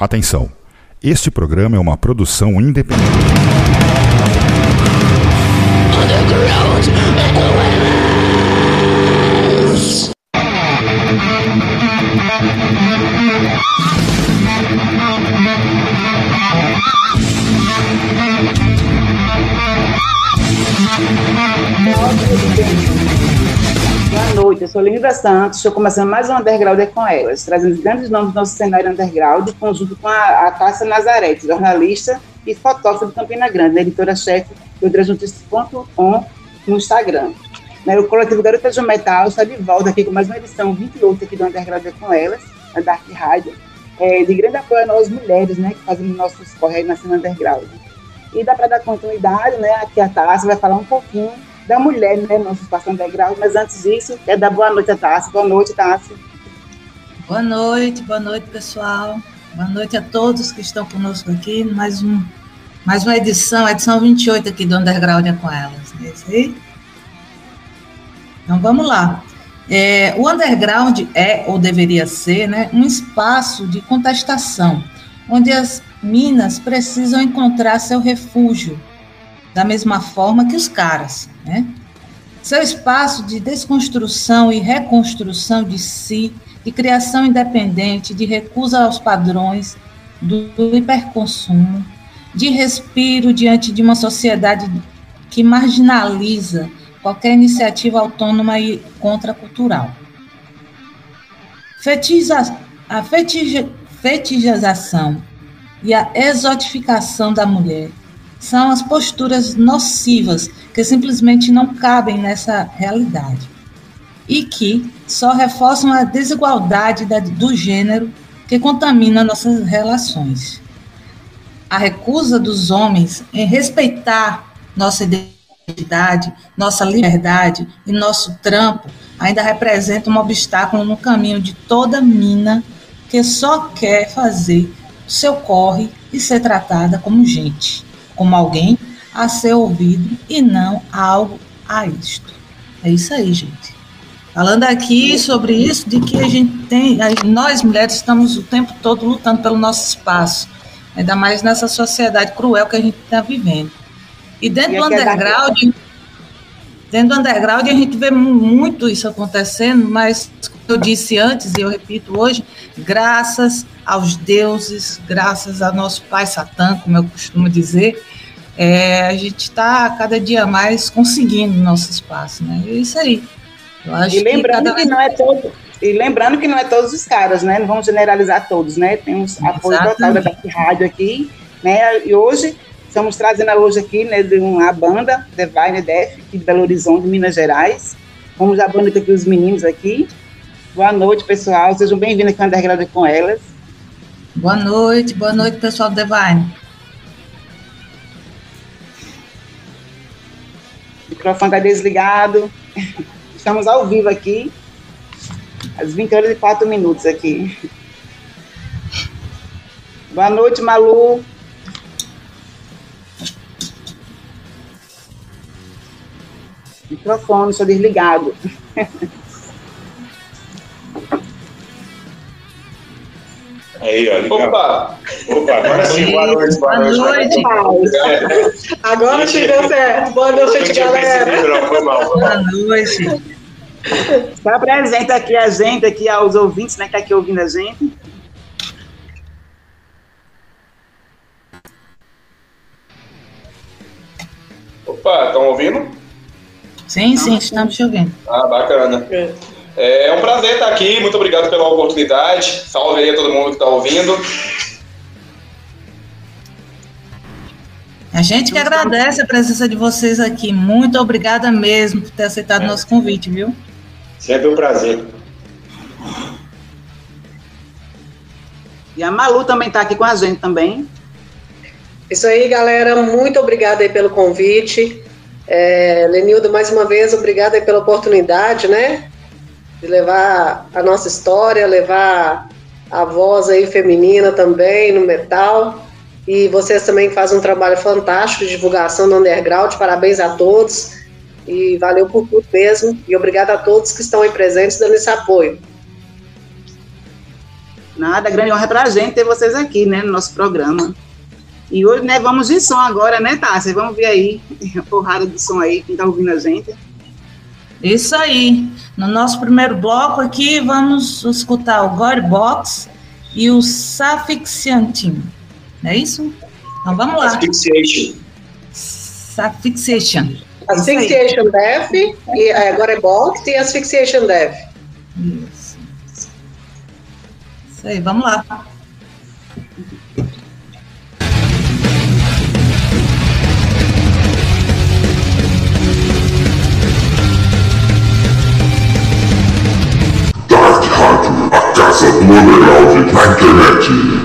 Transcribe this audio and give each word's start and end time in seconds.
Atenção! 0.00 0.50
Este 1.02 1.30
programa 1.30 1.76
é 1.76 1.78
uma 1.78 1.94
produção 1.94 2.58
independente. 2.58 3.04
Boa 24.10 24.34
noite, 24.34 24.62
eu 24.62 24.68
sou 24.68 24.82
Linda 24.82 25.12
Santos, 25.12 25.58
estou 25.58 25.70
começando 25.70 26.10
mais 26.10 26.28
um 26.28 26.36
Underground 26.36 26.80
com 26.92 27.06
elas, 27.06 27.44
trazendo 27.44 27.80
grandes 27.80 28.10
nomes 28.10 28.32
do 28.32 28.34
nosso 28.34 28.56
cenário 28.56 28.90
underground, 28.90 29.48
conjunto 29.60 29.94
com 29.94 30.08
a, 30.08 30.48
a 30.48 30.50
Tássia 30.50 30.84
jornalista 31.40 32.20
e 32.44 32.52
fotógrafa 32.52 33.06
de 33.06 33.12
Campina 33.12 33.48
Grande, 33.48 33.76
né, 33.76 33.82
editora-chefe 33.82 34.52
do 34.80 34.86
outras.notícias.com 34.86 36.24
no 36.66 36.76
Instagram. 36.76 37.30
Né, 37.86 38.00
o 38.00 38.08
coletivo 38.08 38.42
Garotas 38.42 38.74
do 38.74 38.82
Metal 38.82 39.28
está 39.28 39.44
de 39.44 39.54
volta 39.54 39.90
aqui 39.90 40.02
com 40.02 40.10
mais 40.10 40.26
uma 40.26 40.38
edição 40.38 40.74
28 40.74 41.24
aqui 41.24 41.36
do 41.36 41.44
Underground 41.44 41.86
com 42.00 42.12
elas, 42.12 42.42
a 42.74 42.80
Dark 42.80 43.08
Rádio, 43.12 43.54
é, 44.00 44.24
de 44.24 44.34
grande 44.34 44.56
apoio 44.56 44.82
a 44.82 44.86
nós 44.86 45.08
mulheres, 45.08 45.56
né, 45.56 45.70
que 45.70 45.84
fazemos 45.84 46.16
nossos 46.16 46.52
correios 46.54 46.88
na 46.88 46.96
cena 46.96 47.14
underground. 47.14 47.68
E 48.34 48.42
dá 48.42 48.56
para 48.56 48.66
dar 48.66 48.80
continuidade, 48.80 49.56
né, 49.58 49.70
aqui 49.74 50.00
a 50.00 50.08
Tássia 50.08 50.48
vai 50.48 50.56
falar 50.56 50.78
um 50.78 50.84
pouquinho 50.84 51.30
da 51.70 51.78
mulher, 51.78 52.16
né, 52.16 52.36
nosso 52.36 52.62
espaço 52.62 52.90
underground, 52.90 53.38
mas 53.38 53.54
antes 53.54 53.84
disso, 53.84 54.18
quer 54.24 54.36
dar 54.36 54.50
boa 54.50 54.70
noite 54.70 54.90
a 54.90 54.96
Tássia. 54.96 55.30
Boa 55.30 55.46
noite, 55.46 55.72
Tássia. 55.72 56.16
Boa 57.28 57.42
noite, 57.42 58.02
boa 58.02 58.18
noite, 58.18 58.48
pessoal. 58.50 59.20
Boa 59.54 59.68
noite 59.68 59.96
a 59.96 60.02
todos 60.02 60.50
que 60.50 60.60
estão 60.60 60.84
conosco 60.84 61.30
aqui. 61.30 61.62
Mais, 61.62 62.02
um, 62.02 62.20
mais 62.84 63.04
uma 63.04 63.16
edição, 63.16 63.68
edição 63.68 64.00
28 64.00 64.48
aqui 64.48 64.66
do 64.66 64.76
Underground 64.76 65.24
é 65.24 65.32
com 65.32 65.48
elas. 65.48 65.94
É 66.02 66.32
aí? 66.32 66.56
Então 68.42 68.58
vamos 68.58 68.84
lá. 68.84 69.22
É, 69.68 70.16
o 70.18 70.28
underground 70.28 71.02
é, 71.14 71.44
ou 71.46 71.56
deveria 71.56 72.04
ser, 72.04 72.48
né, 72.48 72.68
um 72.72 72.82
espaço 72.82 73.68
de 73.68 73.80
contestação, 73.82 74.82
onde 75.28 75.52
as 75.52 75.80
minas 76.02 76.58
precisam 76.58 77.20
encontrar 77.20 77.78
seu 77.78 78.00
refúgio, 78.00 78.76
da 79.54 79.64
mesma 79.64 80.00
forma 80.00 80.46
que 80.46 80.56
os 80.56 80.66
caras. 80.66 81.28
Né? 81.44 81.66
Seu 82.42 82.62
espaço 82.62 83.24
de 83.24 83.38
desconstrução 83.38 84.52
e 84.52 84.58
reconstrução 84.58 85.62
de 85.62 85.78
si, 85.78 86.32
de 86.64 86.72
criação 86.72 87.24
independente, 87.24 88.14
de 88.14 88.24
recusa 88.24 88.84
aos 88.84 88.98
padrões 88.98 89.76
do, 90.20 90.76
hiperconsumo, 90.76 91.84
de 92.34 92.48
respiro 92.48 93.32
diante 93.32 93.72
de 93.72 93.82
uma 93.82 93.94
sociedade 93.94 94.70
que 95.28 95.42
marginaliza 95.42 96.70
qualquer 97.02 97.34
iniciativa 97.34 98.00
autônoma 98.00 98.58
e 98.58 98.78
contracultural. 98.98 99.90
Fetiza, 101.82 102.56
a 102.88 103.02
fetija, 103.02 103.68
fetichização 104.02 105.22
e 105.82 105.94
a 105.94 106.10
exotificação 106.14 107.32
da 107.32 107.46
mulher 107.46 107.90
são 108.40 108.70
as 108.70 108.80
posturas 108.80 109.54
nocivas 109.54 110.48
que 110.72 110.82
simplesmente 110.82 111.52
não 111.52 111.74
cabem 111.74 112.18
nessa 112.18 112.62
realidade 112.74 113.48
e 114.26 114.44
que 114.44 114.90
só 115.06 115.32
reforçam 115.32 115.92
a 115.92 116.04
desigualdade 116.04 117.04
da, 117.04 117.18
do 117.18 117.54
gênero 117.54 118.10
que 118.48 118.58
contamina 118.58 119.22
nossas 119.22 119.66
relações. 119.66 120.60
A 121.68 121.76
recusa 121.76 122.38
dos 122.38 122.70
homens 122.70 123.22
em 123.32 123.44
respeitar 123.44 124.54
nossa 124.74 125.04
identidade, 125.04 126.32
nossa 126.56 126.84
liberdade 126.84 127.68
e 127.86 127.92
nosso 127.92 128.38
trampo 128.42 128.88
ainda 129.18 129.42
representa 129.42 130.08
um 130.08 130.16
obstáculo 130.16 130.82
no 130.82 130.96
caminho 130.96 131.40
de 131.40 131.52
toda 131.52 132.00
mina 132.00 132.64
que 133.08 133.22
só 133.22 133.68
quer 133.68 134.10
fazer 134.10 134.72
o 135.06 135.10
seu 135.10 135.34
corre 135.34 135.90
e 136.12 136.18
ser 136.18 136.40
tratada 136.40 136.98
como 136.98 137.24
gente 137.24 137.89
como 138.20 138.36
alguém 138.36 138.78
a 139.14 139.30
ser 139.30 139.54
ouvido 139.54 140.14
e 140.28 140.42
não 140.42 140.82
algo 140.92 141.40
a 141.66 141.86
isto. 141.86 142.34
É 142.84 142.90
isso 142.90 143.14
aí, 143.14 143.32
gente. 143.32 143.74
Falando 144.34 144.64
aqui 144.64 145.18
sobre 145.18 145.54
isso, 145.54 145.88
de 145.88 146.00
que 146.00 146.18
a 146.20 146.28
gente 146.28 146.66
tem, 146.66 146.98
nós 147.24 147.62
mulheres 147.62 147.94
estamos 147.94 148.36
o 148.36 148.42
tempo 148.42 148.74
todo 148.82 149.06
lutando 149.06 149.40
pelo 149.40 149.56
nosso 149.56 149.88
espaço, 149.88 150.50
ainda 150.94 151.16
mais 151.16 151.42
nessa 151.42 151.66
sociedade 151.66 152.32
cruel 152.32 152.66
que 152.66 152.76
a 152.76 152.80
gente 152.82 152.98
está 153.02 153.22
vivendo. 153.22 153.70
E 154.42 154.50
dentro 154.50 154.74
e 154.74 154.76
do 154.76 154.84
é 154.84 154.86
underground, 154.86 155.72
dentro 156.90 157.14
do 157.14 157.20
underground 157.20 157.68
a 157.68 157.72
gente 157.72 157.96
vê 157.96 158.10
muito 158.10 158.88
isso 158.88 159.08
acontecendo, 159.08 159.88
mas 159.88 160.30
como 160.48 160.64
eu 160.68 160.76
disse 160.76 161.18
antes 161.18 161.52
e 161.56 161.60
eu 161.60 161.68
repito 161.68 162.18
hoje, 162.18 162.44
graças 162.76 163.66
aos 163.84 164.16
deuses, 164.16 165.00
graças 165.06 165.62
a 165.62 165.72
nosso 165.72 166.02
pai 166.04 166.26
Satã, 166.26 166.78
como 166.82 166.96
eu 166.96 167.04
costumo 167.04 167.48
dizer, 167.48 168.02
é, 168.56 169.06
a 169.06 169.14
gente 169.14 169.44
está 169.44 169.90
cada 169.90 170.20
dia 170.20 170.46
mais 170.46 170.90
conseguindo 170.90 171.54
nosso 171.54 171.90
espaço, 171.90 172.44
né? 172.44 172.62
É 172.66 172.70
isso 172.70 172.98
aí. 172.98 173.22
Eu 173.84 173.94
acho 173.94 174.16
e 174.16 174.20
lembrando 174.20 174.74
que, 174.74 174.82
que 174.82 174.88
não 174.88 175.00
é 175.00 175.08
todo, 175.08 175.52
e 175.80 175.92
lembrando 175.92 176.38
que 176.38 176.46
não 176.46 176.58
é 176.58 176.64
todos 176.64 176.92
os 176.92 177.04
caras, 177.04 177.42
né? 177.42 177.58
Não 177.58 177.66
vamos 177.66 177.86
generalizar 177.86 178.48
todos, 178.48 178.76
né? 178.76 178.96
Temos 178.96 179.42
apoio 179.42 179.78
total 179.78 180.12
da 180.12 180.22
Rádio 180.54 180.86
aqui, 180.86 181.30
né? 181.62 182.04
E 182.04 182.14
hoje 182.14 182.56
estamos 182.90 183.14
trazendo 183.14 183.52
hoje 183.52 183.78
aqui, 183.78 184.02
né, 184.02 184.20
de 184.20 184.36
uma 184.40 184.72
banda, 184.72 185.24
The 185.36 185.46
Vine 185.46 185.80
Def, 185.80 186.18
de 186.32 186.38
Belo 186.38 186.62
Horizonte, 186.62 187.06
Minas 187.06 187.36
Gerais. 187.36 187.96
Vamos 188.36 188.58
dar 188.58 188.68
boa 188.68 188.82
noite 188.82 188.98
aqui 188.98 189.12
os 189.12 189.24
meninos 189.24 189.62
aqui. 189.62 190.08
Boa 190.74 190.90
noite, 190.90 191.22
pessoal. 191.22 191.72
Sejam 191.78 191.96
bem-vindos 191.96 192.32
aqui 192.32 192.42
ao 192.42 192.48
Underground 192.48 192.88
com 192.92 193.06
elas. 193.06 193.40
Boa 194.34 194.56
noite, 194.56 195.14
boa 195.14 195.32
noite, 195.32 195.58
pessoal 195.58 195.88
do 195.88 195.94
The 195.94 196.04
Vine. 196.04 196.52
microfone 201.10 201.54
está 201.54 201.58
desligado. 201.60 202.50
Estamos 203.36 203.68
ao 203.68 203.86
vivo 203.86 204.08
aqui, 204.08 204.50
às 205.78 205.94
20 205.94 206.14
horas 206.14 206.30
e 206.32 206.34
4 206.34 206.66
minutos 206.66 207.06
aqui. 207.06 207.56
Boa 210.12 210.28
noite, 210.28 210.60
Malu. 210.60 211.24
Microfone, 216.90 217.52
só 217.52 217.64
desligado. 217.64 218.34
Aí, 223.80 224.08
ó. 224.10 224.34
Opa! 224.34 224.98
Opa, 225.28 225.54
agora 225.54 225.86
sim, 225.86 226.10
boa 226.10 226.26
noite, 226.26 226.58
boa 226.58 226.78
noite. 226.78 227.42
Boa 227.42 227.62
noite. 227.62 228.78
Agora 228.82 229.26
sim 229.26 229.46
deu 229.46 229.68
certo. 229.68 230.12
Boa 230.12 230.32
noite, 230.32 230.72
galera. 230.74 231.48
Não, 231.48 231.68
foi 231.68 231.80
mal. 231.80 232.04
Boa 232.04 232.42
noite. 232.42 233.22
Está 234.34 234.58
presente 234.58 235.10
aqui 235.10 235.34
a 235.34 235.48
gente, 235.48 235.86
aqui 235.86 236.08
aos 236.08 236.34
ouvintes, 236.34 236.76
né, 236.76 236.86
que 236.86 236.92
tá 236.92 236.98
aqui 236.98 237.14
ouvindo 237.14 237.40
a 237.40 237.48
gente. 237.48 237.96
Opa, 244.86 245.26
estão 245.28 245.46
ouvindo? 245.46 245.99
Sim, 246.90 247.16
sim, 247.16 247.36
estamos 247.36 247.76
te 247.76 247.84
ouvindo. 247.84 248.12
Ah, 248.28 248.48
bacana. 248.48 249.06
É. 249.76 250.08
É 250.08 250.12
um 250.12 250.20
prazer 250.20 250.54
estar 250.54 250.70
aqui, 250.70 250.98
muito 250.98 251.16
obrigado 251.16 251.48
pela 251.48 251.68
oportunidade. 251.68 252.64
Salve 252.66 253.00
aí 253.00 253.10
a 253.10 253.14
todo 253.14 253.32
mundo 253.32 253.50
que 253.50 253.52
está 253.52 253.66
ouvindo. 253.66 254.12
A 258.12 258.22
gente 258.22 258.50
que 258.50 258.58
agradece 258.58 259.22
a 259.22 259.26
presença 259.26 259.68
de 259.68 259.76
vocês 259.76 260.18
aqui. 260.18 260.52
Muito 260.52 260.98
obrigada 260.98 261.52
mesmo 261.52 262.02
por 262.02 262.10
ter 262.10 262.24
aceitado 262.24 262.62
o 262.62 262.64
é. 262.64 262.66
nosso 262.66 262.88
convite, 262.88 263.30
viu? 263.30 263.54
Sempre 264.18 264.48
um 264.48 264.56
prazer. 264.56 265.04
E 268.96 269.02
a 269.04 269.12
Malu 269.12 269.44
também 269.44 269.68
está 269.68 269.82
aqui 269.82 269.94
com 269.94 270.02
a 270.02 270.16
gente 270.16 270.40
também. 270.40 270.88
Isso 272.10 272.26
aí, 272.26 272.48
galera. 272.48 273.00
Muito 273.00 273.38
obrigada 273.38 273.84
aí 273.84 273.88
pelo 273.88 274.10
convite. 274.10 275.04
É, 275.52 276.06
Lenildo, 276.08 276.48
mais 276.50 276.70
uma 276.70 276.86
vez, 276.86 277.12
obrigada 277.12 277.60
pela 277.60 277.80
oportunidade, 277.80 278.68
né? 278.68 279.10
de 279.80 279.86
levar 279.86 280.68
a 280.74 280.82
nossa 280.82 281.08
história, 281.08 281.66
levar 281.66 282.48
a 282.90 283.04
voz 283.04 283.48
aí 283.48 283.66
feminina 283.66 284.30
também 284.30 284.92
no 284.92 285.06
metal. 285.06 285.86
E 286.28 286.48
vocês 286.48 286.84
também 286.84 287.10
fazem 287.10 287.38
um 287.38 287.40
trabalho 287.40 287.76
fantástico 287.78 288.44
de 288.44 288.50
divulgação 288.50 289.06
no 289.06 289.18
underground. 289.18 289.74
Parabéns 289.76 290.20
a 290.20 290.36
todos. 290.36 290.92
E 291.46 291.78
valeu 291.78 292.06
por 292.06 292.28
tudo 292.28 292.46
mesmo. 292.52 292.96
E 293.08 293.16
obrigado 293.16 293.50
a 293.50 293.58
todos 293.58 293.92
que 293.92 294.02
estão 294.02 294.20
aí 294.22 294.30
presentes 294.30 294.78
dando 294.78 294.94
esse 294.94 295.08
apoio. 295.08 295.58
Nada, 297.96 298.30
grande 298.30 298.52
honra 298.52 298.68
para 298.68 298.82
a 298.82 298.90
gente 298.90 299.14
ter 299.14 299.24
vocês 299.24 299.54
aqui, 299.54 299.86
né, 299.86 300.02
no 300.02 300.12
nosso 300.12 300.34
programa. 300.34 300.94
E 301.70 301.86
hoje, 301.86 302.04
né, 302.04 302.18
vamos 302.18 302.48
de 302.48 302.60
som 302.60 302.78
agora, 302.78 303.20
né, 303.20 303.36
Tássia? 303.36 303.72
Vamos 303.72 303.94
ver 303.94 304.06
aí 304.06 304.40
a 304.76 304.82
porrada 304.88 305.26
de 305.26 305.40
som 305.40 305.60
aí, 305.60 305.82
quem 305.82 305.96
tá 305.96 306.04
ouvindo 306.04 306.30
a 306.30 306.38
gente. 306.38 306.74
Isso 307.82 308.14
aí. 308.14 308.68
No 308.96 309.06
nosso 309.06 309.40
primeiro 309.40 309.76
bloco 309.76 310.20
aqui, 310.20 310.60
vamos 310.60 311.24
escutar 311.24 311.82
o 311.82 311.96
God 311.96 312.20
Box 312.28 312.88
e 313.34 313.50
o 313.50 313.62
Safixiantin. 313.62 315.22
Não 315.82 315.90
é 315.90 315.96
isso? 315.96 316.34
Então 316.80 316.96
vamos 316.96 317.16
lá. 317.16 317.26
Asphyxiation. 317.26 318.18
Safixiation. 318.72 320.36
Asphyxiation 320.68 321.50
Death, 321.50 321.90
e 321.92 322.52
agora 322.52 322.92
é 322.92 323.00
Box 323.00 323.46
e 323.46 323.54
Asphyxiation 323.56 324.26
Death. 324.26 324.56
Isso. 325.16 325.78
Isso 327.70 327.88
aí, 327.88 328.00
vamos 328.00 328.24
lá. 328.24 328.66
Caça 342.30 342.42
do 342.42 342.50
underground 342.50 343.12
na 343.12 343.32
internet. 343.32 344.19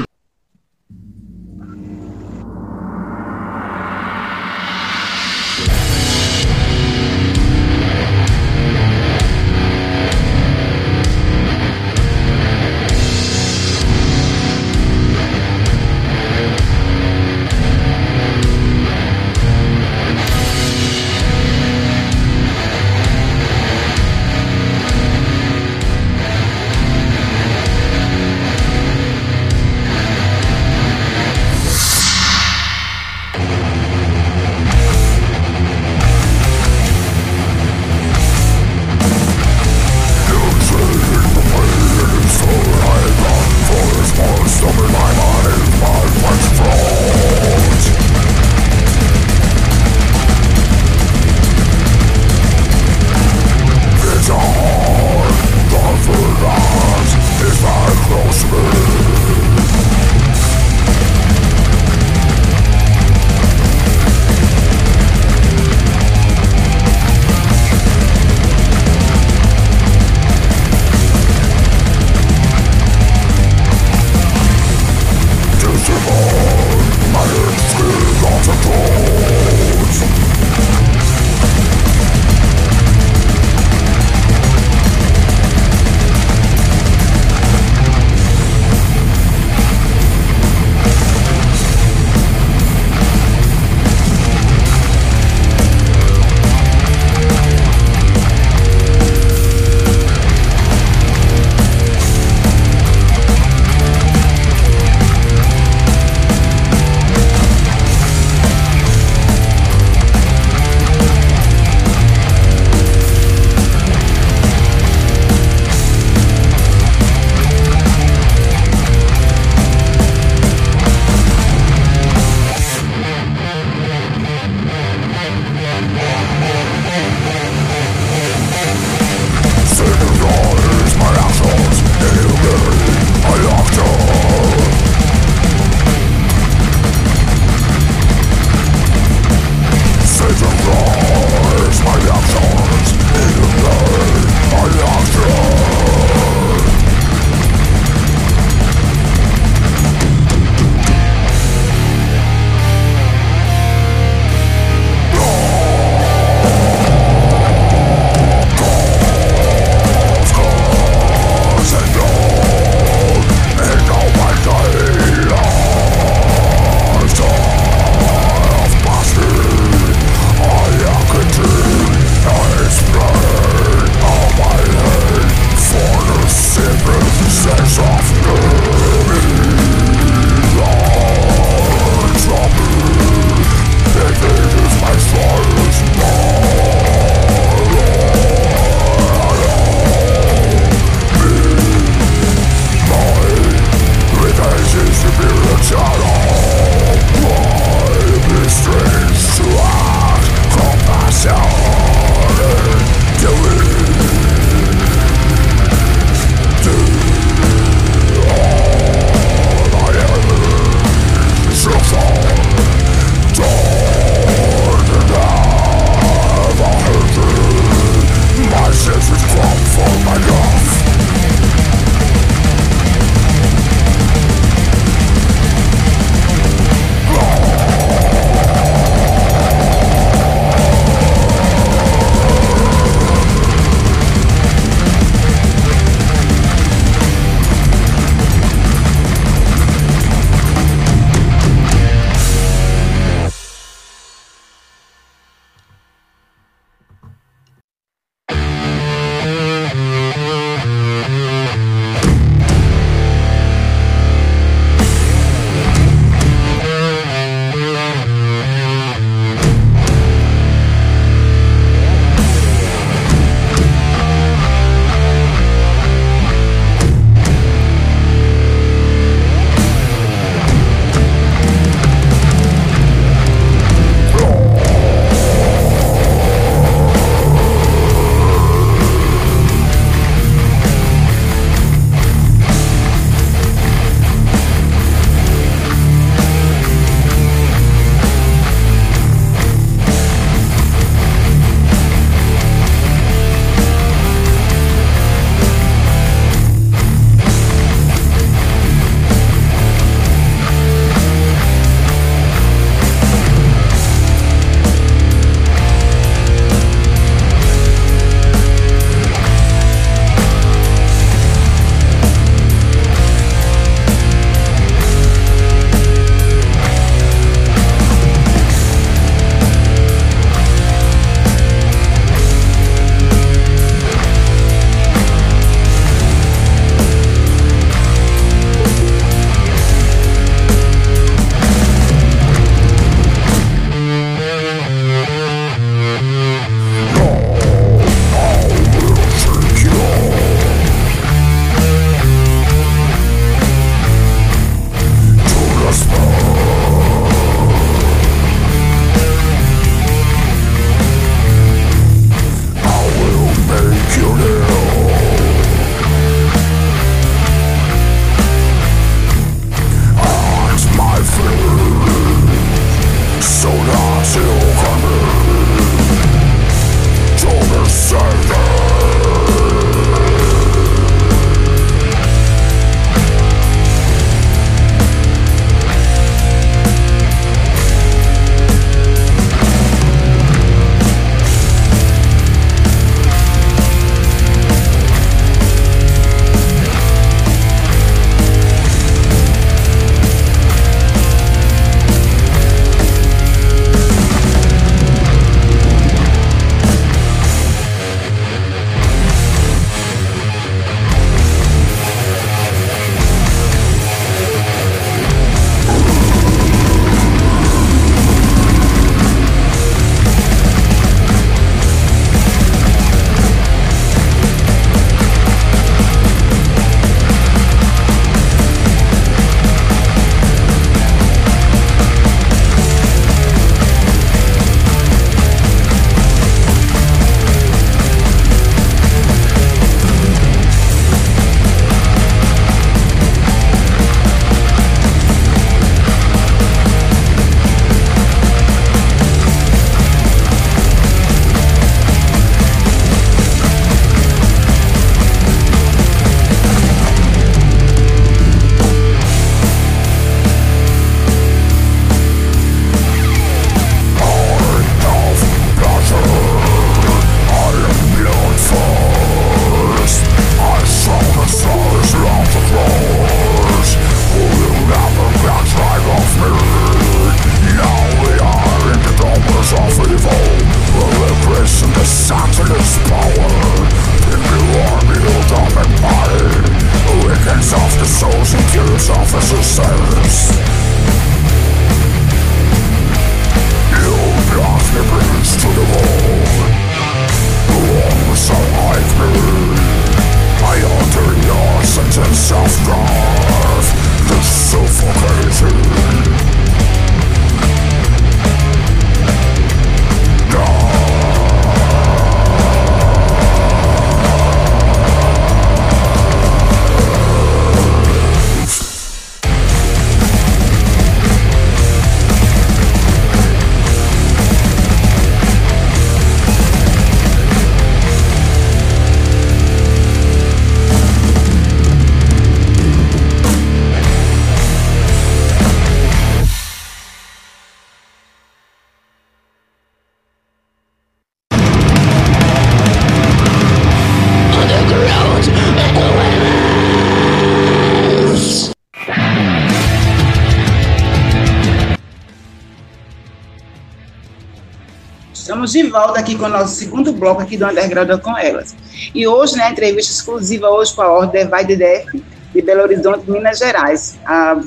Volta 545.75 545.99
aqui 545.99 546.17
com 546.17 546.23
o 546.23 546.29
nosso 546.29 546.55
segundo 546.55 546.93
bloco 546.93 547.21
aqui 547.21 547.35
do 547.35 547.45
Underground 547.45 547.99
com 548.01 548.17
elas. 548.17 548.55
E 548.93 549.05
hoje, 549.05 549.35
né, 549.35 549.51
entrevista 549.51 549.91
exclusiva 549.91 550.49
hoje 550.49 550.73
com 550.73 550.81
a 550.81 550.89
Ordem 550.89 551.27
Vai 551.27 551.43
de 551.43 551.57
Def 551.57 551.93
de 552.33 552.41
Belo 552.41 552.61
Horizonte, 552.61 553.11
Minas 553.11 553.39
Gerais. 553.39 553.97
A, 554.05 554.39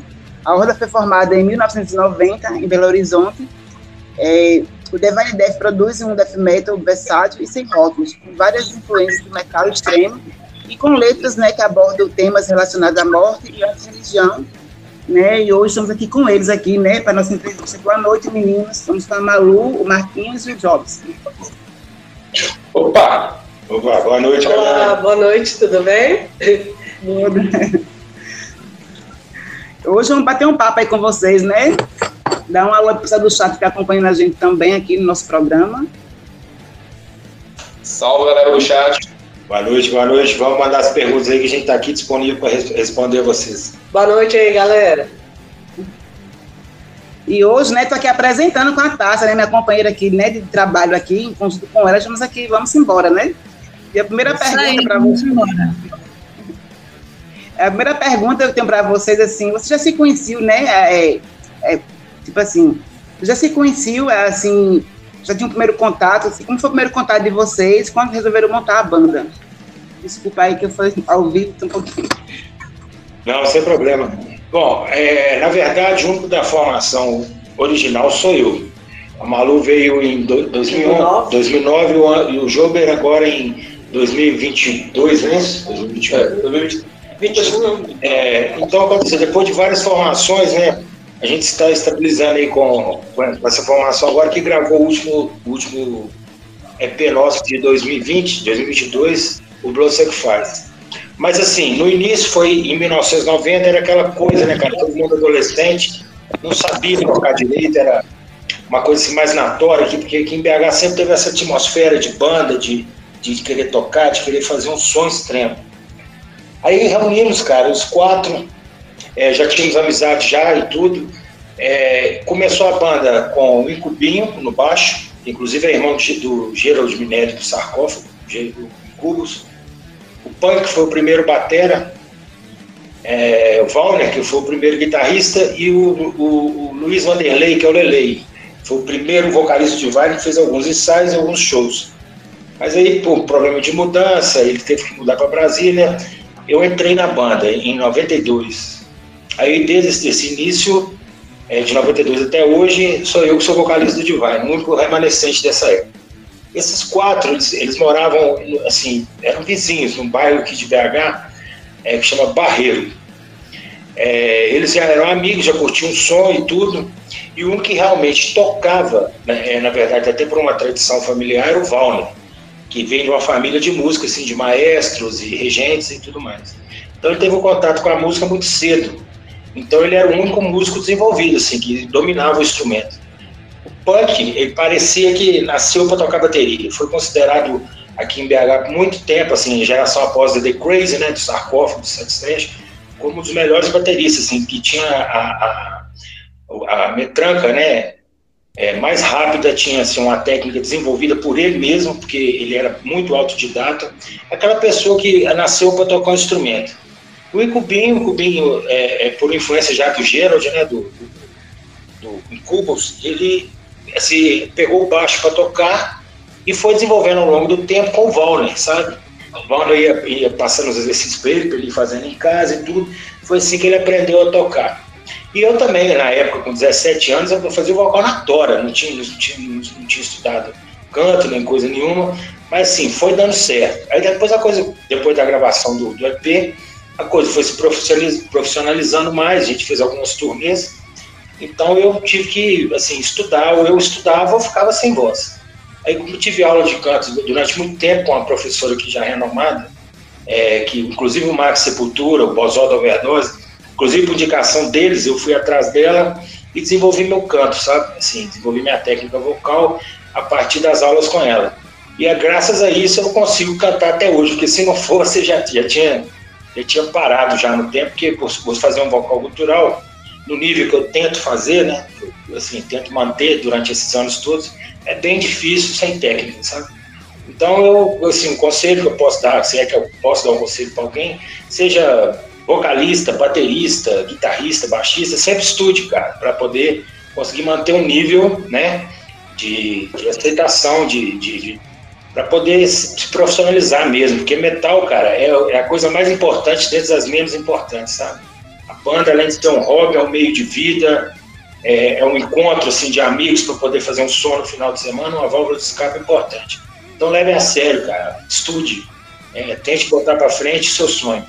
a 0.42 0.54
Ordem 0.54 0.74
foi 0.74 0.88
formada 0.88 1.34
em 1.34 1.44
1990 1.44 2.48
em 2.54 2.66
Belo 2.66 2.86
Horizonte. 2.86 3.46
É, 4.18 4.62
o 4.90 4.98
Divine 4.98 5.32
Death 5.34 5.58
produz 5.58 6.00
um 6.00 6.14
death 6.14 6.34
metal 6.36 6.78
versátil 6.78 7.42
e 7.42 7.46
sem 7.46 7.66
rótulos, 7.66 8.14
com 8.14 8.34
várias 8.34 8.70
influências 8.70 9.22
do 9.22 9.30
metal 9.30 9.68
extremo 9.68 10.18
e 10.66 10.78
com 10.78 10.88
letras 10.94 11.36
né, 11.36 11.52
que 11.52 11.60
abordam 11.60 12.08
temas 12.08 12.48
relacionados 12.48 12.98
à 12.98 13.04
morte 13.04 13.52
e 13.52 13.62
à 13.62 13.74
religião. 13.74 14.46
Né, 15.08 15.42
e 15.42 15.52
hoje 15.52 15.70
estamos 15.70 15.88
aqui 15.88 16.06
com 16.06 16.28
eles 16.28 16.50
aqui, 16.50 16.76
né, 16.76 17.00
para 17.00 17.14
nossa 17.14 17.32
entrevista. 17.32 17.78
Boa 17.78 17.96
noite, 17.96 18.30
meninos. 18.30 18.76
Estamos 18.76 19.06
com 19.06 19.14
a 19.14 19.20
Malu, 19.20 19.80
o 19.80 19.88
Marquinhos 19.88 20.46
e 20.46 20.52
o 20.52 20.56
Jobs. 20.56 21.00
Opa! 22.74 23.40
Opa, 23.70 24.00
boa 24.02 24.20
noite, 24.20 24.46
Olá, 24.46 24.64
galera. 24.64 24.94
boa 24.96 25.16
noite, 25.16 25.58
tudo 25.58 25.82
bem? 25.82 26.28
Hoje 29.84 30.08
vamos 30.10 30.24
bater 30.26 30.46
um 30.46 30.56
papo 30.58 30.80
aí 30.80 30.86
com 30.86 30.98
vocês, 30.98 31.42
né? 31.42 31.74
Dar 32.46 32.66
uma 32.66 32.76
alô 32.76 32.94
para 32.96 33.18
do 33.18 33.30
chat 33.30 33.50
que 33.50 33.54
está 33.56 33.68
acompanhando 33.68 34.08
a 34.08 34.12
gente 34.12 34.36
também 34.36 34.74
aqui 34.74 34.98
no 34.98 35.06
nosso 35.06 35.26
programa. 35.26 35.86
Salve, 37.82 38.26
galera 38.26 38.50
do 38.50 38.60
chat. 38.60 39.08
Boa 39.48 39.62
noite, 39.62 39.90
boa 39.90 40.04
noite. 40.04 40.36
Vamos 40.36 40.58
mandar 40.58 40.80
as 40.80 40.90
perguntas 40.90 41.30
aí 41.30 41.38
que 41.38 41.46
a 41.46 41.48
gente 41.48 41.60
está 41.62 41.74
aqui 41.74 41.94
disponível 41.94 42.36
para 42.38 42.50
responder 42.50 43.20
a 43.20 43.22
vocês. 43.22 43.78
Boa 43.90 44.06
noite 44.06 44.36
aí, 44.36 44.52
galera. 44.52 45.08
E 47.26 47.42
hoje, 47.42 47.72
né, 47.72 47.86
tô 47.86 47.94
aqui 47.94 48.06
apresentando 48.06 48.74
com 48.74 48.80
a 48.82 48.90
Tássia, 48.90 49.26
né, 49.26 49.34
minha 49.34 49.46
companheira 49.46 49.88
aqui, 49.88 50.10
né, 50.10 50.28
de 50.28 50.42
trabalho 50.42 50.94
aqui, 50.94 51.24
em 51.24 51.34
conjunto 51.34 51.66
com 51.66 51.88
ela, 51.88 51.96
estamos 51.96 52.20
aqui, 52.20 52.46
vamos 52.46 52.74
embora, 52.74 53.08
né? 53.08 53.34
E 53.94 53.98
a 53.98 54.04
primeira 54.04 54.34
Isso 54.34 54.38
pergunta 54.38 54.82
para 54.82 54.98
vocês, 54.98 55.22
embora. 55.22 55.74
a 57.58 57.66
primeira 57.68 57.94
pergunta 57.94 58.44
que 58.44 58.50
eu 58.50 58.54
tenho 58.54 58.66
para 58.66 58.82
vocês, 58.82 59.18
assim, 59.18 59.50
você 59.50 59.68
já 59.68 59.78
se 59.78 59.92
conheceu, 59.94 60.42
né, 60.42 60.64
é, 60.64 61.20
é, 61.62 61.80
tipo 62.22 62.38
assim, 62.38 62.82
já 63.22 63.34
se 63.34 63.48
conheceu, 63.50 64.10
é, 64.10 64.26
assim, 64.26 64.84
já 65.24 65.34
tinha 65.34 65.46
um 65.46 65.50
primeiro 65.50 65.74
contato, 65.74 66.28
assim, 66.28 66.44
como 66.44 66.58
foi 66.58 66.68
o 66.68 66.72
primeiro 66.72 66.92
contato 66.92 67.22
de 67.22 67.30
vocês, 67.30 67.90
quando 67.90 68.10
resolveram 68.10 68.48
montar 68.48 68.80
a 68.80 68.82
banda? 68.82 69.26
Desculpa 70.02 70.42
aí 70.42 70.56
que 70.56 70.64
eu 70.64 70.70
fui 70.70 70.92
ao 71.06 71.28
vivo 71.28 71.52
um 71.62 71.68
pouquinho. 71.68 72.08
Não, 73.26 73.44
sem 73.44 73.62
problema. 73.62 74.10
Bom, 74.50 74.86
é, 74.88 75.38
na 75.40 75.48
verdade, 75.48 76.06
o 76.06 76.10
único 76.10 76.28
da 76.28 76.42
formação 76.42 77.26
original 77.58 78.10
sou 78.10 78.32
eu. 78.32 78.68
A 79.20 79.26
Malu 79.26 79.60
veio 79.60 80.00
em 80.00 80.22
do- 80.22 80.48
2011, 80.48 81.30
2009 81.30 81.94
e 81.94 82.38
o 82.38 82.46
e 82.46 82.48
Jober 82.48 82.88
agora 82.88 83.28
em 83.28 83.78
2022, 83.92 85.22
não 85.24 85.32
é 85.32 85.36
isso? 85.36 85.66
2021. 85.66 86.16
É, 86.16 86.24
2021. 86.36 87.96
É, 88.00 88.54
então, 88.60 88.84
aconteceu, 88.86 89.18
depois 89.18 89.46
de 89.46 89.52
várias 89.52 89.82
formações, 89.82 90.52
né, 90.54 90.82
a 91.20 91.26
gente 91.26 91.42
está 91.42 91.70
estabilizando 91.70 92.38
aí 92.38 92.48
com, 92.48 93.00
com 93.14 93.46
essa 93.46 93.62
formação 93.64 94.10
agora 94.10 94.28
que 94.28 94.40
gravou 94.40 94.80
o 94.80 94.84
último, 94.86 95.32
o 95.44 95.50
último 95.50 96.10
EP 96.78 97.12
nosso 97.12 97.42
de 97.44 97.58
2020, 97.58 98.44
2022, 98.44 99.42
o 99.62 99.72
Blood 99.72 99.92
Sacrifice. 99.92 100.68
Mas 101.16 101.40
assim, 101.40 101.76
no 101.76 101.88
início 101.88 102.30
foi 102.30 102.52
em 102.52 102.78
1990, 102.78 103.66
era 103.66 103.80
aquela 103.80 104.10
coisa, 104.12 104.46
né, 104.46 104.56
cara, 104.56 104.76
todo 104.78 104.94
mundo 104.94 105.16
adolescente, 105.16 106.06
não 106.42 106.52
sabia 106.52 107.00
tocar 107.00 107.32
direito, 107.32 107.76
era 107.76 108.04
uma 108.68 108.82
coisa 108.82 109.02
assim, 109.02 109.14
mais 109.14 109.34
natória 109.34 109.86
aqui, 109.86 109.98
porque 109.98 110.18
aqui 110.18 110.36
em 110.36 110.42
BH 110.42 110.70
sempre 110.72 110.96
teve 110.98 111.12
essa 111.12 111.30
atmosfera 111.30 111.98
de 111.98 112.10
banda, 112.10 112.56
de, 112.56 112.86
de 113.20 113.42
querer 113.42 113.70
tocar, 113.70 114.10
de 114.10 114.22
querer 114.22 114.42
fazer 114.42 114.68
um 114.68 114.76
som 114.76 115.08
extremo. 115.08 115.56
Aí 116.62 116.86
reunimos, 116.86 117.42
cara, 117.42 117.68
os 117.68 117.84
quatro, 117.84 118.46
é, 119.18 119.34
já 119.34 119.46
tínhamos 119.48 119.76
amizade 119.76 120.28
já 120.28 120.54
e 120.56 120.62
tudo. 120.68 121.08
É, 121.58 122.22
começou 122.24 122.68
a 122.68 122.78
banda 122.78 123.32
com 123.34 123.64
o 123.64 123.70
Incubinho 123.70 124.26
no 124.40 124.52
baixo, 124.52 125.10
inclusive 125.26 125.66
é 125.66 125.74
irmão 125.74 125.96
de- 125.96 126.20
do 126.20 126.52
Gerald 126.54 126.94
Minério 126.96 127.34
do 127.34 127.42
Sarcófago, 127.42 128.06
Ge- 128.28 128.54
o 128.56 128.68
Incubus. 128.96 129.44
O 130.24 130.30
Punk 130.30 130.66
foi 130.68 130.84
o 130.84 130.86
primeiro 130.88 131.26
batera, 131.26 131.92
é, 133.02 133.60
o 133.62 133.66
Valner, 133.72 134.12
que 134.12 134.22
foi 134.22 134.40
o 134.40 134.42
primeiro 134.42 134.78
guitarrista, 134.78 135.54
e 135.56 135.70
o, 135.70 135.78
o- 136.16 136.70
o 136.70 136.74
Luiz 136.74 137.04
Vanderlei, 137.04 137.56
que 137.58 137.66
é 137.66 137.68
o 137.68 137.72
Lelei. 137.72 138.22
Foi 138.64 138.78
o 138.78 138.82
primeiro 138.82 139.30
vocalista 139.32 139.76
de 139.78 139.86
Vine 139.90 140.16
que 140.16 140.22
fez 140.22 140.36
alguns 140.36 140.66
ensaios 140.66 141.14
alguns 141.14 141.40
shows. 141.40 141.90
Mas 142.60 142.76
aí, 142.76 143.00
por 143.00 143.24
problema 143.24 143.60
de 143.60 143.72
mudança, 143.72 144.40
ele 144.40 144.58
teve 144.58 144.82
que 144.84 144.94
mudar 144.94 145.16
para 145.16 145.26
Brasília. 145.28 145.96
Eu 146.46 146.64
entrei 146.64 146.94
na 146.94 147.06
banda 147.06 147.50
em 147.50 147.76
92. 147.76 148.77
Aí, 149.38 149.64
desde 149.64 150.08
esse, 150.08 150.34
início, 150.34 150.98
é, 151.48 151.62
de 151.62 151.72
92 151.72 152.22
até 152.22 152.44
hoje, 152.44 153.06
sou 153.06 153.24
eu 153.24 153.38
que 153.38 153.44
sou 153.44 153.54
vocalista 153.54 153.98
do 153.98 154.04
Divine, 154.04 154.50
o 154.50 154.52
único 154.52 154.74
remanescente 154.74 155.42
dessa 155.42 155.70
época. 155.70 155.98
Esses 156.54 156.82
quatro, 156.82 157.30
eles, 157.30 157.52
eles 157.52 157.78
moravam, 157.78 158.36
assim, 158.66 159.06
eram 159.22 159.42
vizinhos, 159.42 159.96
num 159.96 160.08
bairro 160.08 160.40
aqui 160.40 160.56
de 160.56 160.66
BH, 160.66 161.30
é, 161.84 161.98
que 161.98 162.06
chama 162.06 162.32
Barreiro. 162.32 162.90
É, 163.94 164.50
eles 164.50 164.74
eram 164.74 165.08
amigos, 165.08 165.44
já 165.44 165.52
curtiam 165.52 165.92
som 165.92 166.32
e 166.32 166.44
tudo, 166.44 166.90
e 167.36 167.44
único 167.44 167.62
que 167.62 167.74
realmente 167.74 168.34
tocava, 168.34 169.12
né, 169.24 169.54
é, 169.54 169.60
na 169.60 169.70
verdade, 169.70 170.10
até 170.10 170.26
por 170.26 170.38
uma 170.38 170.54
tradição 170.54 171.00
familiar, 171.00 171.48
era 171.48 171.58
o 171.58 171.64
Valner, 171.64 172.08
que 172.68 172.82
vem 172.82 173.04
de 173.04 173.10
uma 173.10 173.20
família 173.20 173.60
de 173.60 173.70
música, 173.70 174.06
assim, 174.06 174.24
de 174.24 174.34
maestros 174.34 175.22
e 175.22 175.36
regentes 175.36 175.92
e 175.92 176.00
tudo 176.00 176.20
mais. 176.20 176.56
Então 176.98 177.12
ele 177.12 177.20
teve 177.20 177.36
um 177.36 177.40
contato 177.40 177.82
com 177.82 177.88
a 177.88 177.96
música 178.00 178.26
muito 178.26 178.44
cedo. 178.44 179.06
Então 179.54 179.84
ele 179.84 179.94
era 179.94 180.08
o 180.08 180.20
único 180.20 180.40
músico 180.42 180.78
desenvolvido, 180.78 181.36
assim, 181.36 181.58
que 181.58 181.86
dominava 181.86 182.38
o 182.38 182.42
instrumento. 182.42 182.98
O 183.64 183.70
punk, 183.84 184.20
ele 184.20 184.52
parecia 184.52 185.12
que 185.14 185.42
nasceu 185.42 185.86
para 185.88 185.96
tocar 185.96 186.20
bateria. 186.20 186.70
Foi 186.70 186.88
considerado 186.88 187.60
aqui 187.96 188.20
em 188.20 188.28
BH 188.28 188.66
por 188.66 188.72
muito 188.72 189.00
tempo, 189.00 189.34
assim, 189.34 189.64
geração 189.64 190.04
após 190.04 190.32
The 190.32 190.52
Crazy, 190.52 190.98
né, 190.98 191.10
do 191.10 191.18
Sarcófago, 191.18 191.80
do 191.80 191.86
Sex 191.86 192.50
como 192.98 193.18
um 193.18 193.22
dos 193.22 193.32
melhores 193.32 193.68
bateristas, 193.68 194.24
assim, 194.24 194.44
que 194.44 194.60
tinha 194.60 194.84
a, 194.84 195.86
a, 196.48 196.86
a 196.86 196.96
metranca, 196.96 197.52
né, 197.52 197.94
é, 198.56 198.76
mais 198.76 199.02
rápida, 199.02 199.54
tinha 199.54 199.82
assim, 199.82 200.00
uma 200.00 200.18
técnica 200.18 200.60
desenvolvida 200.60 201.14
por 201.14 201.38
ele 201.38 201.58
mesmo, 201.58 201.94
porque 201.94 202.16
ele 202.16 202.56
era 202.56 202.78
muito 202.82 203.14
autodidata. 203.14 203.92
Aquela 204.32 204.56
pessoa 204.56 205.00
que 205.00 205.22
nasceu 205.34 205.72
para 205.72 205.86
tocar 205.86 206.10
um 206.10 206.14
instrumento. 206.14 206.76
O 207.32 207.42
Incubinho, 207.42 208.04
Cubinho, 208.04 208.62
é, 208.68 209.08
é, 209.08 209.10
por 209.10 209.34
influência 209.34 209.74
já 209.74 209.90
do 209.90 210.02
Gerald, 210.02 210.48
né, 210.50 210.64
do, 210.64 210.90
do, 212.00 212.22
do 212.22 212.34
Incubus, 212.34 212.98
ele 213.04 213.50
assim, 213.96 214.50
pegou 214.54 214.84
o 214.84 214.88
baixo 214.88 215.20
para 215.20 215.30
tocar 215.30 216.02
e 216.46 216.54
foi 216.54 216.74
desenvolvendo 216.74 217.18
ao 217.20 217.30
longo 217.30 217.48
do 217.48 217.66
tempo 217.66 217.90
com 217.90 218.08
o 218.08 218.12
Valner, 218.12 218.58
sabe? 218.58 218.96
O 219.34 219.48
Valner 219.48 219.78
ia, 219.78 220.08
ia 220.08 220.30
passando 220.30 220.70
os 220.70 220.76
exercícios 220.76 221.20
para 221.20 221.30
ele, 221.30 221.48
para 221.48 221.58
ele 221.58 221.70
fazendo 221.70 222.06
em 222.06 222.14
casa 222.14 222.54
e 222.54 222.64
tudo. 222.64 222.88
Foi 223.22 223.38
assim 223.38 223.58
que 223.58 223.66
ele 223.66 223.76
aprendeu 223.76 224.28
a 224.28 224.32
tocar. 224.32 224.88
E 225.34 225.42
eu 225.42 225.58
também, 225.58 225.88
na 225.96 226.10
época, 226.10 226.40
com 226.40 226.54
17 226.54 227.12
anos, 227.12 227.30
eu 227.30 227.50
fazia 227.50 227.74
vocal 227.74 228.00
na 228.00 228.20
tora, 228.20 228.62
não 228.62 228.72
tinha, 228.72 228.94
não 228.94 229.18
tinha, 229.18 229.38
não 229.48 229.86
tinha 229.86 230.02
estudado 230.02 230.54
canto 230.90 231.28
nem 231.28 231.44
coisa 231.44 231.68
nenhuma, 231.68 232.16
mas 232.50 232.70
assim, 232.70 232.88
foi 232.88 233.14
dando 233.14 233.32
certo. 233.32 233.86
Aí 233.92 234.00
depois 234.00 234.32
a 234.32 234.38
coisa, 234.38 234.74
depois 234.88 235.16
da 235.16 235.24
gravação 235.24 235.76
do, 235.76 235.94
do 235.94 236.06
EP, 236.06 236.54
a 236.98 237.04
coisa 237.04 237.30
foi 237.30 237.44
se 237.44 237.56
profissionaliz, 237.56 238.24
profissionalizando 238.24 239.14
mais, 239.14 239.44
a 239.44 239.46
gente 239.46 239.64
fez 239.64 239.80
algumas 239.80 240.14
turnês, 240.14 240.74
então 241.40 241.78
eu 241.78 242.00
tive 242.00 242.28
que, 242.28 242.74
assim, 242.74 242.98
estudar, 242.98 243.54
ou 243.54 243.66
eu 243.66 243.78
estudava 243.78 244.34
ou 244.34 244.40
ficava 244.40 244.72
sem 244.72 244.92
voz. 244.92 245.38
Aí 245.86 245.94
como 245.94 246.16
tive 246.18 246.42
aula 246.42 246.64
de 246.64 246.74
canto 246.76 247.12
durante 247.22 247.56
muito 247.58 247.78
tempo 247.78 248.04
com 248.04 248.12
uma 248.12 248.24
professora 248.24 248.76
que 248.76 248.90
já 248.90 249.04
é 249.04 249.10
renomada, 249.10 249.70
é, 250.26 250.60
que 250.60 250.80
inclusive 250.80 251.28
o 251.28 251.32
Max 251.32 251.60
Sepultura, 251.60 252.24
o 252.24 252.34
Bozó 252.34 252.66
da 252.66 252.74
Overdose, 252.74 253.38
inclusive 253.72 254.06
por 254.06 254.14
indicação 254.14 254.70
deles, 254.70 255.06
eu 255.06 255.16
fui 255.16 255.32
atrás 255.32 255.72
dela 255.72 256.20
e 256.54 256.60
desenvolvi 256.60 257.04
meu 257.04 257.22
canto, 257.22 257.56
sabe? 257.56 257.96
Assim, 257.96 258.26
desenvolvi 258.26 258.60
minha 258.60 258.76
técnica 258.76 259.18
vocal 259.18 259.80
a 260.12 260.22
partir 260.22 260.58
das 260.58 260.82
aulas 260.82 261.06
com 261.06 261.22
ela. 261.22 261.56
E 261.98 262.06
é 262.06 262.14
graças 262.14 262.62
a 262.62 262.70
isso 262.70 263.00
eu 263.00 263.10
consigo 263.10 263.56
cantar 263.56 263.90
até 263.90 264.10
hoje, 264.10 264.32
porque 264.32 264.48
se 264.48 264.66
não 264.66 264.74
fosse, 264.74 265.24
já, 265.24 265.44
já, 265.46 265.66
tinha, 265.66 266.04
já 266.60 266.66
tinha 266.66 266.84
parado 266.84 267.36
já 267.36 267.56
no 267.56 267.70
tempo, 267.70 267.90
porque 267.90 268.12
por, 268.12 268.30
fazer 268.56 268.82
um 268.82 268.90
vocal 268.90 269.20
cultural, 269.20 269.82
no 270.26 270.36
nível 270.36 270.68
que 270.68 270.76
eu 270.76 270.92
tento 270.92 271.18
fazer, 271.20 271.64
né? 271.64 271.86
Eu, 272.28 272.36
assim, 272.36 272.60
tento 272.62 272.92
manter 272.92 273.40
durante 273.40 273.72
esses 273.72 273.94
anos 273.94 274.18
todos, 274.18 274.52
é 274.84 274.94
bem 274.94 275.18
difícil 275.18 275.74
sem 275.74 275.98
técnica, 275.98 276.42
sabe? 276.42 276.68
Então, 277.28 277.64
eu, 277.64 278.06
assim, 278.06 278.34
o 278.34 278.36
conselho 278.36 278.82
que 278.82 278.88
eu 278.88 278.96
posso 278.96 279.22
dar, 279.22 279.42
se 279.44 279.58
é 279.58 279.66
que 279.66 279.74
eu 279.74 279.88
posso 280.02 280.24
dar 280.24 280.32
um 280.32 280.38
conselho 280.38 280.70
para 280.72 280.84
alguém, 280.84 281.20
seja 281.48 282.24
vocalista, 282.46 283.12
baterista, 283.12 284.04
guitarrista, 284.04 284.68
baixista, 284.68 285.16
sempre 285.16 285.42
estude, 285.42 285.82
cara, 285.88 286.14
para 286.14 286.32
poder 286.32 286.86
conseguir 287.14 287.42
manter 287.42 287.74
um 287.74 287.86
nível, 287.86 288.42
né? 288.48 288.88
de, 289.38 289.88
de 289.96 290.08
aceitação, 290.08 290.86
de, 290.86 291.16
de 291.18 291.60
para 292.18 292.26
poder 292.26 292.66
se 292.66 293.06
profissionalizar 293.12 293.88
mesmo, 293.88 294.18
porque 294.18 294.34
metal, 294.34 294.84
cara, 294.86 295.10
é, 295.10 295.30
é, 295.52 295.60
a 295.60 295.68
coisa 295.68 295.88
mais 295.88 296.10
importante 296.10 296.68
dentro 296.68 296.88
das 296.88 297.06
menos 297.06 297.32
importantes, 297.32 297.94
sabe? 297.94 298.20
A 298.68 298.74
banda, 298.74 299.12
além 299.12 299.28
de 299.28 299.34
ser 299.34 299.50
um 299.50 299.60
hobby, 299.60 299.96
é 299.96 300.02
um 300.02 300.10
meio 300.10 300.32
de 300.32 300.42
vida, 300.42 301.14
é, 301.62 302.00
é 302.00 302.04
um 302.04 302.16
encontro 302.16 302.70
assim, 302.70 302.90
de 302.90 303.00
amigos 303.00 303.42
para 303.42 303.54
poder 303.54 303.80
fazer 303.80 304.02
um 304.02 304.08
som 304.08 304.36
no 304.36 304.44
final 304.44 304.72
de 304.72 304.80
semana, 304.80 305.16
uma 305.16 305.28
válvula 305.28 305.56
de 305.56 305.62
escape 305.62 306.00
importante. 306.00 306.58
Então 306.96 307.08
leve 307.08 307.32
a 307.32 307.38
sério, 307.38 307.86
cara, 307.86 308.18
estude, 308.28 308.82
é, 309.32 309.54
tente 309.54 309.88
botar 309.88 310.16
para 310.16 310.28
frente 310.28 310.72
seu 310.72 310.88
sonho. 310.88 311.24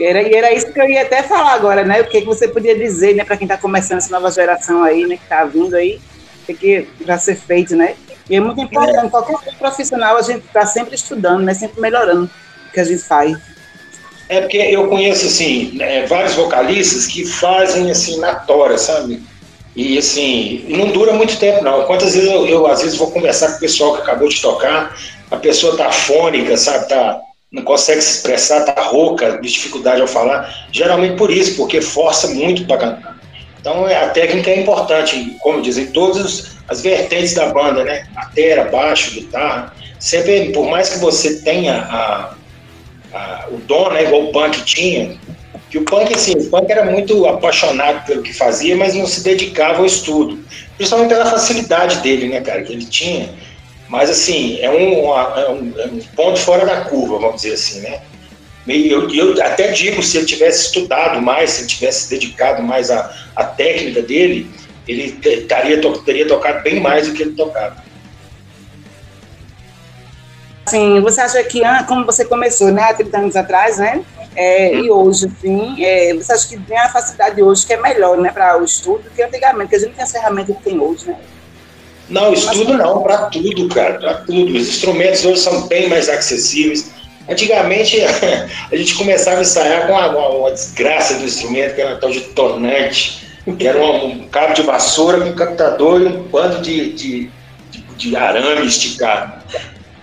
Era, 0.00 0.22
e 0.22 0.34
era 0.34 0.52
isso 0.52 0.72
que 0.72 0.80
eu 0.80 0.88
ia 0.88 1.02
até 1.02 1.22
falar 1.22 1.52
agora, 1.52 1.84
né? 1.84 2.00
O 2.00 2.08
que, 2.08 2.20
que 2.20 2.26
você 2.26 2.48
podia 2.48 2.76
dizer, 2.76 3.14
né, 3.14 3.24
para 3.24 3.36
quem 3.36 3.44
está 3.44 3.56
começando 3.56 3.98
essa 3.98 4.10
nova 4.10 4.28
geração 4.32 4.82
aí, 4.82 5.06
né, 5.06 5.16
que 5.16 5.22
está 5.22 5.44
vindo 5.44 5.76
aí, 5.76 6.00
tem 6.44 6.56
que 6.56 6.88
já 7.06 7.16
ser 7.16 7.36
feito, 7.36 7.76
né? 7.76 7.94
E 8.28 8.36
é 8.36 8.40
muito 8.40 8.60
importante, 8.60 9.06
é. 9.06 9.10
qualquer 9.10 9.54
profissional, 9.58 10.16
a 10.16 10.22
gente 10.22 10.44
está 10.44 10.66
sempre 10.66 10.94
estudando, 10.94 11.42
né? 11.42 11.54
Sempre 11.54 11.80
melhorando 11.80 12.30
o 12.68 12.72
que 12.72 12.80
a 12.80 12.84
gente 12.84 13.02
faz. 13.02 13.36
É 14.28 14.40
porque 14.40 14.58
eu 14.58 14.88
conheço, 14.88 15.26
assim, 15.26 15.72
né, 15.74 16.06
vários 16.06 16.34
vocalistas 16.34 17.06
que 17.06 17.24
fazem, 17.24 17.90
assim, 17.90 18.18
na 18.18 18.34
tora, 18.34 18.76
sabe? 18.76 19.22
E, 19.74 19.96
assim, 19.96 20.66
não 20.68 20.88
dura 20.88 21.14
muito 21.14 21.38
tempo, 21.38 21.64
não. 21.64 21.84
Quantas 21.84 22.14
vezes 22.14 22.30
eu, 22.30 22.46
eu 22.46 22.66
às 22.66 22.82
vezes, 22.82 22.98
vou 22.98 23.10
conversar 23.10 23.52
com 23.52 23.56
o 23.56 23.60
pessoal 23.60 23.94
que 23.94 24.02
acabou 24.02 24.28
de 24.28 24.40
tocar, 24.42 24.94
a 25.30 25.36
pessoa 25.36 25.76
tá 25.76 25.90
fônica, 25.90 26.56
sabe? 26.56 26.88
Tá 26.88 27.20
não 27.50 27.62
consegue 27.62 28.02
se 28.02 28.16
expressar, 28.16 28.64
tá 28.64 28.82
rouca, 28.82 29.38
de 29.40 29.48
dificuldade 29.48 30.00
ao 30.00 30.06
falar, 30.06 30.68
geralmente 30.70 31.16
por 31.16 31.30
isso, 31.30 31.56
porque 31.56 31.80
força 31.80 32.28
muito 32.28 32.66
para 32.66 32.76
cantar. 32.76 33.17
Então 33.60 33.86
a 33.86 34.08
técnica 34.08 34.50
é 34.50 34.60
importante, 34.60 35.36
como 35.40 35.62
dizem, 35.62 35.86
todas 35.86 36.58
as 36.68 36.80
vertentes 36.80 37.34
da 37.34 37.46
banda, 37.46 37.84
né? 37.84 38.06
Batera, 38.14 38.64
baixo, 38.64 39.12
guitarra, 39.12 39.74
sempre, 39.98 40.52
por 40.52 40.68
mais 40.68 40.90
que 40.90 40.98
você 40.98 41.40
tenha 41.40 41.76
a, 41.76 42.34
a, 43.12 43.46
o 43.50 43.56
dom, 43.58 43.90
né, 43.90 44.04
igual 44.04 44.24
o 44.24 44.32
punk 44.32 44.62
tinha, 44.64 45.18
que 45.70 45.78
o 45.78 45.84
punk, 45.84 46.14
assim, 46.14 46.32
o 46.34 46.50
punk 46.50 46.70
era 46.70 46.84
muito 46.84 47.26
apaixonado 47.26 48.06
pelo 48.06 48.22
que 48.22 48.32
fazia, 48.32 48.76
mas 48.76 48.94
não 48.94 49.06
se 49.06 49.22
dedicava 49.22 49.78
ao 49.78 49.86
estudo, 49.86 50.38
principalmente 50.76 51.10
pela 51.10 51.26
facilidade 51.26 51.96
dele, 51.96 52.28
né, 52.28 52.40
cara, 52.40 52.62
que 52.62 52.72
ele 52.72 52.84
tinha 52.84 53.28
mas, 53.88 54.10
assim, 54.10 54.58
é 54.60 54.70
um, 54.70 55.14
é 55.14 55.50
um, 55.50 55.80
é 55.80 55.86
um 55.86 55.98
ponto 56.14 56.38
fora 56.38 56.66
da 56.66 56.82
curva, 56.82 57.18
vamos 57.18 57.42
dizer 57.42 57.54
assim, 57.54 57.80
né? 57.80 58.00
Eu, 58.68 59.08
eu 59.10 59.42
até 59.42 59.68
digo, 59.68 60.02
se 60.02 60.18
ele 60.18 60.26
tivesse 60.26 60.66
estudado 60.66 61.22
mais, 61.22 61.50
se 61.50 61.60
ele 61.62 61.68
tivesse 61.68 62.10
dedicado 62.10 62.62
mais 62.62 62.90
à, 62.90 63.10
à 63.34 63.44
técnica 63.44 64.02
dele, 64.02 64.50
ele 64.86 65.12
teria, 65.12 65.80
teria 66.04 66.28
tocado 66.28 66.62
bem 66.62 66.78
mais 66.78 67.08
do 67.08 67.14
que 67.14 67.22
ele 67.22 67.32
tocava. 67.32 67.82
Assim, 70.66 71.00
você 71.00 71.20
acha 71.22 71.42
que, 71.44 71.62
como 71.86 72.04
você 72.04 72.26
começou, 72.26 72.70
né, 72.70 72.82
há 72.82 72.94
30 72.94 73.18
anos 73.18 73.36
atrás, 73.36 73.78
né, 73.78 74.04
é, 74.36 74.74
e 74.74 74.90
hoje, 74.90 75.26
assim, 75.26 75.82
é, 75.82 76.12
você 76.12 76.30
acha 76.30 76.46
que 76.46 76.58
tem 76.58 76.76
a 76.76 76.90
facilidade 76.90 77.42
hoje 77.42 77.66
que 77.66 77.72
é 77.72 77.80
melhor, 77.80 78.18
né, 78.18 78.30
para 78.30 78.60
o 78.60 78.64
estudo 78.64 79.04
que 79.16 79.22
antigamente, 79.22 79.70
que 79.70 79.76
a 79.76 79.78
gente 79.78 79.94
tem 79.94 80.04
as 80.04 80.12
ferramentas 80.12 80.54
que 80.56 80.62
tem 80.62 80.78
hoje, 80.78 81.06
né? 81.06 81.16
Não, 82.08 82.32
estudo 82.32 82.74
não, 82.74 83.02
para 83.02 83.26
tudo, 83.26 83.68
cara, 83.68 83.98
para 83.98 84.14
tudo. 84.14 84.56
Os 84.56 84.68
instrumentos 84.68 85.24
hoje 85.24 85.40
são 85.40 85.66
bem 85.66 85.90
mais 85.90 86.08
acessíveis. 86.08 86.90
Antigamente 87.28 88.00
a 88.72 88.76
gente 88.76 88.94
começava 88.94 89.38
a 89.38 89.42
ensaiar 89.42 89.86
com 89.86 89.92
uma, 89.92 90.28
uma, 90.28 90.50
desgraça 90.50 91.14
do 91.14 91.24
instrumento, 91.24 91.74
que 91.74 91.80
era 91.80 91.96
tal 91.96 92.10
de 92.10 92.20
tornante, 92.20 93.26
que 93.58 93.66
era 93.66 93.78
um, 93.78 94.06
um, 94.06 94.28
cabo 94.28 94.54
de 94.54 94.62
vassoura 94.62 95.20
com 95.20 95.30
um 95.30 95.34
captador 95.34 96.00
e 96.00 96.06
um 96.06 96.22
bando 96.22 96.62
de, 96.62 96.92
de, 96.92 97.30
de, 97.70 97.80
de 97.96 98.16
arame 98.16 98.66
esticado. 98.66 99.42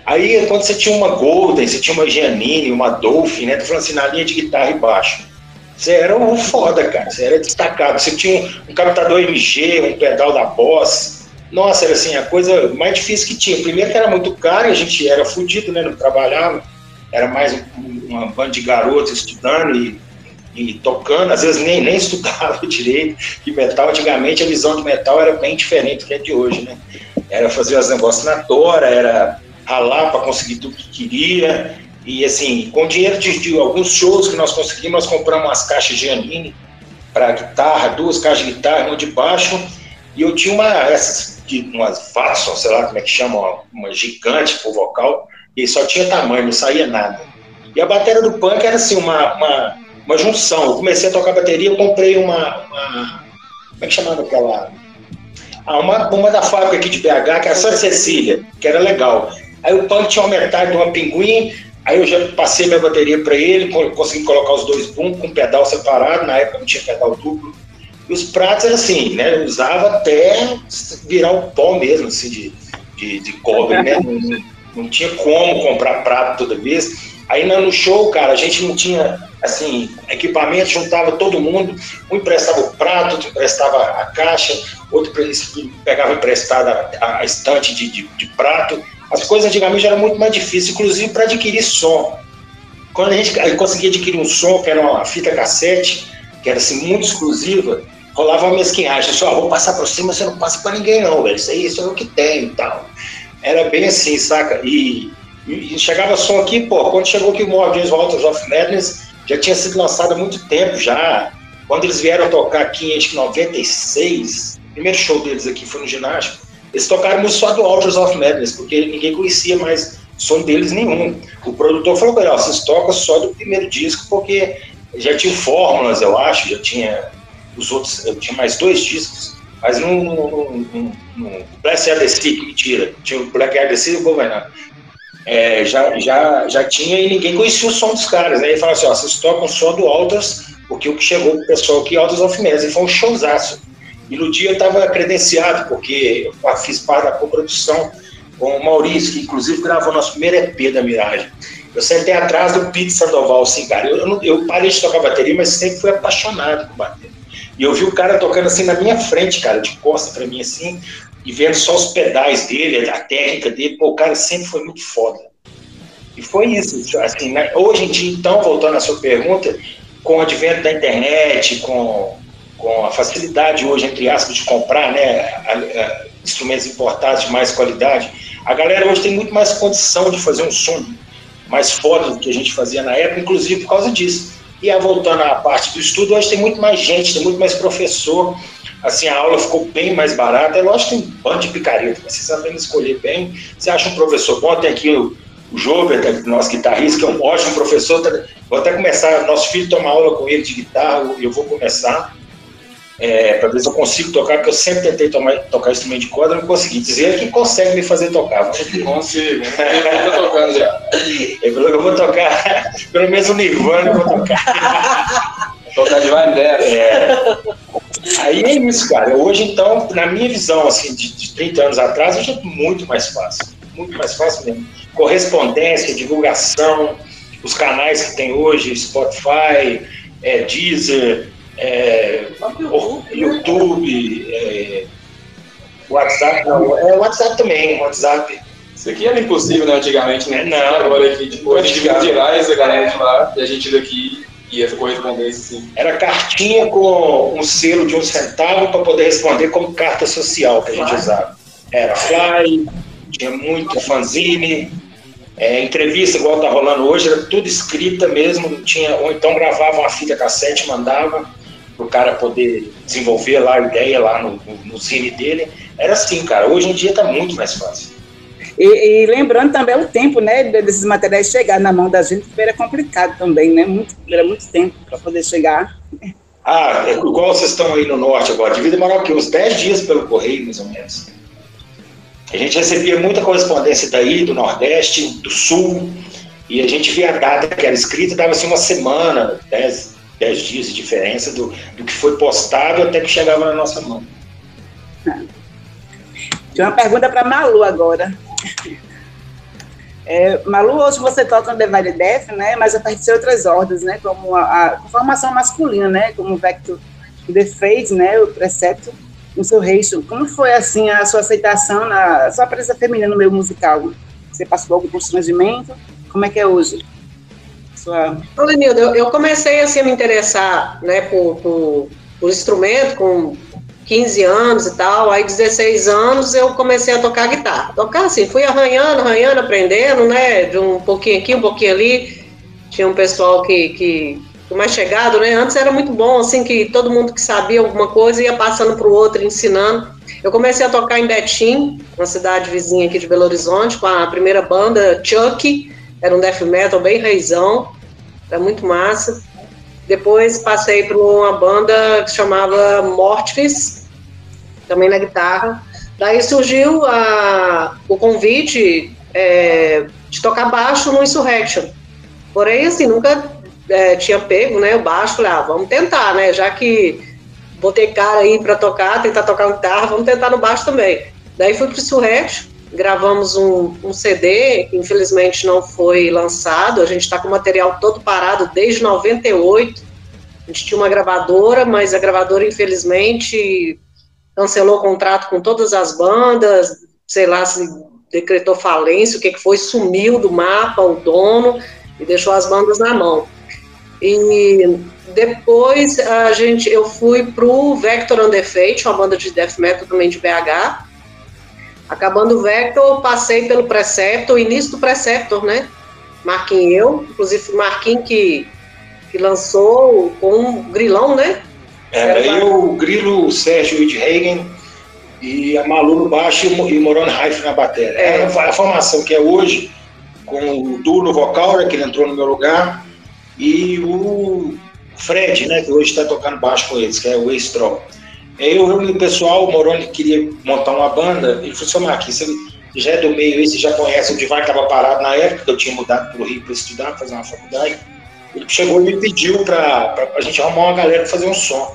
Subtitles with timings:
[0.06, 3.56] Aí, quando você tinha uma Golden, você tinha uma Giannini, uma Dolphin, né?
[3.56, 5.26] Tô falando assim, na linha de guitarra e baixo.
[5.76, 7.10] Você era um foda, cara.
[7.10, 8.00] Você era destacado.
[8.00, 12.74] Você tinha um, um captador MG, um pedal da Boss, nossa, era assim, a coisa
[12.74, 13.62] mais difícil que tinha.
[13.62, 15.82] Primeiro que era muito caro, a gente era fudido, né?
[15.82, 16.64] Não trabalhava.
[17.16, 20.02] Era mais um, uma banda de garotos estudando e,
[20.54, 23.16] e, tocando, às vezes nem, nem estudava direito.
[23.48, 26.64] E metal, antigamente a visão de metal era bem diferente do que é de hoje,
[26.64, 26.78] né?
[27.30, 31.80] Era fazer os negócios na tora, era ralar para conseguir tudo que queria.
[32.06, 35.98] E assim, com dinheiro de, de, alguns shows que nós conseguimos, nós compramos umas caixas
[35.98, 36.54] de Anine
[37.14, 39.58] para guitarra, duas caixas de guitarra, uma de baixo.
[40.18, 43.94] E eu tinha uma, essas de umas Watson, sei lá como é que chama, uma,
[43.94, 47.22] gigante pro vocal, e só tinha tamanho, não saía nada.
[47.76, 50.64] E a bateria do punk era assim, uma, uma, uma junção.
[50.64, 53.26] Eu comecei a tocar bateria, eu comprei uma, uma
[53.72, 54.72] como é que chamava aquela?
[55.66, 59.30] Ah, uma, uma da fábrica aqui de BH, que era Santa Cecília, que era legal.
[59.64, 63.22] Aí o punk tinha uma metade de uma pinguim, aí eu já passei minha bateria
[63.24, 67.16] para ele, consegui colocar os dois boom com pedal separado, na época não tinha pedal
[67.16, 67.54] duplo.
[68.08, 69.36] E os pratos era assim, né?
[69.36, 70.58] Eu usava até
[71.08, 72.54] virar o pó mesmo, assim, de,
[72.96, 73.98] de, de cobre, né?
[74.76, 77.16] Não, tinha como comprar prato toda vez.
[77.28, 81.76] Aí no show, cara, a gente não tinha, assim, equipamento, juntava todo mundo,
[82.12, 84.54] um emprestava o prato, outro emprestava a caixa,
[84.92, 85.12] outro
[85.84, 88.82] pegava emprestada a, estante de, de, de prato.
[89.12, 92.20] As coisas antigamente eram muito mais difíceis, inclusive para adquirir som.
[92.94, 96.08] Quando a gente conseguia adquirir um som, que era uma fita cassete,
[96.44, 97.82] que era assim, muito exclusiva,
[98.14, 101.24] rolava uma mesquinhagem, só assim, vou passar por cima, você não passa para ninguém não,
[101.24, 102.90] velho, isso aí isso é o que tem e tal.
[103.46, 104.60] Era bem assim, saca?
[104.64, 105.14] E,
[105.48, 109.56] e, chegava som aqui, pô, quando chegou aqui o Morgan Walters of Madness, já tinha
[109.56, 111.32] sido lançado há muito tempo já.
[111.68, 115.82] Quando eles vieram tocar aqui em acho que 96, o primeiro show deles aqui foi
[115.82, 116.34] no ginásio,
[116.74, 121.16] eles tocaram só do Walters of Madness, porque ninguém conhecia mais som deles nenhum.
[121.46, 124.60] O produtor falou, ó, vocês tocam só do primeiro disco, porque
[124.96, 127.12] já tinha fórmulas, eu acho, já tinha
[127.56, 133.22] os outros, eu tinha mais dois discos, mas no, no, no Black ADC, mentira, tinha
[133.22, 134.52] o Black ADC e o Governor.
[135.26, 138.44] É, já, já, já tinha e ninguém conhecia o som dos caras.
[138.44, 138.58] Aí né?
[138.58, 141.98] falou assim: ó, vocês tocam só do Altas, porque o que chegou pro pessoal aqui,
[141.98, 143.62] Altas of e foi um showzaço.
[144.10, 147.92] E no dia eu estava credenciado, porque eu fiz parte da coprodução
[148.38, 151.28] com o Maurício, que inclusive gravou nosso primeiro EP da Miragem.
[151.74, 153.90] Eu sentei atrás do Pete Sandoval, assim, cara.
[153.90, 157.05] Eu, eu, eu parei de tocar bateria, mas sempre fui apaixonado por bateria.
[157.58, 160.42] E eu vi o cara tocando assim na minha frente, cara, de costa para mim
[160.42, 160.82] assim,
[161.26, 164.84] e vendo só os pedais dele, a técnica dele, pô, o cara sempre foi muito
[164.84, 165.20] foda.
[166.16, 167.52] E foi isso, assim, né?
[167.56, 169.58] hoje em dia, então, voltando à sua pergunta,
[170.04, 172.18] com o advento da internet, com,
[172.58, 177.32] com com a facilidade hoje, entre aspas, de comprar né, a, a, instrumentos importados de
[177.32, 178.12] mais qualidade,
[178.46, 180.84] a galera hoje tem muito mais condição de fazer um som
[181.48, 184.34] mais foda do que a gente fazia na época, inclusive por causa disso.
[184.66, 188.36] E voltando à parte do estudo, hoje tem muito mais gente, tem muito mais professor,
[188.82, 190.58] assim, a aula ficou bem mais barata.
[190.58, 193.90] É lógico que tem um bando de picareta, mas você sabendo escolher bem, você acha
[193.90, 195.16] um professor bom, tem aqui o,
[195.52, 199.88] o Jover, nosso guitarrista, que é um ótimo professor, vou até começar, nosso filho toma
[199.88, 202.16] aula com ele de guitarra, eu vou começar,
[203.00, 206.08] é, para ver se eu consigo tocar, porque eu sempre tentei tomar, tocar instrumento de
[206.08, 206.80] corda, não consegui.
[206.80, 208.46] Dizer que consegue me fazer tocar.
[208.86, 210.82] Consigo, eu tô tocando já.
[211.42, 215.56] Eu vou tocar, pelo menos o Nirvana eu vou tocar.
[215.74, 217.38] tocar de vai é.
[218.20, 219.16] Aí é isso, cara.
[219.16, 223.10] Hoje, então, na minha visão, assim, de, de 30 anos atrás, hoje é muito mais
[223.10, 223.46] fácil.
[223.76, 224.66] Muito mais fácil mesmo.
[224.94, 226.96] Correspondência, divulgação,
[227.44, 229.82] os canais que tem hoje, Spotify,
[230.24, 232.28] é, Deezer, é,
[233.12, 234.86] YouTube, é,
[235.90, 238.40] WhatsApp, não, é WhatsApp também, WhatsApp.
[238.76, 240.44] Isso aqui era impossível, né, antigamente, né?
[240.44, 240.86] Não.
[240.86, 244.64] Agora aqui, tipo, a gente tirar essa galera de lá e a gente daqui e
[244.64, 245.70] essa correspondência, sim.
[245.76, 250.72] Era cartinha com um selo de um centavo para poder responder como carta social que
[250.72, 251.38] a gente usava.
[251.72, 252.68] Era fly,
[253.12, 254.72] tinha muito fanzine,
[255.38, 259.90] é, entrevista igual tá rolando hoje, era tudo escrita mesmo, tinha, ou então gravava uma
[259.90, 261.26] fita cassete, mandava
[261.76, 265.48] para o cara poder desenvolver lá a ideia lá no, no, no cine dele.
[265.78, 266.48] Era assim, cara.
[266.48, 267.96] Hoje em dia está muito mais fácil.
[268.58, 272.54] E, e, lembrando também o tempo, né, desses materiais chegar na mão da gente, era
[272.54, 273.66] complicado também, né?
[273.66, 275.78] Muito, era muito tempo para poder chegar.
[276.44, 279.12] Ah, é igual vocês estão aí no norte agora, devia demorar o quê?
[279.14, 281.08] Uns 10 dias pelo correio, mais ou menos.
[282.32, 285.90] A gente recebia muita correspondência daí, do Nordeste, do Sul,
[286.50, 290.40] e a gente via a data que era escrita, dava assim uma semana, 10, 10
[290.40, 294.04] dias de diferença do, do que foi postado até que chegava na nossa mão.
[296.54, 298.18] Tem uma pergunta para Malu agora.
[300.06, 302.56] É, Malu, hoje você toca no The Valley Def, né?
[302.56, 304.00] Mas a partir de outras ordens, né?
[304.02, 306.14] Como a, a formação masculina, né?
[306.14, 306.80] Como o Vector
[307.32, 308.20] The né?
[308.20, 308.94] O Precepto,
[309.36, 310.04] no seu reino.
[310.08, 313.92] Como foi, assim, a sua aceitação, na sua presença feminina no meio musical?
[314.32, 315.76] Você passou algum constrangimento?
[316.10, 316.86] Como é que é hoje?
[317.86, 318.18] Sua.
[318.38, 323.38] Lenildo, eu, eu comecei assim, a me interessar né, por, por, por instrumento com
[323.86, 327.74] 15 anos e tal, aí 16 anos eu comecei a tocar guitarra.
[327.76, 330.46] Tocar assim, fui arranhando, arranhando, aprendendo, né?
[330.46, 332.26] De um pouquinho aqui, um pouquinho ali.
[332.72, 335.36] Tinha um pessoal que, que, que mais chegado, né?
[335.36, 338.88] Antes era muito bom, assim, que todo mundo que sabia alguma coisa ia passando para
[338.88, 339.94] o outro, ensinando.
[340.24, 344.08] Eu comecei a tocar em Betim, uma cidade vizinha aqui de Belo Horizonte, com a
[344.08, 345.72] primeira banda Chuck,
[346.02, 347.75] era um death metal bem raizão
[348.30, 349.22] era muito massa.
[349.88, 353.86] Depois passei por uma banda que chamava Mortis,
[354.68, 355.64] também na guitarra.
[355.98, 361.66] Daí surgiu a, o convite é, de tocar baixo no Insurrection.
[362.34, 363.32] Porém, assim, nunca
[363.70, 365.18] é, tinha pego né, o baixo.
[365.18, 366.34] Falei, ah, vamos tentar, né?
[366.34, 367.16] Já que
[367.60, 371.06] botei cara aí para tocar, tentar tocar guitarra, vamos tentar no baixo também.
[371.38, 377.20] Daí fui pro Insurrection, gravamos um, um, CD, infelizmente não foi lançado, a gente está
[377.20, 379.84] com o material todo parado desde 98.
[380.44, 383.80] A gente tinha uma gravadora, mas a gravadora, infelizmente,
[384.36, 386.72] cancelou o contrato com todas as bandas,
[387.08, 387.68] sei lá se
[388.12, 391.60] decretou falência, o que, que foi, sumiu do mapa o dono
[392.00, 393.28] e deixou as bandas na mão.
[394.02, 394.78] E
[395.14, 400.10] depois a gente, eu fui pro Vector Under Fate, uma banda de death metal também
[400.10, 400.86] de BH,
[401.88, 405.68] Acabando o Vector, passei pelo Preceptor, início do Preceptor, né?
[406.24, 408.48] Marquinhos eu, inclusive Marquinhos que,
[409.12, 411.44] que lançou com um grilão, né?
[411.92, 414.46] É, eu, o Grilo, o Sérgio Widhagen
[415.22, 417.98] e a Malu no baixo e o Morone Raif na bateria.
[417.98, 418.22] É.
[418.22, 418.26] é.
[418.26, 419.72] a formação que é hoje,
[420.26, 422.86] com o Du no vocal, né, que ele entrou no meu lugar,
[423.38, 424.58] e o
[424.98, 427.82] Fred, né, que hoje está tocando baixo com eles, que é o ex-Troll.
[428.38, 432.82] Eu reuni o pessoal, o Moroni queria montar uma banda, ele falou assim, Marquinhos, você
[432.82, 435.74] já é do meio você já conhece, o Divine estava parado na época, eu tinha
[435.74, 437.78] mudado para o Rio para estudar, fazer uma faculdade.
[438.36, 441.74] Ele chegou e me pediu para a gente arrumar uma galera para fazer um som.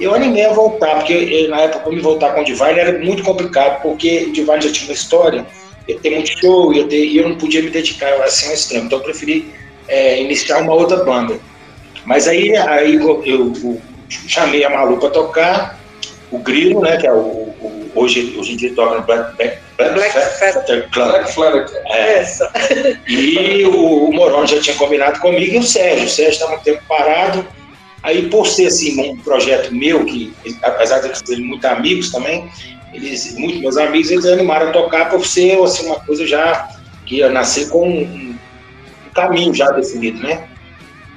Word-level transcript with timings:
Eu 0.00 0.12
animei 0.14 0.44
a 0.44 0.52
voltar, 0.52 0.96
porque 0.96 1.12
ele, 1.12 1.48
na 1.48 1.60
época, 1.60 1.80
para 1.80 1.92
me 1.92 2.00
voltar 2.00 2.34
com 2.34 2.40
o 2.40 2.44
Divine 2.44 2.78
era 2.80 2.98
muito 2.98 3.22
complicado, 3.22 3.80
porque 3.82 4.24
o 4.28 4.32
Divine 4.32 4.60
já 4.60 4.72
tinha 4.72 4.86
uma 4.86 4.94
história, 4.94 5.46
ia 5.86 5.98
ter 6.00 6.10
muito 6.10 6.40
show, 6.40 6.72
ia 6.72 6.84
ter, 6.88 7.04
e 7.04 7.18
eu 7.18 7.28
não 7.28 7.36
podia 7.36 7.62
me 7.62 7.70
dedicar 7.70 8.12
assim 8.22 8.48
ao 8.48 8.54
extremo, 8.54 8.86
então 8.86 8.98
eu 8.98 9.04
preferi 9.04 9.52
é, 9.86 10.20
iniciar 10.20 10.58
uma 10.58 10.74
outra 10.74 11.04
banda. 11.04 11.38
Mas 12.04 12.26
aí, 12.26 12.56
aí 12.56 12.94
eu, 12.94 13.22
eu, 13.24 13.52
eu 13.62 13.80
chamei 14.26 14.64
a 14.64 14.70
Malu 14.70 14.98
para 14.98 15.10
tocar, 15.10 15.79
o 16.30 16.38
Grilo, 16.38 16.80
né, 16.80 16.96
que 16.96 17.06
é 17.06 17.12
o, 17.12 17.16
o 17.16 17.90
hoje, 17.94 18.36
hoje 18.38 18.52
em 18.52 18.56
dia 18.56 18.74
toca 18.74 18.96
no 18.96 19.02
Black, 19.02 19.36
Black, 19.36 19.58
Black, 19.76 19.94
Black 19.94 20.12
Feather 20.38 20.88
Black 20.92 21.32
Feather. 21.32 21.82
É. 21.86 22.24
E 23.08 23.64
o, 23.64 24.08
o 24.08 24.12
Moroni 24.12 24.46
já 24.46 24.60
tinha 24.60 24.76
combinado 24.76 25.18
comigo 25.20 25.54
e 25.54 25.58
o 25.58 25.62
Sérgio. 25.62 26.06
O 26.06 26.08
Sérgio 26.08 26.32
estava 26.32 26.54
um 26.54 26.60
tempo 26.60 26.82
parado 26.88 27.44
Aí, 28.02 28.28
por 28.30 28.46
ser 28.46 28.66
assim, 28.66 28.98
um 29.10 29.16
projeto 29.18 29.74
meu, 29.74 30.04
que 30.04 30.32
apesar 30.62 31.00
de 31.00 31.08
eles 31.08 31.22
serem 31.24 31.44
muito 31.44 31.64
amigos 31.66 32.10
também, 32.10 32.48
eles, 32.94 33.36
muito 33.36 33.60
meus 33.60 33.76
amigos, 33.76 34.10
eles 34.10 34.24
animaram 34.24 34.70
a 34.70 34.72
tocar 34.72 35.10
por 35.10 35.26
ser 35.26 35.60
assim, 35.62 35.86
uma 35.86 36.00
coisa 36.00 36.26
já 36.26 36.68
que 37.04 37.16
ia 37.16 37.28
nascer 37.28 37.68
com 37.68 37.86
um, 37.86 38.02
um 38.02 39.10
caminho 39.14 39.52
já 39.52 39.70
definido, 39.72 40.18
né? 40.22 40.48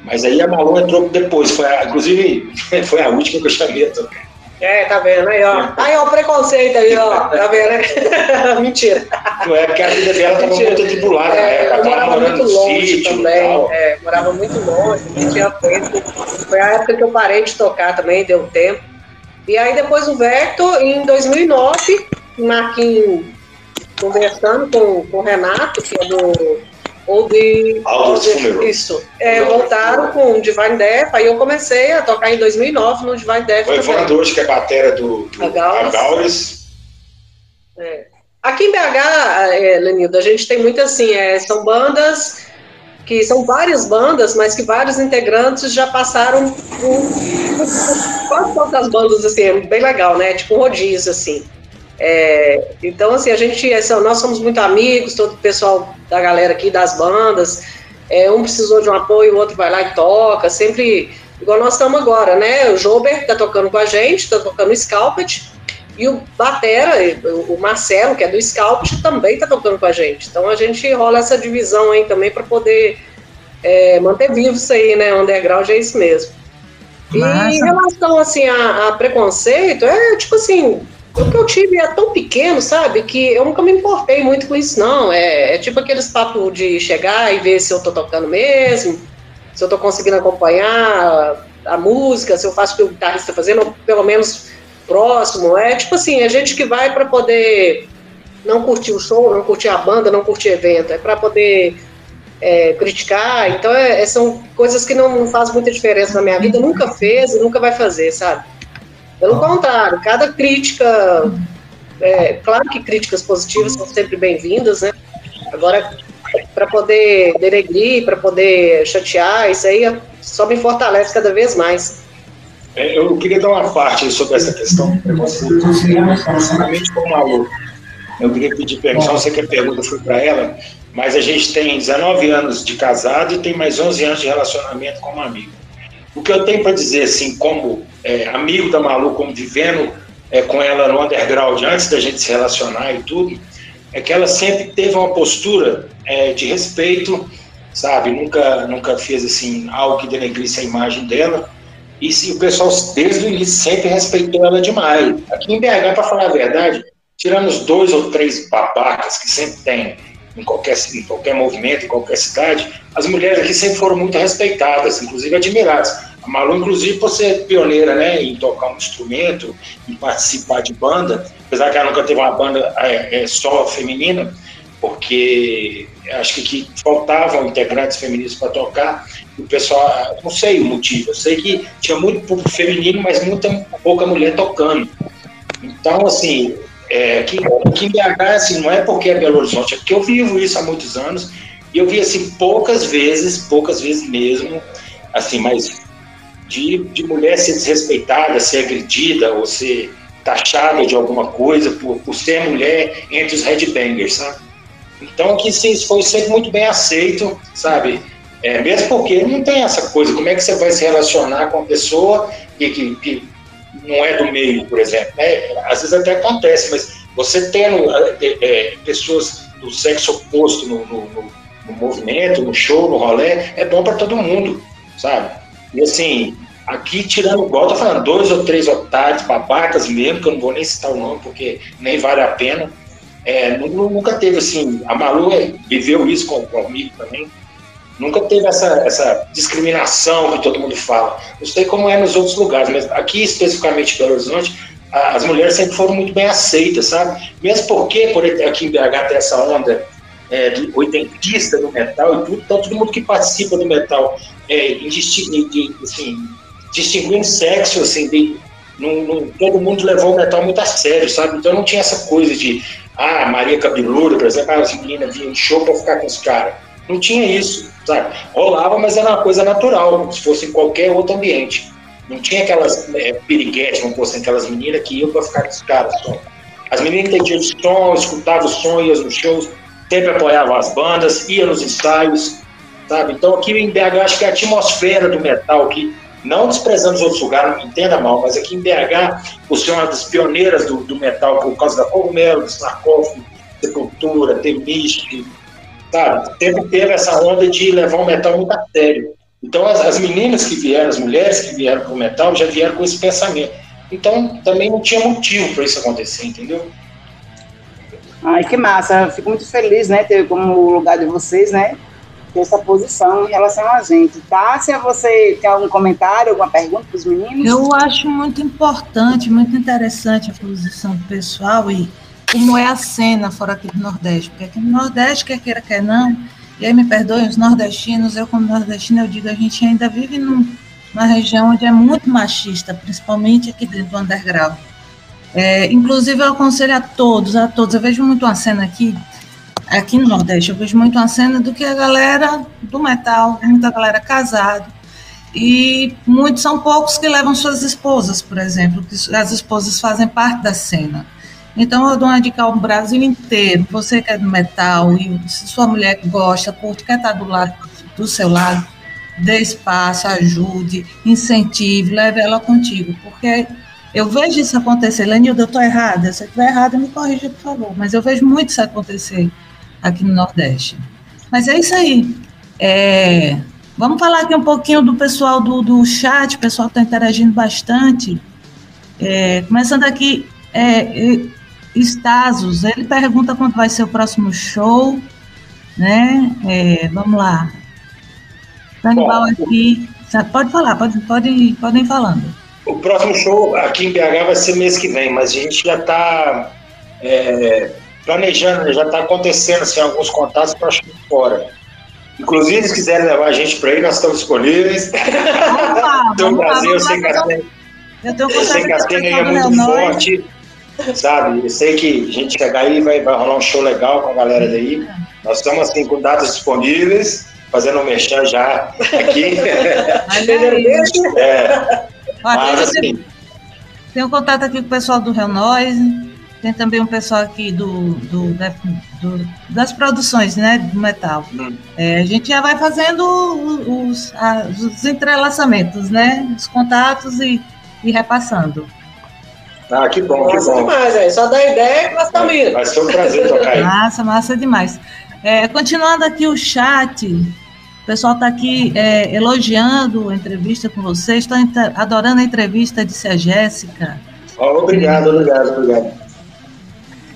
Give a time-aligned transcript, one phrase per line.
[0.03, 2.51] Mas aí a Malu entrou depois, foi a, inclusive
[2.83, 4.32] foi a última que eu chamei a tocar.
[4.61, 5.69] É, tá vendo aí, ó.
[5.77, 7.27] Aí, ó, o preconceito aí, ó.
[7.27, 8.55] Tá vendo, né?
[8.61, 9.05] Mentira.
[9.45, 11.79] Não é porque a vida dela estava muito atribulada, é, né?
[11.79, 16.01] Eu morava muito longe também, é, morava muito longe, não tinha tempo.
[16.47, 18.81] Foi a época que eu parei de tocar também, deu tempo.
[19.47, 23.25] E aí depois o Verto, em 2009, o Marquinhos
[23.99, 26.72] conversando com, com o Renato, que é do
[27.07, 27.81] ou de.
[28.67, 29.03] Isso.
[29.19, 33.43] É, voltaram com o Divine Death, aí eu comecei a tocar em 2009 no Divine
[33.43, 33.67] Death.
[33.67, 36.63] O Evandro hoje, que é batera do, do Agaules.
[37.77, 38.05] É.
[38.41, 38.77] Aqui em BH,
[39.53, 42.43] é, Lenildo, a gente tem muito assim, é, são bandas
[43.05, 49.25] que são várias bandas, mas que vários integrantes já passaram por quase todas as bandas,
[49.25, 50.33] assim, é bem legal, né?
[50.33, 51.45] Tipo um rodízio, assim.
[51.99, 53.69] É, então, assim, a gente,
[54.01, 57.63] nós somos muito amigos, todo o pessoal da galera aqui, das bandas,
[58.09, 61.73] é, um precisou de um apoio, o outro vai lá e toca, sempre, igual nós
[61.73, 62.69] estamos agora, né?
[62.71, 65.51] O Jober tá tocando com a gente, tá tocando Scalpet,
[65.97, 66.95] e o Batera,
[67.47, 70.27] o Marcelo, que é do Scalpet, também tá tocando com a gente.
[70.27, 72.97] Então a gente rola essa divisão aí também para poder
[73.63, 75.13] é, manter vivo isso aí, né?
[75.13, 76.33] O underground é isso mesmo.
[77.11, 77.51] Massa.
[77.51, 80.81] E em relação, assim, a, a preconceito, é tipo assim,
[81.15, 83.03] o que eu tive é tão pequeno, sabe?
[83.03, 85.11] Que eu nunca me importei muito com isso, não.
[85.11, 88.99] É, é tipo aqueles papos de chegar e ver se eu tô tocando mesmo,
[89.53, 93.33] se eu tô conseguindo acompanhar a música, se eu faço o que o guitarrista está
[93.33, 94.47] fazendo, ou pelo menos
[94.87, 95.57] próximo.
[95.57, 97.87] É tipo assim, é gente que vai para poder
[98.43, 101.75] não curtir o show, não curtir a banda, não curtir evento, é para poder
[102.41, 103.51] é, criticar.
[103.51, 106.89] Então, é, é, são coisas que não, não fazem muita diferença na minha vida, nunca
[106.89, 108.43] fez e nunca vai fazer, sabe?
[109.23, 111.31] Pelo contrário, cada crítica,
[112.01, 114.91] é, claro que críticas positivas são sempre bem-vindas, né?
[115.53, 115.97] Agora,
[116.53, 122.03] para poder denegrir, para poder chatear, isso aí só me fortalece cada vez mais.
[122.75, 125.01] É, eu queria dar uma parte sobre essa questão
[126.93, 127.47] com o.
[128.19, 130.57] Eu queria pedir permissão, sei que a pergunta foi para ela,
[130.93, 134.99] mas a gente tem 19 anos de casado e tem mais 11 anos de relacionamento
[134.99, 135.62] como amigo.
[136.15, 139.91] O que eu tenho para dizer, assim, como é, amigo da Malu, como vivendo
[140.29, 143.39] é, com ela no underground antes da gente se relacionar e tudo,
[143.91, 147.29] é que ela sempre teve uma postura é, de respeito,
[147.73, 148.11] sabe?
[148.11, 151.49] Nunca, nunca fez assim algo que denegrisse a imagem dela.
[152.01, 155.15] E se o pessoal desde o início sempre respeitou ela demais.
[155.31, 156.83] Aqui em BH, para falar a verdade,
[157.17, 159.95] tirando os dois ou três babacas que sempre tem
[160.35, 165.01] em qualquer, em qualquer movimento, em qualquer cidade, as mulheres aqui sempre foram muito respeitadas,
[165.01, 166.13] inclusive admiradas.
[166.21, 169.55] A Malu, inclusive, por ser pioneira né, em tocar um instrumento,
[169.87, 174.33] em participar de banda, apesar que ela nunca teve uma banda é, é, só feminina,
[174.79, 179.05] porque acho que, que faltavam integrantes femininos para tocar,
[179.37, 183.49] o pessoal, não sei o motivo, eu sei que tinha muito público feminino, mas muita
[183.83, 184.87] pouca mulher tocando.
[185.61, 186.55] Então, assim,
[186.89, 190.03] é, aqui, aqui em BH, assim, não é porque é Belo Horizonte, é porque eu
[190.03, 191.31] vivo isso há muitos anos,
[191.73, 194.61] e eu vi, assim, poucas vezes, poucas vezes mesmo,
[195.13, 195.81] assim, mas
[196.47, 199.93] de, de mulher ser desrespeitada, ser agredida ou ser
[200.23, 204.37] taxada de alguma coisa por, por ser mulher entre os headbangers, sabe?
[205.01, 207.99] Então, que sim, foi sempre muito bem aceito, sabe?
[208.41, 211.59] É, mesmo porque não tem essa coisa, como é que você vai se relacionar com
[211.59, 213.32] uma pessoa que, que, que
[213.81, 215.13] não é do meio, por exemplo?
[215.17, 215.47] Né?
[215.65, 217.89] Às vezes até acontece, mas você tendo
[218.21, 221.01] é, pessoas do sexo oposto no, no,
[221.67, 224.61] no, movimento, no show, no rolê, é bom para todo mundo,
[224.97, 225.31] sabe?
[225.73, 230.33] E assim, aqui tirando igual, tô falando, dois ou três otários, babacas mesmo, que eu
[230.33, 232.71] não vou nem citar o nome, porque nem vale a pena.
[233.25, 237.29] É, nunca teve assim, a Malu é, viveu isso com, comigo também.
[238.03, 241.19] Nunca teve essa, essa discriminação que todo mundo fala.
[241.39, 244.53] Não sei como é nos outros lugares, mas aqui especificamente Belo Horizonte,
[244.91, 247.31] as mulheres sempre foram muito bem aceitas, sabe?
[247.41, 249.85] Mesmo porque por aqui em BH tem essa onda
[250.29, 254.77] é, de oitentista do metal e tudo, então todo mundo que participa do metal é,
[255.81, 256.17] assim,
[256.73, 258.37] distinguindo sexo, assim, de,
[259.39, 261.37] todo mundo levou o metal muito a sério, sabe?
[261.37, 262.63] Então não tinha essa coisa de,
[262.97, 266.17] ah, Maria Cabeluda, por exemplo, ah, as meninas vinham em show para ficar com os
[266.17, 266.53] caras.
[266.89, 268.13] Não tinha isso, sabe?
[268.33, 271.71] Rolava, mas era uma coisa natural, como se fosse em qualquer outro ambiente.
[272.09, 275.49] Não tinha aquelas é, piriguetes, vamos pôr assim, aquelas meninas que iam para ficar com
[275.49, 275.93] os caras.
[276.01, 276.17] Só.
[276.71, 279.49] As meninas entendiam o som, escutavam o som, iam nos shows,
[279.89, 282.39] sempre apoiavam as bandas, iam nos ensaios,
[282.89, 283.13] sabe?
[283.13, 287.21] Então aqui em BH acho que a atmosfera do metal aqui Não desprezando os outros
[287.21, 290.95] lugares, não entenda mal, mas aqui em BH, por ser uma das pioneiras do, do
[290.95, 293.21] metal, por causa da Cogumelo, do Snarkoff,
[293.61, 295.25] Sepultura, Temiste,
[295.93, 296.37] sabe?
[296.39, 299.13] Teve, teve essa onda de levar o metal muito a sério.
[299.41, 302.75] Então, as, as meninas que vieram, as mulheres que vieram para o metal, já vieram
[302.75, 303.53] com esse pensamento.
[303.91, 306.71] Então, também não tinha motivo para isso acontecer, entendeu?
[308.23, 309.11] Ai, que massa.
[309.11, 311.77] Fico muito feliz, né, ter como lugar de vocês, né,
[312.33, 314.19] ter essa posição em relação a gente.
[314.21, 317.45] Tássia, você tem algum comentário, alguma pergunta para os meninos?
[317.45, 321.87] Eu acho muito importante, muito interessante a posição do pessoal e
[322.33, 325.83] como é a cena fora aqui do Nordeste, porque aqui no Nordeste, quer queira, quer
[325.83, 326.17] não,
[326.59, 330.17] e aí me perdoem os nordestinos, eu como nordestina, eu digo, a gente ainda vive
[330.17, 330.47] num,
[330.93, 334.55] numa região onde é muito machista, principalmente aqui dentro do underground.
[335.35, 337.75] É, inclusive, eu aconselho a todos, a todos.
[337.75, 338.95] Eu vejo muito uma cena aqui,
[339.67, 343.69] aqui no Nordeste, eu vejo muito uma cena do que a galera do metal, muita
[343.69, 344.65] galera casada.
[345.35, 350.41] E muitos são poucos que levam suas esposas, por exemplo, que as esposas fazem parte
[350.41, 351.05] da cena.
[351.55, 353.67] Então, eu dou uma dica ao Brasil inteiro.
[353.69, 357.53] Você que é do metal, e se sua mulher gosta, curte, quer estar do lado
[357.95, 358.65] do seu lado,
[359.19, 363.45] dê espaço, ajude, incentive, leve ela contigo, porque
[363.93, 365.05] eu vejo isso acontecer.
[365.05, 366.11] Lenilda, eu estou errada.
[366.11, 367.73] Se eu estiver errada, me corrija, por favor.
[367.77, 369.31] Mas eu vejo muito isso acontecer
[369.81, 370.77] aqui no Nordeste.
[371.31, 372.15] Mas é isso aí.
[372.59, 373.39] É,
[373.77, 378.19] vamos falar aqui um pouquinho do pessoal do, do chat, o pessoal está interagindo bastante.
[378.99, 381.27] É, começando aqui, é,
[381.75, 384.99] Stasos, ele pergunta quando vai ser o próximo show,
[385.77, 386.31] né?
[386.47, 387.51] É, vamos lá.
[388.81, 389.89] Canibal aqui.
[390.31, 392.23] Pode falar, pode, pode, podem falando.
[392.65, 395.75] O próximo show aqui em BH vai ser mês que vem, mas a gente já
[395.75, 396.51] está
[397.01, 397.71] é,
[398.05, 401.47] planejando, já está acontecendo assim, alguns contatos para show fora.
[402.19, 404.91] Inclusive, se quiserem levar a gente para aí, nós estamos disponíveis.
[406.13, 407.43] Então, Brasil, eu sei que a cena,
[408.03, 410.23] eu sei que a cena é muito forte,
[410.95, 411.41] sabe?
[411.43, 414.13] Eu sei que a gente chegar aí vai, vai rolar um show legal com a
[414.13, 414.87] galera daí.
[415.23, 419.37] Nós estamos assim com datas disponíveis, fazendo um mexer já aqui.
[421.17, 421.87] é.
[422.23, 423.03] Mas, assim,
[423.93, 427.51] tem um contato aqui com o pessoal do Real Noise, tem também um pessoal aqui
[427.51, 428.33] do, do,
[429.01, 431.25] do das produções né, do metal.
[431.33, 431.55] Hum.
[431.77, 434.13] É, a gente já vai fazendo os,
[434.49, 436.27] os entrelaçamentos, né?
[436.35, 437.41] Os contatos e,
[437.83, 438.67] e repassando.
[439.73, 440.57] Ah, que bom, que massa bom.
[440.57, 441.09] demais, é.
[441.09, 442.53] Só dá ideia nós estamos indo.
[442.53, 443.63] Vai ser um prazer tocar aí.
[443.63, 444.79] Massa, massa demais.
[445.23, 451.23] É, continuando aqui o chat, o pessoal está aqui é, elogiando a entrevista com vocês,
[451.23, 451.37] estão
[451.75, 453.99] adorando a entrevista, disse a Jéssica.
[454.37, 456.03] Oh, obrigado, obrigado, obrigado.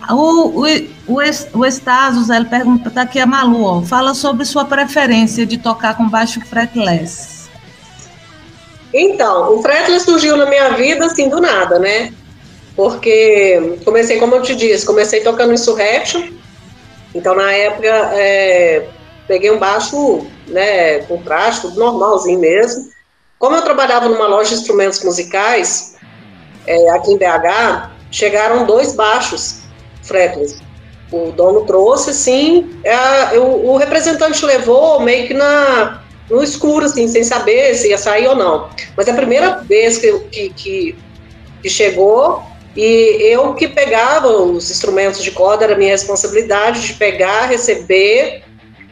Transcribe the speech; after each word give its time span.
O, 0.10 0.64
o, 0.64 0.66
o, 0.66 1.60
o 1.60 1.66
Estasos, 1.66 2.30
ele 2.30 2.46
pergunta, 2.46 2.88
está 2.88 3.02
aqui 3.02 3.20
a 3.20 3.26
Malu, 3.26 3.64
ó, 3.64 3.82
fala 3.82 4.14
sobre 4.14 4.46
sua 4.46 4.64
preferência 4.64 5.46
de 5.46 5.58
tocar 5.58 5.96
com 5.98 6.08
baixo 6.08 6.40
fretless. 6.42 7.50
Então, 8.94 9.58
o 9.58 9.62
fretless 9.62 10.06
surgiu 10.06 10.38
na 10.38 10.46
minha 10.46 10.70
vida, 10.72 11.06
assim, 11.06 11.30
do 11.30 11.42
nada, 11.42 11.78
né? 11.78 12.14
Porque 12.78 13.80
comecei, 13.84 14.20
como 14.20 14.36
eu 14.36 14.44
te 14.44 14.56
disse, 14.56 14.86
comecei 14.86 15.22
tocando 15.22 15.52
Insurrection, 15.52 16.30
então 17.16 17.36
na 17.36 17.52
época 17.52 17.88
é, 18.14 18.88
peguei 19.28 19.50
um 19.50 19.58
baixo, 19.58 20.28
né, 20.48 21.00
com 21.00 21.22
traste, 21.24 21.68
normalzinho 21.76 22.40
mesmo. 22.40 22.88
Como 23.40 23.56
eu 23.56 23.64
trabalhava 23.64 24.08
numa 24.08 24.28
loja 24.28 24.52
de 24.52 24.58
instrumentos 24.58 25.04
musicais, 25.04 25.96
é, 26.68 26.90
aqui 26.92 27.14
em 27.14 27.18
BH, 27.18 27.90
chegaram 28.12 28.68
dois 28.68 28.94
baixos 28.94 29.62
fretless. 30.04 30.60
O 31.12 31.32
dono 31.32 31.66
trouxe, 31.66 32.12
assim, 32.12 32.80
é, 32.84 33.40
o, 33.40 33.72
o, 33.72 33.78
representante 33.78 34.46
levou 34.46 35.00
meio 35.00 35.28
que 35.28 35.34
na, 35.34 36.04
no 36.30 36.44
escuro, 36.44 36.86
assim, 36.86 37.08
sem 37.08 37.24
saber 37.24 37.74
se 37.74 37.90
ia 37.90 37.98
sair 37.98 38.28
ou 38.28 38.36
não. 38.36 38.70
Mas 38.96 39.08
a 39.08 39.14
primeira 39.14 39.62
vez 39.62 39.98
que, 39.98 40.20
que, 40.32 40.50
que, 40.50 40.98
que 41.64 41.70
chegou, 41.70 42.44
e 42.78 43.34
eu 43.34 43.56
que 43.56 43.68
pegava 43.68 44.28
os 44.28 44.70
instrumentos 44.70 45.24
de 45.24 45.32
corda, 45.32 45.66
era 45.66 45.76
minha 45.76 45.90
responsabilidade 45.90 46.86
de 46.86 46.94
pegar, 46.94 47.48
receber 47.48 48.44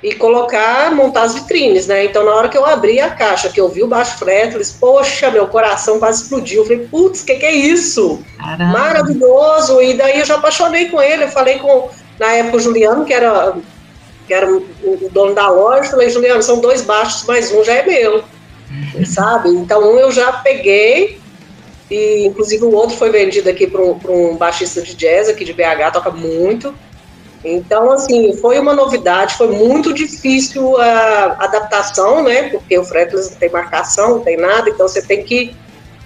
e 0.02 0.12
colocar, 0.14 0.92
montar 0.94 1.22
as 1.22 1.36
vitrines, 1.36 1.86
né? 1.86 2.06
Então, 2.06 2.26
na 2.26 2.34
hora 2.34 2.50
que 2.50 2.58
eu 2.58 2.66
abri 2.66 3.00
a 3.00 3.12
caixa, 3.12 3.50
que 3.50 3.62
eu 3.62 3.70
vi 3.70 3.84
o 3.84 3.88
baixo 3.88 4.18
fretless, 4.18 4.76
poxa, 4.80 5.30
meu 5.30 5.48
coração 5.48 6.00
quase 6.00 6.24
explodiu. 6.24 6.62
Eu 6.62 6.66
falei, 6.66 6.88
putz, 6.88 7.22
o 7.22 7.26
que, 7.28 7.36
que 7.36 7.46
é 7.46 7.54
isso? 7.54 8.24
Caramba. 8.40 8.66
Maravilhoso! 8.72 9.80
E 9.80 9.94
daí 9.94 10.20
eu 10.20 10.26
já 10.26 10.36
apaixonei 10.36 10.90
com 10.90 11.00
ele. 11.00 11.26
Eu 11.26 11.30
falei 11.30 11.60
com, 11.60 11.90
na 12.20 12.32
época, 12.34 12.58
o 12.58 12.60
Juliano, 12.60 13.06
que 13.06 13.14
era, 13.14 13.56
que 14.28 14.34
era 14.34 14.52
o 14.52 15.10
dono 15.12 15.36
da 15.36 15.48
loja. 15.48 15.86
Eu 15.86 15.92
falei, 15.92 16.10
Juliano, 16.10 16.42
são 16.42 16.60
dois 16.60 16.82
baixos, 16.82 17.24
mais 17.26 17.52
um 17.52 17.64
já 17.64 17.74
é 17.74 17.86
meu. 17.86 18.24
Uhum. 18.96 19.06
Sabe? 19.06 19.50
Então, 19.50 19.94
um 19.94 20.00
eu 20.00 20.12
já 20.12 20.32
peguei. 20.34 21.20
E, 21.90 22.26
inclusive, 22.26 22.64
o 22.64 22.74
outro 22.74 22.98
foi 22.98 23.12
vendido 23.12 23.50
aqui 23.50 23.68
para 23.68 23.82
um, 23.82 24.36
baixista 24.36 24.82
de 24.82 24.96
jazz 24.96 25.30
aqui 25.30 25.46
de 25.46 25.54
BH, 25.54 25.92
toca 25.94 26.12
muito. 26.12 26.74
Então, 27.44 27.92
assim, 27.92 28.36
foi 28.38 28.58
uma 28.58 28.74
novidade, 28.74 29.36
foi 29.36 29.50
muito 29.50 29.94
difícil 29.94 30.78
a 30.82 31.38
adaptação, 31.40 32.24
né? 32.24 32.50
Porque 32.50 32.78
o 32.78 32.84
fretless 32.84 33.32
não 33.32 33.38
tem 33.38 33.52
marcação, 33.52 34.10
não 34.12 34.20
tem 34.22 34.36
nada, 34.36 34.68
então 34.68 34.88
você 34.88 35.02
tem 35.02 35.24
que 35.24 35.56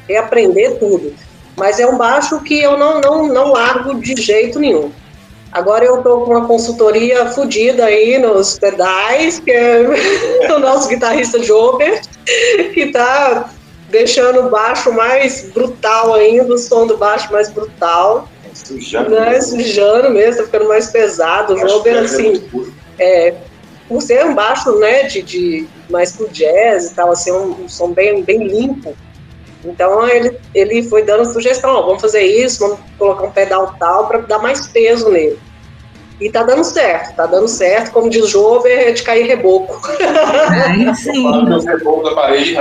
reaprender 0.07 0.77
tudo. 0.79 1.13
Mas 1.55 1.79
é 1.79 1.87
um 1.87 1.97
baixo 1.97 2.41
que 2.41 2.61
eu 2.61 2.77
não, 2.77 2.99
não, 2.99 3.27
não 3.27 3.51
largo 3.53 3.95
de 4.01 4.21
jeito 4.21 4.59
nenhum. 4.59 4.91
Agora 5.51 5.83
eu 5.83 5.97
estou 5.97 6.25
com 6.25 6.31
uma 6.31 6.45
consultoria 6.45 7.25
fodida 7.27 7.85
aí 7.85 8.19
nos 8.19 8.59
pedais, 8.59 9.39
que 9.39 9.51
é 9.51 9.81
o 10.55 10.59
nosso 10.59 10.89
guitarrista 10.89 11.41
Jober, 11.41 12.01
que 12.73 12.81
está 12.81 13.49
deixando 13.89 14.47
o 14.47 14.49
baixo 14.49 14.91
mais 14.91 15.49
brutal 15.49 16.13
ainda, 16.13 16.53
o 16.53 16.57
som 16.57 16.87
do 16.87 16.97
baixo 16.97 17.31
mais 17.31 17.49
brutal. 17.49 18.29
Sujando. 18.53 19.11
Né? 19.11 19.41
Sujando 19.41 20.09
mesmo, 20.11 20.37
tá 20.37 20.43
ficando 20.43 20.67
mais 20.67 20.87
pesado. 20.87 21.53
O 21.53 21.57
jogo 21.57 21.87
é 21.87 21.99
assim. 21.99 22.43
É, 22.97 23.33
por 23.87 24.01
ser 24.01 24.25
um 24.25 24.35
baixo, 24.35 24.77
né, 24.77 25.03
de, 25.03 25.21
de 25.21 25.67
mais 25.89 26.11
pro 26.11 26.29
jazz 26.29 26.91
e 26.91 26.95
tal, 26.95 27.11
assim, 27.11 27.31
um, 27.31 27.63
um 27.63 27.69
som 27.69 27.91
bem, 27.91 28.23
bem 28.23 28.47
limpo. 28.47 28.95
Então 29.65 30.07
ele, 30.07 30.37
ele 30.53 30.83
foi 30.83 31.03
dando 31.03 31.31
sugestão, 31.31 31.71
ó, 31.71 31.81
vamos 31.81 32.01
fazer 32.01 32.21
isso, 32.21 32.59
vamos 32.59 32.79
colocar 32.97 33.23
um 33.23 33.31
pedal 33.31 33.75
tal 33.79 34.07
para 34.07 34.19
dar 34.19 34.39
mais 34.39 34.67
peso 34.67 35.09
nele. 35.09 35.39
E 36.19 36.29
tá 36.29 36.43
dando 36.43 36.63
certo, 36.63 37.15
tá 37.15 37.25
dando 37.25 37.47
certo, 37.47 37.91
como 37.91 38.09
diz 38.09 38.23
o 38.23 38.27
Jover, 38.27 38.89
é 38.89 38.91
de 38.91 39.03
cair 39.03 39.25
reboco. 39.25 39.79
É, 39.89 40.93
sim. 40.95 41.23
Meus 41.45 41.65
rebocos 41.65 42.09
da 42.09 42.15
parede, 42.15 42.55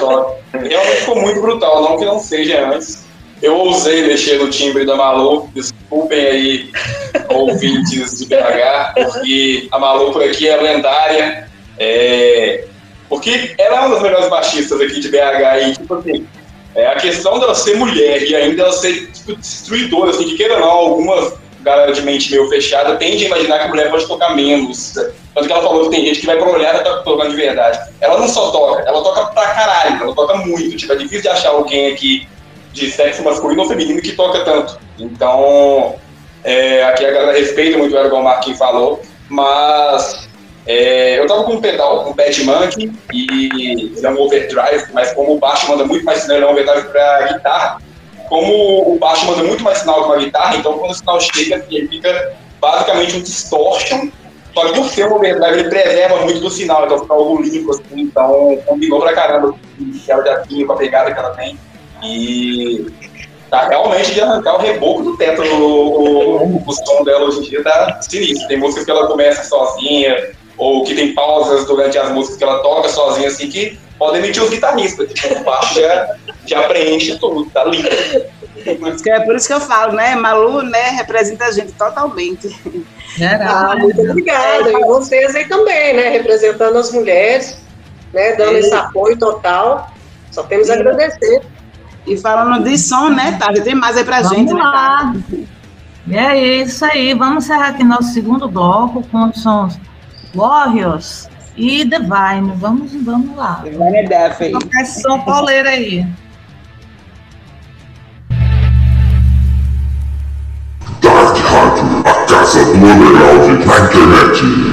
toca. 0.00 0.38
Realmente 0.52 0.96
ficou 0.96 1.20
muito 1.20 1.40
brutal, 1.40 1.82
não 1.82 1.98
que 1.98 2.04
não 2.04 2.18
seja 2.18 2.68
antes. 2.68 3.06
Eu 3.40 3.56
ousei 3.56 4.04
mexer 4.06 4.38
no 4.38 4.50
timbre 4.50 4.84
da 4.84 4.96
Malu, 4.96 5.48
desculpem 5.54 6.26
aí, 6.26 6.70
ouvintes 7.28 8.18
de 8.18 8.26
BH, 8.26 8.94
porque 8.94 9.68
a 9.70 9.78
Malu 9.78 10.12
por 10.12 10.24
aqui 10.24 10.48
é 10.48 10.56
lendária. 10.56 11.48
É, 11.78 12.64
porque 13.08 13.54
ela 13.56 13.76
é 13.76 13.80
uma 13.80 13.94
das 13.94 14.02
melhores 14.02 14.28
baixistas 14.28 14.80
aqui 14.80 14.98
de 14.98 15.08
BH 15.08 15.68
e, 15.68 15.72
tipo 15.74 15.94
assim, 15.94 16.26
é, 16.74 16.88
a 16.88 16.96
questão 16.96 17.38
dela 17.38 17.54
ser 17.54 17.76
mulher 17.76 18.22
e 18.22 18.34
ainda 18.34 18.62
ela 18.62 18.72
ser 18.72 19.10
tipo, 19.12 19.36
destruidora, 19.36 20.10
assim, 20.10 20.24
que 20.24 20.36
queira 20.36 20.54
ou 20.54 20.60
não, 20.60 20.70
algumas 20.70 21.34
galera 21.60 21.92
de 21.92 22.02
mente 22.02 22.30
meio 22.30 22.48
fechada 22.48 22.96
tende 22.96 23.24
a 23.24 23.26
imaginar 23.26 23.58
que 23.58 23.64
a 23.64 23.68
mulher 23.68 23.90
pode 23.90 24.06
tocar 24.06 24.34
menos. 24.34 24.94
Tanto 25.34 25.46
que 25.46 25.52
ela 25.52 25.62
falou 25.62 25.84
que 25.84 25.96
tem 25.96 26.06
gente 26.06 26.20
que 26.20 26.26
vai 26.26 26.36
pra 26.36 26.48
olhar 26.48 26.74
e 26.74 26.84
tá 26.84 26.98
tocando 26.98 27.30
de 27.30 27.36
verdade. 27.36 27.78
Ela 28.00 28.18
não 28.18 28.28
só 28.28 28.50
toca, 28.50 28.82
ela 28.82 29.02
toca 29.02 29.26
pra 29.26 29.46
caralho, 29.48 30.02
ela 30.02 30.14
toca 30.14 30.34
muito. 30.38 30.76
Tipo, 30.76 30.92
é 30.92 30.96
difícil 30.96 31.22
de 31.22 31.28
achar 31.28 31.50
alguém 31.50 31.92
aqui 31.92 32.28
de 32.72 32.90
sexo 32.90 33.22
masculino 33.22 33.62
ou 33.62 33.68
feminino 33.68 34.00
que 34.00 34.12
toca 34.12 34.40
tanto. 34.44 34.78
Então, 34.98 35.96
é, 36.44 36.84
aqui 36.84 37.04
a 37.04 37.10
galera 37.10 37.38
respeita 37.38 37.78
muito 37.78 37.96
o 37.96 38.06
igual 38.06 38.22
o 38.22 38.24
Marquinhos 38.24 38.58
falou, 38.58 39.02
mas 39.28 40.28
é, 40.66 41.18
eu 41.18 41.26
tava 41.26 41.44
com 41.44 41.54
um 41.54 41.60
pedal, 41.60 42.08
um 42.08 42.14
Bad 42.14 42.44
Monkey, 42.44 42.92
e 43.12 43.72
ele 43.72 44.06
é 44.06 44.10
um 44.10 44.20
overdrive, 44.20 44.92
mas 44.92 45.12
como 45.12 45.34
o 45.34 45.38
baixo 45.38 45.68
manda 45.68 45.84
muito 45.84 46.04
mais 46.04 46.20
sinal, 46.20 46.36
ele 46.36 46.44
é 46.44 46.48
um 46.48 46.52
overdrive 46.52 46.88
pra 46.88 47.32
guitarra. 47.32 47.78
Como 48.28 48.94
o 48.94 48.98
baixo 48.98 49.26
manda 49.26 49.42
muito 49.42 49.62
mais 49.64 49.78
sinal 49.78 50.02
que 50.02 50.08
uma 50.08 50.18
guitarra, 50.18 50.56
então 50.56 50.78
quando 50.78 50.90
o 50.90 50.94
sinal 50.94 51.20
chega, 51.20 51.64
ele 51.70 51.88
fica 51.88 52.36
basicamente 52.60 53.16
um 53.16 53.22
distortion, 53.22 54.08
só 54.54 54.66
que 54.66 54.74
por 54.74 54.88
ser 54.88 55.06
um 55.08 55.14
overdrive, 55.14 55.60
ele 55.60 55.70
preserva 55.70 56.16
muito 56.22 56.40
do 56.40 56.50
sinal, 56.50 56.84
então 56.84 56.98
fica 56.98 57.14
algo 57.14 57.40
limpo, 57.40 57.70
assim, 57.70 58.00
então 58.00 58.58
combinou 58.66 59.00
pra 59.00 59.14
caramba 59.14 59.52
com 59.52 59.58
ela 60.08 60.24
já 60.24 60.40
tinha, 60.42 60.66
com 60.66 60.72
a 60.72 60.76
pegada 60.76 61.12
que 61.12 61.18
ela 61.18 61.30
tem. 61.30 61.58
E 62.02 62.86
tá 63.50 63.68
realmente 63.68 64.14
de 64.14 64.20
arrancar 64.20 64.56
o 64.56 64.58
reboco 64.58 65.02
do 65.02 65.16
teto. 65.16 65.42
O, 65.42 66.42
o, 66.42 66.64
o, 66.66 66.72
som 66.72 67.04
dela 67.04 67.26
hoje 67.26 67.38
em 67.38 67.42
dia 67.42 67.62
tá 67.62 68.00
sinistro. 68.02 68.48
Tem 68.48 68.58
músicas 68.58 68.84
que 68.84 68.90
ela 68.90 69.06
começa 69.06 69.44
sozinha, 69.44 70.32
ou 70.58 70.84
que 70.84 70.94
tem 70.94 71.14
pausas 71.14 71.64
durante 71.66 71.96
as 71.96 72.10
músicas 72.10 72.36
que 72.36 72.44
ela 72.44 72.60
toca 72.60 72.88
sozinha, 72.88 73.28
assim, 73.28 73.48
que 73.48 73.78
podem 73.96 74.20
emitir 74.20 74.42
os 74.42 74.50
guitarristas. 74.50 75.12
Tipo, 75.12 75.40
o 75.40 75.44
baixo 75.44 75.80
já, 75.80 76.16
já 76.44 76.62
preenche 76.64 77.16
tudo, 77.18 77.48
tá 77.50 77.64
lindo. 77.64 77.88
É 79.06 79.20
por 79.20 79.36
isso 79.36 79.46
que 79.46 79.54
eu 79.54 79.60
falo, 79.60 79.92
né? 79.92 80.16
Malu, 80.16 80.62
né, 80.62 80.90
representa 80.90 81.46
a 81.46 81.52
gente 81.52 81.72
totalmente. 81.72 82.54
Ah, 83.40 83.74
muito 83.76 84.00
obrigada. 84.00 84.70
E 84.70 84.84
vocês 84.84 85.34
aí 85.34 85.48
também, 85.48 85.94
né? 85.94 86.08
Representando 86.10 86.76
as 86.76 86.92
mulheres, 86.92 87.58
né? 88.12 88.36
Dando 88.36 88.56
é. 88.56 88.60
esse 88.60 88.74
apoio 88.74 89.16
total. 89.16 89.90
Só 90.30 90.42
temos 90.42 90.68
a 90.70 90.74
agradecer. 90.74 91.40
E 92.06 92.16
falando 92.16 92.64
de 92.64 92.78
som, 92.78 93.08
né, 93.08 93.36
Tati? 93.38 93.60
Tem 93.60 93.74
mais 93.74 93.96
aí 93.96 94.04
pra 94.04 94.22
Vamos 94.22 94.36
gente, 94.36 94.52
lá. 94.52 95.14
né, 96.06 96.38
E 96.40 96.50
é 96.50 96.62
isso 96.62 96.84
aí. 96.84 97.14
Vamos 97.14 97.44
encerrar 97.44 97.68
aqui 97.68 97.82
nosso 97.82 98.12
segundo 98.12 98.48
bloco 98.48 99.02
com 99.10 99.28
os 99.28 99.42
sons 99.42 99.78
Warriors 100.38 101.28
e 101.56 101.84
Divine. 101.84 102.52
Vamos, 102.56 102.94
vamos 103.04 103.36
lá. 103.36 103.60
Divine 103.64 104.06
Death 104.08 104.40
aí. 104.40 104.86
Som 104.86 105.20
pauleiro 105.22 105.68
aí. 105.68 106.06
Dark 111.02 111.36
Rádio, 111.36 112.02
a 112.04 112.26
casa 112.26 112.64
do 112.64 112.72
underground 112.72 113.66
na 113.66 113.80
internet. 113.80 114.67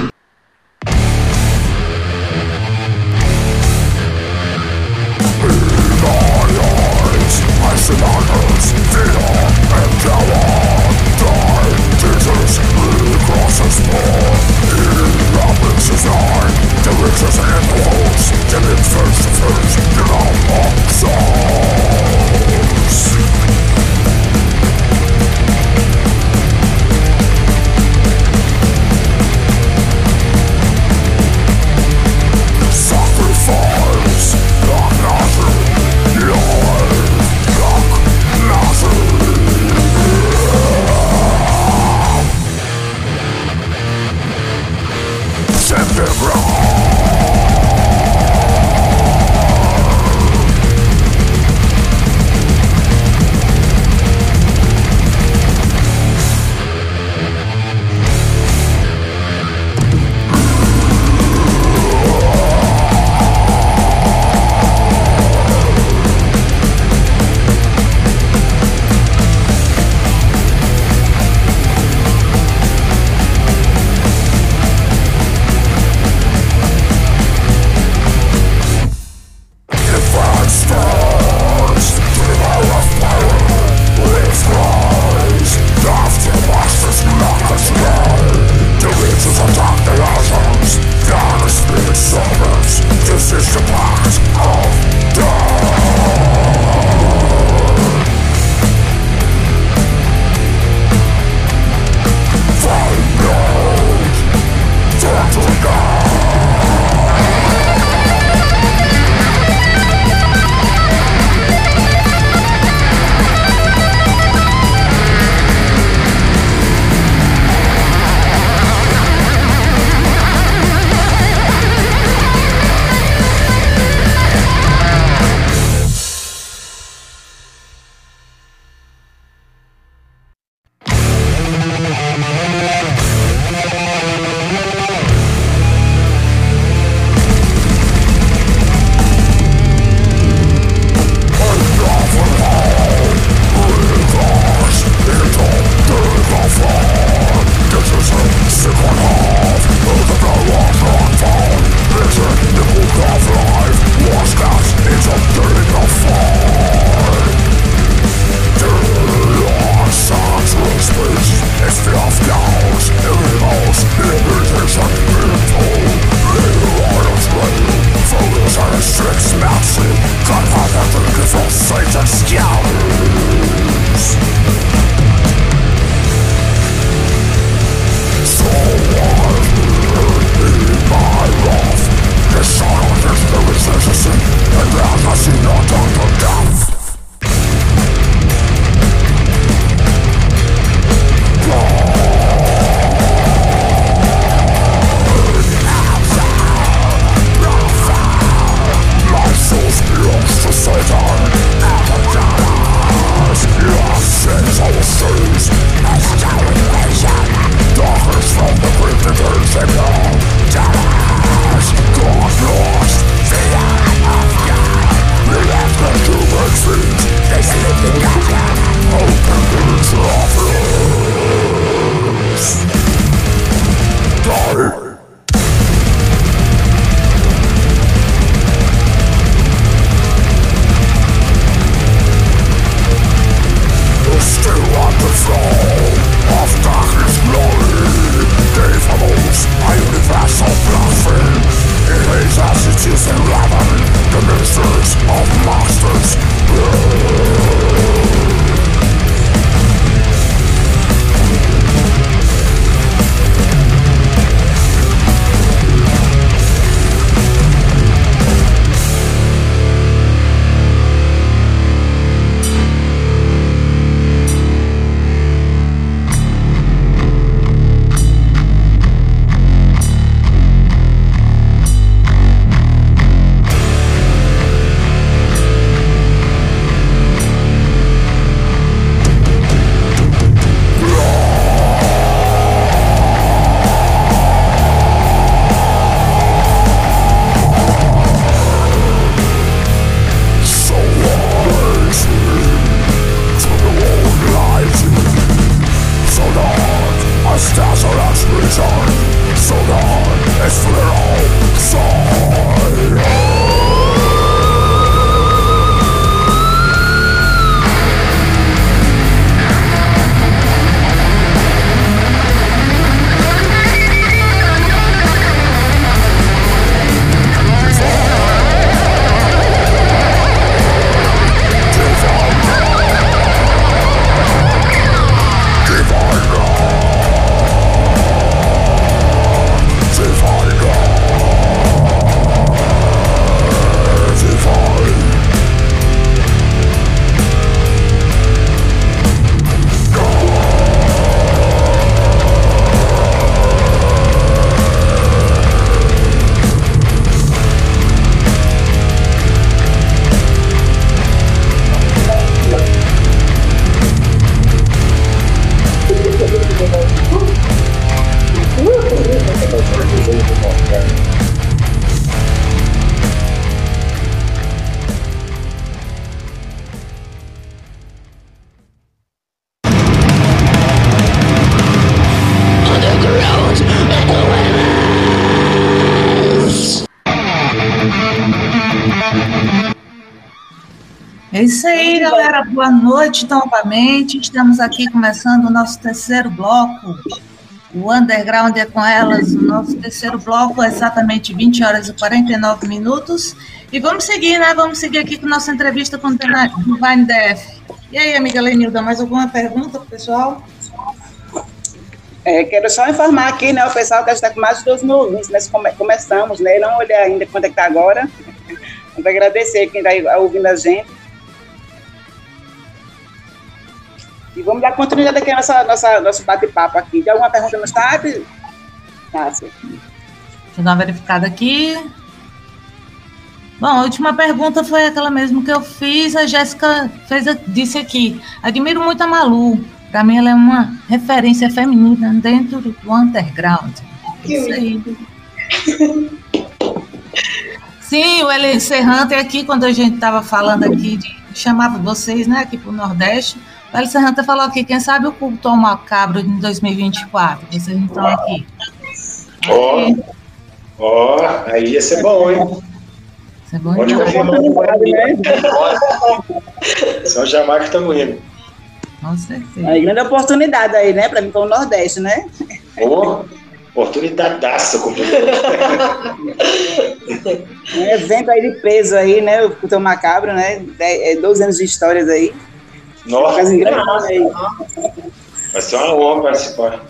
Noite 382.85 383.27
novamente. 383.27 384.19
Estamos 384.19 384.59
aqui 384.59 384.87
começando 384.91 385.45
o 385.45 385.49
nosso 385.49 385.79
terceiro 385.79 386.29
bloco. 386.29 386.95
O 387.73 387.91
Underground 387.91 388.55
é 388.57 388.65
com 388.65 388.85
elas, 388.85 389.33
o 389.33 389.41
nosso 389.41 389.75
terceiro 389.77 390.19
bloco, 390.19 390.63
exatamente 390.63 391.33
20 391.33 391.63
horas 391.63 391.89
e 391.89 391.93
49 391.93 392.67
minutos. 392.67 393.35
E 393.73 393.79
vamos 393.79 394.03
seguir, 394.03 394.37
né? 394.37 394.53
Vamos 394.53 394.77
seguir 394.77 394.99
aqui 394.99 395.17
com 395.17 395.25
nossa 395.25 395.51
entrevista 395.51 395.97
com 395.97 396.09
o 396.09 396.15
Divine. 396.15 397.07
E 397.91 397.97
aí, 397.97 398.15
amiga 398.15 398.39
Lenilda, 398.39 398.83
mais 398.83 399.01
alguma 399.01 399.27
pergunta 399.29 399.79
pro 399.79 399.89
pessoal? 399.89 400.43
É, 402.23 402.43
quero 402.43 402.69
só 402.69 402.87
informar 402.87 403.29
aqui, 403.29 403.51
né, 403.51 403.65
o 403.65 403.71
pessoal 403.71 404.03
que 404.03 404.11
está 404.11 404.31
com 404.31 404.39
mais 404.39 404.59
de 404.59 404.65
2 404.65 404.81
mil 404.81 405.11
nós 405.29 405.47
come, 405.47 405.71
começamos, 405.73 406.39
né, 406.39 406.57
não 406.57 406.77
olhei 406.79 406.95
ainda 406.95 407.23
quanto 407.27 407.45
é 407.45 407.49
que 407.49 407.53
está 407.53 407.65
agora. 407.65 408.09
Vamos 408.93 409.05
agradecer 409.05 409.67
quem 409.67 409.81
está 409.81 410.17
ouvindo 410.17 410.45
a 410.45 410.55
gente. 410.55 410.94
E 414.35 414.41
vamos 414.41 414.61
dar 414.61 414.73
continuidade 414.73 415.17
aqui 415.17 415.31
ao 415.31 415.65
nossa, 415.65 416.01
nosso 416.01 416.23
bate-papo 416.23 416.77
aqui. 416.77 417.01
Tem 417.01 417.11
alguma 417.11 417.29
pergunta 417.29 417.57
no 417.57 417.67
chat? 417.67 418.25
Cássia. 419.11 419.49
Deixa 419.63 419.79
eu 420.57 420.63
dar 420.63 420.71
uma 420.71 420.77
verificada 420.77 421.25
aqui. 421.25 421.77
Bom, 423.59 423.67
a 423.67 423.83
última 423.83 424.13
pergunta 424.13 424.63
foi 424.63 424.87
aquela 424.87 425.09
mesmo 425.09 425.43
que 425.43 425.51
eu 425.51 425.61
fiz. 425.61 426.15
A 426.15 426.27
Jéssica 426.27 426.91
fez, 427.07 427.25
disse 427.47 427.77
aqui: 427.77 428.21
admiro 428.43 428.83
muito 428.83 429.01
a 429.01 429.07
Malu. 429.07 429.63
Para 429.89 430.03
mim, 430.03 430.17
ela 430.17 430.31
é 430.31 430.35
uma 430.35 430.75
referência 430.89 431.49
feminina 431.49 432.13
dentro 432.15 432.59
do 432.59 432.75
underground. 432.91 433.71
Isso 434.25 434.51
aí. 434.51 434.83
Sim, 437.79 438.23
o 438.23 438.31
Eli 438.31 438.59
Serrante 438.59 439.13
aqui, 439.13 439.45
quando 439.45 439.63
a 439.63 439.71
gente 439.71 439.95
estava 439.95 440.21
falando 440.21 440.63
aqui, 440.65 440.97
de, 440.97 441.15
chamava 441.33 441.77
vocês, 441.77 442.27
né, 442.27 442.39
aqui 442.39 442.57
para 442.57 442.71
o 442.71 442.73
Nordeste, 442.73 443.39
o 443.75 443.77
Eli 443.77 443.87
Serrante 443.87 444.23
falou 444.23 444.45
aqui, 444.45 444.63
quem 444.63 444.79
sabe 444.79 445.05
o 445.05 445.11
culto 445.11 445.49
macabro 445.55 446.21
em 446.21 446.39
2024, 446.39 447.45
vocês 447.51 447.77
não 447.77 447.85
estão 447.85 448.07
aqui. 448.07 448.47
Ó, 449.49 449.81
oh, 449.81 449.95
ó, 450.79 451.17
oh, 451.17 451.51
aí 451.51 451.73
ia 451.73 451.81
ser 451.81 452.01
bom, 452.01 452.31
hein? 452.31 452.63
Isso 453.45 453.55
é 453.55 453.59
bom 453.59 453.75
Pode 453.75 453.93
confirmar. 453.93 454.39
Né? 454.39 455.17
Só 457.05 457.25
Jamaica 457.25 457.59
que 457.59 457.65
estamos 457.65 457.97
indo. 457.97 458.21
Com 459.01 459.17
certeza. 459.17 459.67
Aí, 459.67 459.81
grande 459.81 459.99
oportunidade 459.99 460.73
aí, 460.75 460.93
né, 460.93 461.09
para 461.09 461.21
mim, 461.21 461.29
para 461.29 461.41
o 461.41 461.45
Nordeste, 461.45 461.99
né? 461.99 462.25
Oh, 462.81 463.25
oportunidadaça. 463.73 464.77
um 464.87 464.93
evento 467.83 468.31
aí 468.31 468.41
de 468.41 468.61
peso 468.61 468.95
aí, 468.95 469.19
né, 469.21 469.43
o 469.43 469.51
Cultão 469.51 469.81
Macabro, 469.81 470.33
né, 470.33 470.63
12 471.21 471.43
anos 471.43 471.57
de 471.57 471.65
histórias 471.65 472.07
aí. 472.07 472.33
Nossa, 473.05 473.39
aí. 474.07 474.29
vai 475.53 475.61
ser 475.61 475.75
uma 475.75 475.95
honra 475.95 476.23
participar. 476.23 476.85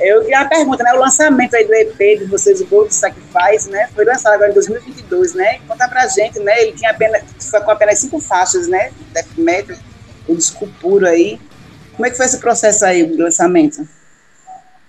Eu 0.00 0.24
tinha 0.24 0.40
uma 0.40 0.48
pergunta, 0.48 0.84
né? 0.84 0.92
O 0.92 1.00
lançamento 1.00 1.56
aí 1.56 1.66
do 1.66 1.74
EP 1.74 2.20
de 2.20 2.24
vocês, 2.26 2.60
o 2.60 2.66
Gold 2.66 2.94
Sacrifice, 2.94 3.68
né? 3.68 3.88
Foi 3.94 4.04
lançado 4.04 4.34
agora 4.34 4.50
em 4.50 4.54
2022, 4.54 5.34
né? 5.34 5.58
Conta 5.66 5.88
pra 5.88 6.06
gente, 6.06 6.38
né? 6.38 6.62
Ele 6.62 6.72
tinha 6.72 6.90
apenas, 6.90 7.22
foi 7.40 7.60
com 7.60 7.70
apenas 7.70 7.98
cinco 7.98 8.20
faixas, 8.20 8.68
né? 8.68 8.92
Death 9.12 9.36
Metal, 9.36 9.76
o 10.28 10.36
disco 10.36 10.68
puro 10.80 11.06
aí. 11.06 11.40
Como 11.96 12.06
é 12.06 12.10
que 12.10 12.16
foi 12.16 12.26
esse 12.26 12.38
processo 12.38 12.84
aí 12.84 13.04
do 13.04 13.20
lançamento? 13.20 13.86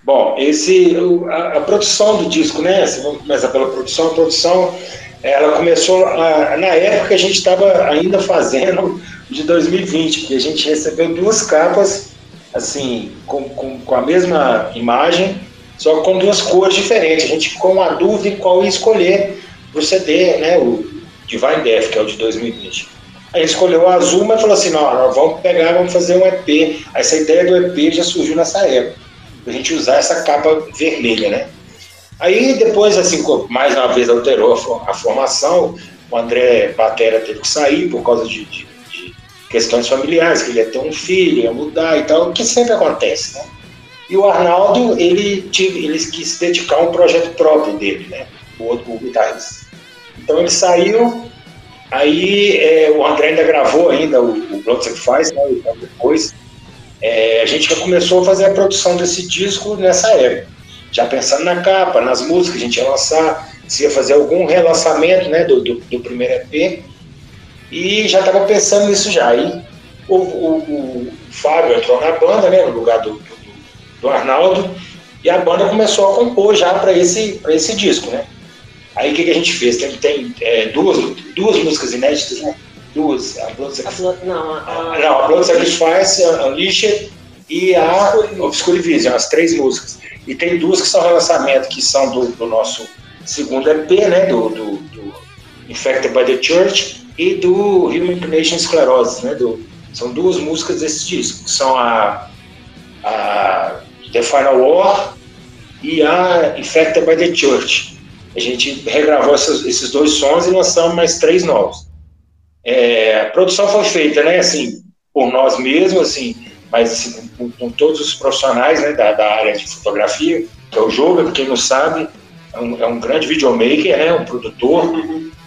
Bom, 0.04 0.36
esse, 0.38 0.96
a, 1.30 1.58
a 1.58 1.62
produção 1.62 2.24
do 2.24 2.30
disco, 2.30 2.62
né? 2.62 2.86
Vamos 3.02 3.22
começar 3.22 3.48
pela 3.50 3.72
produção. 3.72 4.08
A 4.08 4.14
produção, 4.14 4.76
ela 5.22 5.58
começou 5.58 6.06
a, 6.06 6.56
na 6.58 6.68
época 6.68 7.14
a 7.14 7.18
gente 7.18 7.34
estava 7.34 7.86
ainda 7.86 8.20
fazendo 8.20 9.02
de 9.30 9.44
2020, 9.44 10.22
que 10.22 10.36
a 10.36 10.40
gente 10.40 10.68
recebeu 10.68 11.14
duas 11.14 11.44
capas 11.44 12.10
assim, 12.54 13.12
com, 13.28 13.44
com, 13.50 13.80
com, 13.80 13.96
a 13.96 14.02
mesma 14.02 14.72
imagem, 14.74 15.40
só 15.78 16.02
com 16.02 16.18
duas 16.18 16.42
cores 16.42 16.76
diferentes. 16.76 17.26
A 17.26 17.30
gente 17.30 17.50
ficou 17.50 17.74
uma 17.74 17.90
dúvida 17.90 18.30
em 18.30 18.38
qual 18.38 18.66
escolher 18.66 19.40
para 19.72 19.80
o 19.80 19.84
CD, 19.84 20.38
né, 20.38 20.58
o 20.58 20.84
Divine 21.28 21.62
Death, 21.64 21.90
que 21.92 22.00
é 22.00 22.02
o 22.02 22.06
de 22.06 22.18
2020. 22.18 22.88
Aí 23.34 23.44
escolheu 23.44 23.84
o 23.84 23.88
azul, 23.88 24.26
mas 24.26 24.42
falou 24.42 24.56
assim, 24.56 24.72
não, 24.72 25.14
vamos 25.14 25.42
pegar, 25.42 25.74
vamos 25.74 25.94
fazer 25.94 26.16
um 26.18 26.26
EP. 26.26 26.84
Essa 26.96 27.18
ideia 27.18 27.46
do 27.46 27.68
EP 27.68 27.94
já 27.94 28.04
surgiu 28.04 28.36
nessa 28.36 28.68
época, 28.68 29.00
a 29.46 29.52
gente 29.52 29.74
usar 29.74 29.98
essa 29.98 30.24
capa 30.24 30.68
vermelha, 30.76 31.30
né. 31.30 31.48
Aí 32.20 32.56
depois, 32.56 32.98
assim, 32.98 33.24
mais 33.50 33.76
uma 33.76 33.88
vez 33.88 34.10
alterou 34.10 34.54
a 34.86 34.94
formação, 34.94 35.76
o 36.12 36.18
André 36.18 36.74
Batera 36.76 37.22
teve 37.22 37.40
que 37.40 37.48
sair 37.48 37.90
por 37.90 38.04
causa 38.04 38.28
de, 38.28 38.44
de 38.46 38.68
questões 39.50 39.88
familiares, 39.88 40.44
que 40.44 40.52
ele 40.52 40.60
ia 40.60 40.70
ter 40.70 40.80
um 40.80 40.92
filho, 40.92 41.44
ia 41.44 41.54
mudar 41.54 41.98
e 41.98 42.04
tal, 42.04 42.32
que 42.34 42.44
sempre 42.44 42.74
acontece, 42.74 43.36
né? 43.36 43.46
E 44.10 44.18
o 44.18 44.28
Arnaldo, 44.28 45.00
ele, 45.00 45.44
tive, 45.50 45.86
ele 45.86 45.98
quis 45.98 46.30
se 46.30 46.40
dedicar 46.40 46.78
a 46.78 46.82
um 46.82 46.92
projeto 46.92 47.36
próprio 47.36 47.78
dele, 47.78 48.08
né? 48.10 48.28
O 48.60 48.66
outro 48.66 48.92
o 48.92 48.98
guitarrista. 48.98 49.68
Então 50.18 50.40
ele 50.40 50.50
saiu, 50.50 51.30
aí 51.92 52.58
é, 52.58 52.92
o 52.92 53.06
André 53.06 53.30
ainda 53.30 53.44
gravou 53.44 53.90
ainda 53.90 54.22
o, 54.22 54.32
o 54.32 54.62
Blood 54.64 54.84
Sacrifice, 54.84 55.34
né? 55.34 55.74
Depois 55.80 56.34
é, 57.02 57.42
a 57.44 57.46
gente 57.46 57.70
já 57.70 57.76
começou 57.76 58.22
a 58.22 58.26
fazer 58.26 58.46
a 58.46 58.52
produção 58.52 58.98
desse 58.98 59.28
disco 59.28 59.76
nessa 59.76 60.10
época. 60.12 60.59
Já 60.92 61.06
pensando 61.06 61.44
na 61.44 61.62
capa, 61.62 62.02
nas 62.02 62.22
músicas 62.22 62.58
que 62.58 62.64
a 62.64 62.66
gente 62.66 62.78
ia 62.78 62.90
lançar, 62.90 63.50
se 63.68 63.84
ia 63.84 63.92
fazer 63.92 64.14
algum 64.14 64.46
relançamento 64.46 65.30
né, 65.30 65.44
do, 65.44 65.62
do, 65.64 65.76
do 65.76 66.00
primeiro 66.00 66.34
EP 66.52 66.84
e 67.72 68.08
já 68.08 68.20
estava 68.20 68.46
pensando 68.46 68.88
nisso 68.88 69.12
já. 69.12 69.30
Aí 69.30 69.62
o, 70.08 70.16
o, 70.16 70.58
o, 70.58 71.14
Fábio 71.32 71.78
entrou 71.78 72.02
na 72.02 72.14
banda, 72.14 72.50
né, 72.50 72.66
no 72.66 72.72
lugar 72.72 73.00
do, 73.02 73.14
do, 73.14 73.22
do 74.02 74.10
Arnaldo, 74.10 74.76
e 75.24 75.30
a 75.30 75.38
banda 75.38 75.70
começou 75.70 76.12
a 76.12 76.16
compor 76.16 76.56
já 76.56 76.74
para 76.74 76.92
esse, 76.92 77.40
esse 77.50 77.76
disco, 77.76 78.10
né. 78.10 78.26
Aí 78.96 79.12
o 79.12 79.16
que, 79.16 79.24
que, 79.24 79.32
a 79.32 79.36
gente 79.36 79.54
fez? 79.54 79.78
Tem, 79.78 79.92
tem 79.98 80.36
é, 80.42 80.66
duas, 80.68 80.98
duas 81.36 81.64
músicas 81.64 81.94
inéditas, 81.94 82.42
né? 82.42 82.56
Duas. 82.94 83.38
A 83.38 83.52
Blood 83.52 83.78
Sacrifice. 83.78 84.26
Não, 84.26 84.54
a, 84.56 84.60
a, 84.60 85.00
não, 85.00 85.20
a 85.20 85.28
Blood 85.28 85.46
Sacrifice, 85.46 86.24
Unleashed 86.26 87.12
e 87.50 87.76
a 87.76 88.14
Obscure 88.40 88.80
Vision, 88.80 89.16
as 89.16 89.28
três 89.28 89.58
músicas. 89.58 90.00
E 90.28 90.36
tem 90.36 90.60
duas 90.60 90.82
que 90.82 90.88
são 90.88 91.02
relançamento, 91.02 91.70
que 91.70 91.82
são 91.82 92.12
do, 92.12 92.28
do 92.28 92.46
nosso 92.46 92.88
segundo 93.26 93.70
EP, 93.70 93.90
né? 94.08 94.28
Do, 94.28 94.50
do, 94.50 94.78
do 94.78 95.14
Infected 95.68 96.14
by 96.14 96.26
the 96.26 96.42
Church 96.42 97.08
e 97.18 97.36
do 97.36 97.86
Human 97.86 98.14
Inclination 98.14 98.58
Sclerosis, 98.58 99.24
né? 99.24 99.36
Do, 99.36 99.68
são 99.94 100.14
duas 100.14 100.38
músicas 100.38 100.82
desse 100.82 101.08
disco, 101.08 101.46
que 101.46 101.52
são 101.52 101.76
a, 101.76 102.30
a 103.04 103.82
The 104.14 104.22
Final 104.22 104.62
War 104.62 105.18
e 105.82 106.04
a 106.04 106.56
Infected 106.58 107.06
by 107.06 107.16
the 107.16 107.34
Church. 107.34 107.98
A 108.36 108.40
gente 108.40 108.84
regravou 108.88 109.34
esses, 109.34 109.66
esses 109.66 109.90
dois 109.90 110.12
sons 110.12 110.46
e 110.46 110.52
lançamos 110.52 110.96
mais 110.96 111.18
três 111.18 111.44
novos. 111.44 111.88
É, 112.64 113.22
a 113.22 113.26
produção 113.32 113.68
foi 113.68 113.84
feita, 113.86 114.24
né, 114.24 114.38
assim, 114.38 114.84
por 115.12 115.32
nós 115.32 115.58
mesmos, 115.58 116.02
assim, 116.02 116.36
mas 116.72 116.92
assim, 116.92 117.30
com, 117.38 117.50
com, 117.52 117.70
todos 117.72 118.00
os 118.00 118.14
profissionais 118.14 118.82
né, 118.82 118.94
da, 118.94 119.14
da, 119.14 119.26
área 119.26 119.58
de 119.58 119.68
fotografia, 119.68 120.46
que 120.72 120.78
é 120.78 120.82
o 120.82 120.90
Joga, 120.90 121.32
quem 121.32 121.48
não 121.48 121.56
sabe, 121.56 122.08
é 122.54 122.60
um, 122.60 122.82
é 122.82 122.88
um 122.88 123.00
grande 123.00 123.28
videomaker, 123.28 123.98
né, 123.98 124.14
um 124.14 124.26
produtor, 124.26 124.94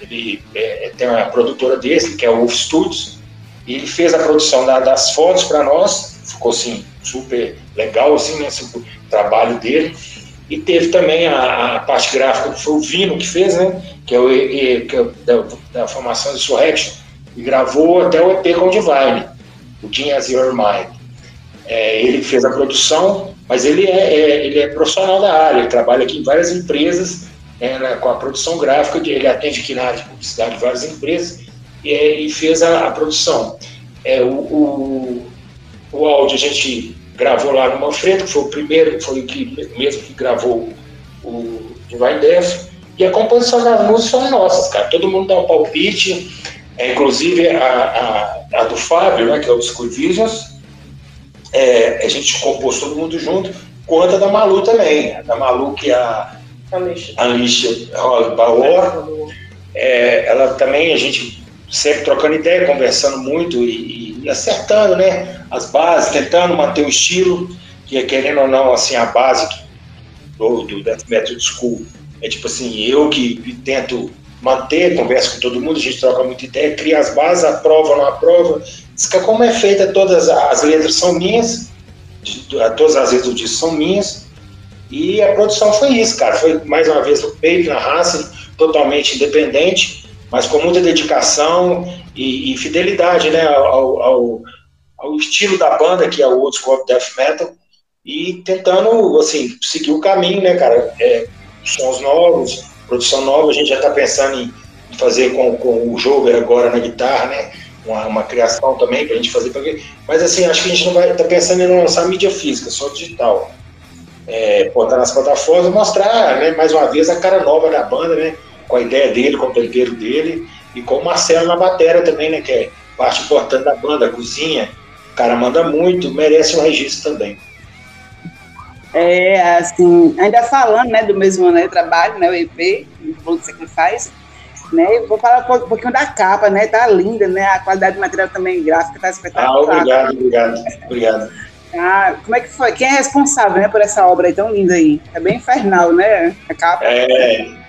ele 0.01 0.43
é, 0.55 0.93
tem 0.97 1.09
uma 1.09 1.27
produtora 1.27 1.77
desse, 1.77 2.17
que 2.17 2.25
é 2.25 2.31
o 2.31 2.39
Wolf 2.39 2.55
Studios, 2.55 3.19
e 3.67 3.75
ele 3.75 3.87
fez 3.87 4.13
a 4.13 4.19
produção 4.19 4.67
da, 4.67 4.81
das 4.81 5.13
fotos 5.15 5.45
para 5.45 5.63
nós, 5.63 6.21
ficou 6.25 6.51
assim, 6.51 6.85
super 7.03 7.57
legal, 7.77 8.15
assim, 8.15 8.41
né, 8.41 8.49
o 8.75 8.83
trabalho 9.09 9.59
dele. 9.59 9.97
E 10.51 10.59
teve 10.59 10.89
também 10.89 11.29
a, 11.29 11.77
a, 11.77 11.81
parte 11.81 12.13
gráfica, 12.13 12.51
que 12.51 12.63
foi 12.63 12.75
o 12.75 12.81
Vino 12.81 13.17
que 13.17 13.27
fez, 13.27 13.57
né, 13.57 13.81
que 14.05 14.15
é, 14.15 14.19
o, 14.19 14.29
que 14.29 14.97
é 14.97 15.05
da, 15.25 15.45
da 15.73 15.89
formação 15.89 16.35
de 16.35 16.41
Surrection, 16.41 16.95
e 17.37 17.43
gravou 17.43 18.03
até 18.03 18.21
o 18.21 18.33
EP 18.33 18.57
com 18.57 18.67
o 18.67 18.71
Divine, 18.71 19.27
o 19.83 19.89
Jim 19.91 20.09
Your 20.09 20.53
Mind. 20.55 21.02
É, 21.67 22.03
ele 22.03 22.23
fez 22.23 22.45
a 22.45 22.51
produção, 22.51 23.35
mas 23.49 23.65
ele 23.65 23.87
é, 23.87 24.15
é, 24.15 24.47
ele 24.47 24.59
é 24.59 24.69
profissional 24.69 25.21
da 25.21 25.33
área, 25.33 25.61
ele 25.61 25.69
trabalha 25.69 26.05
aqui 26.05 26.19
em 26.19 26.23
várias 26.23 26.51
empresas 26.51 27.33
é, 27.63 27.79
né, 27.79 27.97
com 28.01 28.09
a 28.09 28.17
produção 28.17 28.59
gráfica, 28.59 28.99
ele 29.09 29.27
atende 29.27 29.61
aqui 29.61 29.73
na 29.73 29.85
área 29.85 29.99
de 29.99 30.09
publicidade 30.09 30.57
de 30.57 30.61
várias 30.61 30.85
empresas 30.85 31.41
e, 31.85 31.91
é, 31.91 32.21
e 32.21 32.29
fez 32.29 32.61
a, 32.61 32.89
a 32.89 32.91
produção. 32.91 33.57
É, 34.05 34.21
o, 34.21 34.33
o, 34.33 35.27
o, 35.93 36.07
áudio 36.07 36.35
a 36.35 36.39
gente 36.39 36.97
gravou 37.15 37.53
lá 37.53 37.69
no 37.69 37.81
Manfredo, 37.81 38.25
que 38.25 38.33
foi 38.33 38.43
o 38.43 38.49
primeiro, 38.49 39.01
foi 39.01 39.21
o 39.21 39.27
que 39.27 39.71
mesmo 39.79 40.03
que 40.03 40.13
gravou 40.13 40.71
o 41.23 41.71
Divine 41.89 42.19
Death, 42.21 42.69
e 42.99 43.05
a 43.05 43.13
composição 43.13 43.63
das 43.63 43.87
músicas 43.87 44.11
são 44.11 44.31
nossas, 44.31 44.73
cara. 44.73 44.89
Todo 44.89 45.09
mundo 45.09 45.29
dá 45.29 45.39
um 45.39 45.47
palpite, 45.47 46.33
é, 46.77 46.93
inclusive 46.93 47.49
a, 47.49 48.45
a, 48.53 48.61
a, 48.61 48.65
do 48.65 48.77
Fábio, 48.77 49.27
né, 49.27 49.39
que 49.39 49.49
é 49.49 49.53
o 49.53 49.63
School 49.63 49.89
Visions, 49.89 50.52
é, 51.53 52.05
a 52.05 52.09
gente 52.09 52.41
compôs 52.41 52.81
todo 52.81 52.97
mundo 52.97 53.19
junto, 53.19 53.53
quanto 53.87 54.17
a 54.17 54.19
da 54.19 54.29
Malu 54.29 54.63
também. 54.63 55.17
A 55.17 55.23
da 55.23 55.37
Malu, 55.37 55.75
que 55.75 55.91
é 55.91 55.95
a 55.95 56.37
Alicia 57.17 57.71
Bauer, 58.37 59.33
é, 59.75 60.27
ela 60.27 60.55
também, 60.55 60.93
a 60.93 60.97
gente 60.97 61.43
sempre 61.71 62.05
trocando 62.05 62.35
ideia, 62.35 62.67
conversando 62.67 63.19
muito 63.19 63.63
e, 63.63 64.23
e, 64.23 64.31
acertando, 64.31 64.97
né? 64.97 65.45
As 65.51 65.71
bases, 65.71 66.13
tentando 66.13 66.55
manter 66.55 66.85
o 66.85 66.89
estilo, 66.89 67.49
que 67.87 67.97
é 67.99 68.03
querendo 68.03 68.41
ou 68.41 68.49
não, 68.49 68.73
assim, 68.73 68.97
a 68.97 69.07
base 69.07 69.49
do, 70.39 70.63
do 70.63 70.83
Death 70.83 71.05
Metal 71.09 71.39
School 71.39 71.85
é 72.23 72.29
tipo 72.29 72.47
assim, 72.47 72.85
eu 72.85 73.11
que 73.11 73.61
tento 73.65 74.11
manter, 74.41 74.97
converso 74.97 75.35
com 75.35 75.41
todo 75.41 75.61
mundo, 75.61 75.77
a 75.77 75.81
gente 75.81 76.01
troca 76.01 76.23
muita 76.23 76.45
ideia, 76.45 76.77
cria 76.77 76.99
as 76.99 77.15
bases, 77.15 77.45
aprova 77.45 77.97
não 77.97 78.07
aprova. 78.07 78.63
Como 79.25 79.43
é 79.43 79.53
feita, 79.53 79.93
todas 79.93 80.29
as 80.29 80.63
letras 80.63 80.95
são 80.95 81.15
minhas, 81.15 81.71
todas 82.77 82.97
as 82.97 83.13
letras 83.13 83.29
do 83.29 83.35
disco 83.35 83.57
são 83.57 83.73
minhas, 83.73 84.27
e 84.91 85.23
a 85.23 85.33
produção 85.33 85.73
foi 85.73 85.91
isso, 85.95 86.19
cara. 86.19 86.37
Foi 86.37 86.63
mais 86.65 86.87
uma 86.87 87.03
vez 87.03 87.25
o 87.25 87.35
peito 87.37 87.71
na 87.71 87.79
raça, 87.79 88.31
totalmente 88.59 89.17
independente, 89.17 90.07
mas 90.31 90.47
com 90.47 90.59
muita 90.61 90.81
dedicação 90.81 91.91
e, 92.15 92.53
e 92.53 92.59
fidelidade 92.59 93.31
né, 93.31 93.47
ao, 93.47 94.03
ao, 94.03 94.43
ao, 94.99 95.17
estilo 95.17 95.57
da 95.59 95.79
banda, 95.79 96.09
que 96.09 96.23
é 96.23 96.27
o 96.27 96.39
Old 96.41 96.57
School 96.57 96.85
Death 96.87 97.17
Metal, 97.17 97.51
e 98.05 98.43
tentando, 98.45 99.19
assim, 99.19 99.57
seguir 99.63 99.93
o 99.93 100.01
caminho, 100.01 100.43
né, 100.43 100.55
cara? 100.57 100.95
É, 101.01 101.27
sons 101.65 102.01
novos, 102.01 102.65
produção 102.87 103.25
nova, 103.25 103.51
a 103.51 103.55
gente 103.55 103.69
já 103.69 103.77
está 103.77 103.91
pensando 103.91 104.41
em 104.41 104.53
fazer 104.99 105.31
com, 105.31 105.57
com 105.57 105.95
o 105.95 105.99
Jover 105.99 106.37
agora 106.37 106.71
na 106.71 106.79
guitarra, 106.79 107.27
né? 107.27 107.53
Uma, 107.85 108.07
uma 108.07 108.23
criação 108.23 108.77
também 108.79 109.07
para 109.07 109.15
a 109.15 109.17
gente 109.17 109.31
fazer. 109.31 109.51
Pra... 109.51 109.63
Mas 110.07 110.23
assim, 110.23 110.45
acho 110.45 110.63
que 110.63 110.71
a 110.71 110.75
gente 110.75 110.87
não 110.87 110.95
vai 110.95 111.11
estar 111.11 111.25
tá 111.25 111.29
pensando 111.29 111.63
em 111.63 111.67
não 111.67 111.81
lançar 111.81 112.07
mídia 112.07 112.31
física, 112.31 112.71
só 112.71 112.89
digital. 112.91 113.51
É, 114.27 114.71
botar 114.71 114.99
nas 114.99 115.11
plataformas, 115.11 115.73
mostrar 115.73 116.39
né, 116.39 116.53
mais 116.53 116.73
uma 116.73 116.87
vez 116.93 117.11
a 117.11 117.19
cara 117.19 117.43
nova 117.43 117.71
da 117.71 117.83
banda, 117.83 118.15
né? 118.15 118.37
Com 118.69 118.77
a 118.77 118.81
ideia 118.81 119.13
dele, 119.13 119.37
com 119.37 119.47
o 119.47 119.53
tempero 119.53 119.95
dele, 119.95 120.49
e 120.75 120.83
com 120.83 120.99
o 120.99 121.05
Marcelo 121.05 121.49
na 121.49 121.57
bateria 121.57 122.03
também, 122.03 122.31
né? 122.31 122.41
Que 122.41 122.53
é 122.53 122.71
parte 122.97 123.23
importante 123.23 123.65
da 123.65 123.75
banda, 123.75 124.09
cozinha. 124.09 124.71
O 125.13 125.15
cara 125.15 125.35
manda 125.35 125.65
muito, 125.65 126.15
merece 126.15 126.57
um 126.57 126.63
registro 126.63 127.13
também. 127.13 127.37
É, 128.95 129.57
assim, 129.57 130.15
ainda 130.19 130.43
falando, 130.43 130.91
né, 130.91 131.03
do 131.05 131.17
mesmo 131.17 131.51
né, 131.51 131.67
trabalho, 131.67 132.19
né, 132.19 132.29
o 132.29 132.35
EP, 132.35 132.87
o 133.03 133.15
Blood 133.23 133.45
Sacrifice, 133.45 134.11
né, 134.73 134.87
eu 134.99 135.07
vou 135.07 135.19
falar 135.19 135.47
um 135.51 135.69
pouquinho 135.69 135.93
da 135.93 136.07
capa, 136.07 136.49
né, 136.51 136.67
tá 136.67 136.87
linda, 136.87 137.29
né, 137.29 137.45
a 137.45 137.59
qualidade 137.61 137.97
do 137.97 138.01
material 138.01 138.29
também 138.29 138.63
gráfico 138.63 139.01
tá 139.01 139.11
espetacular. 139.11 139.77
Ah, 139.77 139.79
obrigado, 139.79 140.13
obrigado, 140.13 140.65
obrigado. 140.87 141.33
Ah, 141.75 142.15
como 142.23 142.37
é 142.37 142.41
que 142.41 142.49
foi? 142.49 142.73
Quem 142.73 142.87
é 142.87 142.91
responsável, 142.91 143.61
né, 143.61 143.69
por 143.69 143.81
essa 143.81 144.07
obra 144.07 144.27
aí 144.27 144.35
tão 144.35 144.53
linda 144.53 144.75
aí? 144.75 145.01
É 145.15 145.21
bem 145.21 145.37
infernal, 145.37 145.93
né, 145.93 146.35
a 146.49 146.55
capa. 146.55 146.85
É, 146.85 147.62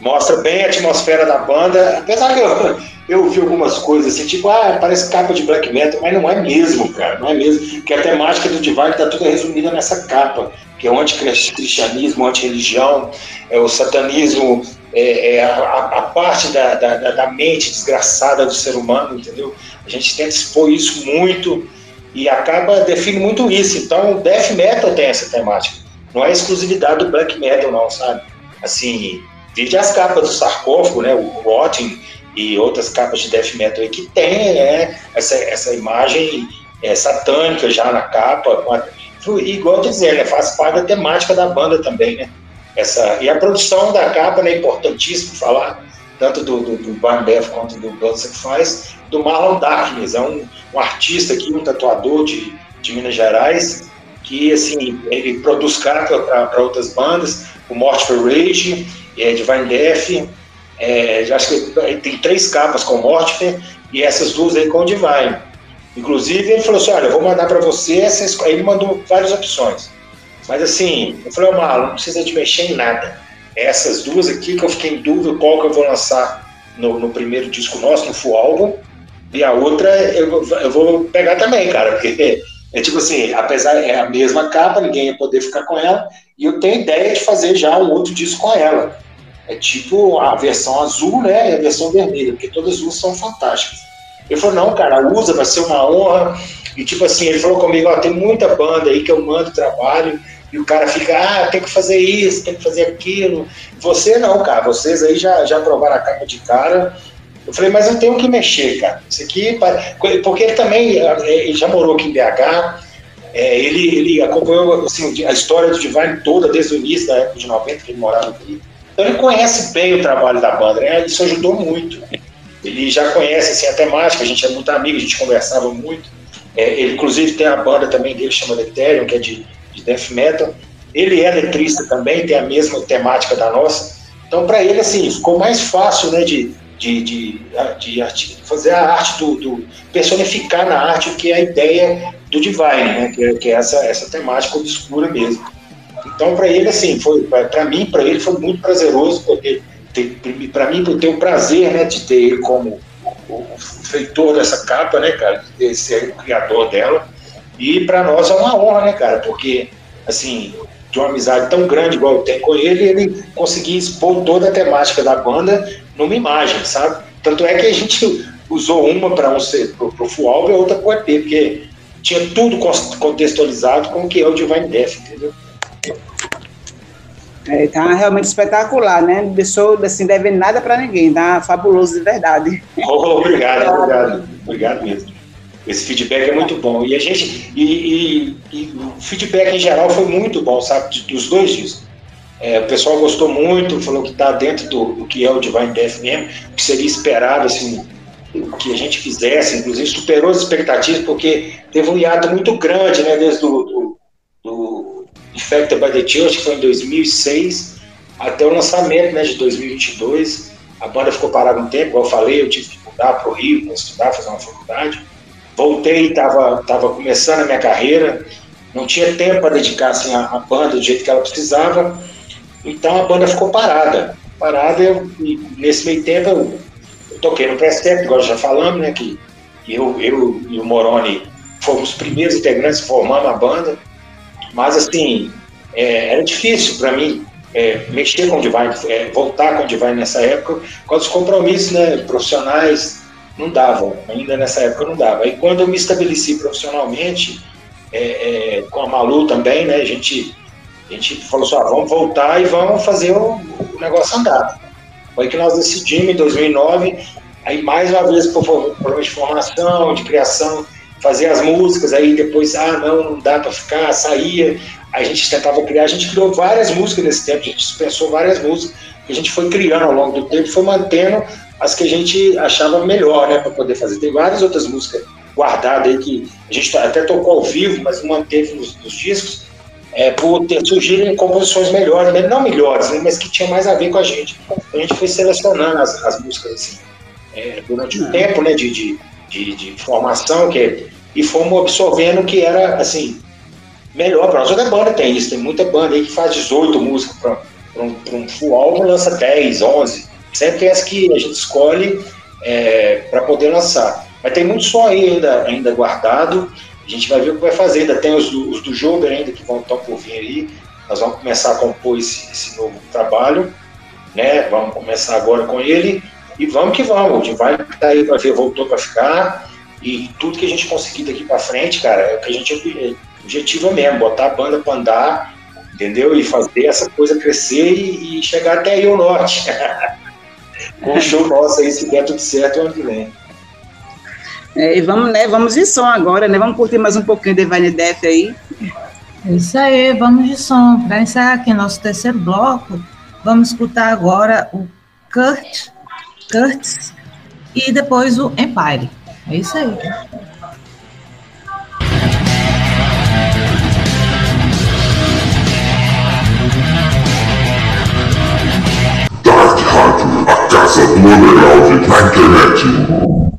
mostra 0.00 0.36
bem 0.38 0.64
a 0.64 0.66
atmosfera 0.66 1.26
da 1.26 1.38
banda, 1.38 1.98
apesar 1.98 2.34
que 2.34 2.40
eu, 2.40 2.80
eu 3.08 3.28
vi 3.28 3.40
algumas 3.40 3.78
coisas 3.78 4.14
assim, 4.14 4.26
tipo, 4.26 4.48
ah, 4.48 4.78
parece 4.80 5.10
capa 5.10 5.34
de 5.34 5.42
black 5.42 5.72
metal, 5.72 6.00
mas 6.00 6.12
não 6.14 6.28
é 6.28 6.40
mesmo, 6.40 6.92
cara, 6.92 7.18
não 7.18 7.28
é 7.28 7.34
mesmo, 7.34 7.66
porque 7.76 7.94
a 7.94 8.02
temática 8.02 8.48
do 8.48 8.60
Divine 8.60 8.90
está 8.90 9.06
toda 9.06 9.28
resumida 9.28 9.70
nessa 9.70 10.06
capa, 10.06 10.52
que 10.78 10.86
é 10.86 10.90
o 10.90 10.98
anticristianismo, 10.98 12.26
anti-religião, 12.26 13.10
é 13.50 13.58
o 13.58 13.68
satanismo, 13.68 14.62
é, 14.94 15.36
é 15.36 15.44
a, 15.44 15.84
a, 15.84 16.02
parte 16.02 16.48
da, 16.48 16.74
da, 16.74 17.10
da, 17.10 17.30
mente 17.30 17.70
desgraçada 17.70 18.46
do 18.46 18.54
ser 18.54 18.74
humano, 18.74 19.18
entendeu? 19.18 19.54
A 19.84 19.90
gente 19.90 20.16
tenta 20.16 20.30
expor 20.30 20.70
isso 20.70 21.04
muito 21.04 21.68
e 22.14 22.28
acaba 22.28 22.80
define 22.80 23.20
muito 23.20 23.50
isso. 23.50 23.76
Então, 23.76 24.12
o 24.12 24.20
death 24.20 24.52
metal 24.52 24.94
tem 24.94 25.06
essa 25.06 25.30
temática, 25.30 25.76
não 26.14 26.24
é 26.24 26.32
exclusividade 26.32 27.04
do 27.04 27.10
black 27.10 27.38
metal, 27.38 27.70
não, 27.70 27.90
sabe? 27.90 28.22
Assim, 28.62 29.22
vide 29.54 29.76
as 29.76 29.92
capas 29.92 30.28
do 30.28 30.34
sarcófago, 30.34 31.02
né? 31.02 31.14
O 31.14 31.28
Rotting 31.42 32.00
e 32.36 32.58
outras 32.58 32.88
capas 32.88 33.20
de 33.20 33.30
death 33.30 33.54
metal 33.54 33.86
que 33.88 34.08
tem 34.14 34.54
né, 34.54 35.00
essa, 35.14 35.34
essa 35.34 35.74
imagem 35.74 36.48
é, 36.82 36.94
satânica 36.94 37.70
já 37.70 37.92
na 37.92 38.02
capa. 38.02 38.88
E, 39.26 39.52
igual 39.52 39.80
dizer, 39.80 40.14
né, 40.14 40.24
faz 40.24 40.56
parte 40.56 40.76
da 40.76 40.84
temática 40.84 41.34
da 41.34 41.48
banda 41.48 41.82
também, 41.82 42.16
né? 42.16 42.30
Essa, 42.76 43.18
e 43.20 43.28
a 43.28 43.36
produção 43.36 43.92
da 43.92 44.10
capa 44.10 44.42
né, 44.42 44.52
é 44.52 44.58
importantíssimo 44.58 45.34
falar, 45.34 45.84
tanto 46.18 46.44
do, 46.44 46.60
do, 46.60 46.76
do 46.76 46.92
Barn 47.00 47.24
Death 47.24 47.50
quanto 47.50 47.78
do 47.78 47.90
Blood 47.90 48.18
Sacrifice, 48.18 48.94
do 49.10 49.22
Marlon 49.22 49.58
Darkness, 49.58 50.14
é 50.14 50.20
um, 50.20 50.46
um 50.72 50.78
artista 50.80 51.34
aqui, 51.34 51.52
um 51.52 51.64
tatuador 51.64 52.24
de, 52.24 52.56
de 52.80 52.92
Minas 52.92 53.14
Gerais, 53.14 53.90
que 54.22 54.52
assim, 54.52 55.02
ele 55.10 55.40
produz 55.40 55.78
capa 55.78 56.18
para 56.20 56.62
outras 56.62 56.94
bandas, 56.94 57.46
o 57.68 57.74
Morte 57.74 58.06
for 58.06 58.24
Rage, 58.24 58.86
é, 59.22 59.34
Divine 59.34 59.66
Death, 59.66 60.28
é, 60.78 61.28
acho 61.32 61.48
que 61.48 61.96
tem 62.00 62.18
três 62.18 62.48
capas 62.48 62.82
com 62.82 62.98
Mortimer 62.98 63.60
e 63.92 64.02
essas 64.02 64.32
duas 64.32 64.56
aí 64.56 64.68
com 64.68 64.84
Divine. 64.84 65.36
Inclusive, 65.96 66.50
ele 66.50 66.62
falou 66.62 66.80
assim: 66.80 66.92
olha, 66.92 67.06
eu 67.06 67.12
vou 67.12 67.22
mandar 67.22 67.46
para 67.46 67.60
você. 67.60 68.00
Essas... 68.00 68.40
Aí 68.40 68.54
ele 68.54 68.62
mandou 68.62 69.02
várias 69.08 69.32
opções. 69.32 69.90
Mas 70.48 70.62
assim, 70.62 71.20
eu 71.24 71.32
falei: 71.32 71.50
Marlon, 71.52 71.88
não 71.88 71.94
precisa 71.94 72.24
de 72.24 72.32
mexer 72.32 72.72
em 72.72 72.74
nada. 72.74 73.20
Essas 73.56 74.04
duas 74.04 74.28
aqui 74.28 74.56
que 74.56 74.64
eu 74.64 74.68
fiquei 74.68 74.94
em 74.94 75.02
dúvida 75.02 75.36
qual 75.38 75.60
que 75.60 75.66
eu 75.66 75.72
vou 75.72 75.84
lançar 75.84 76.48
no, 76.78 76.98
no 76.98 77.10
primeiro 77.10 77.50
disco 77.50 77.78
nosso, 77.78 78.06
no 78.06 78.14
full 78.14 78.36
álbum. 78.36 78.76
E 79.32 79.44
a 79.44 79.52
outra 79.52 79.88
eu, 80.12 80.44
eu 80.60 80.70
vou 80.70 81.04
pegar 81.04 81.36
também, 81.36 81.68
cara, 81.68 81.92
porque 81.92 82.42
é 82.72 82.80
tipo 82.80 82.98
assim, 82.98 83.32
apesar 83.34 83.74
é 83.74 84.00
a 84.00 84.08
mesma 84.08 84.48
capa, 84.48 84.80
ninguém 84.80 85.06
ia 85.06 85.16
poder 85.16 85.40
ficar 85.40 85.64
com 85.64 85.78
ela, 85.78 86.08
e 86.38 86.44
eu 86.44 86.58
tenho 86.58 86.80
ideia 86.80 87.12
de 87.12 87.20
fazer 87.20 87.54
já 87.54 87.76
um 87.78 87.90
outro 87.90 88.14
disco 88.14 88.40
com 88.40 88.52
ela. 88.52 88.98
É 89.50 89.56
tipo 89.56 90.20
a 90.20 90.36
versão 90.36 90.80
azul, 90.80 91.22
né? 91.22 91.50
E 91.50 91.54
a 91.54 91.58
versão 91.58 91.90
vermelha, 91.90 92.32
porque 92.32 92.46
todas 92.46 92.74
as 92.74 92.80
duas 92.80 92.94
são 92.94 93.12
fantásticas. 93.12 93.80
Ele 94.30 94.40
falou, 94.40 94.54
não, 94.54 94.74
cara, 94.76 95.12
usa, 95.12 95.34
vai 95.34 95.44
ser 95.44 95.60
uma 95.60 95.90
honra. 95.90 96.40
E 96.76 96.84
tipo 96.84 97.04
assim, 97.04 97.26
ele 97.26 97.40
falou 97.40 97.58
comigo, 97.58 97.88
ó, 97.88 97.96
tem 97.96 98.12
muita 98.12 98.54
banda 98.54 98.88
aí 98.88 99.02
que 99.02 99.10
eu 99.10 99.20
mando 99.20 99.52
trabalho, 99.52 100.20
e 100.52 100.58
o 100.58 100.64
cara 100.64 100.86
fica, 100.86 101.18
ah, 101.18 101.48
tem 101.48 101.60
que 101.60 101.68
fazer 101.68 101.98
isso, 101.98 102.44
tem 102.44 102.54
que 102.54 102.62
fazer 102.62 102.82
aquilo. 102.82 103.48
Você 103.80 104.18
não, 104.18 104.40
cara, 104.44 104.62
vocês 104.62 105.02
aí 105.02 105.16
já, 105.16 105.44
já 105.44 105.58
provaram 105.60 105.96
a 105.96 105.98
capa 105.98 106.24
de 106.24 106.38
cara. 106.38 106.96
Eu 107.44 107.52
falei, 107.52 107.70
mas 107.72 107.88
eu 107.88 107.98
tenho 107.98 108.16
que 108.18 108.28
mexer, 108.28 108.80
cara. 108.80 109.02
Isso 109.10 109.24
aqui, 109.24 109.58
porque 110.22 110.44
ele 110.44 110.52
também 110.52 111.00
é, 111.00 111.48
ele 111.48 111.54
já 111.54 111.66
morou 111.66 111.96
aqui 111.96 112.06
em 112.06 112.12
BH, 112.12 112.84
é, 113.34 113.58
ele, 113.58 113.96
ele 113.96 114.22
acompanhou 114.22 114.84
assim, 114.84 115.24
a 115.24 115.32
história 115.32 115.70
do 115.70 115.78
Divine 115.78 116.20
toda, 116.22 116.48
desde 116.48 116.74
o 116.74 116.76
início 116.76 117.08
da 117.08 117.16
época 117.16 117.38
de 117.40 117.48
90, 117.48 117.84
que 117.84 117.90
ele 117.90 117.98
morava 117.98 118.30
aqui. 118.30 118.60
Então 119.00 119.12
ele 119.12 119.18
conhece 119.18 119.72
bem 119.72 119.94
o 119.94 120.02
trabalho 120.02 120.42
da 120.42 120.56
banda, 120.56 120.80
né? 120.80 121.06
Isso 121.06 121.22
ajudou 121.22 121.54
muito. 121.54 122.02
Ele 122.62 122.90
já 122.90 123.12
conhece 123.12 123.52
assim, 123.52 123.66
a 123.66 123.72
temática, 123.72 124.22
a 124.22 124.26
gente 124.26 124.44
é 124.44 124.50
muito 124.50 124.70
amigo, 124.70 124.98
a 124.98 125.00
gente 125.00 125.16
conversava 125.16 125.72
muito. 125.72 126.10
É, 126.54 126.68
ele, 126.78 126.92
inclusive, 126.92 127.32
tem 127.32 127.46
a 127.46 127.56
banda 127.56 127.86
também 127.86 128.14
dele, 128.14 128.30
chama 128.30 128.60
Ethereum, 128.60 129.06
que 129.06 129.14
é 129.14 129.18
de, 129.18 129.46
de 129.72 129.82
death 129.84 130.10
metal. 130.10 130.54
Ele 130.92 131.22
é 131.22 131.30
letrista 131.30 131.86
também, 131.88 132.26
tem 132.26 132.36
a 132.36 132.42
mesma 132.42 132.78
temática 132.82 133.34
da 133.36 133.50
nossa. 133.50 134.00
Então, 134.26 134.46
para 134.46 134.62
ele, 134.62 134.80
assim, 134.80 135.10
ficou 135.10 135.38
mais 135.38 135.62
fácil, 135.62 136.10
né, 136.10 136.22
de, 136.22 136.54
de, 136.78 137.02
de, 137.02 137.40
de 137.78 138.36
fazer 138.44 138.72
a 138.72 138.92
arte 138.92 139.18
do, 139.18 139.36
do, 139.36 139.64
personificar 139.94 140.68
na 140.68 140.78
arte 140.78 141.08
o 141.08 141.14
que 141.14 141.32
é 141.32 141.36
a 141.36 141.40
ideia 141.40 142.14
do 142.30 142.38
Divine, 142.38 142.84
né, 142.84 143.12
que 143.14 143.24
é, 143.24 143.34
que 143.34 143.48
é 143.48 143.52
essa, 143.52 143.76
essa 143.86 144.10
temática 144.10 144.58
obscura 144.58 145.08
mesmo. 145.08 145.42
Então, 146.20 146.36
para 146.36 146.48
ele, 146.48 146.68
assim, 146.68 147.00
foi 147.00 147.22
para 147.22 147.64
mim, 147.64 147.86
para 147.86 148.02
ele 148.02 148.20
foi 148.20 148.34
muito 148.34 148.60
prazeroso 148.60 149.22
poder 149.22 149.62
para 150.52 150.70
mim, 150.70 150.84
ter 150.98 151.08
o 151.08 151.16
prazer, 151.16 151.72
né, 151.72 151.84
de 151.84 152.02
ter 152.02 152.14
ele 152.14 152.38
como 152.38 152.78
o, 153.26 153.44
feitor 153.58 154.34
dessa 154.34 154.66
capa, 154.66 155.00
né, 155.00 155.12
cara, 155.12 155.42
de 155.58 155.74
ser 155.74 156.10
o 156.10 156.22
criador 156.22 156.68
dela. 156.68 157.08
E 157.58 157.86
para 157.86 158.04
nós 158.04 158.28
é 158.28 158.34
uma 158.34 158.54
honra, 158.54 158.82
né, 158.82 158.92
cara, 158.92 159.20
porque, 159.20 159.70
assim, 160.06 160.54
de 160.90 160.98
uma 160.98 161.08
amizade 161.08 161.48
tão 161.48 161.66
grande 161.66 161.96
igual 161.96 162.16
eu 162.16 162.22
tenho 162.22 162.40
com 162.42 162.54
ele, 162.54 162.84
ele 162.84 163.24
conseguia 163.34 163.78
expor 163.78 164.22
toda 164.22 164.48
a 164.48 164.52
temática 164.52 165.02
da 165.02 165.16
banda 165.16 165.66
numa 165.96 166.14
imagem, 166.14 166.62
sabe? 166.66 167.02
Tanto 167.22 167.46
é 167.46 167.54
que 167.54 167.66
a 167.66 167.72
gente 167.72 168.28
usou 168.50 168.90
uma 168.90 169.14
para 169.14 169.30
um 169.30 169.38
para 169.38 170.04
o 170.04 170.08
Fual 170.08 170.50
e 170.50 170.52
outra 170.52 170.76
para 170.76 170.86
o 170.86 170.92
EP, 170.92 171.22
porque 171.22 171.62
tinha 172.02 172.28
tudo 172.34 172.58
contextualizado 172.98 173.88
com 173.88 174.04
o 174.04 174.08
que 174.08 174.20
é 174.20 174.28
o 174.28 174.34
Divine 174.34 174.68
Death, 174.68 174.96
entendeu? 174.98 175.32
É, 177.48 177.66
tá 177.68 177.94
realmente 177.94 178.24
espetacular, 178.24 179.02
né? 179.02 179.22
Não 179.22 179.32
deixou 179.32 179.82
assim, 179.82 180.06
devendo 180.06 180.38
nada 180.38 180.60
para 180.60 180.76
ninguém, 180.76 181.12
tá? 181.12 181.40
Fabuloso 181.40 181.94
de 181.94 182.04
verdade. 182.04 182.62
Oh, 182.86 183.18
obrigado, 183.18 183.74
obrigado. 183.74 184.28
Obrigado 184.44 184.84
mesmo. 184.84 185.12
Esse 185.66 185.84
feedback 185.84 186.30
é 186.30 186.34
muito 186.34 186.56
bom. 186.56 186.84
E 186.84 186.94
a 186.94 186.98
gente. 186.98 187.52
E, 187.54 187.62
e, 187.62 188.36
e 188.52 188.72
o 188.76 189.00
feedback 189.00 189.54
em 189.54 189.58
geral 189.58 189.88
foi 189.90 190.06
muito 190.06 190.42
bom, 190.42 190.60
sabe? 190.60 191.00
Dos 191.02 191.28
dois 191.28 191.50
discos. 191.50 191.90
É, 192.40 192.58
o 192.58 192.66
pessoal 192.66 192.98
gostou 192.98 193.28
muito, 193.28 193.80
falou 193.82 194.02
que 194.02 194.12
está 194.12 194.32
dentro 194.32 194.68
do, 194.68 194.84
do, 194.94 195.06
que 195.06 195.26
é 195.26 195.30
o 195.30 195.40
Divine 195.40 195.72
Death 195.72 196.00
mesmo, 196.00 196.28
que 196.56 196.62
seria 196.62 196.86
esperado, 196.86 197.44
assim, 197.44 197.86
que 198.58 198.72
a 198.72 198.76
gente 198.76 198.98
fizesse, 198.98 199.58
inclusive 199.58 199.86
superou 199.86 200.30
as 200.30 200.38
expectativas, 200.38 201.02
porque 201.02 201.52
teve 201.70 201.90
um 201.90 201.98
hiato 201.98 202.30
muito 202.30 202.56
grande, 202.56 203.02
né, 203.02 203.18
desde 203.18 203.42
do 203.42 203.98
Infected 205.34 205.80
by 205.80 205.92
the 205.92 206.06
Church, 206.06 206.38
que 206.38 206.44
foi 206.44 206.54
em 206.56 206.60
2006, 206.60 207.76
até 208.18 208.44
o 208.44 208.52
lançamento 208.52 209.14
né, 209.14 209.22
de 209.22 209.34
2022. 209.34 210.50
A 210.80 210.88
banda 210.88 211.12
ficou 211.12 211.30
parada 211.30 211.60
um 211.60 211.68
tempo, 211.68 211.92
como 211.92 212.04
eu 212.04 212.10
falei, 212.10 212.42
eu 212.42 212.48
tive 212.48 212.80
mudar 213.00 213.14
para 213.14 213.30
o 213.30 213.32
Rio 213.32 213.64
para 213.64 213.74
estudar, 213.74 214.12
fazer 214.12 214.28
uma 214.28 214.38
faculdade. 214.38 215.02
Voltei, 215.56 216.08
estava 216.08 216.62
tava 216.66 216.90
começando 216.90 217.40
a 217.40 217.46
minha 217.46 217.58
carreira, 217.58 218.24
não 218.74 218.86
tinha 218.86 219.14
tempo 219.14 219.40
para 219.40 219.54
dedicar 219.54 219.90
assim, 219.90 220.14
a, 220.14 220.26
a, 220.26 220.38
banda 220.38 220.76
do 220.76 220.82
jeito 220.82 221.04
que 221.04 221.10
ela 221.10 221.20
precisava, 221.20 221.98
então 222.64 223.02
a 223.02 223.06
banda 223.06 223.26
ficou 223.26 223.50
parada. 223.50 224.16
Parada, 224.38 224.82
eu, 224.82 225.10
nesse 225.58 225.84
meio 225.84 226.02
tempo 226.02 226.30
eu, 226.30 226.58
eu 227.10 227.18
toquei 227.18 227.46
no 227.46 227.56
Prestec, 227.56 228.04
agora 228.04 228.22
já 228.22 228.36
falando, 228.36 228.78
né, 228.78 228.92
que, 228.92 229.18
que 229.64 229.74
eu, 229.74 230.00
eu 230.00 230.40
e 230.48 230.58
o 230.58 230.64
Moroni 230.64 231.22
fomos 231.60 231.90
os 231.90 231.94
primeiros 231.94 232.36
integrantes 232.36 232.80
formando 232.80 233.28
a 233.28 233.34
banda, 233.34 233.78
mas 234.52 234.76
assim, 234.76 235.32
é, 235.74 236.14
era 236.14 236.24
difícil 236.24 236.78
para 236.78 236.92
mim 236.92 237.24
é, 237.54 237.86
mexer 237.90 238.28
com 238.28 238.38
o 238.38 238.40
Divine, 238.40 238.74
é, 238.88 239.10
voltar 239.10 239.56
com 239.56 239.64
o 239.64 239.66
Divine 239.66 239.94
nessa 239.94 240.20
época, 240.20 240.60
com 240.86 240.96
os 240.96 241.08
compromissos 241.08 241.72
né, 241.72 241.98
profissionais 241.98 243.00
não 243.36 243.50
davam, 243.50 243.96
ainda 244.08 244.36
nessa 244.36 244.60
época 244.60 244.84
não 244.84 244.96
dava. 244.96 245.24
Aí 245.24 245.36
quando 245.36 245.60
eu 245.60 245.68
me 245.68 245.76
estabeleci 245.76 246.38
profissionalmente, 246.38 247.40
é, 247.92 248.58
é, 248.58 248.62
com 248.70 248.82
a 248.82 248.86
Malu 248.86 249.26
também, 249.26 249.66
né, 249.66 249.76
a 249.76 249.84
gente, 249.84 250.34
a 250.88 250.92
gente 250.92 251.16
falou 251.16 251.46
assim, 251.46 251.56
ah, 251.56 251.64
vamos 251.64 251.90
voltar 251.90 252.40
e 252.40 252.44
vamos 252.44 252.84
fazer 252.84 253.12
o, 253.12 253.34
o 253.34 253.80
negócio 253.80 254.18
andar. 254.18 254.60
Foi 255.14 255.28
que 255.28 255.36
nós 255.36 255.56
decidimos 255.56 256.10
em 256.10 256.16
2009, 256.16 256.98
aí 257.44 257.62
mais 257.62 257.90
uma 257.90 258.06
vez 258.06 258.28
por 258.28 258.44
problema 258.44 259.02
de 259.02 259.10
formação, 259.10 259.94
de 259.94 260.04
criação, 260.04 260.64
fazer 261.00 261.26
as 261.26 261.40
músicas, 261.42 261.92
aí 261.92 262.14
depois, 262.14 262.54
ah, 262.54 262.78
não, 262.78 263.12
não 263.12 263.18
dá 263.18 263.38
para 263.38 263.50
ficar, 263.50 263.92
saía, 263.92 264.60
a 264.92 265.02
gente 265.02 265.30
tentava 265.30 265.62
criar, 265.62 265.84
a 265.84 265.88
gente 265.88 266.10
criou 266.10 266.32
várias 266.32 266.70
músicas 266.70 267.04
nesse 267.04 267.26
tempo, 267.26 267.40
a 267.40 267.44
gente 267.44 267.58
dispensou 267.58 268.10
várias 268.10 268.42
músicas, 268.42 268.76
que 269.06 269.12
a 269.12 269.14
gente 269.14 269.30
foi 269.30 269.48
criando 269.48 269.84
ao 269.84 269.92
longo 269.92 270.20
do 270.20 270.28
tempo, 270.28 270.48
foi 270.48 270.62
mantendo 270.62 271.22
as 271.58 271.74
que 271.74 271.84
a 271.84 271.88
gente 271.88 272.38
achava 272.38 272.84
melhor, 272.84 273.28
né, 273.28 273.38
para 273.38 273.50
poder 273.50 273.74
fazer. 273.74 273.98
Tem 273.98 274.12
várias 274.12 274.42
outras 274.42 274.66
músicas 274.66 275.02
guardadas 275.36 275.88
aí 275.88 275.98
que 275.98 276.28
a 276.48 276.52
gente 276.52 276.76
até 276.76 277.02
tocou 277.02 277.38
ao 277.38 277.42
vivo, 277.44 277.82
mas 277.82 278.02
manteve 278.02 278.54
nos, 278.54 278.76
nos 278.76 278.92
discos, 278.92 279.42
é, 279.92 280.10
por 280.12 280.46
ter 280.46 280.64
surgido 280.64 281.14
composições 281.16 281.70
melhores, 281.72 282.12
né? 282.12 282.26
não 282.28 282.42
melhores, 282.42 282.90
né, 282.90 283.00
mas 283.02 283.18
que 283.18 283.28
tinham 283.30 283.50
mais 283.50 283.66
a 283.66 283.74
ver 283.74 283.90
com 283.90 283.98
a 283.98 284.02
gente. 284.02 284.40
A 284.72 284.76
gente 284.76 284.94
foi 284.94 285.08
selecionando 285.08 285.78
as, 285.78 286.02
as 286.04 286.22
músicas 286.22 286.52
assim, 286.52 286.78
é, 287.34 287.62
durante 287.66 288.00
o 288.00 288.06
um 288.06 288.10
tempo 288.10 288.42
né, 288.42 288.54
de, 288.54 288.70
de, 288.70 288.98
de, 289.30 289.54
de 289.54 289.72
formação, 289.82 290.50
que, 290.50 290.88
e 291.14 291.22
fomos 291.22 291.60
absorvendo 291.60 292.24
que 292.24 292.42
era 292.42 292.76
assim 292.76 293.20
melhor 293.94 294.28
para 294.30 294.40
nós. 294.40 294.48
Toda 294.48 294.68
banda 294.68 294.92
tem 294.92 295.16
isso, 295.16 295.30
tem 295.30 295.38
muita 295.38 295.64
banda 295.64 295.94
aí 295.94 296.04
que 296.04 296.12
faz 296.12 296.34
18 296.34 296.80
músicas 296.80 297.16
para 297.16 297.82
um, 297.82 297.94
um 298.12 298.28
full 298.28 298.54
álbum, 298.54 298.82
lança 298.82 299.16
10, 299.16 299.62
11. 299.62 300.08
Sempre 300.32 300.58
tem 300.60 300.68
as 300.68 300.82
que 300.82 301.12
a 301.12 301.18
gente 301.18 301.32
escolhe 301.32 302.04
é, 302.42 303.04
para 303.10 303.22
poder 303.22 303.50
lançar. 303.50 304.06
Mas 304.22 304.32
tem 304.32 304.44
muito 304.44 304.64
som 304.64 304.86
aí 304.86 305.10
ainda, 305.10 305.44
ainda 305.44 305.72
guardado. 305.72 306.52
A 306.84 306.90
gente 306.90 307.08
vai 307.08 307.20
ver 307.20 307.30
o 307.30 307.34
que 307.36 307.40
vai 307.40 307.52
fazer. 307.52 307.80
Ainda 307.80 307.96
tem 307.96 308.14
os 308.14 308.30
do, 308.30 308.50
os 308.50 308.62
do 308.62 308.74
jogo 308.74 309.06
ainda 309.06 309.32
que 309.32 309.44
vão 309.44 309.60
estar 309.60 309.76
por 309.76 309.96
vir 309.96 310.12
aí. 310.12 310.50
Nós 310.88 311.00
vamos 311.00 311.16
começar 311.16 311.52
a 311.52 311.54
compor 311.56 311.98
esse, 311.98 312.30
esse 312.30 312.56
novo 312.56 312.74
trabalho. 312.92 313.52
Né? 314.14 314.42
Vamos 314.50 314.74
começar 314.74 315.16
agora 315.16 315.46
com 315.46 315.60
ele. 315.60 316.02
E 316.40 316.46
vamos 316.46 316.74
que 316.74 316.82
vamos. 316.82 317.20
A 317.20 317.24
gente 317.24 317.36
vai 317.36 317.54
estar 317.54 317.88
aí 317.88 318.02
para 318.02 318.16
ver, 318.16 318.32
voltou 318.32 318.64
para 318.64 318.78
ficar. 318.78 319.50
E 319.82 320.10
tudo 320.18 320.38
que 320.38 320.46
a 320.46 320.48
gente 320.48 320.66
conseguir 320.68 321.04
daqui 321.04 321.24
para 321.24 321.38
frente, 321.38 321.82
cara, 321.82 322.00
é 322.00 322.16
o 322.16 322.20
que 322.20 322.30
a 322.30 322.32
gente 322.32 322.96
objetivo 323.22 323.68
é 323.68 323.72
mesmo, 323.74 323.98
botar 323.98 324.26
a 324.26 324.34
banda 324.34 324.58
para 324.60 324.74
andar, 324.74 325.34
entendeu? 325.74 326.18
E 326.18 326.24
fazer 326.24 326.64
essa 326.64 326.88
coisa 326.88 327.20
crescer 327.20 327.72
e, 327.72 328.18
e 328.18 328.22
chegar 328.22 328.58
até 328.58 328.72
aí 328.72 328.86
o 328.86 328.96
norte. 328.96 329.44
Com 330.80 330.96
o 330.96 331.00
show 331.00 331.26
nosso 331.28 331.60
aí, 331.60 331.70
se 331.70 331.90
der 331.90 332.06
tudo 332.06 332.18
certo, 332.18 332.60
ano 332.60 332.72
que 332.72 332.82
vem. 332.82 333.12
É, 334.56 334.78
e 334.78 334.80
vamos, 334.80 335.12
né, 335.12 335.28
vamos 335.28 335.54
de 335.54 335.66
som 335.66 335.84
agora, 335.84 336.26
né? 336.26 336.38
Vamos 336.38 336.56
curtir 336.56 336.78
mais 336.78 336.96
um 336.96 337.02
pouquinho 337.02 337.34
de 337.34 337.44
Divine 337.44 337.70
Death 337.70 338.04
aí. 338.04 338.34
É 339.26 339.32
isso 339.32 339.58
aí, 339.58 339.92
vamos 339.92 340.26
de 340.26 340.36
som. 340.38 340.80
Para 340.88 341.02
encerrar 341.02 341.34
aqui 341.34 341.52
nosso 341.52 341.80
terceiro 341.80 342.18
bloco, 342.18 342.82
vamos 343.22 343.50
escutar 343.50 343.92
agora 343.92 344.48
o 344.52 344.66
Kurt, 345.12 345.68
Kurtz 346.30 346.92
e 347.54 347.72
depois 347.72 348.18
o 348.18 348.32
Empire. 348.38 348.88
É 349.28 349.36
isso 349.36 349.56
aí. 349.56 349.76
Casa 360.50 360.86
do 360.86 360.98
Underground 360.98 361.88
na 361.88 363.29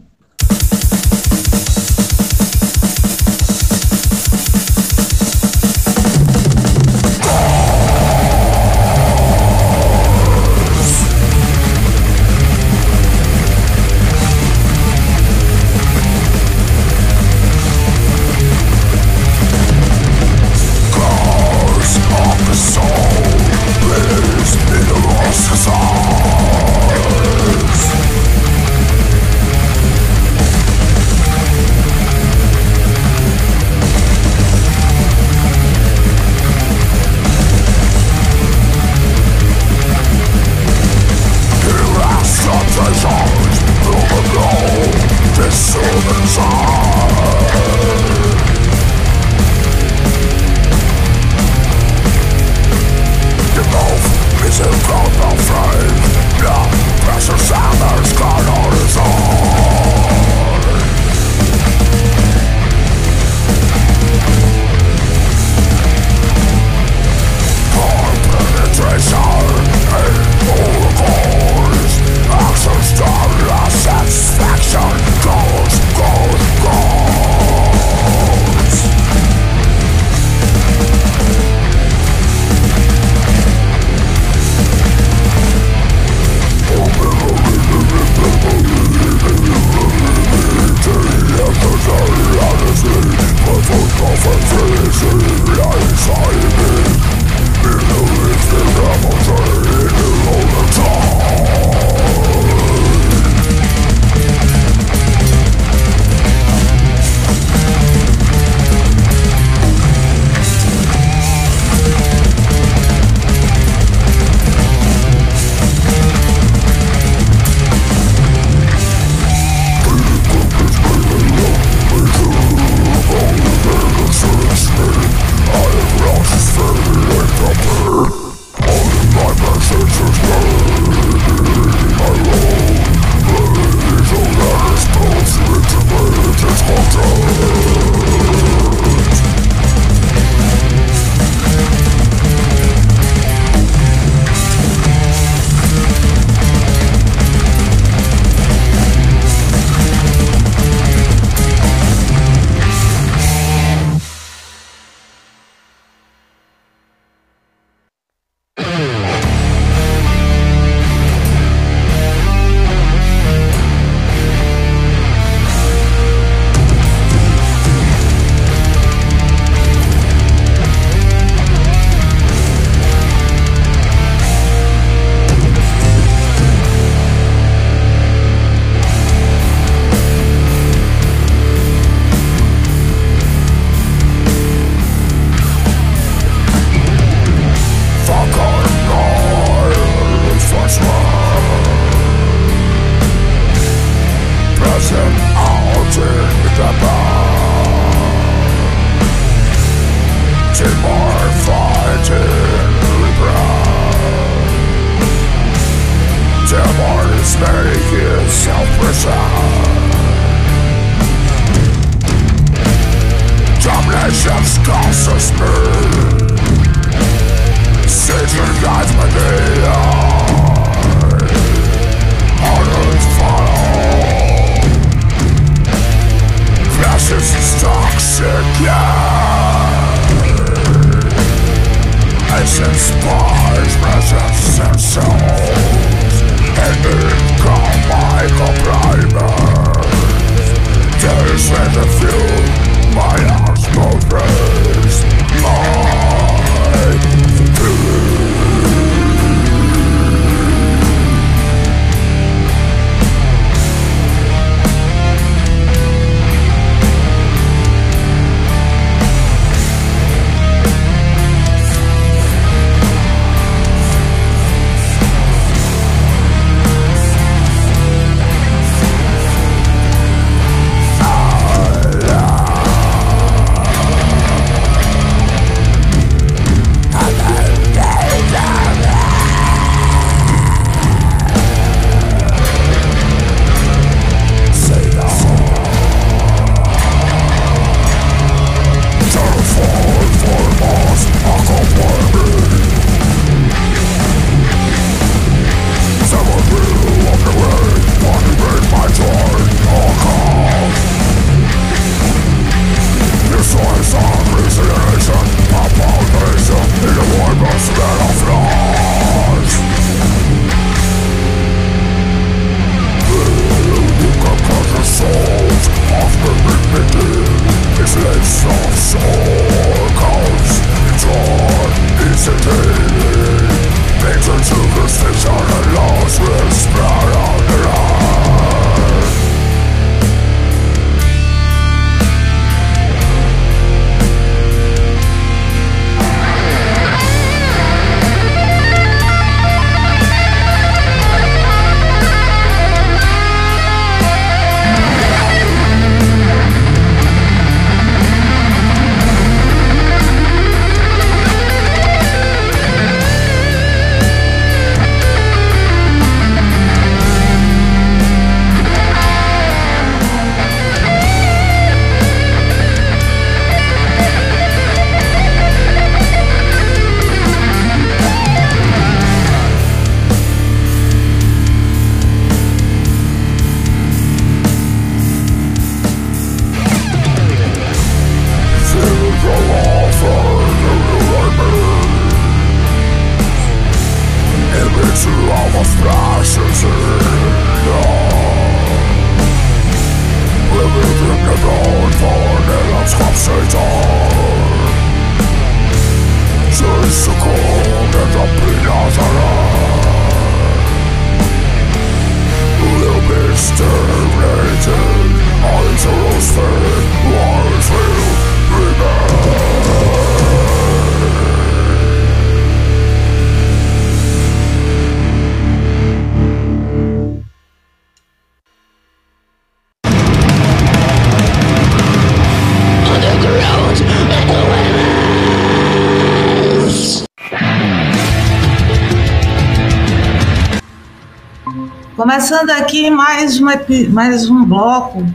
mais, 432.92 433.40
uma, 433.40 433.54
mais 433.90 434.30
um 434.30 434.44
bloco 434.46 435.06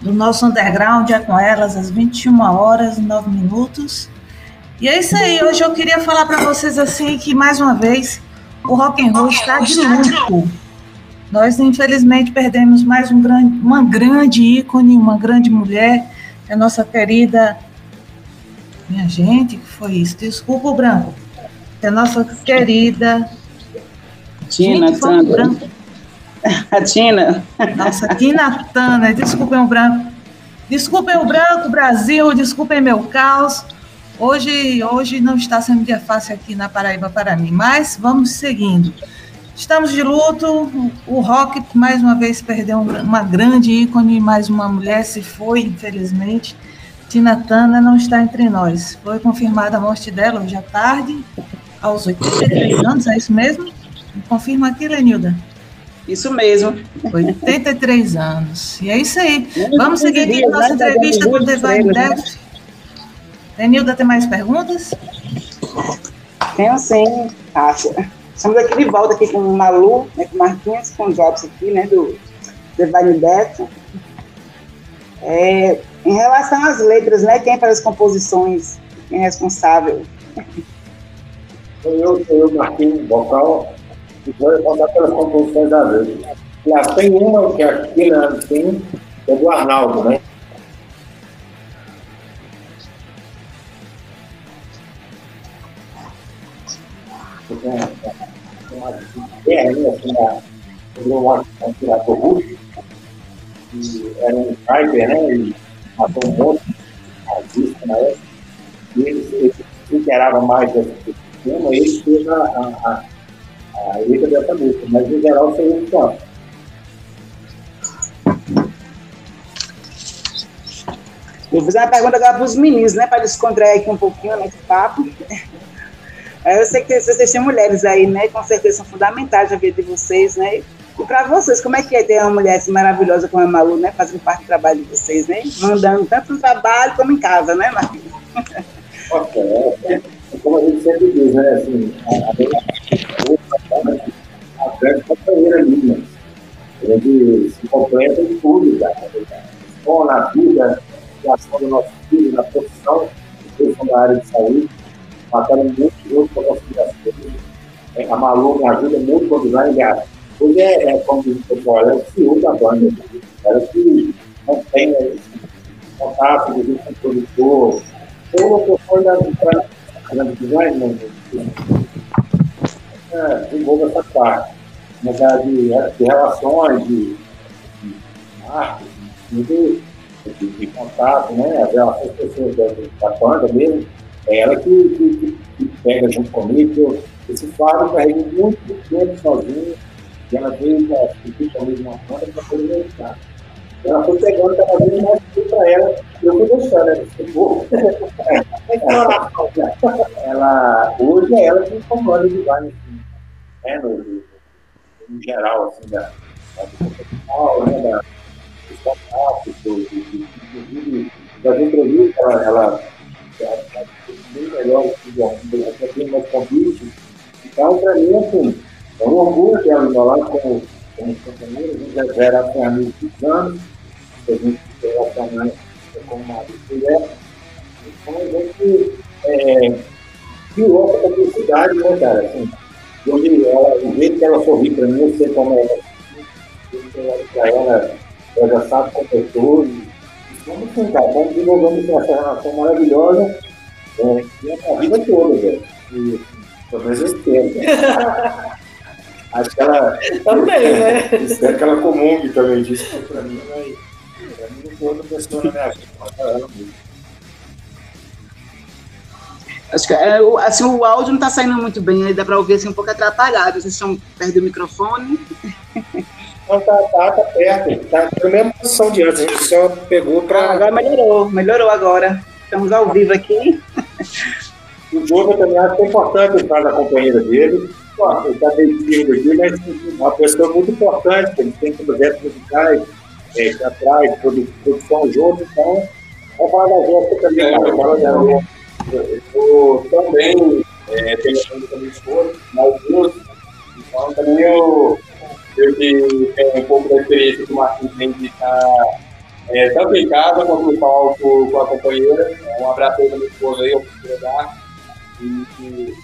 do 0.00 0.12
nosso 0.12 0.46
underground, 0.46 1.10
é 1.10 1.18
com 1.18 1.38
elas, 1.38 1.76
às 1.76 1.90
21 1.90 2.40
horas 2.40 2.98
e 2.98 3.00
9 3.00 3.30
minutos. 3.30 4.08
E 4.80 4.88
é 4.88 4.98
isso 4.98 5.16
aí, 5.16 5.42
hoje 5.42 5.62
eu 5.62 5.72
queria 5.72 6.00
falar 6.00 6.26
para 6.26 6.44
vocês 6.44 6.78
assim 6.78 7.18
que, 7.18 7.34
mais 7.34 7.60
uma 7.60 7.74
vez, 7.74 8.20
o 8.64 8.74
rock 8.74 9.06
and 9.06 9.12
roll 9.12 9.28
está 9.28 9.58
de 9.60 9.80
luto. 9.80 10.48
Nós, 11.32 11.58
infelizmente, 11.58 12.30
perdemos 12.30 12.82
mais 12.82 13.10
um 13.10 13.20
grande, 13.20 13.58
uma 13.58 13.82
grande 13.82 14.42
ícone, 14.42 14.96
uma 14.96 15.18
grande 15.18 15.50
mulher, 15.50 16.10
a 16.48 16.56
nossa 16.56 16.84
querida... 16.84 17.58
Minha 18.88 19.06
gente, 19.06 19.58
que 19.58 19.66
foi 19.66 19.92
isso? 19.96 20.16
Desculpa 20.16 20.68
o 20.68 20.74
branco. 20.74 21.12
É 21.82 21.88
a 21.88 21.90
nossa 21.90 22.24
querida... 22.24 23.28
Tina, 24.48 24.88
gente, 24.88 25.00
foi 25.00 25.20
um 25.20 25.24
branco. 25.24 25.67
A 26.70 26.82
Tina. 26.82 27.42
Nossa, 27.76 28.08
Tina 28.08 28.64
Turner, 28.72 29.14
desculpem 29.14 29.58
o 29.58 29.66
branco. 29.66 30.12
Desculpem 30.68 31.16
o 31.16 31.24
branco, 31.24 31.70
Brasil, 31.70 32.34
desculpem 32.34 32.80
meu 32.80 33.04
caos. 33.04 33.64
Hoje, 34.18 34.82
hoje 34.84 35.20
não 35.20 35.36
está 35.36 35.60
sendo 35.60 35.84
dia 35.84 35.98
fácil 35.98 36.34
aqui 36.34 36.54
na 36.54 36.68
Paraíba 36.68 37.08
para 37.08 37.36
mim, 37.36 37.50
mas 37.50 37.96
vamos 37.98 38.32
seguindo. 38.32 38.92
Estamos 39.56 39.92
de 39.92 40.02
luto, 40.02 40.92
o 41.06 41.20
rock 41.20 41.62
mais 41.74 42.02
uma 42.02 42.14
vez 42.14 42.42
perdeu 42.42 42.80
uma 42.80 43.22
grande 43.22 43.72
ícone, 43.72 44.20
mais 44.20 44.48
uma 44.48 44.68
mulher 44.68 45.04
se 45.04 45.22
foi, 45.22 45.60
infelizmente. 45.60 46.54
Tina 47.08 47.36
Turner 47.36 47.80
não 47.80 47.96
está 47.96 48.22
entre 48.22 48.48
nós. 48.50 48.98
Foi 49.02 49.18
confirmada 49.18 49.78
a 49.78 49.80
morte 49.80 50.10
dela 50.10 50.40
hoje 50.40 50.54
à 50.54 50.62
tarde, 50.62 51.24
aos 51.80 52.06
83 52.06 52.84
anos, 52.84 53.06
é 53.06 53.16
isso 53.16 53.32
mesmo? 53.32 53.72
Confirma 54.28 54.68
aqui, 54.68 54.86
Lenilda. 54.86 55.34
Isso 56.08 56.32
mesmo. 56.32 56.74
83 57.12 58.16
anos. 58.16 58.80
E 58.80 58.90
é 58.90 58.96
isso 58.96 59.20
aí. 59.20 59.46
Vamos 59.76 60.00
seguir 60.00 60.20
aqui 60.20 60.42
com 60.42 60.50
nossa 60.50 60.72
entrevista 60.72 61.24
com 61.26 61.36
o 61.36 61.44
Divine 61.44 61.92
Death. 61.92 62.38
Denilda, 63.58 63.94
tem 63.94 64.06
mais 64.06 64.24
perguntas? 64.24 64.94
Tenho 66.56 66.78
sim, 66.78 67.28
Cássia. 67.52 68.10
Estamos 68.34 68.56
aqui 68.56 68.78
de 68.78 68.84
volta 68.84 69.14
aqui 69.14 69.28
com 69.28 69.38
o 69.38 69.56
Malu, 69.56 70.08
né, 70.16 70.26
com 70.26 70.36
o 70.36 70.38
Marquinhos, 70.38 70.90
com 70.90 71.06
o 71.06 71.12
Jobs 71.12 71.44
aqui, 71.44 71.70
né, 71.72 71.86
do 71.88 72.16
Divine 72.78 73.18
Death. 73.18 73.68
É, 75.22 75.80
em 76.06 76.14
relação 76.14 76.64
às 76.64 76.78
letras, 76.78 77.22
né, 77.22 77.40
quem 77.40 77.58
faz 77.58 77.78
as 77.78 77.84
composições 77.84 78.78
Quem 79.08 79.18
é 79.18 79.22
responsável? 79.22 80.02
Sou 81.82 81.92
eu, 81.92 82.24
sou 82.24 82.36
eu, 82.36 82.52
Marquinhos, 82.52 83.06
vocal, 83.08 83.74
e 84.28 84.44
responder 84.44 84.92
pelas 84.92 85.10
composições 85.10 85.70
da 85.70 85.84
vez. 85.84 86.20
Já 86.66 86.82
tem 86.94 87.10
uma 87.10 87.54
que 87.54 87.62
aqui 87.62 88.10
na 88.10 88.28
tem, 88.28 88.82
é 89.26 89.36
do 89.36 89.50
Arnaldo, 89.50 90.08
né? 90.08 90.20
Guerra, 99.44 99.70
assim, 99.70 100.12
na, 100.12 100.42
um 101.06 101.18
russo, 102.14 102.58
que 103.70 104.14
era 104.20 104.34
um 104.34 104.50
sniper, 104.50 105.08
né? 105.08 105.34
E 105.34 105.54
matou 105.96 106.30
um 106.30 106.36
monte 106.36 106.62
de 106.64 106.74
nazista 107.26 107.86
na 107.86 107.96
época. 107.96 108.18
E 108.96 109.00
ele, 109.00 109.28
ele 109.32 109.54
se 109.88 109.96
inteirava 109.96 110.40
mais 110.40 110.72
desse 110.72 111.14
tema, 111.44 111.74
e 111.74 111.78
ele 111.78 112.02
fez 112.02 112.28
a, 112.28 112.36
a, 112.36 112.68
a, 112.90 113.04
a 113.92 113.98
letra 113.98 114.28
dessa 114.28 114.54
música, 114.54 114.86
mas 114.88 115.08
em 115.08 115.20
geral 115.20 115.54
foi 115.54 115.68
um 115.68 115.88
só. 115.88 116.16
Vou 121.50 121.64
fazer 121.64 121.78
uma 121.78 121.88
pergunta 121.88 122.16
agora 122.16 122.34
para 122.34 122.44
os 122.44 122.54
meninos, 122.56 122.94
né? 122.94 123.06
Para 123.06 123.22
descontrair 123.22 123.80
aqui 123.80 123.90
um 123.90 123.96
pouquinho 123.96 124.36
nesse 124.36 124.58
papo. 124.58 125.08
É, 126.44 126.60
Eu 126.60 126.64
sei 126.64 126.82
que 126.84 126.98
vocês 126.98 127.32
têm 127.32 127.40
mulheres 127.40 127.84
aí, 127.84 128.06
né? 128.06 128.28
Com 128.28 128.42
certeza 128.44 128.78
são 128.78 128.86
fundamentais 128.86 129.50
na 129.50 129.56
vida 129.56 129.82
de 129.82 129.88
vocês, 129.88 130.36
né? 130.36 130.58
E 130.58 130.64
para 131.06 131.24
vocês, 131.24 131.60
como 131.60 131.76
é 131.76 131.82
que 131.82 131.94
é 131.94 132.02
ter 132.02 132.22
uma 132.22 132.30
mulher 132.30 132.56
assim 132.56 132.70
maravilhosa 132.70 133.28
como 133.28 133.42
a 133.42 133.46
Malu, 133.46 133.76
né? 133.76 133.92
Fazendo 133.94 134.20
parte 134.20 134.44
do 134.44 134.46
trabalho 134.46 134.82
de 134.82 134.88
vocês, 134.88 135.26
né? 135.26 135.42
Mandando 135.60 136.06
tanto 136.06 136.32
no 136.32 136.38
trabalho 136.38 136.94
como 136.96 137.12
em 137.12 137.18
casa, 137.18 137.54
né, 137.54 137.70
Marquinhos? 137.70 138.12
Ok, 139.10 139.42
é, 139.84 140.02
como 140.42 140.58
a 140.58 140.60
gente 140.60 140.82
sempre 140.82 141.12
diz, 141.12 141.34
né? 141.34 141.48
Assim, 141.52 141.94
a, 144.60 144.76
grande 144.80 145.04
companheira 145.04 145.62
minha. 145.64 145.98
A 146.82 146.86
gente 146.86 147.50
se 147.50 147.68
completa 147.68 148.20
em 148.20 148.38
tudo, 148.38 148.78
cara. 148.78 149.10
Bom, 149.84 150.04
na 150.04 150.20
vida, 150.30 150.66
na 150.66 150.78
criação 151.20 151.58
do 151.60 151.68
nosso 151.68 151.90
filho, 152.08 152.32
na 152.32 152.42
profissão, 152.44 153.08
profissão 153.56 153.86
da 153.86 154.00
área 154.00 154.16
de 154.16 154.26
saúde, 154.26 154.68
batalha 155.30 155.64
muito 155.64 155.92
junto 156.08 156.34
com 156.34 156.40
a 156.40 156.44
nossa 156.44 156.60
criação. 156.70 158.12
A 158.12 158.16
Malu 158.16 158.58
me 158.58 158.68
ajuda 158.68 158.98
muito 158.98 159.28
quando 159.28 159.50
vai 159.50 159.70
engajar. 159.70 160.04
Hoje 160.40 160.60
é, 160.60 160.90
é 160.90 160.98
como 160.98 161.22
diz 161.22 161.36
o 161.36 161.54
pessoal, 161.54 161.90
é 161.90 161.94
o 161.94 162.04
CEO 162.14 162.40
da 162.40 162.52
banda. 162.52 162.92
Ela 163.44 163.60
que 163.60 164.14
não 164.46 164.62
tem 164.72 164.90
esse 164.90 165.20
contato 165.98 166.52
com 166.52 166.60
o 166.60 166.94
produtor. 167.00 167.82
Tem 168.30 168.46
uma 168.46 168.60
pessoa 168.60 169.02
da 169.02 169.16
grande 170.10 170.36
design, 170.36 170.78
não, 170.78 171.46
é, 173.12 173.34
desenvolve 173.50 173.84
essa 173.84 174.02
parte. 174.04 174.54
Mas 175.02 175.22
a 175.22 175.36
de, 175.38 175.68
de 175.68 176.04
relações, 176.04 176.86
de, 176.86 177.16
de 177.82 177.94
marketing, 178.46 178.88
de, 179.32 179.82
de, 180.38 180.46
de 180.50 180.66
contato, 180.68 181.32
né? 181.34 181.62
As 181.62 181.72
relações 181.72 182.12
pessoas 182.12 182.56
da, 182.56 182.66
da 183.00 183.16
banda 183.16 183.52
mesmo, 183.52 183.86
é 184.26 184.40
ela 184.40 184.56
que, 184.56 184.68
que, 184.68 185.38
que 185.56 185.64
pega 185.82 186.10
junto 186.10 186.30
comigo. 186.30 186.98
Esse 187.28 187.46
Fábio 187.48 187.90
carreguei 187.90 188.24
muito 188.32 188.88
tempo 188.88 189.18
sozinho 189.20 189.74
e 190.32 190.36
ela 190.36 190.50
veio 190.50 190.88
comigo 191.52 191.82
uma 191.82 191.98
banda 192.08 192.26
para 192.32 192.42
poder 192.44 192.62
me 192.64 192.72
ajudar. 192.72 193.18
Ela 193.84 194.04
foi 194.04 194.18
pegando 194.18 194.56
cada 194.56 194.78
vez 194.84 195.02
mais 195.02 195.20
tudo 195.34 195.50
para 195.50 195.70
ela 195.70 195.94
e 196.22 196.26
eu 196.26 196.32
fui 196.36 196.48
deixando, 196.48 196.84
né? 196.86 197.06
Tipo, 197.16 197.66
ela, 200.24 200.96
hoje 200.98 201.34
é 201.34 201.46
ela 201.46 201.62
que 201.62 201.80
comanda 201.88 202.26
o 202.26 202.28
design, 202.28 202.68
assim, 202.68 203.00
né? 203.64 203.78
No, 203.78 203.98
no, 203.98 204.22
no 205.08 205.22
geral, 205.22 205.68
assim, 205.68 205.88
da, 205.90 206.00
da 206.56 206.64
do 206.64 206.76
profissional, 206.76 207.66
né? 207.66 207.82
Da, 207.82 208.00
dos 208.68 208.80
contatos, 208.80 209.54
do, 209.62 209.74
do, 209.74 209.84
do, 209.84 210.28
inclusive 210.42 211.12
das 211.42 211.60
entrevistas, 211.60 212.18
ela, 212.18 212.44
ela, 212.44 212.82
ela, 213.40 213.64
ela 213.74 213.86
bem 214.34 214.48
melhor, 214.50 214.84
assim, 214.86 215.64
ela 215.64 215.92
tem 215.94 216.08
mais 216.08 216.28
convite. 216.30 216.92
Então, 217.44 217.78
para 217.78 217.94
mim, 217.94 218.16
assim, 218.16 218.62
é 219.00 219.04
um 219.04 219.14
orgulho 219.14 219.62
ter 219.62 219.70
ela 219.70 220.04
lá 220.04 220.24
com, 220.26 220.60
com 220.98 221.10
os 221.10 221.18
companheiros, 221.20 221.92
já 221.94 222.24
era 222.24 222.42
com 222.44 222.64
amigos 222.64 222.94
anos, 223.24 223.60
a 224.28 224.32
gente 224.32 224.60
se 224.80 224.86
relacionar 224.86 225.50
com 226.06 226.16
marido 226.18 226.58
e 226.70 226.74
mulher. 226.74 227.08
Então, 227.86 228.16
a 228.16 228.24
gente 228.26 228.92
é, 229.24 229.78
criou 230.54 230.98
essa 230.98 231.08
publicidade, 231.08 231.78
né, 231.78 231.96
cara? 231.98 232.20
Assim, 232.20 232.50
hoje, 233.06 233.46
ela, 233.46 233.74
o 233.76 233.96
jeito 233.96 234.18
que 234.18 234.24
ela 234.24 234.44
sorri 234.44 234.70
para 234.70 234.86
mim, 234.86 235.00
eu 235.00 235.16
sei 235.16 235.28
como 235.28 235.58
é. 235.58 235.78
Olho 236.96 237.28
para 237.32 237.48
ela, 237.48 237.96
ela 238.36 238.48
já 238.48 238.68
sabe 238.68 238.92
como 238.92 239.08
eu 239.12 239.20
estou. 239.20 239.66
Vamos 240.46 240.70
tentar, 240.74 241.00
vamos 241.00 241.34
desenvolvendo 241.34 241.98
essa 241.98 242.14
relação 242.14 242.56
maravilhosa 242.56 243.38
é, 244.00 244.72
a 244.72 244.80
vida 244.80 244.98
toda, 245.04 245.36
velho. 245.36 245.62
E, 245.92 246.20
menos 246.72 247.00
eu 247.00 247.06
espero. 247.06 248.58
Acho 249.32 249.50
que 249.50 249.60
ela. 249.62 249.98
Também, 250.24 250.72
né? 250.72 251.08
Espero 251.24 251.56
que 251.58 251.62
ela 251.62 251.80
comungue 251.82 252.28
também 252.30 252.62
disso 252.62 252.84
pra 253.08 253.20
mim, 253.22 253.40
mas 253.48 253.76
pra 254.36 254.48
mim 254.48 254.62
não 254.64 254.76
tem 254.76 254.88
outra 254.88 255.04
pessoa 255.04 255.44
na 255.44 255.50
minha 255.52 255.68
vida. 256.48 256.72
Acho 259.70 259.86
que 259.86 259.92
é, 259.92 260.20
o- 260.22 260.38
assim, 260.38 260.64
o 260.64 260.82
áudio 260.82 261.08
não 261.08 261.16
está 261.16 261.28
saindo 261.28 261.52
muito 261.54 261.80
bem, 261.82 262.06
aí 262.06 262.14
dá 262.14 262.24
para 262.24 262.38
ouvir 262.38 262.54
assim, 262.54 262.68
um 262.68 262.72
pouco 262.72 262.90
atrapalhado. 262.90 263.60
Vocês 263.60 263.74
estão 263.74 263.98
perto 264.18 264.34
do 264.34 264.42
microfone. 264.42 265.20
Não, 266.48 266.58
tá, 266.62 266.74
tá, 266.90 267.12
tá 267.12 267.22
perto. 267.34 267.84
Tá 267.90 268.08
na 268.24 268.30
mesma 268.30 268.52
posição 268.54 268.90
de 268.90 269.02
antes. 269.02 269.20
A 269.20 269.26
gente 269.26 269.44
só 269.44 269.68
pegou 269.90 270.20
Ah, 270.20 270.24
pra. 270.26 270.52
agora 270.52 270.72
melhorou, 270.72 271.28
melhorou 271.30 271.68
agora. 271.68 272.24
Estamos 272.44 272.72
ao 272.72 272.88
vivo 272.90 273.12
aqui. 273.12 273.60
O 274.90 275.06
Júnior 275.06 275.36
também 275.36 275.58
acho 275.58 275.76
que 275.76 275.82
é 275.82 275.86
importante 275.86 276.42
entrar 276.42 276.62
na 276.62 276.72
companheira 276.72 277.20
dele. 277.20 277.70
Ele 278.24 278.34
está 278.34 278.50
tímido 278.52 279.12
aqui, 279.12 279.36
mas 279.36 279.52
é 279.52 279.90
uma 279.98 280.10
pessoa 280.12 280.52
muito 280.54 280.70
importante. 280.70 281.40
Ele 281.40 281.52
tem 281.60 281.72
projetos 281.72 282.22
musicais, 282.22 282.82
é, 283.36 283.52
teatrais, 283.54 284.14
produ- 284.20 284.48
produção 284.64 285.12
junto. 285.12 285.42
Então, 285.42 285.88
vamos 286.36 286.52
falar 286.52 286.66
da 286.68 286.86
Jéssica 286.86 287.20
também. 287.22 287.50
cara, 287.52 287.76
fala 287.76 287.96
dela. 287.96 288.42
Eu 289.34 289.86
também 289.90 290.64
é, 290.90 291.16
tenho 291.16 291.38
a 291.38 291.68
com 291.68 291.76
minha 291.76 291.90
esposa, 291.90 292.32
mais. 292.54 292.74
Então 293.78 294.12
também 294.14 294.40
eu, 294.40 294.98
eu 295.56 295.74
que 295.74 296.32
tenho 296.36 296.56
um 296.56 296.64
pouco 296.64 296.88
da 296.88 297.00
experiência 297.02 297.46
que 297.46 297.52
o 297.52 297.56
Marquinhos 297.56 297.96
tem 297.96 298.12
de 298.12 298.26
estar 298.26 298.60
é, 299.50 299.70
tanto 299.70 299.96
em 299.96 300.08
casa 300.08 300.44
quanto 300.44 300.72
no 300.72 300.78
palco 300.78 301.50
com 301.50 301.60
a 301.60 301.66
companheira. 301.66 302.38
Um 302.60 302.70
abraço 302.70 303.00
aí 303.02 303.08
pra 303.08 303.18
minha 303.18 303.28
esposa 303.30 303.62
aí, 303.62 303.72
eu 303.72 303.80
preciso 303.80 304.20
dar. 304.20 304.58
E, 305.20 305.24
e, 305.60 305.94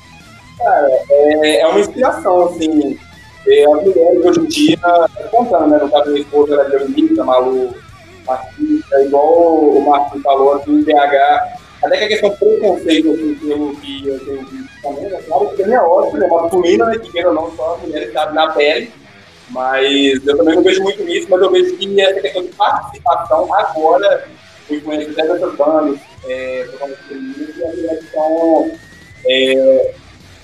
cara, 0.58 0.88
é, 1.10 1.60
é 1.60 1.66
uma 1.66 1.80
inspiração, 1.80 2.48
assim. 2.48 2.98
É, 3.46 3.64
as 3.64 3.84
mulheres 3.84 4.24
hoje 4.24 4.40
em 4.40 4.46
dia, 4.46 4.78
contando, 5.30 5.68
né? 5.68 5.78
No 5.78 5.90
caso 5.90 6.10
minha 6.10 6.22
esposa, 6.22 6.54
ela 6.54 6.64
é 6.64 6.68
violinista, 6.70 7.24
Malu, 7.24 7.74
artista, 8.26 9.02
igual 9.02 9.58
o 9.58 9.86
Marcos 9.86 10.22
falou 10.22 10.54
aqui 10.54 10.70
em 10.70 10.82
BH. 10.82 11.64
Até 11.82 11.98
que 11.98 12.04
a 12.04 12.08
questão 12.08 12.30
do 12.30 12.36
preconceito, 12.36 13.10
assim, 13.10 13.34
que 13.34 13.48
eu 13.50 14.18
tenho 14.18 14.44
visto 14.44 14.82
também, 14.82 15.04
né? 15.04 15.20
Claro 15.26 15.50
que 15.50 15.62
é 15.62 15.80
óbvio, 15.80 16.20
né? 16.20 16.26
Masculina, 16.26 16.86
né? 16.86 16.98
Que 16.98 17.12
queira 17.12 17.28
ou 17.28 17.34
não, 17.34 17.54
só 17.54 17.74
as 17.74 17.82
mulheres 17.82 18.12
sabem 18.12 18.34
na 18.34 18.52
pele. 18.52 18.90
Mas 19.50 20.26
eu 20.26 20.36
também 20.38 20.56
não 20.56 20.62
vejo 20.62 20.82
muito 20.82 21.02
isso, 21.06 21.28
mas 21.30 21.42
eu 21.42 21.50
vejo 21.50 21.76
que 21.76 22.00
essa 22.00 22.20
questão 22.20 22.42
de 22.42 22.48
participação 22.48 23.54
agora, 23.54 24.26
com 24.66 24.74
influência 24.74 25.12
dessas 25.12 25.54
bandas, 25.54 26.00
é, 26.26 26.66
totalmente 26.70 27.02
femininas, 27.02 27.56
e 27.56 27.64
as 27.64 27.74
mulheres 27.76 28.04
estão 28.04 28.70
é, 29.26 29.94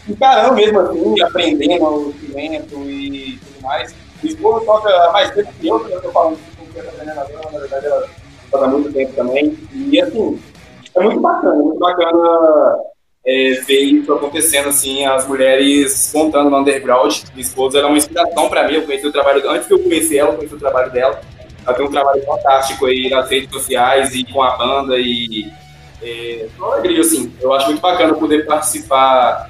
encarando 0.09 0.55
mesmo 0.55 0.81
assim, 0.81 1.22
aprendendo 1.22 1.85
o 1.85 2.10
instrumento 2.10 2.90
e 2.90 3.39
tudo 3.39 3.62
mais. 3.62 3.94
O 4.22 4.27
esposo 4.27 4.64
toca 4.66 5.12
mais 5.12 5.31
tempo 5.31 5.52
que 5.60 5.68
eu, 5.68 5.81
que 5.81 5.93
eu 5.93 6.02
tô 6.02 6.10
falando 6.10 6.39
tô 6.74 6.81
aprendendo 6.81 7.20
agora, 7.20 7.51
na 7.52 7.59
verdade 7.59 7.86
ela 7.86 8.09
toca 8.51 8.66
muito 8.68 8.93
tempo 8.93 9.12
também. 9.14 9.59
E 9.72 10.01
assim, 10.01 10.40
é 10.94 11.01
muito 11.01 11.20
bacana, 11.20 11.55
muito 11.55 11.78
bacana 11.78 12.78
é, 13.24 13.52
ver 13.66 13.81
isso 13.81 14.12
acontecendo, 14.12 14.68
assim, 14.68 15.05
as 15.05 15.27
mulheres 15.27 16.10
contando 16.12 16.51
no 16.51 16.59
underground. 16.59 17.14
Minha 17.32 17.43
esposa 17.43 17.78
era 17.78 17.86
uma 17.86 17.98
inspiração 17.98 18.48
para 18.48 18.66
mim, 18.66 18.74
eu 18.74 18.82
conheci 18.85 19.06
o 19.06 19.12
trabalho, 19.12 19.48
antes 19.51 19.66
que 19.66 19.74
eu 19.74 19.82
conheci 19.82 20.18
ela, 20.18 20.31
eu 20.31 20.36
conheci 20.36 20.55
o 20.55 20.59
trabalho 20.59 20.90
dela. 20.90 21.20
Ela 21.66 21.77
tem 21.77 21.86
um 21.86 21.90
trabalho 21.90 22.24
fantástico 22.24 22.86
aí 22.86 23.10
nas 23.10 23.28
redes 23.28 23.51
sociais 23.51 24.14
e 24.14 24.24
com 24.24 24.43
a 24.43 24.56
banda 24.56 24.97
e 24.98 25.51
é, 26.02 26.47
uma 26.56 26.74
alegria, 26.74 27.01
assim. 27.01 27.32
Eu 27.40 27.52
acho 27.52 27.66
muito 27.66 27.81
bacana 27.81 28.14
poder 28.14 28.47
participar, 28.47 29.49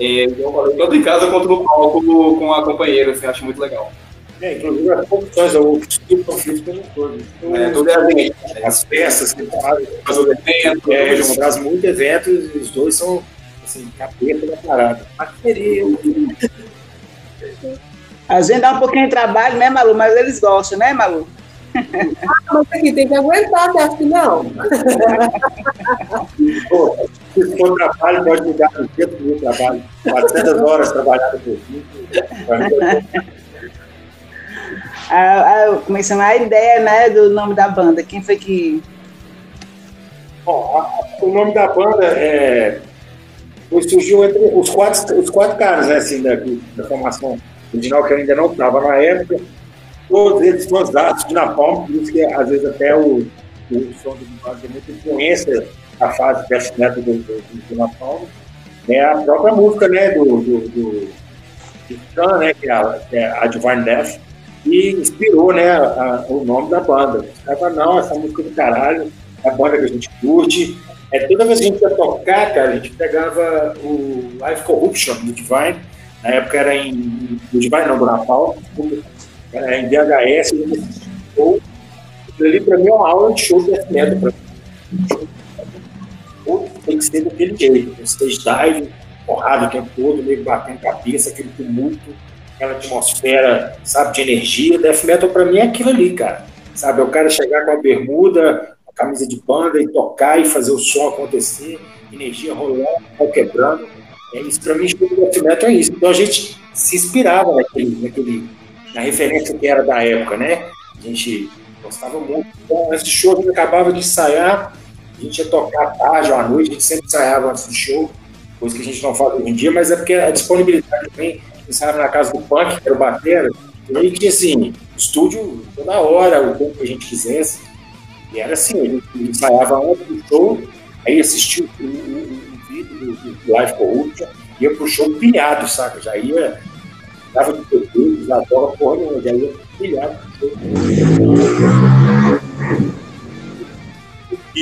é, 0.00 0.26
eu 0.26 0.52
falei, 0.52 0.76
tanto 0.76 0.94
em 0.94 1.02
casa 1.02 1.26
quanto 1.30 1.48
no 1.48 1.64
palco 1.64 2.36
com 2.38 2.52
a 2.52 2.64
companheira, 2.64 3.12
assim, 3.12 3.26
acho 3.26 3.44
muito 3.44 3.60
legal. 3.60 3.92
É, 4.40 4.56
inclusive 4.56 4.92
as 4.92 5.08
produções, 5.08 5.54
o 5.56 5.78
estilo 5.78 6.24
conflito 6.24 6.64
como 6.64 6.78
um 6.78 6.82
todo. 6.94 7.24
Então, 7.42 7.56
É, 7.56 7.70
tudo 7.70 7.90
é 7.90 7.94
assim. 7.94 8.30
As 8.64 8.84
peças 8.84 9.32
que 9.32 9.44
fazem, 9.46 9.86
Faz 10.04 10.18
o 10.18 10.30
evento, 10.30 10.92
é. 10.92 11.16
João 11.16 11.36
Brás, 11.36 11.56
muito 11.56 11.84
eventos, 11.84 12.54
e 12.54 12.58
os 12.58 12.70
dois 12.70 12.94
são 12.94 13.22
assim, 13.64 13.90
capeta 13.98 14.46
da 14.46 14.56
parada. 14.58 15.06
Parceria. 15.16 15.84
A 18.28 18.40
gente 18.40 18.60
dá 18.60 18.74
um 18.74 18.78
pouquinho 18.78 19.06
de 19.06 19.10
trabalho, 19.10 19.58
né, 19.58 19.70
Malu? 19.70 19.94
Mas 19.94 20.16
eles 20.16 20.38
gostam, 20.38 20.78
né, 20.78 20.92
Malu? 20.92 21.26
Mas 21.74 22.66
aqui 22.72 22.92
tem 22.92 23.08
que 23.08 23.14
aguentar, 23.14 23.70
acha 23.76 23.96
que 23.96 24.04
não? 24.04 24.52
Se 27.44 27.56
for 27.58 27.74
trabalho, 27.76 28.24
pode 28.24 28.42
mudar 28.42 28.70
no 28.78 28.88
tempo 28.88 29.16
do 29.16 29.24
meu 29.24 29.38
trabalho. 29.38 29.82
400 30.04 30.60
horas 30.62 30.92
trabalhadas 30.92 31.40
por 31.42 31.56
dia. 31.68 31.82
A, 35.10 35.64
a, 35.64 35.76
como 35.78 35.96
é 35.96 36.00
que 36.00 36.06
chama? 36.06 36.24
A 36.24 36.36
ideia, 36.36 36.80
né, 36.80 37.10
do 37.10 37.30
nome 37.30 37.54
da 37.54 37.68
banda. 37.68 38.02
Quem 38.02 38.22
foi 38.22 38.36
que... 38.36 38.82
Bom, 40.44 40.76
a- 40.78 41.24
o 41.24 41.32
nome 41.32 41.54
da 41.54 41.68
banda 41.68 42.04
é, 42.04 42.80
surgiu 43.88 44.24
entre 44.24 44.38
os 44.38 44.70
quatro, 44.70 45.18
os 45.18 45.30
quatro 45.30 45.56
caras, 45.58 45.86
né, 45.88 45.96
assim, 45.96 46.22
da, 46.22 46.36
da 46.76 46.88
formação 46.88 47.38
original, 47.72 48.04
que 48.04 48.12
eu 48.12 48.18
ainda 48.18 48.34
não 48.34 48.50
estava 48.52 48.80
na 48.80 48.96
época. 48.96 49.40
Todos 50.08 50.42
eles 50.42 50.64
são 50.64 50.82
de 50.84 51.34
Napalm, 51.34 51.86
por 51.86 51.94
isso 51.96 52.10
que 52.12 52.22
às 52.24 52.48
vezes 52.48 52.64
até 52.64 52.96
o, 52.96 53.26
o 53.70 53.94
som 54.02 54.14
do 54.16 54.26
Napalm 54.36 54.56
tem 54.60 54.70
muita 54.70 54.90
influência 54.92 55.68
da 55.98 56.10
fase 56.10 56.48
death 56.48 56.76
metal 56.78 57.02
do, 57.02 57.14
do, 57.14 57.76
Napalm. 57.76 58.22
É 58.88 59.04
a 59.04 59.18
própria 59.18 59.54
música, 59.54 59.88
né, 59.88 60.10
do, 60.12 60.24
do, 60.24 60.68
do, 60.68 61.08
do 61.88 62.38
né, 62.38 62.54
que 62.54 62.68
é 62.68 62.72
a, 62.72 63.00
que 63.08 63.16
é 63.16 63.30
a 63.30 63.46
Divine 63.46 63.84
Death, 63.84 64.18
e 64.64 64.92
inspirou, 64.92 65.52
né, 65.52 65.70
a- 65.70 66.24
o 66.28 66.44
nome 66.44 66.70
da 66.70 66.80
banda. 66.80 67.20
Os 67.20 67.58
falaram, 67.58 67.76
não, 67.76 67.98
essa 67.98 68.14
música 68.14 68.42
do 68.42 68.50
caralho, 68.50 69.12
é 69.44 69.48
a 69.50 69.54
banda 69.54 69.78
que 69.78 69.84
a 69.84 69.88
gente 69.88 70.08
curte. 70.20 70.78
É, 71.12 71.26
toda 71.26 71.44
vez 71.44 71.60
que 71.60 71.66
a 71.66 71.68
gente 71.68 71.82
ia 71.82 71.90
tocar, 71.90 72.52
cara, 72.54 72.70
a 72.70 72.76
gente 72.76 72.90
pegava 72.90 73.74
o 73.82 74.32
Live 74.40 74.62
Corruption 74.62 75.14
do 75.16 75.32
Divine, 75.32 75.76
na 76.22 76.30
época 76.30 76.58
era 76.58 76.74
em. 76.74 77.38
Do 77.52 77.60
Divine 77.60 77.86
não, 77.86 77.98
do 77.98 78.06
Napalm, 78.06 78.56
era 79.52 79.78
em 79.78 79.88
VHS, 79.88 80.52
e 80.52 80.98
a 81.38 82.44
ali 82.44 82.60
pra 82.60 82.78
mim 82.78 82.88
é 82.88 82.92
uma 82.92 83.08
aula 83.08 83.34
de 83.34 83.42
show 83.42 83.62
de 83.62 83.70
metal. 83.70 84.18
Pra 84.20 84.30
mim. 84.30 85.28
Show 86.48 86.66
tem 86.86 86.96
que 86.96 87.04
ser 87.04 87.24
daquele 87.24 87.54
jeito, 87.54 88.02
stage 88.02 88.38
dive, 88.38 88.88
porrada 89.26 89.66
o 89.66 89.70
tempo 89.70 89.90
todo, 89.94 90.22
meio 90.22 90.42
batendo 90.42 90.80
cabeça, 90.80 91.28
aquele 91.28 91.50
tumulto, 91.56 92.14
aquela 92.54 92.72
atmosfera, 92.72 93.76
sabe, 93.84 94.14
de 94.14 94.22
energia. 94.22 94.78
Death 94.78 95.04
metal 95.04 95.28
pra 95.28 95.44
mim 95.44 95.58
é 95.58 95.62
aquilo 95.62 95.90
ali, 95.90 96.14
cara. 96.14 96.46
Sabe, 96.74 97.00
é 97.00 97.04
o 97.04 97.08
cara 97.08 97.28
chegar 97.28 97.66
com 97.66 97.72
a 97.72 97.76
bermuda, 97.76 98.76
a 98.88 98.92
camisa 98.92 99.26
de 99.26 99.40
banda 99.46 99.80
e 99.80 99.88
tocar 99.88 100.40
e 100.40 100.46
fazer 100.46 100.70
o 100.70 100.78
som 100.78 101.08
acontecer, 101.08 101.78
energia 102.10 102.54
rolando, 102.54 102.86
pau 103.18 103.28
quebrando. 103.30 103.86
É 104.34 104.40
isso 104.40 104.60
pra 104.60 104.74
mim, 104.74 104.86
de 104.86 104.94
death 104.94 105.42
metal 105.42 105.68
é 105.68 105.72
isso. 105.74 105.92
Então 105.92 106.08
a 106.08 106.14
gente 106.14 106.58
se 106.72 106.96
inspirava 106.96 107.54
naquele, 107.54 108.02
naquele, 108.02 108.48
na 108.94 109.02
referência 109.02 109.54
que 109.54 109.66
era 109.66 109.82
da 109.82 110.02
época, 110.02 110.36
né? 110.36 110.64
A 110.96 111.00
gente 111.02 111.50
gostava 111.82 112.18
muito. 112.18 112.46
Então, 112.64 112.88
do 112.88 113.06
show, 113.06 113.34
a 113.34 113.36
gente 113.36 113.50
acabava 113.50 113.92
de 113.92 113.98
ensaiar, 113.98 114.72
a 115.18 115.22
gente 115.22 115.38
ia 115.38 115.46
tocar 115.46 115.82
à 115.82 115.90
tarde 115.90 116.30
ou 116.30 116.38
à 116.38 116.48
noite, 116.48 116.70
a 116.70 116.72
gente 116.74 116.84
sempre 116.84 117.06
ensaiava 117.06 117.50
antes 117.50 117.66
do 117.66 117.74
show, 117.74 118.10
coisa 118.60 118.76
que 118.76 118.82
a 118.82 118.84
gente 118.84 119.02
não 119.02 119.14
faz 119.14 119.34
hoje 119.34 119.50
em 119.50 119.54
dia, 119.54 119.70
mas 119.70 119.90
é 119.90 119.96
porque 119.96 120.14
a 120.14 120.30
disponibilidade 120.30 121.10
também, 121.10 121.40
ensaiava 121.68 121.98
na 121.98 122.08
casa 122.08 122.32
do 122.32 122.40
punk, 122.40 122.80
que 122.80 122.88
era 122.88 122.94
o 122.94 122.98
batera, 122.98 123.50
e 123.90 123.96
aí 123.96 124.10
tinha 124.10 124.30
assim, 124.30 124.72
estúdio 124.96 125.64
toda 125.74 126.00
hora, 126.00 126.50
o 126.50 126.54
tempo 126.56 126.76
que 126.76 126.82
a 126.84 126.86
gente 126.86 127.06
quisesse, 127.06 127.60
e 128.32 128.40
era 128.40 128.52
assim, 128.52 128.80
a 128.80 128.84
gente 128.84 129.06
ensaiava 129.14 129.84
antes 129.84 130.06
do 130.06 130.28
show, 130.28 130.62
aí 131.06 131.20
assistia 131.20 131.64
o, 131.64 132.48
vídeo 132.68 133.16
do, 133.44 133.52
Live 133.52 133.72
Corruption, 133.74 134.26
ia 134.60 134.74
pro 134.74 134.86
show 134.86 135.10
pilhado, 135.14 135.68
saca? 135.68 136.00
Já 136.00 136.16
ia, 136.16 136.60
dava 137.32 137.52
de 137.52 137.64
bebê, 137.64 138.24
já 138.26 138.40
bola 138.50 138.76
porra 138.76 139.20
já 139.22 139.32
ia 139.32 139.52
pilhado 139.78 140.16
pro 140.38 140.50
show. 140.50 140.58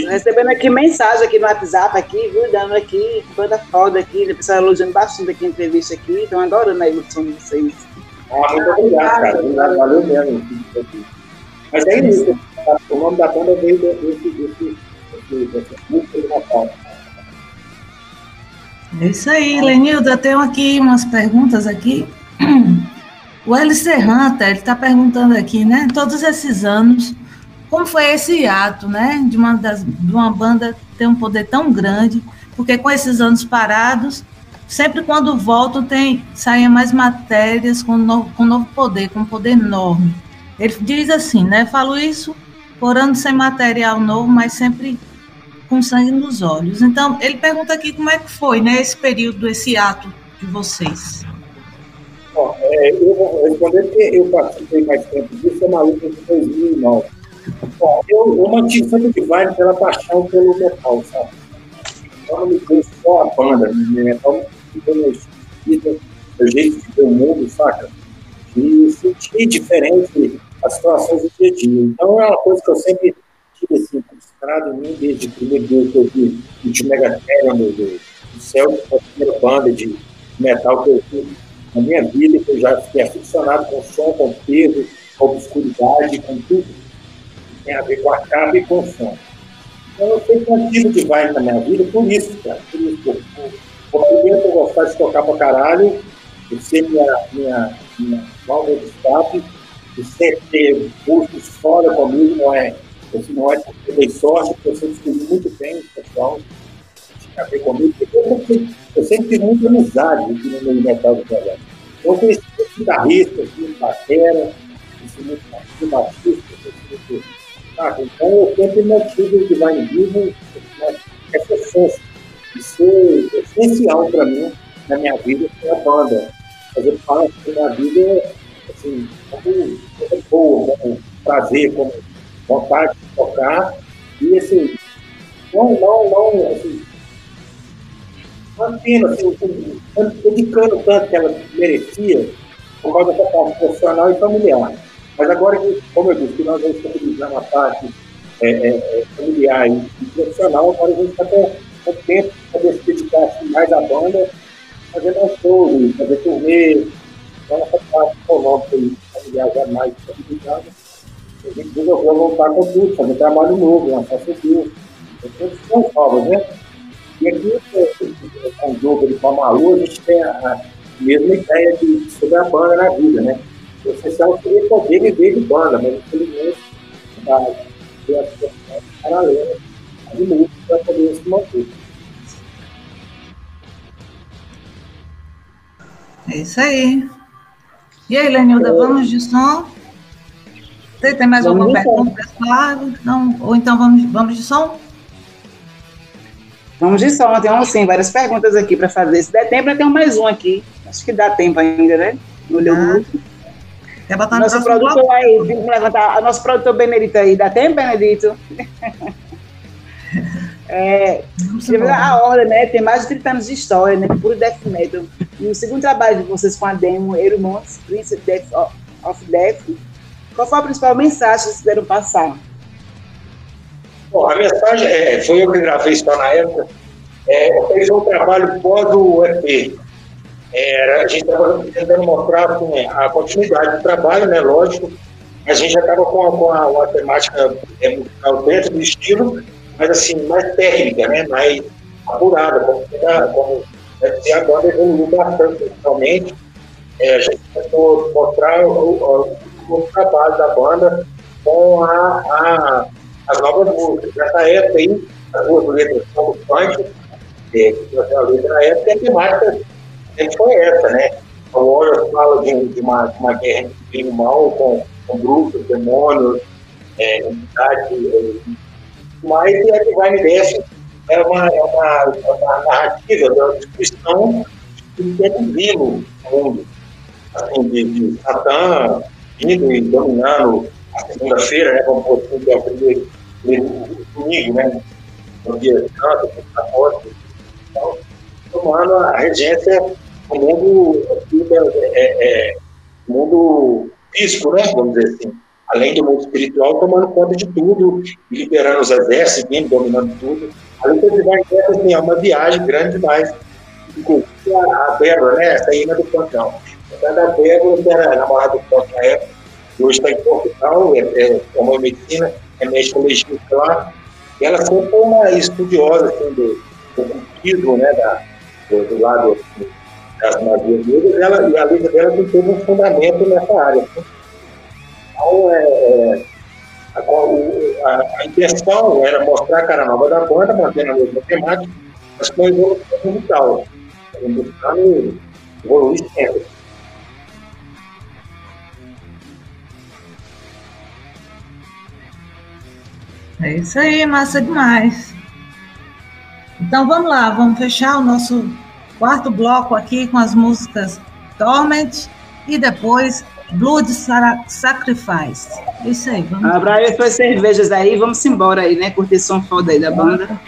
Recebendo 0.05 0.49
aqui 0.49 0.69
mensagem 0.69 1.27
aqui 1.27 1.39
no 1.39 1.47
WhatsApp, 1.47 1.97
aqui, 1.97 2.29
viu? 2.29 2.51
Dando 2.53 2.75
aqui, 2.75 3.25
banda 3.37 3.59
foda 3.59 3.99
aqui, 4.01 4.31
o 4.31 4.37
pessoal 4.37 4.59
elogiando 4.59 4.93
bastante 4.93 5.31
aqui 5.31 5.47
a 5.47 5.49
entrevista 5.49 5.95
aqui, 5.95 6.13
estão 6.13 6.41
adorando 6.41 6.83
a 6.83 6.89
ilustração 6.89 7.25
de 7.25 7.33
vocês. 7.33 7.75
Ah, 8.31 8.53
muito 8.53 8.71
obrigado, 8.71 9.21
cara. 9.21 9.39
Obrigado, 9.39 9.77
valeu 9.77 10.07
mesmo. 10.07 10.49
Mas 11.73 11.87
é 11.87 12.01
isso. 12.01 12.39
O 12.91 12.97
nome 12.99 13.17
da 13.17 13.29
banda 13.29 13.55
veio 13.57 13.79
desse, 13.79 14.01
desse, 14.01 14.31
desse, 14.31 14.77
desse, 15.31 15.47
desse 15.47 15.77
música 15.89 16.21
do 16.21 16.29
Natal. 16.29 16.71
É 19.01 19.07
isso 19.07 19.31
aí, 19.31 19.61
Lenilda. 19.61 20.17
Tenho 20.17 20.41
aqui 20.41 20.81
umas 20.81 21.05
perguntas 21.05 21.67
aqui. 21.67 22.07
O 23.47 23.55
LC 23.55 23.99
Hunter, 23.99 24.49
ele 24.49 24.59
está 24.59 24.75
perguntando 24.75 25.37
aqui, 25.37 25.65
né? 25.65 25.87
Todos 25.95 26.21
esses 26.21 26.65
anos, 26.65 27.15
como 27.77 27.85
foi 27.85 28.15
esse 28.15 28.47
ato, 28.47 28.89
né? 28.89 29.23
De 29.29 29.37
uma, 29.37 29.53
das, 29.53 29.85
de 29.85 30.11
uma 30.11 30.31
banda 30.31 30.75
ter 30.97 31.07
um 31.07 31.15
poder 31.15 31.45
tão 31.45 31.71
grande, 31.71 32.25
porque 32.57 32.79
com 32.79 32.91
esses 32.91 33.21
anos 33.21 33.45
parados, 33.45 34.25
sempre 34.67 35.03
quando 35.03 35.37
voltam, 35.37 35.85
tem, 35.85 36.25
saem 36.35 36.71
mais 36.71 36.91
matérias 36.91 37.83
com 37.83 37.99
novo, 37.99 38.31
com 38.35 38.47
novo 38.47 38.65
poder, 38.75 39.11
com 39.11 39.21
um 39.21 39.25
poder 39.27 39.51
enorme. 39.51 40.15
Ele 40.59 40.75
diz 40.81 41.11
assim, 41.11 41.45
né? 41.45 41.67
Falo 41.67 41.99
isso 41.99 42.35
por 42.81 42.97
anos 42.97 43.19
sem 43.19 43.35
material 43.35 44.01
novo, 44.01 44.27
mas 44.27 44.55
sempre 44.55 44.99
com 45.69 45.83
sangue 45.83 46.13
nos 46.13 46.41
olhos. 46.41 46.81
Então, 46.81 47.19
ele 47.21 47.37
pergunta 47.37 47.75
aqui 47.75 47.93
como 47.93 48.09
é 48.09 48.19
que 48.19 48.31
foi, 48.31 48.63
né, 48.63 48.81
esse 48.81 48.97
período, 48.97 49.47
esse 49.47 49.77
ato 49.77 50.11
de 50.41 50.47
vocês. 50.47 51.27
Bom, 52.33 52.57
é, 52.59 52.91
eu 52.91 53.15
vou 53.15 53.45
responder 53.45 53.83
porque 53.83 54.11
eu 54.15 54.25
participei 54.31 54.85
mais 54.87 55.05
tempo 55.07 55.37
disso, 55.37 55.63
é 55.63 55.69
maluco 55.69 56.09
de 56.09 56.17
2009. 56.23 57.16
Bom, 57.79 58.03
eu, 58.09 58.37
eu 58.39 58.49
mantive 58.49 58.89
sempre 58.89 59.07
o 59.07 59.13
Divine 59.13 59.55
pela 59.57 59.75
paixão 59.75 60.27
pelo 60.27 60.59
metal, 60.59 61.03
sabe? 61.05 61.31
Então, 62.25 62.41
não 62.41 62.47
me 62.47 62.59
deu 62.59 62.83
só 63.03 63.23
a 63.23 63.35
banda, 63.35 63.71
o 63.71 63.75
metal 63.75 64.45
me 64.75 64.81
deu 64.81 64.95
meu 64.95 65.13
estilo 65.13 66.01
meu 66.39 66.51
jeito 66.51 66.81
de 66.81 66.93
ver 66.93 67.03
o 67.03 67.11
mundo, 67.11 67.49
saca? 67.49 67.89
E 68.57 68.91
sentir 68.91 69.47
diferente 69.47 70.41
as 70.65 70.75
situações 70.75 71.23
do 71.23 71.33
dia 71.39 71.51
a 71.51 71.55
dia. 71.55 71.83
Então, 71.83 72.21
é 72.21 72.27
uma 72.27 72.37
coisa 72.39 72.63
que 72.63 72.71
eu 72.71 72.77
sempre 72.77 73.15
tive 73.55 73.83
assim, 73.83 74.03
frustrado 74.03 74.75
em 74.75 74.79
mim 74.79 74.97
desde 74.99 75.29
o 75.29 75.31
primeiro 75.31 75.67
dia 75.67 75.91
que 75.91 75.99
eu 75.99 76.05
vi 76.05 76.41
o 76.65 76.73
Tio 76.73 76.89
Megatherium 76.89 77.57
do, 77.57 77.73
do, 77.73 78.01
do 78.35 78.41
céu, 78.41 78.77
foi 78.89 78.99
a 78.99 79.03
primeira 79.03 79.41
banda 79.41 79.73
de 79.73 79.97
metal 80.39 80.83
que 80.83 80.91
eu 80.91 81.03
vi 81.11 81.27
na 81.75 81.83
minha 81.83 82.05
vida, 82.05 82.39
que 82.39 82.51
eu 82.51 82.61
já 82.61 82.81
fiquei 82.83 83.03
aficionado 83.03 83.67
com 83.67 83.83
som, 83.83 84.13
com 84.13 84.33
peso, 84.47 84.87
com 85.19 85.27
obscuridade, 85.27 86.21
com 86.21 86.39
tudo 86.43 86.86
tem 87.67 87.75
a 87.75 87.83
ver 87.83 88.03
com 88.03 88.13
a 88.13 88.19
capa 88.21 88.57
e 88.57 88.65
com 88.65 88.79
o 88.79 88.87
som. 88.87 89.17
Então 89.95 90.09
eu 90.09 90.21
sempre 90.21 90.51
mantive 90.51 90.87
o 90.87 90.93
Divine 90.93 91.33
na 91.35 91.41
minha 91.41 91.61
vida 91.61 91.85
por 91.93 92.11
isso, 92.11 92.37
cara. 92.39 92.61
Por 92.71 92.81
isso, 92.81 93.23
por, 93.91 94.07
primeiro 94.07 94.39
eu 94.39 94.53
gostava 94.53 94.89
de 94.89 94.97
tocar 94.97 95.23
pra 95.23 95.37
caralho, 95.37 96.01
por 96.49 96.61
ser 96.63 96.89
minha, 96.89 97.07
minha, 97.33 97.79
minha 97.99 98.25
válvula 98.47 98.79
de 98.79 98.87
escape, 98.87 99.43
por 99.95 100.05
sempre 100.05 100.43
ter 100.51 100.91
músicos 101.07 101.49
fora 101.49 101.95
comigo, 101.95 102.37
não 102.37 102.55
é, 102.55 102.75
assim, 103.15 103.33
não 103.33 103.53
é 103.53 103.59
porque 103.59 103.91
eu 103.91 103.95
dei 103.97 104.09
sorte, 104.11 104.55
porque 104.55 104.69
eu 104.69 104.77
sempre 104.77 104.95
escolhi 104.95 105.29
muito 105.29 105.51
bem 105.59 105.77
o 105.77 106.03
pessoal 106.03 106.41
tinha 107.37 107.45
a 107.45 107.49
ver 107.49 107.59
comigo, 107.61 107.95
porque 107.99 108.67
eu 108.97 109.05
sempre, 109.05 109.29
tive 109.29 109.45
muita 109.45 109.69
amizade 109.69 110.25
aqui 110.25 110.49
no 110.49 110.63
meio 110.63 110.83
metal 110.83 111.15
do. 111.15 111.23
Então, 111.23 111.57
eu 112.05 112.15
conheci 112.19 112.43
muitos 112.57 112.79
guitarristas, 112.79 113.49
muitos 113.57 113.79
batera, 113.79 114.53
conheci 114.99 115.23
muitos 115.23 115.45
batistas, 115.51 116.11
conheci 116.23 116.43
Então 117.79 118.29
eu 118.29 118.55
sempre 118.57 118.83
mantive 118.83 119.37
o 119.37 119.49
Divine 119.49 119.85
Vivo 119.87 120.35
né, 120.79 120.97
essa 121.35 121.55
essência 121.55 122.01
de 122.55 122.63
ser 122.63 123.29
essencial 123.35 124.11
para 124.11 124.25
mim 124.25 124.53
na 124.89 124.99
minha 124.99 125.17
vida 125.19 125.49
ser 125.61 125.71
a 125.71 125.75
banda. 125.77 126.31
Fazer 126.75 126.99
parte 127.07 127.33
da 127.47 127.53
minha 127.53 127.69
vida 127.71 128.23
assim, 128.69 129.09
como 129.31 129.79
coisa 129.99 130.23
boa, 130.31 130.77
como 130.79 130.99
prazer, 131.25 131.75
como 131.75 131.93
vontade 132.47 132.95
de 132.99 133.17
tocar. 133.17 133.75
E 134.21 134.39
assim, 134.39 134.75
não, 135.53 135.79
não, 135.81 136.11
não, 136.11 136.53
assim, 136.53 136.83
mantendo, 138.57 139.07
assim, 139.07 139.81
dedicando 140.23 140.83
tanto 140.85 141.09
que 141.09 141.17
ela 141.17 141.35
merecia 141.55 142.31
por 142.83 142.93
causa 142.93 143.13
da 143.13 143.25
parte 143.31 143.59
profissional 143.59 144.11
e 144.11 144.19
familiar. 144.19 144.73
Mas 145.19 145.31
agora, 145.31 145.59
como 145.95 146.13
eu 146.13 146.27
disse, 146.27 146.43
nós 146.43 146.61
vamos 146.61 146.77
estabilizar 146.77 147.37
a 147.37 147.41
parte 147.41 147.89
é, 148.43 148.51
é, 148.51 148.69
é, 148.69 149.05
familiar 149.17 149.69
e, 149.69 149.91
e 150.03 150.07
profissional, 150.15 150.71
agora 150.71 150.93
a 150.93 150.97
gente 150.97 151.11
está 151.11 151.25
com, 151.25 151.53
com 151.85 151.93
tempo 152.07 152.33
para 152.53 152.61
se 152.73 152.79
dedicar 152.85 153.25
assim, 153.25 153.47
mais 153.47 153.73
à 153.73 153.81
banda, 153.81 154.29
fazer 154.93 155.15
mais 155.19 155.39
shows, 155.41 155.97
fazer 155.97 156.17
turnê, 156.17 156.87
então 157.45 157.59
essa 157.59 157.79
parte 157.91 158.17
econômica 158.25 158.77
aí, 158.77 158.97
viajar 159.31 159.67
mais 159.69 159.95
complicado, 160.07 160.65
a 161.45 161.49
gente 161.49 161.75
resolveu 161.75 162.15
voltar 162.15 162.51
com 162.51 162.73
tudo, 162.73 162.97
fazer 162.97 163.15
trabalho 163.15 163.57
novo, 163.57 163.91
lançar 163.91 164.19
subiu. 164.19 164.71
São 165.69 165.91
novos, 165.95 166.25
né? 166.25 166.45
E 167.21 167.29
aqui, 167.29 167.53
com 168.61 168.71
o 168.71 168.81
jogo 168.81 169.07
de 169.07 169.15
Pamalu, 169.15 169.75
a 169.75 169.79
gente 169.79 170.01
tem 170.03 170.23
a 170.23 170.61
mesma 171.01 171.35
ideia 171.35 171.77
de, 171.77 172.11
sobre 172.11 172.37
a 172.37 172.45
banda 172.45 172.77
na 172.77 172.91
vida, 172.91 173.23
né? 173.23 173.41
O 173.87 173.91
essencial 173.91 174.39
seria 174.43 174.69
poder 174.69 175.01
viver 175.01 175.35
de 175.35 175.41
banda, 175.43 175.79
mas 175.79 175.95
infelizmente 175.95 176.59
a 177.29 177.67
a 178.15 178.25
situação 178.25 178.83
paralela 179.03 179.57
de 180.15 180.23
música 180.25 180.51
para 180.69 180.79
poder 180.79 181.15
se 181.15 181.29
manter. 181.29 181.67
É 186.29 186.37
isso 186.39 186.61
aí. 186.61 187.09
E 188.09 188.17
aí, 188.17 188.29
Lenilda, 188.29 188.73
vamos 188.73 189.09
de 189.09 189.21
som? 189.21 189.67
Você 191.01 191.15
tem 191.15 191.27
mais 191.27 191.45
Vamos 191.45 191.61
alguma 191.61 191.83
pergunta, 191.83 192.15
pessoal? 192.15 192.77
Não, 193.05 193.37
ou 193.41 193.55
então 193.55 193.77
vamos, 193.77 194.05
vamos 194.11 194.37
de 194.37 194.43
som? 194.43 194.79
Vamos 196.81 197.01
de 197.01 197.11
som, 197.11 197.41
tem 197.41 197.65
sim, 197.65 197.87
várias 197.87 198.11
perguntas 198.11 198.55
aqui 198.55 198.77
para 198.77 198.89
fazer. 198.89 199.23
Se 199.23 199.33
der 199.33 199.49
tempo, 199.49 199.71
eu 199.71 199.77
tenho 199.77 199.91
mais 199.91 200.17
um 200.17 200.27
aqui. 200.27 200.63
Acho 200.87 201.05
que 201.05 201.13
dá 201.13 201.31
tempo 201.31 201.59
ainda, 201.59 201.97
né? 201.97 202.19
Não 202.49 202.59
olhou 202.59 202.77
Ah, 202.77 202.81
muito. 202.81 203.21
Quer 204.07 204.17
botar 204.17 204.37
no 204.37 204.43
Nosso 204.43 204.61
bloco? 204.63 204.81
produtor 204.81 205.11
aí, 205.11 205.39
vamos 205.39 205.67
levantar. 205.67 206.23
Nosso 206.23 206.43
produtor 206.43 206.75
Benedito 206.75 207.17
aí, 207.17 207.37
dá 207.37 207.51
tempo, 207.51 207.77
Benedito? 207.77 208.37
é, 210.69 211.23
a 211.93 212.23
ordem, 212.23 212.47
né? 212.47 212.67
Tem 212.67 212.81
mais 212.81 213.03
de 213.03 213.09
30 213.09 213.31
anos 213.31 213.47
de 213.47 213.55
história, 213.55 213.99
né? 213.99 214.07
Puro 214.21 214.37
death 214.37 214.65
metal. 214.65 215.03
E 215.41 215.47
o 215.47 215.55
segundo 215.55 215.81
trabalho 215.81 216.19
de 216.19 216.25
vocês 216.25 216.57
com 216.57 216.67
a 216.67 216.75
demo 216.75 217.17
Erumons, 217.17 217.81
Prince 217.87 218.15
of 218.15 218.23
Death, 218.25 218.47
of 219.03 219.25
Death, 219.25 219.63
qual 220.35 220.47
foi 220.47 220.59
a 220.59 220.63
principal 220.63 220.95
mensagem 220.95 221.37
que 221.37 221.43
vocês 221.45 221.57
quiseram 221.59 221.85
passar? 221.85 222.37
Bom, 224.11 224.31
a 224.31 224.37
mensagem 224.37 224.87
é, 224.87 225.21
foi 225.23 225.43
eu 225.43 225.51
que 225.51 225.61
gravei 225.61 225.93
isso 225.93 226.07
lá 226.07 226.17
na 226.17 226.29
época. 226.29 226.69
É, 227.29 227.59
eu 227.59 227.69
fiz 227.75 227.91
um 227.91 228.01
trabalho 228.01 228.61
pós 228.61 228.87
o 228.95 229.25
EP. 229.25 229.79
Era, 230.53 231.03
a 231.03 231.09
gente 231.09 231.25
estava 231.25 231.65
tentando 231.65 232.03
mostrar 232.05 232.51
assim, 232.53 232.87
a 232.87 233.09
continuidade 233.11 233.77
do 233.77 233.83
trabalho, 233.83 234.27
né? 234.27 234.41
Lógico. 234.41 234.91
A 235.47 235.55
gente 235.55 235.73
já 235.73 235.81
estava 235.81 236.05
com, 236.05 236.27
a- 236.27 236.33
com 236.33 236.53
a, 236.53 236.67
uma 236.69 236.87
temática 236.89 237.55
é, 237.81 237.97
musical 237.97 238.43
dentro 238.45 238.71
do 238.73 238.81
estilo, 238.81 239.43
mas 239.79 239.91
assim, 239.91 240.27
mais 240.27 240.55
técnica, 240.57 241.09
né? 241.09 241.27
Mais 241.29 241.63
apurada, 242.09 242.61
como, 242.61 242.83
como 243.33 243.65
deve 244.01 244.21
ser 244.23 244.33
a 244.33 244.45
banda 244.45 244.69
evoluiu 244.69 245.07
bastante 245.09 245.57
principalmente. 245.57 246.35
É, 247.01 247.17
a 247.17 247.21
gente 247.21 247.41
tentou 247.53 248.11
mostrar 248.15 248.67
o, 248.67 248.71
o, 248.73 249.37
o 249.75 249.83
trabalho 249.93 250.39
da 250.39 250.49
banda 250.55 251.07
com 251.45 251.85
a, 251.85 251.89
a, 251.91 252.87
as 253.29 253.41
novas 253.41 253.75
músicas. 253.75 254.15
Nessa 254.15 254.49
época 254.49 254.79
aí, 254.79 255.09
as 255.35 255.47
duas 255.47 255.67
letras 255.75 256.03
são 256.15 256.33
do 256.33 256.39
funk, 256.47 256.87
é, 257.55 257.73
que 257.73 257.99
a 257.99 258.21
letra 258.21 258.65
época, 258.65 258.93
a 258.93 258.99
temática 258.99 259.59
foi 260.37 260.55
essa, 260.55 260.89
né? 260.91 261.19
O 261.53 261.79
Warriors 261.79 262.11
fala 262.11 262.43
de, 262.43 262.69
de, 262.69 262.81
uma, 262.81 263.07
de 263.07 263.19
uma 263.19 263.35
guerra 263.35 263.71
entre 263.93 264.05
mal, 264.13 264.51
com, 264.53 264.85
com 265.07 265.19
bruxos, 265.19 265.67
demônios, 265.67 266.41
é, 266.99 267.29
entidades, 267.29 267.93
é, 267.93 268.33
mas 269.23 269.55
a 269.55 269.79
Divine 269.85 270.23
Death 270.23 270.65
é 271.11 271.23
uma, 271.23 271.47
é 271.47 271.63
uma, 271.63 272.15
é 272.17 272.33
uma 272.33 272.65
narrativa 272.65 273.35
da 273.35 273.49
destruição 273.53 274.45
de 274.97 275.15
que 275.15 275.25
é 275.25 275.29
divino 275.29 276.05
no 276.25 276.31
mundo. 276.31 276.67
Assim, 277.35 277.69
de, 277.69 277.85
de 277.85 278.23
Satã 278.23 279.03
indo 279.41 279.71
e 279.71 279.81
dominando 279.83 280.69
a 280.95 281.13
segunda-feira, 281.13 281.75
né? 281.75 281.83
Como 281.83 282.23
é 282.47 282.57
o 282.57 282.63
primeiro, 282.63 283.09
domingo, 284.15 284.55
né? 284.55 284.81
No 285.45 285.59
dia 285.59 285.79
santo, 285.79 286.31
apóstolo, 286.57 287.15
então, 287.71 287.99
tomando 288.51 288.95
a 288.95 289.17
regência 289.19 289.81
do 290.29 290.35
mundo, 290.37 291.03
é, 291.95 292.51
é, 292.51 292.57
mundo 293.09 293.91
físico, 294.13 294.53
né? 294.53 294.63
Vamos 294.75 294.95
dizer 294.95 295.15
assim. 295.15 295.33
Além 295.69 295.95
do 295.95 296.05
mundo 296.05 296.21
espiritual, 296.21 296.79
tomando 296.79 297.09
conta 297.09 297.35
de 297.35 297.47
tudo, 297.49 298.03
liberando 298.31 298.81
os 298.81 298.91
exércitos, 298.91 299.69
dominando 299.69 300.17
tudo. 300.21 300.51
Além 300.85 301.01
de 301.01 301.23
vai 301.23 301.41
assim, 301.69 301.93
é 301.93 301.99
uma 301.99 302.15
viagem 302.17 302.65
grande 302.65 302.99
demais. 302.99 303.31
A, 303.31 304.95
a 304.95 304.97
Débora, 305.01 305.35
né? 305.37 305.55
Essa 305.55 305.71
aí 305.71 305.85
não 305.87 305.95
é 305.95 305.99
do 305.99 306.05
Pantão. 306.05 306.55
A 307.05 307.25
Débora, 307.31 307.83
que 307.83 307.91
era 307.91 308.17
namorada 308.17 308.53
do 308.53 308.61
Pantão 308.71 309.01
hoje 309.81 309.99
está 309.99 310.11
em 310.11 310.23
Portugal, 310.23 310.95
é, 310.95 311.01
é, 311.01 311.41
em 311.57 311.79
medicina, 311.79 312.33
é 312.61 312.67
médica 312.67 312.99
legista 312.99 313.37
lá. 313.51 313.93
E 314.41 314.45
ela 314.45 314.59
sempre 314.59 314.89
foi 314.91 315.01
uma 315.01 315.31
estudiosa 315.31 316.07
assim, 316.07 316.33
do, 316.35 316.63
do 316.97 317.05
cultismo, 317.05 317.77
né? 317.77 317.93
Da, 317.93 318.23
do, 318.71 318.85
do 318.85 319.01
lado 319.01 319.33
assim, 319.33 319.69
das 320.21 320.43
magias 320.43 320.87
negras, 320.87 321.15
ela, 321.21 321.49
e 321.49 321.59
a 321.59 321.65
letra 321.65 321.93
dela 321.93 322.11
tem 322.11 322.41
um 322.41 322.61
fundamento 322.61 323.29
nessa 323.29 323.61
área. 323.61 323.83
assim. 323.83 324.05
Então, 325.13 325.53
é, 325.53 325.63
é, 325.63 326.25
a, 326.95 327.01
a, 327.89 328.21
a 328.21 328.27
intenção 328.27 329.05
era 329.05 329.25
mostrar 329.25 329.59
a 329.59 329.67
cara 329.67 329.85
nova 329.85 330.09
da 330.09 330.21
banda, 330.25 330.55
mantendo 330.55 330.93
a 330.93 330.95
mesma 330.95 331.21
temática, 331.23 331.73
mas 332.19 332.31
com 332.31 332.49
evolução 332.49 332.99
musical. 333.05 333.65
Buscando 334.23 335.21
evoluir 335.65 335.99
sempre. 336.15 336.43
É 343.43 343.55
isso 343.57 343.79
aí, 343.79 344.07
massa 344.07 344.41
demais. 344.41 345.15
Então 346.59 346.87
vamos 346.89 347.11
lá, 347.11 347.31
vamos 347.31 347.59
fechar 347.59 347.99
o 347.99 348.01
nosso 348.01 348.49
quarto 348.99 349.31
bloco 349.31 349.75
aqui 349.75 350.07
com 350.07 350.19
as 350.19 350.35
músicas 350.35 351.01
Torment 351.39 352.09
e 352.49 352.59
depois 352.59 353.25
Blood 353.53 353.89
Sacrifice. 354.47 355.49
É 355.85 355.89
Isso 355.89 356.11
aí, 356.11 356.23
vamos 356.23 356.51
Abra 356.51 356.75
aí 356.75 356.97
suas 356.97 357.15
cervejas 357.15 357.71
aí, 357.71 357.97
vamos 357.97 358.25
embora 358.25 358.63
aí, 358.63 358.77
né? 358.77 358.91
Curtir 358.91 359.21
som 359.21 359.43
foda 359.43 359.73
aí 359.73 359.79
da 359.79 359.91
banda. 359.91 360.41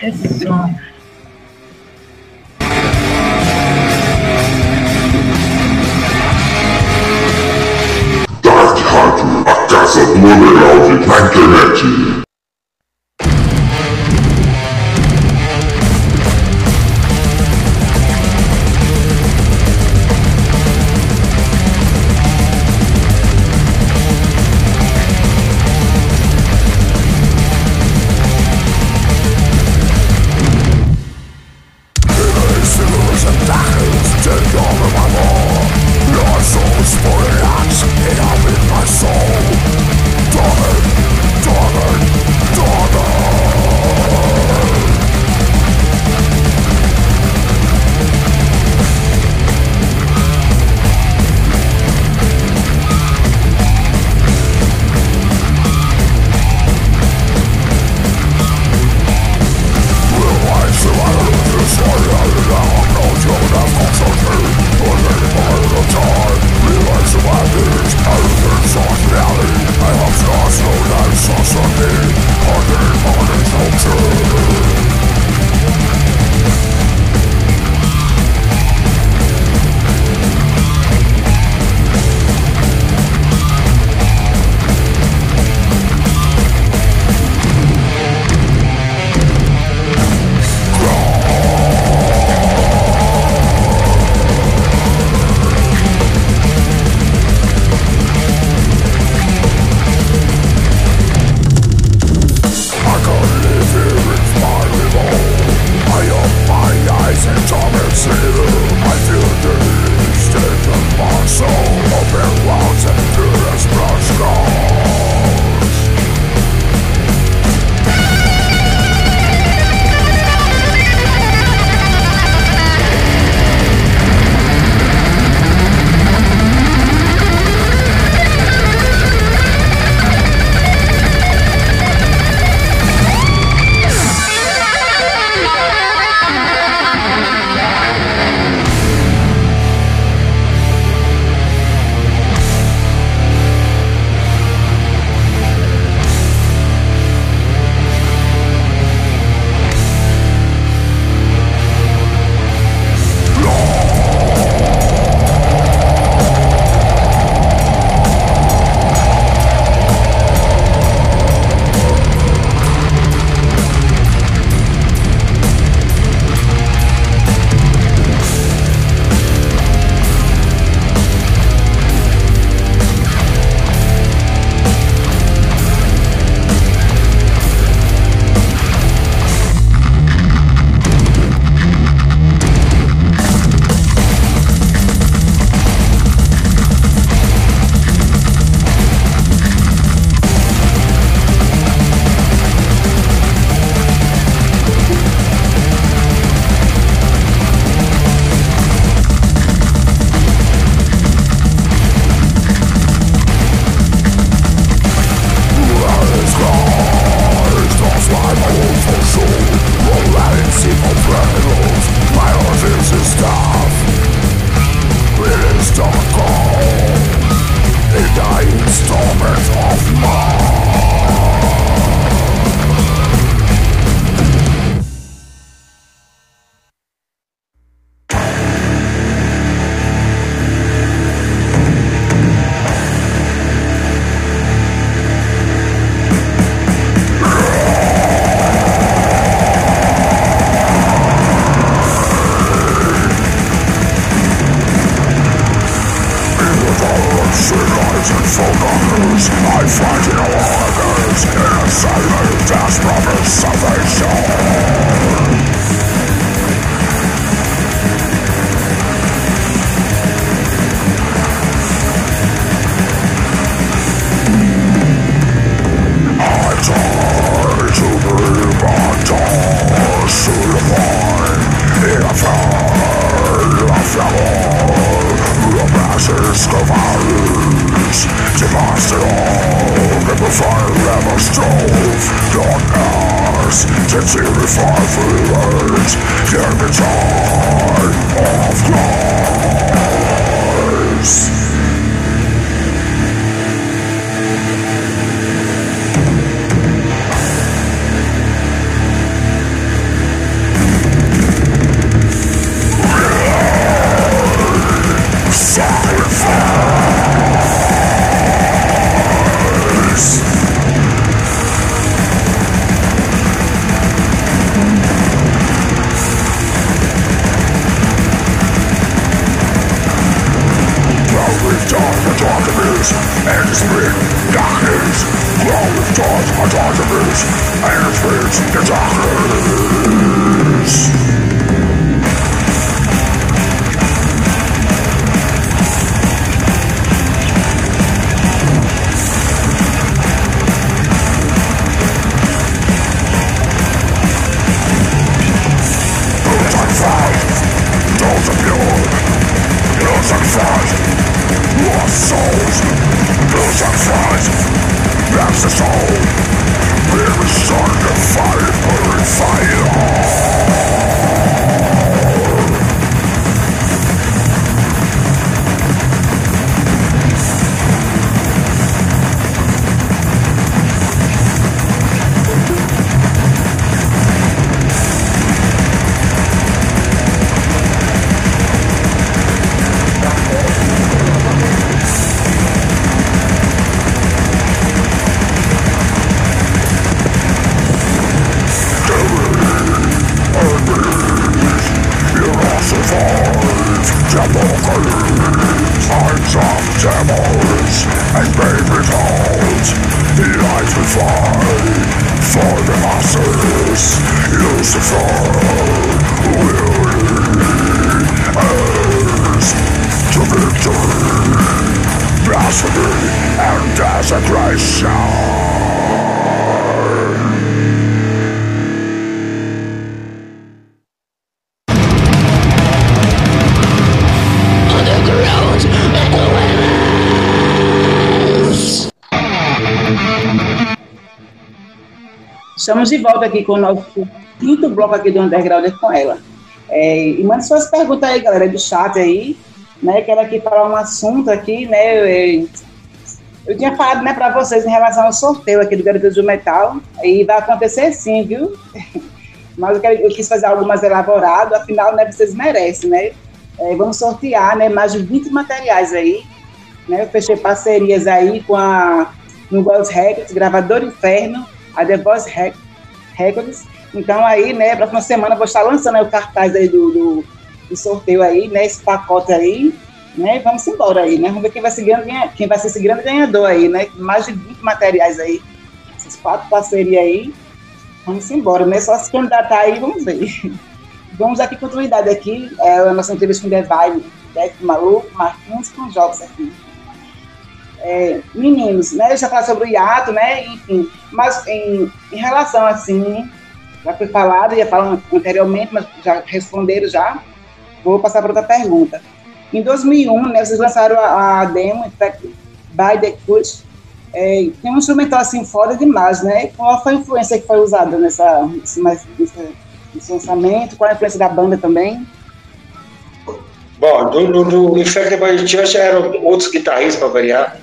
Rádio, 8.89 9.45
a 9.47 9.67
casa 9.67 10.07
do 10.07 10.13
underground 10.15 11.07
na 11.07 11.21
internet. 11.21 12.18
Estamos 432.69 432.91
de 432.91 432.99
volta 432.99 433.25
aqui 433.25 433.43
com 433.45 433.55
o 433.55 433.57
nosso 433.57 434.07
quinto 434.39 434.69
bloco 434.69 434.95
aqui 434.95 435.11
do 435.11 435.21
Underground 435.21 435.73
com 435.81 435.91
ela. 435.91 436.19
É, 436.69 437.13
e 437.13 437.25
mande 437.25 437.47
suas 437.47 437.71
perguntas 437.71 438.11
aí, 438.11 438.21
galera, 438.21 438.47
do 438.47 438.59
chat 438.59 438.99
aí, 438.99 439.39
né? 439.83 440.03
Quero 440.03 440.21
aqui 440.21 440.39
falar 440.39 440.69
um 440.69 440.77
assunto 440.77 441.31
aqui, 441.31 441.65
né? 441.65 442.37
Eu, 442.37 442.49
eu 443.47 443.57
tinha 443.57 443.75
falado, 443.75 444.03
né, 444.05 444.13
para 444.13 444.35
vocês 444.35 444.67
em 444.67 444.71
relação 444.71 445.07
ao 445.07 445.15
sorteio 445.15 445.63
aqui 445.63 445.77
do 445.77 445.83
Garoto 445.83 446.11
do 446.11 446.23
Metal, 446.23 446.77
e 447.03 447.25
vai 447.25 447.39
acontecer 447.39 447.91
sim, 447.95 448.27
viu? 448.27 448.55
Mas 449.57 449.77
eu, 449.77 449.81
quero, 449.81 450.03
eu 450.03 450.11
quis 450.11 450.29
fazer 450.29 450.45
algo 450.45 450.67
mais 450.67 450.83
elaborado, 450.83 451.55
afinal, 451.55 451.97
né, 451.97 452.13
vocês 452.13 452.35
merecem, 452.35 452.91
né? 452.91 453.13
É, 453.59 453.75
vamos 453.77 453.97
sortear, 453.97 454.59
né, 454.59 454.69
mais 454.69 454.93
de 454.93 454.99
20 454.99 455.31
materiais 455.31 455.95
aí, 455.95 456.23
né? 456.87 457.05
Eu 457.05 457.09
fechei 457.09 457.35
parcerias 457.39 458.07
aí 458.07 458.43
com 458.43 458.55
a 458.55 459.11
no 459.51 459.63
Records, 459.63 460.35
Gravador 460.35 460.85
Inferno, 460.85 461.47
a 461.75 461.85
The 461.85 461.97
Voice 461.99 462.29
Records. 463.15 463.65
Então 463.95 464.25
aí, 464.25 464.53
né, 464.53 464.77
próxima 464.77 465.01
semana 465.01 465.35
vou 465.35 465.45
estar 465.45 465.63
lançando 465.63 465.97
aí 465.97 466.03
o 466.03 466.11
cartaz 466.11 466.55
aí 466.55 466.69
do, 466.69 466.91
do, 466.91 467.25
do, 467.69 467.77
sorteio 467.77 468.23
aí, 468.23 468.49
né, 468.49 468.67
esse 468.67 468.83
pacote 468.83 469.33
aí, 469.33 469.75
né, 470.15 470.41
vamos 470.41 470.67
embora 470.67 471.03
aí, 471.03 471.19
né, 471.19 471.29
vamos 471.29 471.43
ver 471.43 471.51
quem 471.51 471.63
vai, 471.63 471.71
ser 471.71 471.85
quem 472.37 472.47
vai 472.47 472.59
ser 472.59 472.67
esse 472.67 472.81
grande 472.81 473.03
ganhador 473.03 473.47
aí, 473.47 473.67
né, 473.67 473.89
mais 473.97 474.27
de 474.27 474.33
20 474.33 474.59
materiais 474.61 475.19
aí, 475.19 475.41
esses 475.97 476.17
quatro 476.17 476.49
parcerias 476.51 477.03
aí, 477.03 477.35
vamos 478.05 478.31
embora, 478.31 478.67
né, 478.67 478.79
só 478.79 478.99
se 478.99 479.11
candidatar 479.11 479.61
aí, 479.61 479.79
vamos 479.79 480.05
ver. 480.05 480.29
Vamos 481.19 481.41
aqui, 481.41 481.57
continuidade 481.57 482.09
aqui, 482.09 482.49
é, 482.61 482.79
a 482.79 482.95
nossa 482.95 483.13
entrevista 483.13 483.43
com 483.43 483.49
o 483.49 483.51
Devine, 483.51 484.05
Deck 484.35 484.65
Maluco, 484.65 485.09
Marquinhos 485.15 485.69
com 485.71 485.91
jogos 485.91 486.23
aqui 486.23 486.53
é, 487.81 488.21
meninos, 488.35 488.93
né? 488.93 489.13
Eu 489.13 489.17
já 489.17 489.29
falei 489.29 489.45
sobre 489.45 489.65
o 489.65 489.69
hiato, 489.69 490.13
né? 490.13 490.47
Enfim, 490.47 490.89
mas 491.13 491.47
em, 491.47 491.91
em 492.13 492.17
relação 492.17 492.67
assim, 492.67 493.29
já 493.85 493.95
foi 493.95 494.09
falado, 494.09 494.55
ia 494.55 494.67
falar 494.67 494.99
anteriormente, 495.13 495.73
mas 495.73 495.87
já 496.05 496.23
responderam 496.27 496.89
já. 496.89 497.23
Vou 497.85 497.99
passar 498.01 498.21
para 498.21 498.31
outra 498.31 498.43
pergunta. 498.43 499.01
Em 499.53 499.63
2001, 499.63 500.29
né, 500.29 500.45
vocês 500.45 500.59
lançaram 500.59 500.99
a, 500.99 501.41
a 501.41 501.45
demo 501.47 501.91
by 502.71 503.01
the 503.01 503.17
Kush. 503.25 503.65
É, 504.13 504.49
tem 504.63 504.73
um 504.73 504.79
instrumental 504.79 505.21
assim 505.21 505.45
foda 505.45 505.77
demais, 505.77 506.23
né? 506.23 506.49
Qual 506.57 506.83
foi 506.83 506.93
a 506.93 506.97
influência 506.97 507.39
que 507.39 507.47
foi 507.47 507.61
usada 507.61 507.99
nessa, 507.99 508.47
nesse, 508.47 508.83
nesse 509.95 510.13
lançamento? 510.13 510.77
Qual 510.77 510.89
a 510.89 510.95
influência 510.95 511.19
da 511.19 511.29
banda 511.29 511.57
também? 511.57 512.07
Bom, 513.79 514.11
no, 514.11 514.45
no, 514.45 514.79
Infected 514.79 515.21
by 515.21 515.47
Church 515.47 515.77
eram 515.77 516.13
outros 516.25 516.51
guitarristas 516.51 516.97
para 516.97 517.09
variar. 517.09 517.57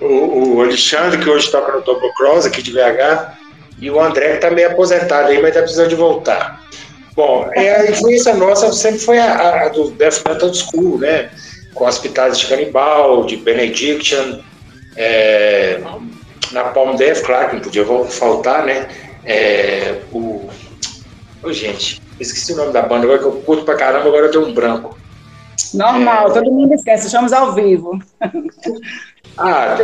o, 0.00 0.56
o, 0.56 0.62
Alexandre, 0.62 1.18
que 1.18 1.28
hoje 1.28 1.50
toca 1.50 1.72
no 1.72 1.82
Double 1.82 2.10
Cross 2.14 2.46
aqui 2.46 2.62
de 2.62 2.72
VH, 2.72 3.36
e 3.78 3.90
o 3.90 4.00
André, 4.00 4.30
que 4.30 4.34
está 4.36 4.50
meio 4.50 4.70
aposentado 4.70 5.28
aí, 5.28 5.36
mas 5.36 5.48
está 5.48 5.60
precisando 5.60 5.90
de 5.90 5.94
voltar. 5.94 6.64
Bom, 7.14 7.50
é, 7.54 7.76
a 7.76 7.90
influência 7.90 8.34
nossa 8.34 8.72
sempre 8.72 8.98
foi 8.98 9.18
a, 9.18 9.64
a 9.64 9.68
do 9.68 9.90
Death 9.90 10.22
Metal 10.26 10.52
School, 10.54 10.98
né? 10.98 11.30
Com 11.74 11.86
as 11.86 11.98
pitadas 11.98 12.38
de 12.38 12.46
Canibal, 12.46 13.24
de 13.26 13.36
Benediction, 13.36 14.40
é, 14.96 15.80
na 16.52 16.64
Palm 16.64 16.96
Death, 16.96 17.22
claro 17.22 17.48
que 17.50 17.54
não 17.56 17.62
podia 17.62 17.84
faltar, 18.08 18.64
né? 18.64 18.88
É, 19.24 19.96
o. 20.12 20.48
Oh, 21.42 21.52
gente, 21.52 22.00
esqueci 22.18 22.54
o 22.54 22.56
nome 22.56 22.72
da 22.72 22.82
banda, 22.82 23.04
agora 23.04 23.18
que 23.18 23.24
eu 23.26 23.32
curto 23.32 23.64
pra 23.64 23.76
caramba, 23.76 24.08
agora 24.08 24.26
eu 24.26 24.30
tenho 24.30 24.46
um 24.46 24.54
branco. 24.54 24.96
Normal, 25.74 26.28
é... 26.28 26.34
todo 26.34 26.50
mundo 26.50 26.74
esquece, 26.74 27.06
estamos 27.06 27.32
ao 27.32 27.54
vivo. 27.54 27.98
Ah, 29.38 29.76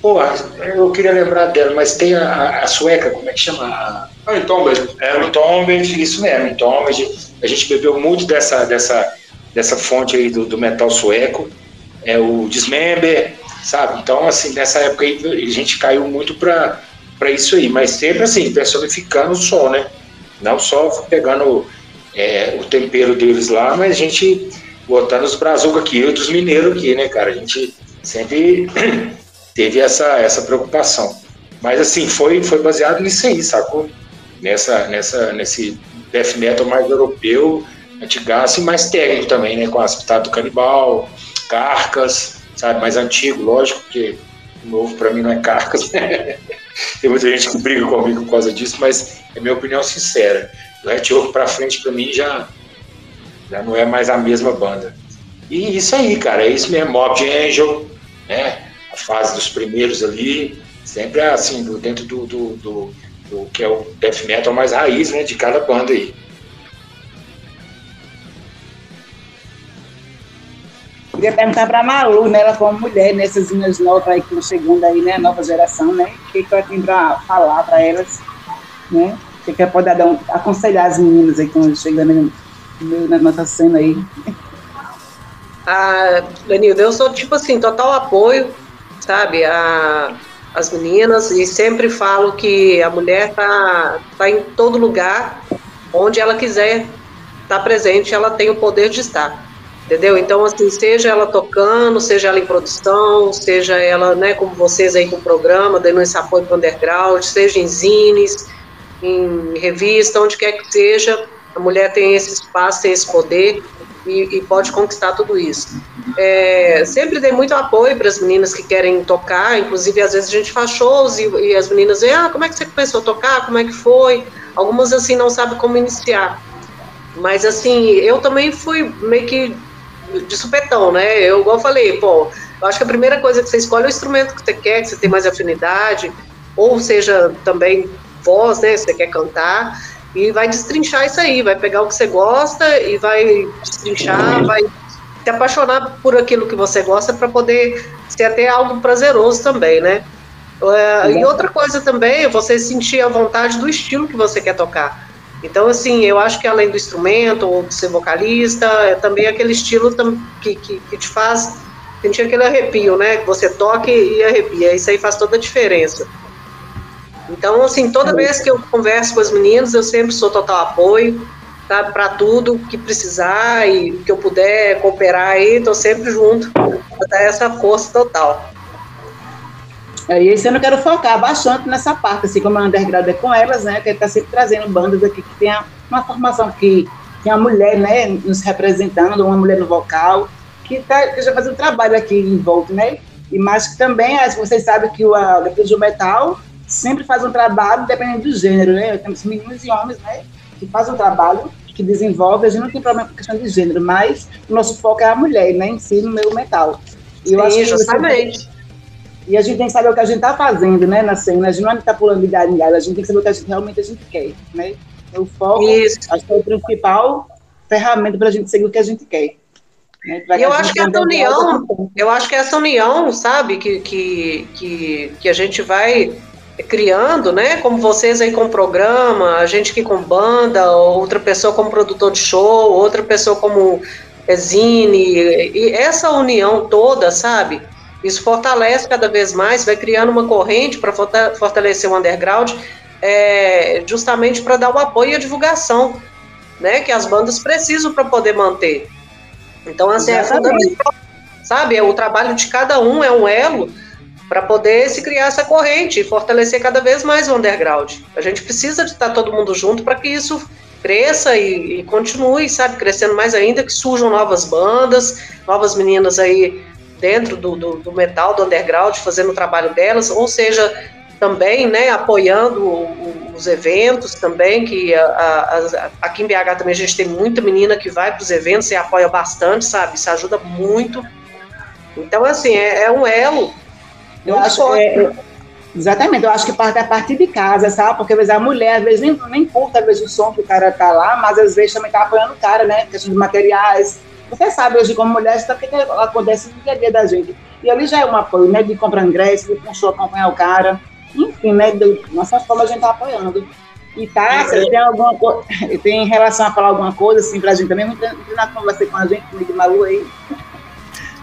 porra, 0.00 0.34
eu 0.58 0.92
queria 0.92 1.12
lembrar 1.12 1.46
dela, 1.46 1.74
mas 1.74 1.96
tem 1.96 2.14
a, 2.14 2.60
a 2.62 2.66
sueca, 2.68 3.10
como 3.10 3.28
é 3.28 3.32
que 3.32 3.40
chama? 3.40 3.64
A, 3.64 4.08
ah, 4.26 4.38
Entombed. 4.38 4.88
É, 5.00 5.18
o 5.18 5.24
Entombed, 5.24 6.00
isso 6.00 6.22
mesmo, 6.22 6.46
Entombed. 6.46 7.10
A 7.42 7.46
gente 7.46 7.66
bebeu 7.66 7.98
muito 7.98 8.24
dessa, 8.24 8.64
dessa, 8.64 9.14
dessa 9.52 9.76
fonte 9.76 10.14
aí 10.14 10.30
do, 10.30 10.44
do 10.44 10.56
metal 10.56 10.88
sueco, 10.90 11.50
é 12.04 12.16
o 12.18 12.46
Dismember, 12.48 13.34
sabe? 13.64 14.00
Então, 14.00 14.28
assim, 14.28 14.54
nessa 14.54 14.78
época 14.78 15.04
aí 15.04 15.20
a 15.24 15.50
gente 15.50 15.78
caiu 15.78 16.06
muito 16.06 16.34
para 16.34 16.80
isso 17.30 17.56
aí, 17.56 17.68
mas 17.68 17.90
sempre 17.90 18.22
assim, 18.22 18.52
personificando 18.52 19.32
o 19.32 19.36
som, 19.36 19.70
né? 19.70 19.86
Não 20.40 20.58
só 20.58 20.88
pegando 21.10 21.66
é, 22.14 22.56
o 22.60 22.64
tempero 22.64 23.14
deles 23.14 23.48
lá, 23.48 23.76
mas 23.76 23.90
a 23.92 23.94
gente 23.94 24.48
botando 24.90 25.22
os 25.22 25.36
brazucas 25.36 25.82
aqui, 25.82 26.00
e 26.00 26.32
mineiros 26.32 26.76
aqui, 26.76 26.96
né, 26.96 27.08
cara? 27.08 27.30
A 27.30 27.34
gente 27.34 27.72
sempre 28.02 28.68
teve 29.54 29.78
essa, 29.78 30.18
essa 30.18 30.42
preocupação. 30.42 31.16
Mas 31.62 31.80
assim, 31.80 32.08
foi, 32.08 32.42
foi 32.42 32.60
baseado 32.60 33.00
nisso 33.00 33.28
aí, 33.28 33.40
sacou? 33.40 33.88
Nessa, 34.42 34.88
nessa, 34.88 35.32
nesse 35.32 35.78
death 36.10 36.36
metal 36.36 36.66
mais 36.66 36.90
europeu, 36.90 37.64
antigaço 38.02 38.60
e 38.60 38.64
mais 38.64 38.90
técnico 38.90 39.28
também, 39.28 39.56
né? 39.56 39.68
Com 39.68 39.78
as 39.78 39.94
do 40.02 40.30
Canibal, 40.30 41.08
Carcas, 41.48 42.38
sabe? 42.56 42.80
Mais 42.80 42.96
antigo, 42.96 43.42
lógico, 43.42 43.80
porque 43.82 44.16
novo 44.64 44.96
para 44.96 45.10
mim 45.10 45.22
não 45.22 45.30
é 45.30 45.38
Carcas. 45.38 45.90
Tem 47.00 47.10
muita 47.10 47.30
gente 47.30 47.50
que 47.50 47.58
briga 47.58 47.86
comigo 47.86 48.24
por 48.24 48.30
causa 48.30 48.52
disso, 48.52 48.76
mas 48.80 49.20
é 49.36 49.40
minha 49.40 49.54
opinião 49.54 49.82
sincera. 49.84 50.50
Red 50.84 51.12
Oak 51.14 51.32
pra 51.32 51.46
frente, 51.46 51.82
para 51.82 51.92
mim, 51.92 52.10
já, 52.12 52.48
já 53.50 53.62
não 53.62 53.74
é 53.74 53.84
mais 53.84 54.08
a 54.08 54.16
mesma 54.16 54.52
banda. 54.52 54.94
E 55.50 55.76
isso 55.76 55.96
aí, 55.96 56.16
cara, 56.16 56.44
é 56.44 56.48
isso 56.48 56.70
mesmo. 56.70 56.92
Mob 56.92 57.20
Angel, 57.20 57.86
né? 58.28 58.70
A 58.92 58.96
fase 58.96 59.34
dos 59.34 59.48
primeiros 59.48 60.02
ali, 60.02 60.62
sempre 60.84 61.20
assim, 61.20 61.64
dentro 61.80 62.04
do, 62.04 62.26
do, 62.26 62.56
do, 62.56 62.94
do 63.28 63.46
que 63.52 63.64
é 63.64 63.68
o 63.68 63.86
death 63.98 64.24
metal 64.26 64.52
mais 64.52 64.72
raiz, 64.72 65.10
né? 65.10 65.24
De 65.24 65.34
cada 65.34 65.60
banda 65.60 65.92
aí. 65.92 66.14
Queria 71.12 71.32
perguntar 71.32 71.66
para 71.66 71.80
a 71.80 71.82
Malu, 71.82 72.30
né, 72.30 72.40
ela 72.40 72.56
como 72.56 72.80
mulher, 72.80 73.14
nessas 73.14 73.50
linhas 73.50 73.78
novas 73.78 74.08
aí 74.08 74.22
que 74.22 74.28
estão 74.28 74.40
chegando 74.40 74.82
aí, 74.84 75.02
né, 75.02 75.18
nova 75.18 75.42
geração, 75.42 75.92
né, 75.92 76.14
o 76.28 76.32
que, 76.32 76.42
que 76.42 76.54
ela 76.54 76.62
tem 76.62 76.80
para 76.80 77.18
falar 77.28 77.62
para 77.64 77.82
elas, 77.82 78.20
né, 78.90 79.18
o 79.40 79.44
que, 79.44 79.52
que 79.52 79.60
ela 79.60 79.70
pode 79.70 79.94
dar 79.94 80.06
um, 80.06 80.18
aconselhar 80.30 80.86
as 80.86 80.98
meninas 80.98 81.38
aí 81.38 81.46
que 81.46 81.58
estão 81.58 81.74
chegando 81.74 82.32
aí, 82.80 83.08
na 83.08 83.18
nossa 83.18 83.44
cena 83.44 83.78
aí. 83.78 83.96
Ah, 85.66 86.24
eu 86.48 86.92
sou, 86.92 87.12
tipo 87.12 87.34
assim, 87.34 87.60
total 87.60 87.92
apoio, 87.92 88.52
sabe, 89.00 89.44
a, 89.44 90.16
as 90.54 90.72
meninas, 90.72 91.30
e 91.30 91.46
sempre 91.46 91.88
falo 91.88 92.32
que 92.32 92.82
a 92.82 92.90
mulher 92.90 93.34
tá, 93.34 94.00
tá 94.16 94.28
em 94.28 94.42
todo 94.42 94.78
lugar, 94.78 95.44
onde 95.92 96.18
ela 96.20 96.34
quiser 96.34 96.86
estar 97.42 97.58
tá 97.58 97.60
presente, 97.60 98.14
ela 98.14 98.30
tem 98.30 98.50
o 98.50 98.56
poder 98.56 98.88
de 98.88 99.00
estar. 99.00 99.50
Entendeu? 99.86 100.16
Então, 100.16 100.44
assim, 100.44 100.70
seja 100.70 101.08
ela 101.08 101.26
tocando, 101.26 102.00
seja 102.00 102.28
ela 102.28 102.38
em 102.38 102.46
produção, 102.46 103.32
seja 103.32 103.76
ela, 103.76 104.14
né, 104.14 104.34
como 104.34 104.54
vocês 104.54 104.94
aí 104.94 105.08
com 105.08 105.16
o 105.16 105.20
programa, 105.20 105.80
dando 105.80 106.00
esse 106.00 106.16
apoio 106.16 106.46
para 106.46 106.54
o 106.54 106.58
underground, 106.58 107.22
seja 107.24 107.58
em 107.58 107.66
zines, 107.66 108.46
em 109.02 109.58
revista, 109.58 110.20
onde 110.20 110.36
quer 110.36 110.52
que 110.52 110.72
seja, 110.72 111.26
a 111.54 111.60
mulher 111.60 111.92
tem 111.92 112.14
esse 112.14 112.32
espaço, 112.32 112.82
tem 112.82 112.92
esse 112.92 113.10
poder, 113.10 113.62
e, 114.06 114.38
e 114.38 114.42
pode 114.42 114.72
conquistar 114.72 115.12
tudo 115.12 115.38
isso. 115.38 115.80
É, 116.16 116.84
sempre 116.86 117.20
dei 117.20 117.32
muito 117.32 117.54
apoio 117.54 117.96
para 117.96 118.08
as 118.08 118.20
meninas 118.20 118.54
que 118.54 118.62
querem 118.62 119.04
tocar, 119.04 119.58
inclusive 119.58 120.00
às 120.00 120.12
vezes 120.12 120.28
a 120.28 120.32
gente 120.32 120.52
faz 120.52 120.70
shows 120.70 121.18
e, 121.18 121.28
e 121.28 121.54
as 121.54 121.68
meninas 121.68 122.00
veem, 122.00 122.14
ah, 122.14 122.28
como 122.30 122.44
é 122.44 122.48
que 122.48 122.56
você 122.56 122.66
começou 122.66 123.00
a 123.00 123.04
tocar, 123.04 123.46
como 123.46 123.58
é 123.58 123.64
que 123.64 123.72
foi? 123.72 124.26
Algumas 124.56 124.92
assim 124.92 125.16
não 125.16 125.30
sabem 125.30 125.58
como 125.58 125.76
iniciar. 125.76 126.40
Mas 127.16 127.44
assim, 127.44 127.90
eu 127.90 128.18
também 128.18 128.52
fui 128.52 128.82
meio 129.00 129.26
que 129.26 129.56
de 130.26 130.36
supetão, 130.36 130.90
né? 130.90 131.22
Eu, 131.22 131.40
igual 131.40 131.60
falei, 131.60 131.98
pô, 131.98 132.30
eu 132.60 132.66
acho 132.66 132.78
que 132.78 132.84
a 132.84 132.86
primeira 132.86 133.20
coisa 133.20 133.42
que 133.42 133.48
você 133.48 133.58
escolhe 133.58 133.84
é 133.84 133.86
o 133.86 133.90
instrumento 133.90 134.34
que 134.34 134.44
você 134.44 134.54
quer, 134.54 134.82
que 134.82 134.88
você 134.88 134.96
tem 134.96 135.08
mais 135.08 135.26
afinidade, 135.26 136.12
ou 136.56 136.80
seja, 136.80 137.32
também 137.44 137.88
voz, 138.24 138.60
né? 138.60 138.76
Você 138.76 138.92
quer 138.94 139.06
cantar 139.06 139.78
e 140.14 140.32
vai 140.32 140.48
destrinchar 140.48 141.06
isso 141.06 141.20
aí, 141.20 141.42
vai 141.42 141.56
pegar 141.56 141.82
o 141.82 141.88
que 141.88 141.94
você 141.94 142.06
gosta 142.06 142.80
e 142.80 142.98
vai 142.98 143.46
destrinchar, 143.62 144.44
vai 144.44 144.60
se 145.22 145.30
apaixonar 145.30 145.98
por 146.02 146.16
aquilo 146.16 146.46
que 146.46 146.56
você 146.56 146.82
gosta 146.82 147.12
para 147.12 147.28
poder 147.28 147.94
ser 148.08 148.24
até 148.24 148.48
algo 148.48 148.80
prazeroso 148.80 149.42
também, 149.42 149.80
né? 149.80 150.04
É, 150.62 151.12
e 151.12 151.24
outra 151.24 151.48
coisa 151.48 151.80
também 151.80 152.24
é 152.24 152.28
você 152.28 152.58
sentir 152.58 153.00
a 153.00 153.08
vontade 153.08 153.58
do 153.58 153.68
estilo 153.68 154.08
que 154.08 154.16
você 154.16 154.40
quer 154.40 154.54
tocar. 154.54 155.08
Então, 155.42 155.68
assim, 155.68 156.04
eu 156.04 156.18
acho 156.18 156.38
que 156.38 156.46
além 156.46 156.68
do 156.68 156.76
instrumento 156.76 157.48
ou 157.48 157.62
de 157.62 157.74
ser 157.74 157.88
vocalista, 157.88 158.66
é 158.66 158.94
também 158.94 159.26
aquele 159.26 159.52
estilo 159.52 159.90
que, 160.42 160.54
que, 160.56 160.80
que 160.80 160.98
te 160.98 161.08
faz 161.08 161.60
sentir 162.02 162.22
aquele 162.22 162.44
arrepio, 162.44 162.96
né? 162.96 163.18
Que 163.18 163.26
você 163.26 163.48
toca 163.48 163.90
e 163.90 164.22
arrepia. 164.22 164.74
Isso 164.74 164.90
aí 164.90 164.98
faz 164.98 165.16
toda 165.16 165.36
a 165.36 165.40
diferença. 165.40 166.06
Então, 167.30 167.62
assim, 167.62 167.90
toda 167.90 168.14
vez 168.14 168.40
que 168.40 168.50
eu 168.50 168.60
converso 168.70 169.14
com 169.14 169.20
as 169.20 169.30
meninas, 169.30 169.72
eu 169.72 169.82
sempre 169.82 170.12
sou 170.12 170.30
total 170.30 170.66
apoio, 170.66 171.26
tá? 171.68 171.84
Para 171.84 172.10
tudo 172.10 172.58
que 172.58 172.76
precisar 172.76 173.68
e 173.68 173.92
que 173.92 174.10
eu 174.10 174.16
puder 174.16 174.80
cooperar 174.80 175.30
aí, 175.30 175.56
estou 175.56 175.74
sempre 175.74 176.10
junto 176.10 176.50
para 176.50 177.08
dar 177.08 177.22
essa 177.22 177.48
força 177.50 177.92
total. 177.92 178.50
É, 180.08 180.20
e 180.20 180.48
ano 180.48 180.56
eu 180.56 180.60
quero 180.60 180.78
focar 180.78 181.20
bastante 181.20 181.68
nessa 181.68 181.94
parte, 181.94 182.26
assim 182.26 182.40
como 182.40 182.58
a 182.58 182.62
underground 182.62 183.06
é 183.06 183.12
com 183.12 183.32
elas, 183.32 183.62
né? 183.62 183.80
Que 183.80 183.90
está 183.90 184.08
sempre 184.08 184.30
trazendo 184.30 184.68
bandas 184.68 185.04
aqui 185.04 185.22
que 185.22 185.34
tenha 185.38 185.64
uma 185.88 186.02
formação 186.02 186.50
que 186.50 186.88
tem 187.22 187.32
uma 187.32 187.50
mulher, 187.50 187.78
né, 187.78 188.08
nos 188.24 188.40
representando, 188.40 189.24
uma 189.24 189.36
mulher 189.36 189.58
no 189.58 189.66
vocal, 189.66 190.28
que, 190.64 190.80
tá, 190.80 191.08
que 191.08 191.20
já 191.20 191.34
faz 191.34 191.46
um 191.46 191.54
trabalho 191.54 191.96
aqui 191.96 192.18
em 192.18 192.38
volta, 192.38 192.72
né? 192.72 192.98
E 193.30 193.38
mais 193.38 193.68
que 193.68 193.78
também, 193.78 194.18
vocês 194.36 194.64
sabem 194.64 194.90
que 194.90 195.04
o 195.04 195.12
Refúgio 195.42 195.78
Metal 195.78 196.40
sempre 196.70 197.04
faz 197.04 197.24
um 197.24 197.32
trabalho 197.32 197.86
dependendo 197.86 198.22
do 198.22 198.36
gênero, 198.36 198.72
né? 198.72 198.96
Temos 198.96 199.24
meninos 199.24 199.64
e 199.64 199.70
homens, 199.70 199.98
né? 199.98 200.24
Que 200.58 200.66
fazem 200.66 200.94
um 200.94 200.96
trabalho, 200.96 201.50
que 201.74 201.82
desenvolve, 201.82 202.46
a 202.46 202.50
gente 202.50 202.62
não 202.62 202.70
tem 202.70 202.80
problema 202.80 203.08
com 203.08 203.14
questão 203.14 203.36
de 203.36 203.48
gênero, 203.48 203.80
mas 203.80 204.28
o 204.48 204.54
nosso 204.54 204.78
foco 204.78 205.02
é 205.02 205.06
a 205.06 205.16
mulher, 205.16 205.52
né? 205.54 205.68
Em 205.68 205.78
si, 205.78 206.00
no 206.00 206.10
meio 206.10 206.34
metal. 206.34 206.80
E 207.26 207.32
eu 207.32 207.50
Sim, 207.50 207.62
acho 207.62 207.70
justamente. 207.70 208.48
E 209.26 209.36
a 209.36 209.42
gente 209.42 209.58
tem 209.58 209.66
que 209.66 209.72
saber 209.72 209.90
o 209.90 209.94
que 209.94 210.00
a 210.00 210.04
gente 210.04 210.16
está 210.16 210.36
fazendo, 210.36 210.86
né, 210.86 211.02
na 211.02 211.14
cena. 211.14 211.48
A 211.48 211.52
gente 211.52 211.62
não 211.62 211.74
está 211.74 211.92
pulando 211.92 212.20
de 212.20 212.26
galho 212.26 212.52
em 212.52 212.56
galho, 212.56 212.76
a 212.76 212.80
gente 212.80 212.94
tem 212.94 213.02
que 213.02 213.06
saber 213.06 213.18
o 213.18 213.22
que 213.22 213.28
a 213.28 213.32
gente, 213.32 213.46
realmente 213.46 213.80
a 213.80 213.82
gente 213.82 214.04
quer, 214.06 214.32
né? 214.54 214.74
O 215.14 215.26
foco, 215.26 215.68
Isso. 215.68 215.98
acho 216.10 216.24
que 216.24 216.32
é 216.32 216.36
o 216.36 216.42
principal 216.42 217.28
ferramenta 217.68 218.18
para 218.18 218.28
a 218.28 218.30
gente 218.30 218.48
seguir 218.50 218.64
o 218.64 218.70
que 218.70 218.78
a 218.78 218.82
gente 218.82 219.04
quer. 219.04 219.36
Né? 220.04 220.24
Eu 220.38 220.52
acho 220.52 220.72
que 220.72 220.80
essa 220.80 221.00
união, 221.00 221.66
eu 221.96 222.10
acho 222.10 222.28
que 222.28 222.34
essa 222.34 222.56
união, 222.56 223.12
sabe, 223.12 223.58
que, 223.58 223.80
que, 223.80 224.48
que, 224.54 225.12
que 225.20 225.28
a 225.28 225.32
gente 225.32 225.62
vai 225.62 226.16
criando, 226.62 227.32
né? 227.32 227.58
Como 227.58 227.78
vocês 227.78 228.20
aí 228.20 228.32
com 228.32 228.48
programa, 228.48 229.36
a 229.36 229.46
gente 229.46 229.70
aqui 229.72 229.82
com 229.82 230.02
banda, 230.02 230.70
outra 230.72 231.20
pessoa 231.20 231.52
como 231.52 231.70
produtor 231.70 232.12
de 232.12 232.18
show, 232.18 232.72
outra 232.72 233.02
pessoa 233.02 233.36
como 233.36 233.80
zine, 234.34 235.16
e 235.54 235.72
essa 235.72 236.10
união 236.10 236.66
toda, 236.66 237.10
sabe? 237.10 237.60
Isso 238.02 238.22
fortalece 238.22 238.88
cada 238.88 239.08
vez 239.08 239.32
mais, 239.32 239.64
vai 239.64 239.76
criando 239.76 240.10
uma 240.10 240.26
corrente 240.26 240.78
para 240.78 240.92
fortalecer 240.92 241.90
o 241.90 241.96
underground, 241.96 242.52
é, 243.02 243.82
justamente 243.86 244.42
para 244.42 244.56
dar 244.56 244.74
o 244.74 244.78
apoio 244.78 245.12
e 245.12 245.14
a 245.14 245.18
divulgação, 245.18 246.00
né, 246.60 246.80
que 246.80 246.92
as 246.92 247.06
bandas 247.06 247.38
precisam 247.38 247.92
para 247.92 248.04
poder 248.04 248.34
manter. 248.34 248.88
Então, 249.66 249.90
assim, 249.90 250.12
é 250.12 250.24
fundamental, 250.24 250.94
sabe? 251.42 251.76
É 251.76 251.82
o 251.82 251.92
trabalho 251.92 252.34
de 252.34 252.48
cada 252.48 252.80
um 252.80 253.02
é 253.02 253.10
um 253.10 253.26
elo 253.26 253.70
para 254.30 254.42
poder 254.42 254.88
se 254.88 255.02
criar 255.02 255.26
essa 255.26 255.44
corrente 255.44 255.98
e 255.98 256.04
fortalecer 256.04 256.62
cada 256.62 256.80
vez 256.80 257.02
mais 257.02 257.28
o 257.28 257.34
underground. 257.34 257.94
A 258.14 258.20
gente 258.20 258.44
precisa 258.44 258.84
de 258.84 258.92
estar 258.92 259.10
todo 259.10 259.32
mundo 259.32 259.52
junto 259.56 259.82
para 259.82 259.96
que 259.96 260.06
isso 260.06 260.48
cresça 260.80 261.36
e, 261.36 261.80
e, 261.80 261.82
continue, 261.82 262.48
sabe, 262.48 262.76
crescendo 262.76 263.16
mais 263.16 263.34
ainda, 263.34 263.64
que 263.64 263.72
surjam 263.72 264.08
novas 264.08 264.44
bandas, 264.44 265.20
novas 265.48 265.74
meninas 265.74 266.20
aí 266.20 266.64
dentro 267.00 267.36
do, 267.36 267.56
do, 267.56 267.76
do, 267.78 267.92
metal, 267.92 268.36
do 268.36 268.44
underground, 268.44 268.94
fazendo 268.98 269.30
o 269.30 269.34
trabalho 269.34 269.74
delas, 269.74 270.10
ou 270.10 270.28
seja, 270.28 270.72
também, 271.18 271.66
né, 271.66 271.90
apoiando 271.90 272.86
os 273.34 273.48
eventos 273.48 274.14
também, 274.14 274.64
que 274.64 274.94
a, 274.94 275.04
a, 275.06 275.58
a, 275.58 275.90
aqui 276.02 276.22
em 276.22 276.26
BH 276.28 276.56
também 276.56 276.72
a 276.72 276.76
gente 276.76 276.96
tem 276.96 277.08
muita 277.08 277.40
menina 277.40 277.76
que 277.76 277.90
vai 277.90 278.12
para 278.12 278.22
os 278.22 278.30
eventos 278.30 278.70
e 278.70 278.76
apoia 278.76 279.08
bastante, 279.08 279.64
sabe, 279.64 279.96
isso 279.96 280.08
ajuda 280.08 280.38
muito. 280.38 281.04
Então, 281.96 282.24
assim, 282.24 282.54
é, 282.54 282.84
é 282.84 282.92
um 282.92 283.04
elo 283.04 283.52
eu 284.26 284.38
acho 284.38 284.64
que 284.72 284.78
é, 284.78 285.12
Exatamente, 285.74 286.24
eu 286.24 286.30
acho 286.30 286.46
que 286.46 286.52
parte 286.52 286.78
a 286.80 286.84
partir 286.84 287.16
de 287.16 287.28
casa, 287.28 287.70
sabe? 287.70 287.96
Porque 287.96 288.12
às 288.12 288.18
vezes 288.18 288.34
a 288.34 288.40
mulher, 288.40 288.78
às 288.78 288.84
vezes 288.84 289.00
nem, 289.00 289.18
nem 289.28 289.44
curta 289.44 289.78
às 289.78 289.86
vezes, 289.86 290.02
o 290.02 290.08
som 290.08 290.32
que 290.32 290.40
o 290.40 290.44
cara 290.44 290.72
tá 290.72 290.90
lá, 290.90 291.16
mas 291.22 291.38
às 291.38 291.54
vezes 291.54 291.72
também 291.72 291.92
tá 291.92 292.02
apoiando 292.02 292.32
o 292.32 292.36
cara, 292.36 292.64
né? 292.64 292.86
Questão 292.86 293.12
de 293.12 293.16
materiais, 293.16 294.00
você 294.30 294.50
sabe 294.50 294.78
hoje, 294.78 294.94
como 294.94 295.12
mulher, 295.12 295.44
o 295.48 295.58
que 295.58 295.66
acontece 295.74 296.50
no 296.50 296.62
dia 296.62 296.72
a 296.72 296.76
dia 296.76 296.92
da 296.92 297.04
gente. 297.06 297.36
E 297.62 297.70
ali 297.70 297.86
já 297.86 298.00
é 298.00 298.06
um 298.06 298.16
apoio, 298.16 298.50
né? 298.50 298.62
De 298.62 298.76
comprar 298.76 299.04
ingresso, 299.04 299.54
de 299.54 299.74
show 299.78 299.90
acompanhar 299.90 300.28
o 300.28 300.34
cara. 300.34 300.80
Enfim, 301.14 301.52
né? 301.52 301.72
De 301.72 302.00
nossa 302.12 302.38
forma 302.40 302.62
a 302.62 302.66
gente 302.66 302.80
tá 302.80 302.90
apoiando. 302.90 303.46
E 303.96 304.06
tá, 304.06 304.44
você 304.44 304.70
tem 304.70 304.78
alguma 304.78 305.14
coisa, 305.16 305.44
tem 305.82 306.04
em 306.04 306.08
relação 306.08 306.46
a 306.46 306.52
falar 306.52 306.68
alguma 306.68 306.92
coisa, 306.92 307.20
assim, 307.20 307.40
pra 307.40 307.54
gente 307.54 307.68
também, 307.68 307.86
não 307.86 307.96
tem 307.96 308.08
nada 308.36 308.52
conversar 308.52 308.86
com 308.86 308.96
a 308.96 309.06
gente, 309.06 309.22
comigo 309.22 309.52
Malu 309.52 309.82
aí. 309.82 310.06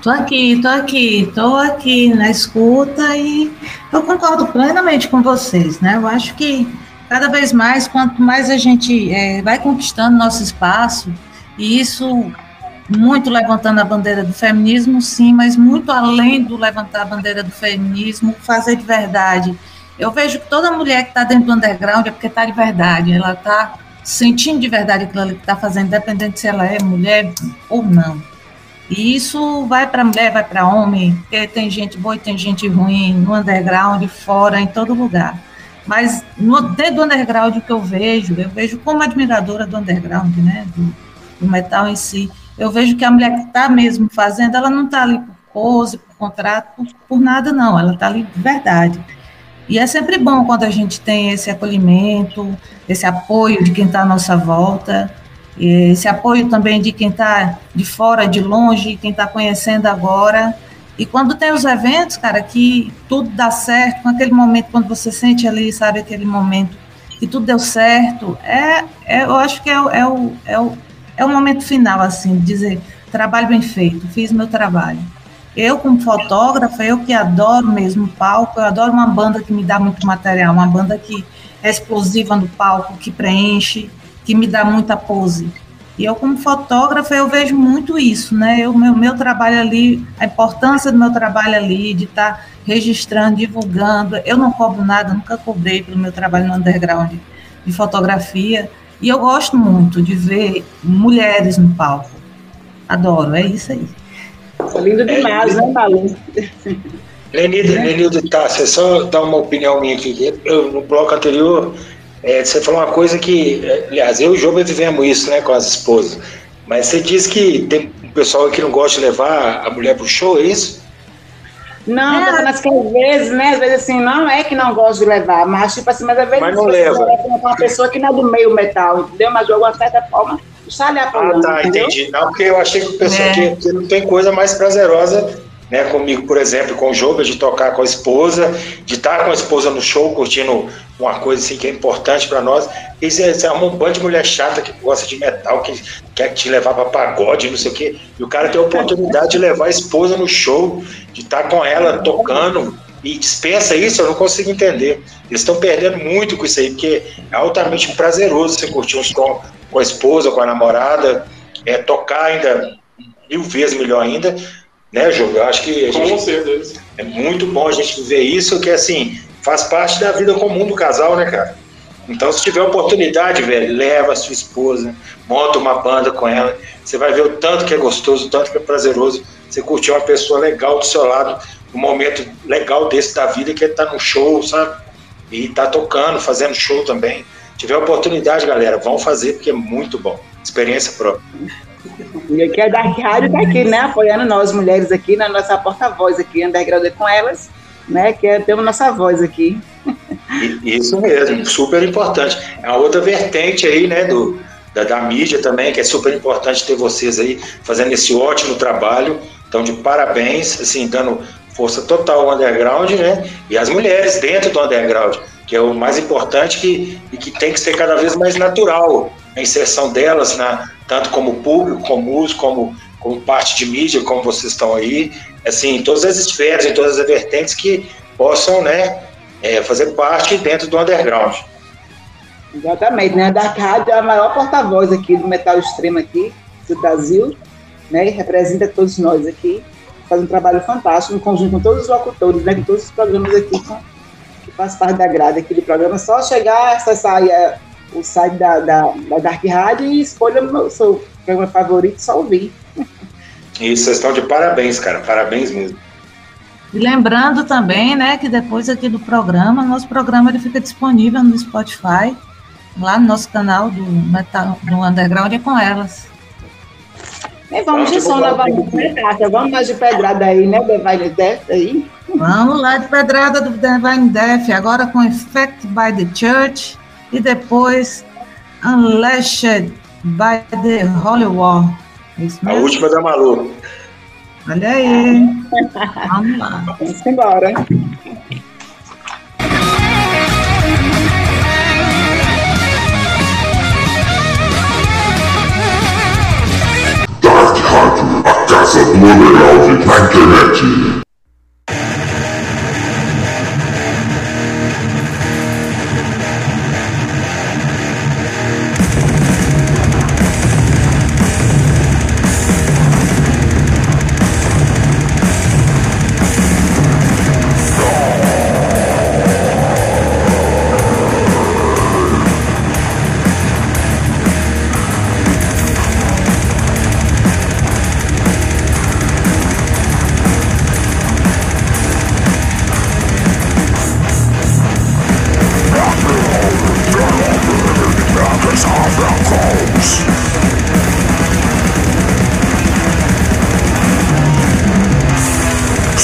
Tô 0.08 0.12
aqui, 0.12 0.62
tô 0.62 0.70
aqui, 0.70 1.32
tô 1.36 1.56
aqui 1.58 2.16
na 2.16 2.30
escuta 2.30 3.18
e 3.18 3.52
eu 3.92 4.02
concordo 4.04 4.48
plenamente 4.48 5.10
com 5.10 5.22
vocês, 5.22 5.82
né? 5.82 5.98
Eu 5.98 6.08
acho 6.08 6.34
que 6.36 6.66
cada 7.10 7.28
vez 7.28 7.52
mais, 7.52 7.90
quanto 7.90 8.22
mais 8.22 8.50
a 8.50 8.56
gente 8.56 9.14
é, 9.14 9.42
vai 9.42 9.60
conquistando 9.60 10.18
nosso 10.18 10.42
espaço, 10.42 11.14
e 11.58 11.78
isso 11.82 12.32
muito 12.88 13.30
levantando 13.30 13.82
a 13.82 13.84
bandeira 13.84 14.24
do 14.24 14.32
feminismo, 14.32 15.02
sim, 15.02 15.34
mas 15.34 15.58
muito 15.58 15.92
além 15.92 16.42
do 16.42 16.56
levantar 16.56 17.02
a 17.02 17.06
bandeira 17.06 17.44
do 17.44 17.52
feminismo, 17.52 18.34
fazer 18.40 18.78
de 18.78 18.86
verdade. 18.86 19.60
Eu 20.00 20.10
vejo 20.10 20.40
que 20.40 20.50
toda 20.50 20.72
mulher 20.72 21.04
que 21.04 21.10
está 21.10 21.26
dentro 21.26 21.48
do 21.48 21.52
underground 21.52 22.08
é 22.08 22.12
porque 22.12 22.28
está 22.28 22.46
de 22.46 22.54
verdade, 22.54 23.12
ela 23.12 23.34
está 23.34 23.74
sentindo 24.06 24.62
de 24.62 24.70
verdade 24.70 25.04
aquilo 25.04 25.28
que 25.32 25.42
está 25.42 25.58
fazendo, 25.58 25.88
independente 25.88 26.40
se 26.40 26.48
ela 26.48 26.66
é 26.66 26.82
mulher 26.82 27.34
ou 27.70 27.84
não. 27.84 28.37
E 28.90 29.16
isso 29.16 29.66
vai 29.66 29.86
para 29.88 30.04
mulher, 30.04 30.32
vai 30.32 30.44
para 30.44 30.68
homem, 30.68 31.16
porque 31.16 31.48
tem 31.48 31.70
gente 31.70 31.98
boa 31.98 32.16
e 32.16 32.20
tem 32.20 32.38
gente 32.38 32.68
ruim, 32.68 33.14
no 33.14 33.36
underground, 33.36 34.06
fora, 34.08 34.60
em 34.60 34.68
todo 34.68 34.94
lugar. 34.94 35.38
Mas 35.86 36.24
no, 36.38 36.62
dentro 36.74 36.96
do 36.96 37.04
underground, 37.04 37.58
que 37.60 37.72
eu 37.72 37.82
vejo, 37.82 38.34
eu 38.38 38.50
vejo 38.50 38.78
como 38.80 39.02
admiradora 39.04 39.66
do 39.66 39.78
underground, 39.78 40.36
né, 40.38 40.66
do, 40.76 40.94
do 41.40 41.52
metal 41.52 41.88
em 41.88 41.96
si, 41.96 42.30
eu 42.58 42.72
vejo 42.72 42.96
que 42.96 43.06
a 43.06 43.12
mulher 43.12 43.36
que 43.36 43.48
está 43.48 43.70
mesmo 43.70 44.10
fazendo, 44.12 44.56
ela 44.56 44.70
não 44.70 44.86
está 44.86 45.04
ali 45.04 45.20
por 45.20 45.36
pose, 45.54 45.98
por 45.98 46.16
contrato, 46.16 46.76
por, 46.76 46.88
por 47.08 47.20
nada, 47.20 47.52
não, 47.52 47.80
ela 47.80 47.94
está 47.94 48.08
ali 48.08 48.24
de 48.24 48.42
verdade. 48.42 49.04
E 49.70 49.78
é 49.78 49.86
sempre 49.86 50.18
bom 50.18 50.46
quando 50.46 50.64
a 50.64 50.70
gente 50.70 51.00
tem 51.02 51.32
esse 51.32 51.50
acolhimento, 51.50 52.58
esse 52.88 53.06
apoio 53.06 53.64
de 53.64 53.72
quem 53.72 53.86
está 53.86 54.02
à 54.02 54.06
nossa 54.06 54.36
volta, 54.38 55.14
esse 55.60 56.08
apoio 56.08 56.50
também 56.50 56.82
de 56.82 56.92
quem 56.92 57.10
está 57.10 57.58
de 57.74 57.84
fora, 57.84 58.28
de 58.28 58.40
longe, 58.40 58.98
quem 58.98 59.12
está 59.12 59.26
conhecendo 59.26 59.88
agora. 59.88 60.56
E 60.98 61.06
quando 61.06 61.36
tem 61.36 61.52
os 61.52 61.64
eventos, 61.64 62.18
cara, 62.18 62.42
que 62.42 62.92
tudo 63.08 63.30
dá 63.30 63.52
certo, 63.52 64.04
com 64.04 64.10
aquele 64.10 64.32
momento, 64.32 64.68
quando 64.72 64.88
você 64.88 65.12
sente 65.12 65.48
ali, 65.48 65.72
sabe, 65.72 66.00
aquele 66.00 66.26
momento 66.26 66.76
que 67.20 67.28
tudo 67.28 67.46
deu 67.46 67.60
certo, 67.60 68.38
é, 68.44 68.84
é 69.06 69.24
eu 69.24 69.36
acho 69.36 69.62
que 69.62 69.70
é, 69.70 69.74
é, 69.74 70.06
o, 70.06 70.34
é, 70.46 70.60
o, 70.60 70.78
é 71.16 71.26
o 71.26 71.30
momento 71.30 71.64
final, 71.64 72.02
assim, 72.02 72.38
de 72.38 72.46
dizer, 72.46 72.82
trabalho 73.12 73.48
bem 73.48 73.62
feito, 73.62 74.08
fiz 74.08 74.32
meu 74.32 74.48
trabalho. 74.48 75.00
Eu, 75.56 75.80
como 75.80 76.00
fotógrafa, 76.00 76.84
eu 76.84 77.00
que 77.00 77.14
adoro 77.14 77.68
mesmo 77.68 78.08
palco, 78.08 78.60
eu 78.60 78.66
adoro 78.66 78.92
uma 78.92 79.08
banda 79.08 79.42
que 79.42 79.52
me 79.52 79.64
dá 79.64 79.80
muito 79.80 80.06
material, 80.06 80.54
uma 80.54 80.68
banda 80.68 80.98
que 80.98 81.26
é 81.64 81.70
explosiva 81.70 82.36
no 82.36 82.48
palco, 82.48 82.96
que 82.98 83.12
preenche, 83.12 83.90
que 84.28 84.36
me 84.36 84.46
dá 84.46 84.66
muita 84.66 84.98
pose. 84.98 85.50
E 85.98 86.04
eu, 86.04 86.14
como 86.14 86.38
fotógrafa, 86.38 87.16
eu 87.16 87.30
vejo 87.30 87.56
muito 87.56 87.98
isso, 87.98 88.36
né? 88.36 88.68
O 88.68 88.78
meu, 88.78 88.94
meu 88.94 89.16
trabalho 89.16 89.58
ali, 89.58 90.06
a 90.20 90.26
importância 90.26 90.92
do 90.92 90.98
meu 90.98 91.14
trabalho 91.14 91.56
ali, 91.56 91.94
de 91.94 92.04
estar 92.04 92.34
tá 92.34 92.42
registrando, 92.66 93.38
divulgando. 93.38 94.18
Eu 94.18 94.36
não 94.36 94.52
cobro 94.52 94.84
nada, 94.84 95.14
nunca 95.14 95.38
cobrei 95.38 95.82
pelo 95.82 95.98
meu 95.98 96.12
trabalho 96.12 96.46
no 96.46 96.56
underground 96.56 97.14
de 97.66 97.72
fotografia. 97.72 98.70
E 99.02 99.08
eu 99.08 99.18
gosto 99.18 99.58
muito 99.58 100.02
de 100.02 100.14
ver 100.14 100.66
mulheres 100.84 101.58
no 101.58 101.74
palco. 101.74 102.12
Adoro, 102.90 103.34
é 103.34 103.46
isso 103.46 103.72
aí. 103.72 103.88
Lindo 104.82 105.06
demais, 105.06 105.58
é, 105.58 105.62
né, 105.62 105.72
Malu? 105.72 106.16
Lenildo, 107.34 107.72
Lenildo, 107.74 108.30
tá, 108.30 108.50
você 108.50 108.68
só 108.68 109.04
dá 109.04 109.22
uma 109.22 109.38
opinião 109.38 109.80
minha 109.80 109.96
aqui. 109.96 110.34
Eu, 110.44 110.72
no 110.72 110.82
bloco 110.82 111.16
anterior, 111.16 111.74
é, 112.24 112.44
você 112.44 112.62
falou 112.62 112.82
uma 112.82 112.92
coisa 112.92 113.18
que, 113.18 113.62
aliás, 113.90 114.20
eu 114.20 114.34
e 114.34 114.38
o 114.38 114.40
João 114.40 114.56
vivemos 114.56 115.06
isso, 115.06 115.30
né, 115.30 115.42
com 115.42 115.54
as 115.54 115.68
esposas. 115.68 116.20
Mas 116.66 116.88
você 116.88 117.00
diz 117.00 117.28
que 117.28 117.66
tem 117.70 117.92
um 118.04 118.10
pessoal 118.10 118.50
que 118.50 118.62
não 118.62 118.72
gosta 118.72 119.00
de 119.00 119.06
levar 119.06 119.66
a 119.66 119.70
mulher 119.70 119.96
pro 119.96 120.08
show, 120.08 120.38
é 120.38 120.42
isso? 120.42 120.86
Não, 121.86 122.20
é. 122.20 122.44
mas 122.44 122.60
que 122.60 122.68
às 122.68 122.92
vezes, 122.92 123.32
né, 123.32 123.54
às 123.54 123.60
vezes 123.60 123.76
assim, 123.76 124.02
não 124.02 124.30
é 124.30 124.44
que 124.44 124.54
não 124.54 124.74
gosta 124.74 125.04
de 125.04 125.10
levar, 125.10 125.46
mas 125.46 125.74
tipo 125.74 125.90
assim, 125.90 126.04
mas 126.04 126.20
às 126.20 126.28
vezes 126.28 126.42
mas 126.42 126.56
não 126.56 126.66
leva. 126.66 127.06
uma 127.26 127.56
pessoa 127.56 127.88
que 127.88 127.98
não 127.98 128.10
é 128.10 128.14
do 128.14 128.24
meio 128.24 128.54
metal, 128.54 129.02
entendeu? 129.02 129.32
Mas 129.32 129.48
de 129.48 129.54
alguma 129.54 129.74
certa 129.74 130.02
forma, 130.02 130.38
está 130.68 130.90
ali 130.90 131.00
apoiando. 131.00 131.48
Ah, 131.48 131.54
tá, 131.54 131.60
entendeu? 131.62 131.86
entendi. 131.86 132.12
Não, 132.12 132.28
porque 132.28 132.44
eu 132.44 132.58
achei 132.58 132.82
que 132.82 132.88
o 132.88 132.98
pessoal 132.98 133.30
é. 133.30 133.34
que, 133.34 133.56
que 133.56 133.72
não 133.72 133.88
tem 133.88 134.06
coisa 134.06 134.34
mais 134.34 134.54
prazerosa 134.56 135.47
né, 135.70 135.84
comigo, 135.86 136.26
por 136.26 136.38
exemplo, 136.38 136.76
com 136.76 136.92
o 136.92 136.94
jogo 136.94 137.24
de 137.24 137.36
tocar 137.36 137.72
com 137.72 137.82
a 137.82 137.86
esposa, 137.86 138.52
de 138.86 138.96
estar 138.96 139.26
com 139.26 139.32
a 139.32 139.34
esposa 139.34 139.70
no 139.70 139.82
show, 139.82 140.14
curtindo 140.14 140.70
uma 141.00 141.20
coisa 141.20 141.44
assim 141.44 141.58
que 141.58 141.68
é 141.68 141.70
importante 141.70 142.28
para 142.28 142.42
nós. 142.42 142.68
E 143.02 143.12
você, 143.12 143.46
arruma 143.46 143.74
um 143.74 143.76
bando 143.76 143.94
de 143.94 144.00
mulher 144.00 144.26
chata 144.26 144.62
que 144.62 144.72
gosta 144.82 145.06
de 145.06 145.18
metal, 145.18 145.62
que 145.62 145.80
quer 146.16 146.30
te 146.30 146.50
levar 146.50 146.74
para 146.74 146.86
pagode, 146.86 147.50
não 147.50 147.58
sei 147.58 147.72
o 147.72 147.74
quê. 147.74 147.96
E 148.18 148.24
o 148.24 148.28
cara 148.28 148.50
tem 148.50 148.60
a 148.60 148.64
oportunidade 148.64 149.32
de 149.32 149.38
levar 149.38 149.66
a 149.66 149.70
esposa 149.70 150.18
no 150.18 150.28
show, 150.28 150.84
de 151.14 151.22
estar 151.22 151.44
com 151.50 151.64
ela 151.64 152.00
tocando. 152.00 152.78
E 153.04 153.18
dispensa 153.18 153.76
isso, 153.76 154.02
eu 154.02 154.08
não 154.08 154.16
consigo 154.16 154.50
entender. 154.50 155.04
Eles 155.30 155.42
estão 155.42 155.58
perdendo 155.58 155.98
muito 155.98 156.36
com 156.36 156.46
isso 156.46 156.60
aí, 156.60 156.72
porque 156.72 157.04
é 157.32 157.36
altamente 157.36 157.94
prazeroso 157.96 158.58
você 158.58 158.68
curtir 158.68 158.98
um 158.98 159.04
som 159.04 159.44
com 159.70 159.80
a 159.80 159.84
esposa, 159.84 160.32
com 160.32 160.42
a 160.42 160.46
namorada, 160.46 161.28
é, 161.66 161.78
tocar 161.78 162.26
ainda 162.26 162.78
mil 163.30 163.44
vezes 163.44 163.78
melhor 163.78 164.02
ainda, 164.02 164.36
né, 164.92 165.12
Jogo? 165.12 165.38
Eu 165.38 165.44
acho 165.44 165.64
que 165.64 165.92
gente, 165.92 166.22
certeza. 166.22 166.82
é 166.98 167.04
muito 167.04 167.46
bom 167.48 167.68
a 167.68 167.72
gente 167.72 168.02
ver 168.02 168.22
isso, 168.22 168.60
que 168.60 168.70
assim, 168.70 169.20
faz 169.42 169.64
parte 169.64 170.00
da 170.00 170.12
vida 170.12 170.34
comum 170.34 170.66
do 170.66 170.76
casal, 170.76 171.16
né, 171.16 171.30
cara? 171.30 171.58
Então, 172.10 172.32
se 172.32 172.42
tiver 172.42 172.62
oportunidade, 172.62 173.42
velho, 173.42 173.76
leva 173.76 174.14
a 174.14 174.16
sua 174.16 174.32
esposa, 174.32 174.96
monta 175.28 175.60
uma 175.60 175.80
banda 175.80 176.12
com 176.12 176.28
ela. 176.28 176.58
Você 176.84 176.98
vai 176.98 177.14
ver 177.14 177.26
o 177.26 177.38
tanto 177.38 177.66
que 177.66 177.74
é 177.74 177.78
gostoso, 177.78 178.28
o 178.28 178.30
tanto 178.30 178.50
que 178.50 178.58
é 178.58 178.62
prazeroso. 178.62 179.24
Você 179.50 179.62
curtir 179.62 179.92
uma 179.92 180.00
pessoa 180.02 180.40
legal 180.40 180.80
do 180.80 180.86
seu 180.86 181.06
lado, 181.06 181.42
um 181.74 181.78
momento 181.78 182.26
legal 182.46 182.88
desse 182.88 183.14
da 183.14 183.26
vida, 183.28 183.54
que 183.54 183.66
é 183.66 183.68
estar 183.68 183.88
tá 183.88 183.94
no 183.94 184.00
show, 184.00 184.42
sabe? 184.42 184.82
E 185.30 185.50
tá 185.50 185.68
tocando, 185.68 186.20
fazendo 186.20 186.56
show 186.56 186.86
também. 186.86 187.26
Se 187.52 187.58
tiver 187.58 187.76
oportunidade, 187.76 188.46
galera, 188.46 188.78
vão 188.78 188.98
fazer, 188.98 189.34
porque 189.34 189.50
é 189.50 189.54
muito 189.54 190.00
bom. 190.00 190.18
Experiência 190.42 190.94
própria. 190.94 191.24
E 192.30 192.44
aqui 192.44 192.62
a 192.62 192.68
Dark 192.68 192.98
Rádio 193.00 193.28
está 193.28 193.42
aqui, 193.42 193.64
né, 193.64 193.80
apoiando 193.80 194.26
nós 194.26 194.52
mulheres 194.52 194.92
aqui, 194.92 195.16
na 195.16 195.30
nossa 195.30 195.58
porta-voz 195.58 196.20
aqui, 196.20 196.46
Underground 196.46 196.86
é 196.86 196.90
com 196.90 197.08
elas, 197.08 197.50
né, 197.88 198.14
que 198.14 198.28
é, 198.28 198.40
temos 198.40 198.66
nossa 198.66 198.92
voz 198.92 199.22
aqui. 199.22 199.60
Isso 200.64 201.00
mesmo, 201.00 201.46
super 201.46 201.82
importante. 201.84 202.38
É 202.62 202.68
uma 202.68 202.78
outra 202.78 203.02
vertente 203.02 203.66
aí, 203.66 203.88
né, 203.88 204.06
do, 204.06 204.40
da, 204.74 204.84
da 204.84 205.02
mídia 205.02 205.42
também, 205.42 205.72
que 205.72 205.80
é 205.80 205.84
super 205.84 206.14
importante 206.14 206.66
ter 206.66 206.76
vocês 206.76 207.20
aí 207.20 207.40
fazendo 207.64 207.92
esse 207.94 208.14
ótimo 208.14 208.56
trabalho. 208.56 209.20
Então, 209.48 209.64
de 209.64 209.74
parabéns, 209.74 210.60
assim, 210.60 210.88
dando 210.88 211.22
força 211.56 211.82
total 211.84 212.30
ao 212.30 212.36
underground, 212.36 212.92
né, 212.92 213.28
e 213.50 213.58
as 213.58 213.70
mulheres 213.70 214.20
dentro 214.20 214.52
do 214.52 214.62
underground, 214.62 215.16
que 215.48 215.56
é 215.56 215.62
o 215.62 215.74
mais 215.74 215.98
importante 215.98 216.60
que, 216.60 217.00
e 217.12 217.18
que 217.18 217.32
tem 217.32 217.54
que 217.54 217.60
ser 217.60 217.76
cada 217.76 217.96
vez 217.96 218.16
mais 218.16 218.36
natural 218.36 219.12
a 219.38 219.42
inserção 219.42 219.94
delas 219.94 220.36
na, 220.36 220.72
tanto 220.88 221.12
como 221.12 221.36
público, 221.36 221.84
como 221.84 222.02
músico, 222.02 222.42
como, 222.42 222.76
como 223.00 223.22
parte 223.22 223.56
de 223.56 223.68
mídia, 223.68 224.04
como 224.04 224.24
vocês 224.24 224.52
estão 224.52 224.74
aí, 224.74 225.14
assim, 225.46 225.76
em 225.76 225.84
todas 225.84 226.04
as 226.04 226.18
esferas, 226.18 226.66
em 226.66 226.74
todas 226.74 227.00
as 227.00 227.06
vertentes 227.06 227.54
que 227.54 227.88
possam, 228.18 228.64
né, 228.64 229.04
é, 229.44 229.62
fazer 229.62 229.92
parte 229.92 230.38
dentro 230.38 230.68
do 230.68 230.80
underground. 230.80 231.36
Exatamente, 232.56 233.16
né? 233.16 233.28
A 233.28 233.32
Dark 233.32 233.56
Rádio 233.56 233.94
é 233.94 234.00
a 234.00 234.02
maior 234.02 234.34
porta-voz 234.34 234.92
aqui 234.92 235.16
do 235.16 235.28
metal 235.28 235.60
extremo 235.60 236.00
aqui 236.00 236.34
do 236.68 236.82
Brasil, 236.82 237.38
né? 237.92 238.08
E 238.08 238.10
representa 238.10 238.68
todos 238.68 238.98
nós 238.98 239.28
aqui, 239.28 239.64
faz 240.10 240.20
um 240.20 240.26
trabalho 240.26 240.62
fantástico, 240.62 241.16
em 241.16 241.20
conjunto 241.20 241.52
com 241.52 241.60
todos 241.60 241.84
os 241.84 241.90
locutores, 241.90 242.44
né? 242.44 242.56
De 242.56 242.64
todos 242.64 242.86
os 242.86 242.92
programas 242.92 243.36
aqui 243.36 243.64
com, 243.64 243.78
que 244.44 244.52
faz 244.52 244.76
parte 244.76 244.98
da 244.98 245.06
grade 245.06 245.38
aqui 245.38 245.54
do 245.54 245.62
programa. 245.62 246.00
Só 246.00 246.24
chegar, 246.24 246.78
acessar 246.78 247.18
aí 247.18 247.32
a, 247.32 247.60
o 248.00 248.04
site 248.04 248.36
da, 248.36 248.60
da, 248.60 248.94
da 249.10 249.18
Dark 249.20 249.44
Rádio 249.46 249.86
e 249.86 250.02
escolha 250.02 250.42
o 250.42 250.70
seu 250.70 251.04
programa 251.26 251.48
favorito 251.48 252.00
só 252.00 252.18
ouvir. 252.18 252.54
Isso, 253.60 253.86
vocês 253.86 253.98
estão 253.98 254.14
de 254.14 254.22
parabéns, 254.22 254.80
cara. 254.80 255.00
Parabéns 255.00 255.52
mesmo. 255.52 255.78
E 256.74 256.80
lembrando 256.80 257.44
também, 257.46 257.96
né, 257.96 258.18
que 258.18 258.28
depois 258.28 258.70
aqui 258.70 258.90
do 258.90 259.00
programa, 259.00 259.64
nosso 259.64 259.88
programa 259.88 260.30
ele 260.30 260.40
fica 260.40 260.60
disponível 260.60 261.24
no 261.24 261.38
Spotify, 261.38 262.16
lá 262.80 263.00
no 263.00 263.08
nosso 263.08 263.30
canal 263.30 263.70
do 263.72 263.84
Metal, 263.84 264.60
do 264.64 264.76
Underground 264.76 265.34
é 265.34 265.40
com 265.40 265.58
elas. 265.58 266.08
E 267.50 267.64
vamos 267.64 267.90
de 267.90 268.02
som 268.02 268.18
novamente, 268.18 268.76
né, 268.76 268.94
Cássia? 268.94 269.30
Vamos 269.30 269.52
mais 269.52 269.68
de 269.68 269.74
pedrada 269.76 270.26
aí, 270.26 270.46
né, 270.46 270.60
Divine 270.60 271.10
Death 271.10 271.50
aí? 271.50 271.90
Vamos 272.14 272.62
lá 272.62 272.78
de 272.78 272.88
pedrada 272.90 273.42
do 273.42 273.52
Divine 273.52 274.10
Death, 274.10 274.50
agora 274.50 274.88
com 274.88 275.02
Effect 275.04 275.66
by 275.68 275.94
the 275.96 276.08
Church 276.14 276.78
e 277.12 277.20
depois 277.20 278.06
Unleashed 278.64 279.74
by 280.04 280.42
the 280.64 280.84
Holy 281.04 281.26
War. 281.26 281.78
Isso 282.18 282.40
A 282.48 282.54
última 282.54 282.90
da 282.90 283.02
Malu. 283.02 283.52
Olha 284.50 284.70
aí. 284.70 285.28
Vamos 286.10 286.38
lá. 286.40 286.64
Vamos 286.80 287.06
embora. 287.06 287.54
Dark 297.22 297.58
Rádio, 297.58 298.24
a 298.26 298.46
casa 298.46 298.86
do 298.86 298.98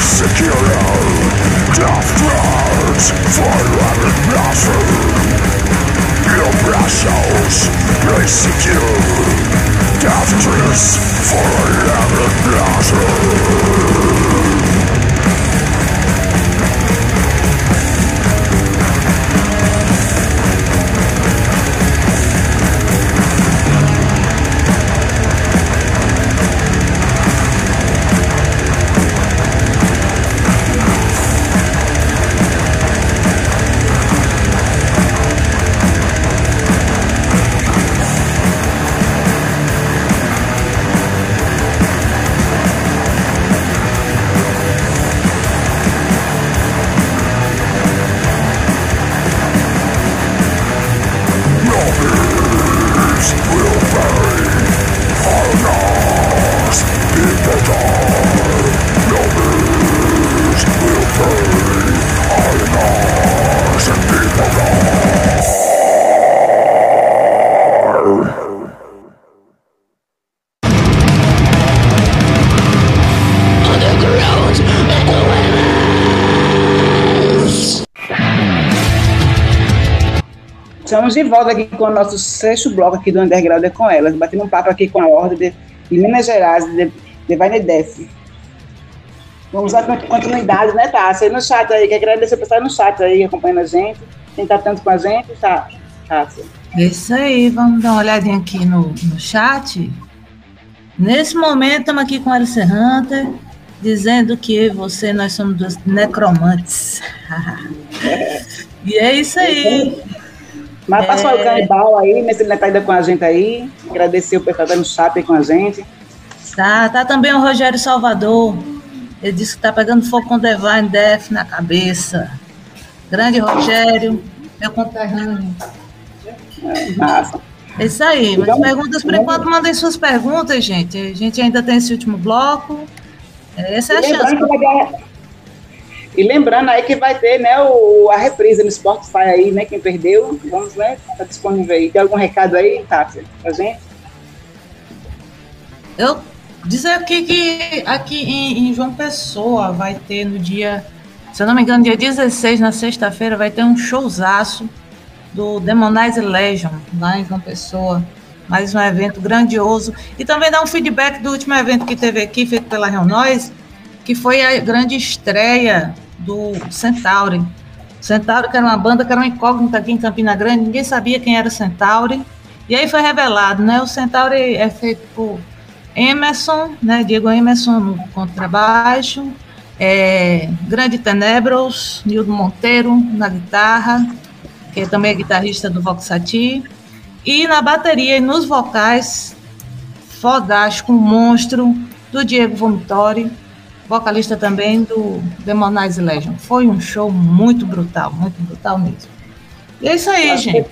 Secure 0.00 0.52
Death 1.74 2.10
guards 2.22 3.10
Forward 3.34 4.02
nothing 4.30 4.88
Your 6.24 6.52
vessels 6.66 7.68
They 8.06 8.26
death 8.26 8.88
Death 9.98 10.32
kiss 10.42 10.82
Forward 11.30 11.86
nothing 12.54 14.17
Estamos 81.08 81.14
de 81.14 81.22
volta 81.22 81.52
aqui 81.52 81.64
com 81.64 81.84
o 81.84 81.90
nosso 81.90 82.18
sexto 82.18 82.68
bloco 82.70 82.96
aqui 82.96 83.10
do 83.10 83.20
Underground 83.20 83.64
é 83.64 83.70
com 83.70 83.88
elas, 83.88 84.14
batendo 84.14 84.44
um 84.44 84.48
papo 84.48 84.68
aqui 84.68 84.88
com 84.88 85.00
a 85.00 85.08
Ordem 85.08 85.38
de, 85.38 85.54
de 85.90 85.98
Minas 85.98 86.26
Gerais, 86.26 86.66
de 86.66 86.92
Divine 87.26 87.60
Death. 87.60 88.06
Vamos 89.50 89.72
dar 89.72 89.86
continuidade, 90.06 90.74
né, 90.74 90.88
Tássia? 90.88 91.30
No 91.30 91.40
chat 91.40 91.72
aí, 91.72 91.88
quer 91.88 91.96
agradecer 91.96 92.34
o 92.34 92.38
pessoal 92.38 92.60
no 92.60 92.68
chat 92.68 93.02
aí, 93.02 93.24
acompanhando 93.24 93.60
a 93.60 93.64
gente. 93.64 93.98
Quem 94.36 94.46
tá 94.46 94.58
tanto 94.58 94.82
com 94.82 94.90
a 94.90 94.98
gente, 94.98 95.28
tá, 95.40 95.68
Tássia? 96.06 96.44
Isso 96.76 97.14
aí, 97.14 97.48
vamos 97.48 97.82
dar 97.82 97.92
uma 97.92 98.00
olhadinha 98.00 98.36
aqui 98.36 98.66
no, 98.66 98.88
no 98.88 99.18
chat. 99.18 99.90
Nesse 100.98 101.34
momento, 101.34 101.80
estamos 101.80 102.02
aqui 102.02 102.20
com 102.20 102.30
a 102.30 102.34
Alice 102.34 102.60
Hunter, 102.60 103.28
dizendo 103.80 104.36
que 104.36 104.68
você, 104.68 105.14
nós 105.14 105.32
somos 105.32 105.56
dos 105.56 105.78
necromantes. 105.86 107.00
e 108.84 108.98
é 108.98 109.14
isso 109.14 109.40
aí. 109.40 109.97
Mas 110.88 111.06
passou 111.06 111.30
é... 111.30 111.34
o 111.34 111.44
canibal 111.44 111.98
aí, 111.98 112.22
nesse 112.22 112.42
ele 112.42 112.56
tá 112.56 112.66
ainda 112.66 112.80
com 112.80 112.92
a 112.92 113.02
gente 113.02 113.22
aí. 113.22 113.70
Agradecer 113.90 114.38
o 114.38 114.40
pessoal 114.40 114.66
que 114.66 114.84
chat 114.84 115.16
aí 115.16 115.22
com 115.22 115.34
a 115.34 115.42
gente. 115.42 115.84
Tá, 116.56 116.88
tá 116.88 117.04
também 117.04 117.32
o 117.34 117.40
Rogério 117.40 117.78
Salvador. 117.78 118.56
Ele 119.22 119.32
disse 119.32 119.56
que 119.56 119.62
tá 119.62 119.72
pegando 119.72 120.04
fogo 120.06 120.26
com 120.26 120.38
Divine 120.38 120.88
Death 120.88 121.30
na 121.30 121.44
cabeça. 121.44 122.30
Grande 123.10 123.38
Rogério, 123.38 124.22
meu 124.60 124.70
conterrâneo. 124.70 125.54
É, 126.64 126.90
massa. 126.96 127.40
É 127.78 127.86
isso 127.86 128.02
aí, 128.02 128.36
mas 128.36 128.48
então, 128.48 128.60
perguntas 128.60 129.02
por 129.02 129.14
enquanto, 129.14 129.48
mandem 129.48 129.72
suas 129.72 129.96
perguntas, 129.96 130.64
gente. 130.64 130.98
A 130.98 131.14
gente 131.14 131.40
ainda 131.40 131.62
tem 131.62 131.76
esse 131.76 131.92
último 131.92 132.16
bloco. 132.16 132.86
Essa 133.56 133.94
é 133.94 133.98
a 133.98 134.02
chance. 134.02 134.36
E 136.18 136.24
lembrando 136.24 136.68
aí 136.68 136.82
que 136.82 136.96
vai 136.96 137.16
ter 137.16 137.38
né, 137.38 137.60
o, 137.60 138.10
a 138.10 138.16
reprise 138.16 138.64
no 138.64 138.70
Spotify 138.72 139.18
aí, 139.18 139.52
né? 139.52 139.64
Quem 139.64 139.78
perdeu, 139.78 140.36
vamos, 140.50 140.74
né? 140.74 140.98
Tá 141.16 141.22
disponível 141.22 141.76
aí. 141.76 141.92
Tem 141.92 142.02
algum 142.02 142.16
recado 142.16 142.56
aí, 142.56 142.84
Tati, 142.88 143.24
pra 143.40 143.52
gente? 143.52 143.78
Eu 145.96 146.18
dizer 146.64 146.90
aqui 146.90 147.22
que 147.22 147.84
aqui 147.86 148.20
em, 148.20 148.68
em, 148.68 148.74
João 148.74 148.92
Pessoa 148.92 149.70
vai 149.70 149.94
ter 150.08 150.24
no 150.24 150.40
dia, 150.40 150.84
se 151.32 151.40
eu 151.40 151.46
não 151.46 151.54
me 151.54 151.62
engano, 151.62 151.84
dia 151.84 151.96
16, 151.96 152.58
na 152.58 152.72
sexta-feira, 152.72 153.36
vai 153.36 153.52
ter 153.52 153.62
um 153.62 153.76
showzaço 153.76 154.68
do 155.32 155.60
Demonize 155.60 156.20
Legion, 156.20 156.72
lá 156.98 157.16
em 157.16 157.24
João 157.24 157.38
Pessoa. 157.38 158.04
Mais 158.48 158.74
um 158.74 158.80
evento 158.80 159.20
grandioso. 159.20 159.94
E 160.18 160.24
também 160.24 160.50
dar 160.50 160.64
um 160.64 160.66
feedback 160.66 161.22
do 161.22 161.30
último 161.30 161.54
evento 161.54 161.86
que 161.86 161.94
teve 161.94 162.20
aqui, 162.20 162.44
feito 162.44 162.64
pela 162.64 162.88
Reunóis, 162.88 163.52
que 164.04 164.16
foi 164.16 164.42
a 164.42 164.58
grande 164.58 164.96
estreia 164.96 165.94
do 166.18 166.52
Centauri. 166.70 167.42
Centauri, 168.00 168.48
que 168.50 168.56
era 168.56 168.66
uma 168.66 168.76
banda 168.76 169.04
que 169.04 169.12
era 169.12 169.20
uma 169.20 169.26
incógnita 169.26 169.78
aqui 169.78 169.92
em 169.92 169.98
Campina 169.98 170.34
Grande, 170.34 170.64
ninguém 170.64 170.84
sabia 170.84 171.18
quem 171.18 171.36
era 171.36 171.50
Centauri. 171.50 172.22
E 172.68 172.74
aí 172.74 172.88
foi 172.88 173.00
revelado, 173.00 173.62
né? 173.62 173.80
O 173.80 173.86
Centauri 173.86 174.56
é 174.56 174.68
feito 174.68 175.06
por 175.14 175.40
Emerson, 175.96 176.72
né? 176.82 177.02
Diego 177.02 177.30
Emerson 177.30 177.80
no 177.80 178.08
contrabaixo, 178.08 179.32
é, 179.80 180.48
Grande 180.68 180.98
Tenebros, 180.98 182.02
Nildo 182.04 182.30
Monteiro 182.30 182.94
na 183.12 183.28
guitarra, 183.28 184.06
que 184.72 184.86
também 184.86 185.12
é 185.12 185.14
guitarrista 185.14 185.70
do 185.70 185.80
Voxati, 185.80 186.62
e 187.24 187.46
na 187.46 187.60
bateria 187.60 188.16
e 188.16 188.20
nos 188.20 188.44
vocais, 188.44 189.36
fodástico, 190.20 190.92
um 190.92 190.98
monstro 190.98 191.74
do 192.12 192.24
Diego 192.24 192.56
Vomitori, 192.56 193.30
vocalista 193.88 194.36
também 194.36 194.82
do 194.82 195.20
Demonize 195.40 196.00
Legion. 196.00 196.34
Foi 196.36 196.66
um 196.68 196.80
show 196.80 197.10
muito 197.10 197.64
brutal, 197.64 198.12
muito 198.12 198.40
brutal 198.42 198.78
mesmo. 198.78 199.10
E 199.80 199.88
é 199.88 199.94
isso 199.94 200.10
aí, 200.10 200.28
eu 200.28 200.36
gente. 200.36 200.64
Que, 200.64 200.70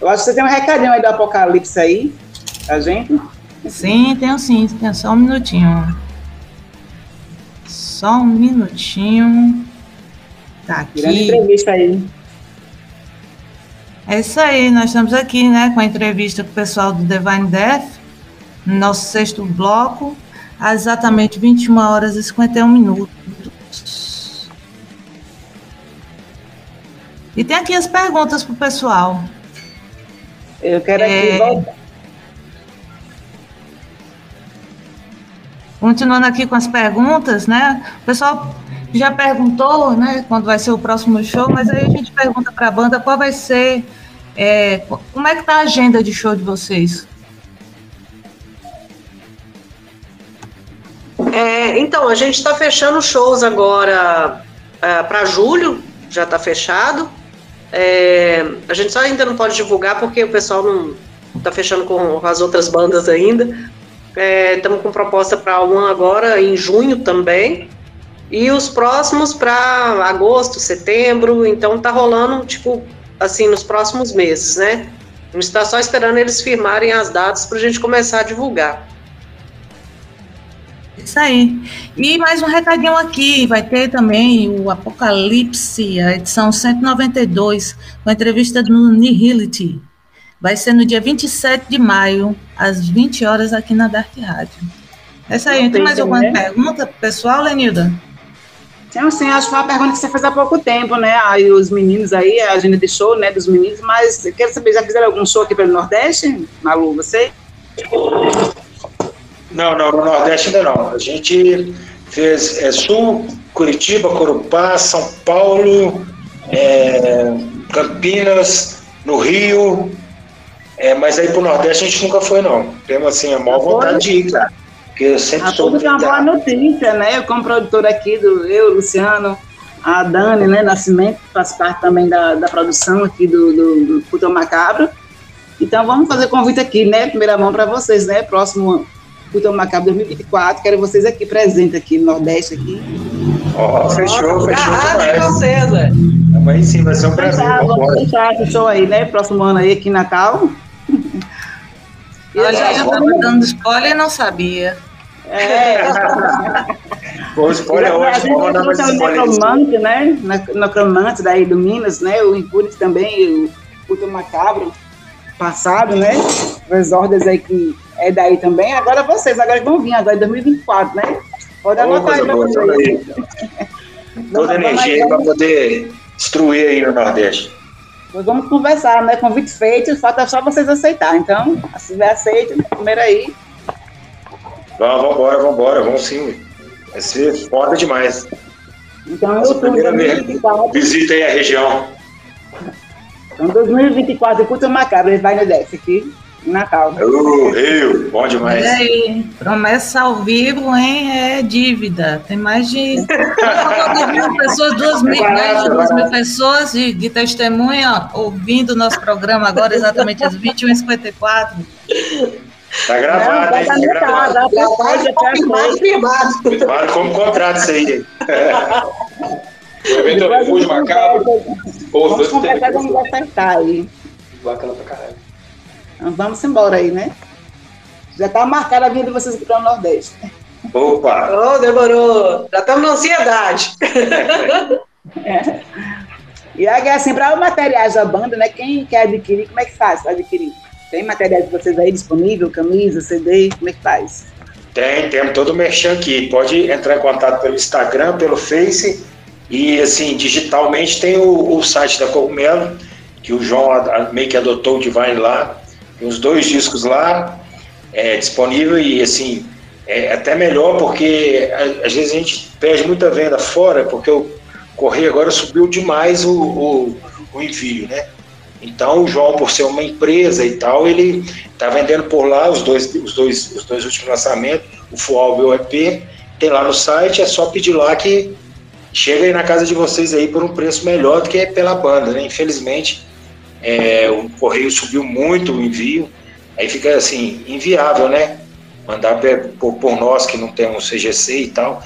eu 0.00 0.08
acho 0.08 0.24
que 0.24 0.30
você 0.30 0.34
tem 0.34 0.44
um 0.44 0.48
recadinho 0.48 0.90
aí 0.90 1.00
do 1.00 1.06
Apocalipse 1.06 1.78
aí, 1.78 2.14
a 2.68 2.80
gente. 2.80 3.20
Sim, 3.68 4.16
tenho 4.18 4.38
sim, 4.38 4.66
tenho 4.66 4.94
só 4.94 5.12
um 5.12 5.16
minutinho. 5.16 5.96
Só 7.66 8.14
um 8.14 8.24
minutinho. 8.24 9.64
Tá 10.66 10.80
aqui. 10.80 11.02
Grande 11.02 11.24
entrevista 11.24 11.70
aí. 11.70 12.04
É 14.08 14.18
isso 14.18 14.40
aí, 14.40 14.70
nós 14.70 14.86
estamos 14.86 15.12
aqui, 15.12 15.48
né, 15.48 15.70
com 15.72 15.78
a 15.78 15.84
entrevista 15.84 16.42
com 16.42 16.50
o 16.50 16.54
pessoal 16.54 16.92
do 16.92 17.04
Divine 17.04 17.46
Death, 17.46 17.84
no 18.66 18.74
nosso 18.74 19.12
sexto 19.12 19.44
bloco 19.44 20.16
às 20.60 20.82
exatamente 20.82 21.38
21 21.38 21.78
horas 21.78 22.16
e 22.16 22.22
51 22.22 22.68
minutos. 22.68 24.48
E 27.36 27.42
tem 27.42 27.56
aqui 27.56 27.74
as 27.74 27.86
perguntas 27.86 28.44
para 28.44 28.52
o 28.52 28.56
pessoal. 28.56 29.24
Eu 30.62 30.80
quero 30.80 31.02
aqui 31.02 31.12
é... 31.12 31.38
voltar. 31.38 31.80
Continuando 35.80 36.26
aqui 36.26 36.46
com 36.46 36.54
as 36.54 36.66
perguntas, 36.66 37.46
né? 37.46 37.82
O 38.02 38.04
pessoal 38.04 38.54
já 38.92 39.10
perguntou, 39.10 39.92
né, 39.96 40.24
quando 40.28 40.44
vai 40.44 40.58
ser 40.58 40.72
o 40.72 40.78
próximo 40.78 41.22
show, 41.24 41.48
mas 41.48 41.70
aí 41.70 41.86
a 41.86 41.88
gente 41.88 42.12
pergunta 42.12 42.52
para 42.52 42.68
a 42.68 42.70
banda 42.70 43.00
qual 43.00 43.16
vai 43.16 43.32
ser, 43.32 43.84
é, 44.36 44.82
como 45.12 45.26
é 45.26 45.36
que 45.36 45.42
tá 45.44 45.54
a 45.54 45.60
agenda 45.60 46.02
de 46.02 46.12
show 46.12 46.34
de 46.34 46.42
vocês? 46.42 47.06
É, 51.32 51.78
então, 51.78 52.08
a 52.08 52.14
gente 52.14 52.36
está 52.36 52.54
fechando 52.54 53.00
shows 53.00 53.42
agora 53.42 54.42
é, 54.80 55.02
para 55.02 55.24
julho, 55.24 55.82
já 56.08 56.24
está 56.24 56.38
fechado. 56.38 57.10
É, 57.72 58.44
a 58.68 58.74
gente 58.74 58.92
só 58.92 59.00
ainda 59.00 59.24
não 59.24 59.36
pode 59.36 59.54
divulgar 59.54 60.00
porque 60.00 60.24
o 60.24 60.28
pessoal 60.28 60.62
não 60.62 60.94
está 61.36 61.52
fechando 61.52 61.84
com 61.84 62.20
as 62.24 62.40
outras 62.40 62.68
bandas 62.68 63.08
ainda. 63.08 63.44
Estamos 64.56 64.78
é, 64.78 64.82
com 64.82 64.90
proposta 64.90 65.36
para 65.36 65.62
um 65.62 65.86
agora 65.86 66.40
em 66.40 66.56
junho 66.56 66.98
também. 66.98 67.68
E 68.30 68.50
os 68.50 68.68
próximos 68.68 69.32
para 69.34 70.04
agosto, 70.04 70.58
setembro. 70.58 71.46
Então 71.46 71.78
tá 71.78 71.90
rolando, 71.90 72.44
tipo, 72.44 72.82
assim, 73.18 73.48
nos 73.48 73.62
próximos 73.62 74.12
meses, 74.12 74.56
né? 74.56 74.88
A 75.30 75.34
gente 75.34 75.44
está 75.44 75.64
só 75.64 75.78
esperando 75.78 76.18
eles 76.18 76.40
firmarem 76.40 76.92
as 76.92 77.10
datas 77.10 77.46
para 77.46 77.58
a 77.58 77.60
gente 77.60 77.78
começar 77.78 78.20
a 78.20 78.22
divulgar. 78.24 78.88
Isso 81.10 81.18
aí. 81.18 81.60
E 81.96 82.18
mais 82.18 82.40
um 82.40 82.46
recadinho 82.46 82.96
aqui, 82.96 83.44
vai 83.44 83.64
ter 83.64 83.88
também 83.88 84.48
o 84.48 84.70
Apocalipse, 84.70 85.98
a 85.98 86.14
edição 86.14 86.52
192, 86.52 87.72
com 88.04 88.10
a 88.10 88.12
entrevista 88.12 88.62
do 88.62 88.92
Nihility. 88.92 89.80
Vai 90.40 90.56
ser 90.56 90.72
no 90.72 90.86
dia 90.86 91.00
27 91.00 91.64
de 91.68 91.78
maio, 91.80 92.36
às 92.56 92.88
20 92.88 93.24
horas, 93.24 93.52
aqui 93.52 93.74
na 93.74 93.88
Dark 93.88 94.16
Rádio. 94.16 94.54
É 95.28 95.34
isso 95.34 95.48
aí. 95.48 95.68
Tem 95.68 95.82
mais 95.82 95.98
alguma 95.98 96.20
né? 96.20 96.30
pergunta 96.30 96.86
pessoal, 96.86 97.42
Lenilda? 97.42 97.92
Sim, 98.88 99.10
sim, 99.10 99.28
acho 99.30 99.48
que 99.48 99.50
foi 99.50 99.58
uma 99.58 99.66
pergunta 99.66 99.90
que 99.90 99.98
você 99.98 100.08
fez 100.08 100.22
há 100.22 100.30
pouco 100.30 100.60
tempo, 100.60 100.94
né? 100.94 101.20
Aí 101.24 101.50
os 101.50 101.70
meninos 101.70 102.12
aí, 102.12 102.38
a 102.40 102.52
agenda 102.52 102.76
de 102.76 102.86
show, 102.86 103.18
né, 103.18 103.32
dos 103.32 103.48
meninos, 103.48 103.80
mas 103.80 104.22
quero 104.36 104.54
saber, 104.54 104.74
já 104.74 104.84
fizeram 104.84 105.06
algum 105.06 105.26
show 105.26 105.42
aqui 105.42 105.56
pelo 105.56 105.72
Nordeste? 105.72 106.48
Malu, 106.62 106.94
você? 106.94 107.32
Não, 109.50 109.76
não, 109.76 109.90
no 109.90 110.04
Nordeste 110.04 110.48
ainda 110.48 110.62
não. 110.62 110.90
A 110.90 110.98
gente 110.98 111.74
fez 112.10 112.62
é, 112.62 112.70
Sul, 112.70 113.26
Curitiba, 113.52 114.08
Corupá, 114.10 114.78
São 114.78 115.06
Paulo, 115.24 116.06
é, 116.50 117.34
Campinas, 117.72 118.82
no 119.04 119.18
Rio. 119.18 119.90
É, 120.78 120.94
mas 120.94 121.18
aí 121.18 121.28
pro 121.28 121.42
Nordeste 121.42 121.84
a 121.84 121.88
gente 121.88 122.04
nunca 122.04 122.20
foi, 122.20 122.42
não. 122.42 122.74
Temos 122.86 123.08
assim, 123.08 123.34
a 123.34 123.38
maior 123.38 123.58
vontade 123.58 124.00
de 124.00 124.12
ir, 124.12 124.30
cara. 124.30 124.52
Porque 124.86 125.04
eu 125.04 125.18
sempre 125.18 125.48
A 125.48 125.52
soube 125.52 125.78
público 125.78 125.86
é 125.86 125.90
uma 125.90 125.98
boa 125.98 126.36
notícia, 126.36 126.94
né? 126.94 127.18
Eu, 127.18 127.24
como 127.24 127.42
produtora 127.42 127.90
aqui, 127.90 128.18
do 128.18 128.46
eu, 128.46 128.74
Luciano, 128.74 129.36
a 129.82 130.02
Dani, 130.02 130.46
né, 130.46 130.62
Nascimento, 130.62 131.16
que 131.16 131.32
faz 131.32 131.52
parte 131.52 131.80
também 131.80 132.08
da, 132.08 132.34
da 132.34 132.48
produção 132.48 133.04
aqui 133.04 133.26
do, 133.26 133.52
do, 133.52 134.18
do 134.18 134.30
Macabro. 134.30 134.88
Então 135.60 135.86
vamos 135.86 136.08
fazer 136.08 136.28
convite 136.28 136.60
aqui, 136.60 136.84
né? 136.84 137.08
Primeira 137.08 137.36
mão 137.36 137.52
para 137.52 137.66
vocês, 137.66 138.06
né? 138.06 138.22
Próximo 138.22 138.86
Puta 139.32 139.50
Macabro 139.52 139.86
2024. 139.92 140.62
Quero 140.62 140.78
vocês 140.78 141.04
aqui 141.04 141.24
presentes 141.24 141.74
aqui 141.74 141.98
no 141.98 142.06
Nordeste 142.06 142.54
aqui. 142.54 142.80
Ó, 143.56 143.88
fechou, 143.90 144.40
fechou 144.46 144.72
Arrasa 144.72 145.12
demais. 145.12 145.24
vocês, 145.32 145.70
velho. 145.70 145.94
Mas 146.44 146.66
sim, 146.66 146.82
vai 146.82 146.94
ser 146.94 147.06
um 147.08 147.14
prazer. 147.16 147.44
Vamos 147.66 148.00
fechar 148.00 148.32
esse 148.34 148.50
show 148.50 148.66
aí, 148.66 148.86
né? 148.86 149.04
Próximo 149.04 149.42
ano 149.42 149.58
aí 149.60 149.72
aqui 149.72 149.88
em 149.88 149.92
Natal. 149.92 150.48
Eu 152.34 152.52
já 152.52 152.72
estava 152.72 153.00
dando 153.20 153.44
spoiler 153.44 153.90
e 153.92 153.94
não 153.94 154.08
sabia. 154.08 154.76
É, 155.28 155.78
Pô, 157.34 157.50
spoiler 157.52 157.92
a 157.92 157.96
hoje, 157.98 158.20
gente 158.20 158.32
vou 158.32 158.40
mandar 158.42 158.64
mais 158.64 158.78
spoiler. 158.78 159.20
Necromante, 159.26 159.78
né? 159.78 160.18
Nec- 160.22 160.54
Necromante 160.54 161.22
daí 161.22 161.44
do 161.44 161.56
Minas, 161.56 162.00
né? 162.00 162.22
O 162.22 162.34
Impúris 162.34 162.74
também, 162.76 163.44
o 163.44 163.50
Puto 163.86 164.06
Macabro 164.08 164.72
passado, 165.38 165.94
né? 165.96 166.10
As 166.70 166.92
ordens 166.92 167.26
aí 167.26 167.38
que 167.38 167.76
é 168.00 168.10
daí 168.10 168.36
também. 168.36 168.72
Agora 168.74 169.02
vocês, 169.02 169.38
agora 169.38 169.62
vão 169.62 169.80
vir, 169.80 169.94
agora 169.94 170.16
em 170.16 170.20
2024, 170.20 170.96
né? 170.96 171.18
Pode 171.62 171.80
anotar 171.80 172.14
aí 172.14 172.24
pra 172.24 172.34
vocês. 172.34 173.00
toda 174.32 174.54
energia 174.54 175.06
para 175.06 175.18
poder 175.18 175.92
destruir 176.16 176.68
aí 176.68 176.80
no 176.82 176.92
Nordeste. 176.92 177.52
Nós 178.12 178.24
vamos 178.24 178.48
conversar, 178.48 179.02
né? 179.04 179.16
Convite 179.16 179.50
feito, 179.52 179.96
falta 179.96 180.26
só 180.26 180.42
vocês 180.42 180.68
aceitar. 180.68 181.16
Então, 181.16 181.60
se 181.78 181.92
tiver 181.92 182.10
aceito, 182.10 182.62
primeiro 182.68 183.00
aí. 183.00 183.32
Vamos, 184.78 185.02
vambora, 185.02 185.42
vambora, 185.42 185.82
vamos 185.82 186.02
sim. 186.02 186.40
Vai 186.90 187.00
ser 187.00 187.34
foda 187.48 187.76
demais. 187.76 188.26
Então, 189.06 189.34
Nossa, 189.34 189.54
de 189.54 189.60
primeira 189.60 189.92
vez. 189.92 190.14
2024, 190.14 190.72
Visita 190.72 191.14
aí 191.14 191.22
a 191.22 191.30
região. 191.30 191.86
então 193.34 193.48
2024, 193.48 194.44
Puto 194.44 194.68
Macabro, 194.68 195.12
ele 195.12 195.22
vai 195.22 195.36
no 195.36 195.46
DEF 195.46 195.76
aqui, 195.76 196.12
Natal. 196.44 196.94
Ô, 196.94 197.50
Rio, 197.50 198.10
bom 198.10 198.26
demais. 198.26 198.64
E 198.64 198.68
aí, 198.68 199.26
promessa 199.38 200.00
ao 200.02 200.16
vivo, 200.16 200.74
hein? 200.74 201.10
É 201.12 201.42
dívida. 201.42 202.22
Tem 202.26 202.36
mais 202.36 202.70
de 202.70 202.96
duas 202.96 204.06
mil 204.12 204.36
pessoas, 204.36 204.74
duas 204.76 205.02
mil, 205.02 205.24
É 205.24 205.28
barato, 205.28 205.34
mais 205.36 205.60
de 205.62 205.66
é 205.66 205.70
duas 205.70 205.90
mil 205.92 206.10
pessoas 206.10 206.72
de, 206.72 206.92
de 206.94 207.10
testemunha 207.10 208.08
ouvindo 208.14 208.70
o 208.70 208.76
nosso 208.76 208.98
programa 209.00 209.48
agora, 209.48 209.74
exatamente 209.74 210.24
às 210.24 210.36
21h54. 210.36 211.50
Tá 212.86 212.98
gravado, 212.98 213.56
hein? 213.56 213.64
tá 213.66 213.74
Tá 213.74 213.80
gravado. 213.80 214.34
tá 214.34 214.48
feito. 214.50 215.78
firmado. 215.78 216.42
Firmado 216.42 216.92
como 216.92 217.12
contrato 217.12 217.56
isso 217.58 217.70
aí. 217.72 218.04
O 219.84 219.98
evento 219.98 220.24
é 220.24 220.26
o 220.26 220.30
Refúgio 220.30 220.68
Macabro. 220.68 221.24
Vamos 221.92 222.16
dois 222.16 222.28
conversar, 222.28 222.72
vamos 222.72 222.94
acertar 222.96 223.58
aí. 223.58 223.88
Bacana 224.42 224.72
pra 224.74 224.84
caralho. 224.96 225.29
Então, 226.00 226.12
vamos 226.12 226.42
embora 226.42 226.76
aí, 226.76 226.90
né? 226.90 227.12
Já 228.18 228.28
tá 228.28 228.46
marcada 228.46 228.86
a 228.86 228.88
vinda 228.88 229.06
de 229.06 229.12
vocês 229.12 229.36
para 229.36 229.58
o 229.58 229.62
Nordeste. 229.62 230.14
Opa! 230.72 231.30
Ô, 231.30 231.58
demorou. 231.58 232.48
Já 232.50 232.60
estamos 232.60 232.82
na 232.82 232.92
ansiedade. 232.92 233.72
E 236.56 236.66
aí, 236.68 236.88
assim, 236.90 237.14
para 237.14 237.32
os 237.32 237.40
materiais 237.40 237.94
da 237.94 238.04
banda, 238.04 238.36
né? 238.36 238.48
Quem 238.48 238.84
quer 238.84 239.02
adquirir, 239.04 239.46
como 239.48 239.60
é 239.60 239.64
que 239.64 239.72
faz 239.72 240.02
para 240.02 240.10
adquirir? 240.12 240.52
Tem 240.90 241.02
materiais 241.02 241.46
de 241.46 241.50
vocês 241.50 241.78
aí 241.78 241.90
disponível, 241.90 242.50
camisa, 242.50 243.00
CD, 243.00 243.48
como 243.58 243.70
é 243.70 243.72
que 243.72 243.80
faz? 243.80 244.26
Tem, 244.74 245.08
temos 245.08 245.32
todo 245.32 245.50
o 245.50 245.54
merchan 245.54 245.92
aqui. 245.92 246.28
Pode 246.28 246.70
entrar 246.70 246.96
em 246.96 247.00
contato 247.00 247.40
pelo 247.40 247.54
Instagram, 247.54 248.18
pelo 248.18 248.36
Face 248.36 249.06
e, 249.48 249.80
assim, 249.80 250.16
digitalmente 250.16 251.00
tem 251.00 251.16
o, 251.16 251.56
o 251.56 251.62
site 251.62 251.98
da 251.98 252.08
Cogumelo, 252.08 252.76
que 253.22 253.32
o 253.32 253.42
João 253.42 254.12
meio 254.12 254.28
que 254.28 254.36
adotou 254.36 254.76
o 254.76 254.80
Divine 254.80 255.14
lá. 255.14 255.59
Tem 256.00 256.08
os 256.08 256.18
dois 256.18 256.46
discos 256.46 256.82
lá 256.82 257.38
é, 257.92 258.16
disponível 258.16 258.78
e, 258.78 259.02
assim, 259.02 259.46
é 259.86 260.14
até 260.14 260.34
melhor 260.34 260.78
porque 260.78 261.50
às 261.84 261.92
vezes 261.92 262.12
a 262.12 262.14
gente 262.14 262.50
perde 262.58 262.86
muita 262.86 263.10
venda 263.10 263.38
fora, 263.38 263.84
porque 263.84 264.10
o 264.10 264.30
Correio 264.76 265.10
agora 265.10 265.30
subiu 265.30 265.68
demais 265.68 266.24
o, 266.24 266.32
o, 266.32 266.96
o 267.34 267.42
envio, 267.42 267.86
né? 267.86 268.06
Então 268.62 269.04
o 269.04 269.08
João, 269.08 269.36
por 269.36 269.50
ser 269.50 269.64
uma 269.64 269.82
empresa 269.82 270.44
e 270.44 270.56
tal, 270.56 270.86
ele 270.86 271.24
tá 271.58 271.68
vendendo 271.68 272.04
por 272.04 272.24
lá 272.24 272.50
os 272.50 272.62
dois, 272.62 272.94
os 272.94 273.14
dois, 273.14 273.54
os 273.56 273.64
dois 273.64 273.84
últimos 273.84 274.08
lançamentos, 274.08 274.66
o 274.90 274.96
Fual 274.96 275.38
e 275.38 275.44
o 275.44 275.54
EP, 275.54 276.02
tem 276.38 276.50
lá 276.50 276.64
no 276.64 276.72
site, 276.72 277.20
é 277.20 277.26
só 277.26 277.46
pedir 277.46 277.72
lá 277.72 277.94
que 277.96 278.34
chega 278.92 279.24
aí 279.24 279.32
na 279.32 279.42
casa 279.42 279.66
de 279.66 279.74
vocês 279.74 280.14
aí 280.14 280.28
por 280.28 280.42
um 280.42 280.48
preço 280.48 280.84
melhor 280.84 281.22
do 281.22 281.28
que 281.28 281.44
pela 281.46 281.74
banda, 281.74 282.12
né? 282.12 282.22
Infelizmente, 282.22 283.06
é, 283.62 284.10
o 284.10 284.28
correio 284.30 284.70
subiu 284.70 285.04
muito 285.04 285.52
o 285.52 285.62
envio, 285.62 286.10
aí 286.58 286.68
fica 286.68 286.96
assim, 286.96 287.44
inviável, 287.46 288.08
né? 288.08 288.38
Mandar 288.86 289.20
por, 289.58 289.74
por 289.74 290.00
nós 290.00 290.26
que 290.26 290.36
não 290.36 290.48
temos 290.48 290.88
CGC 290.88 291.42
e 291.42 291.48
tal. 291.48 291.82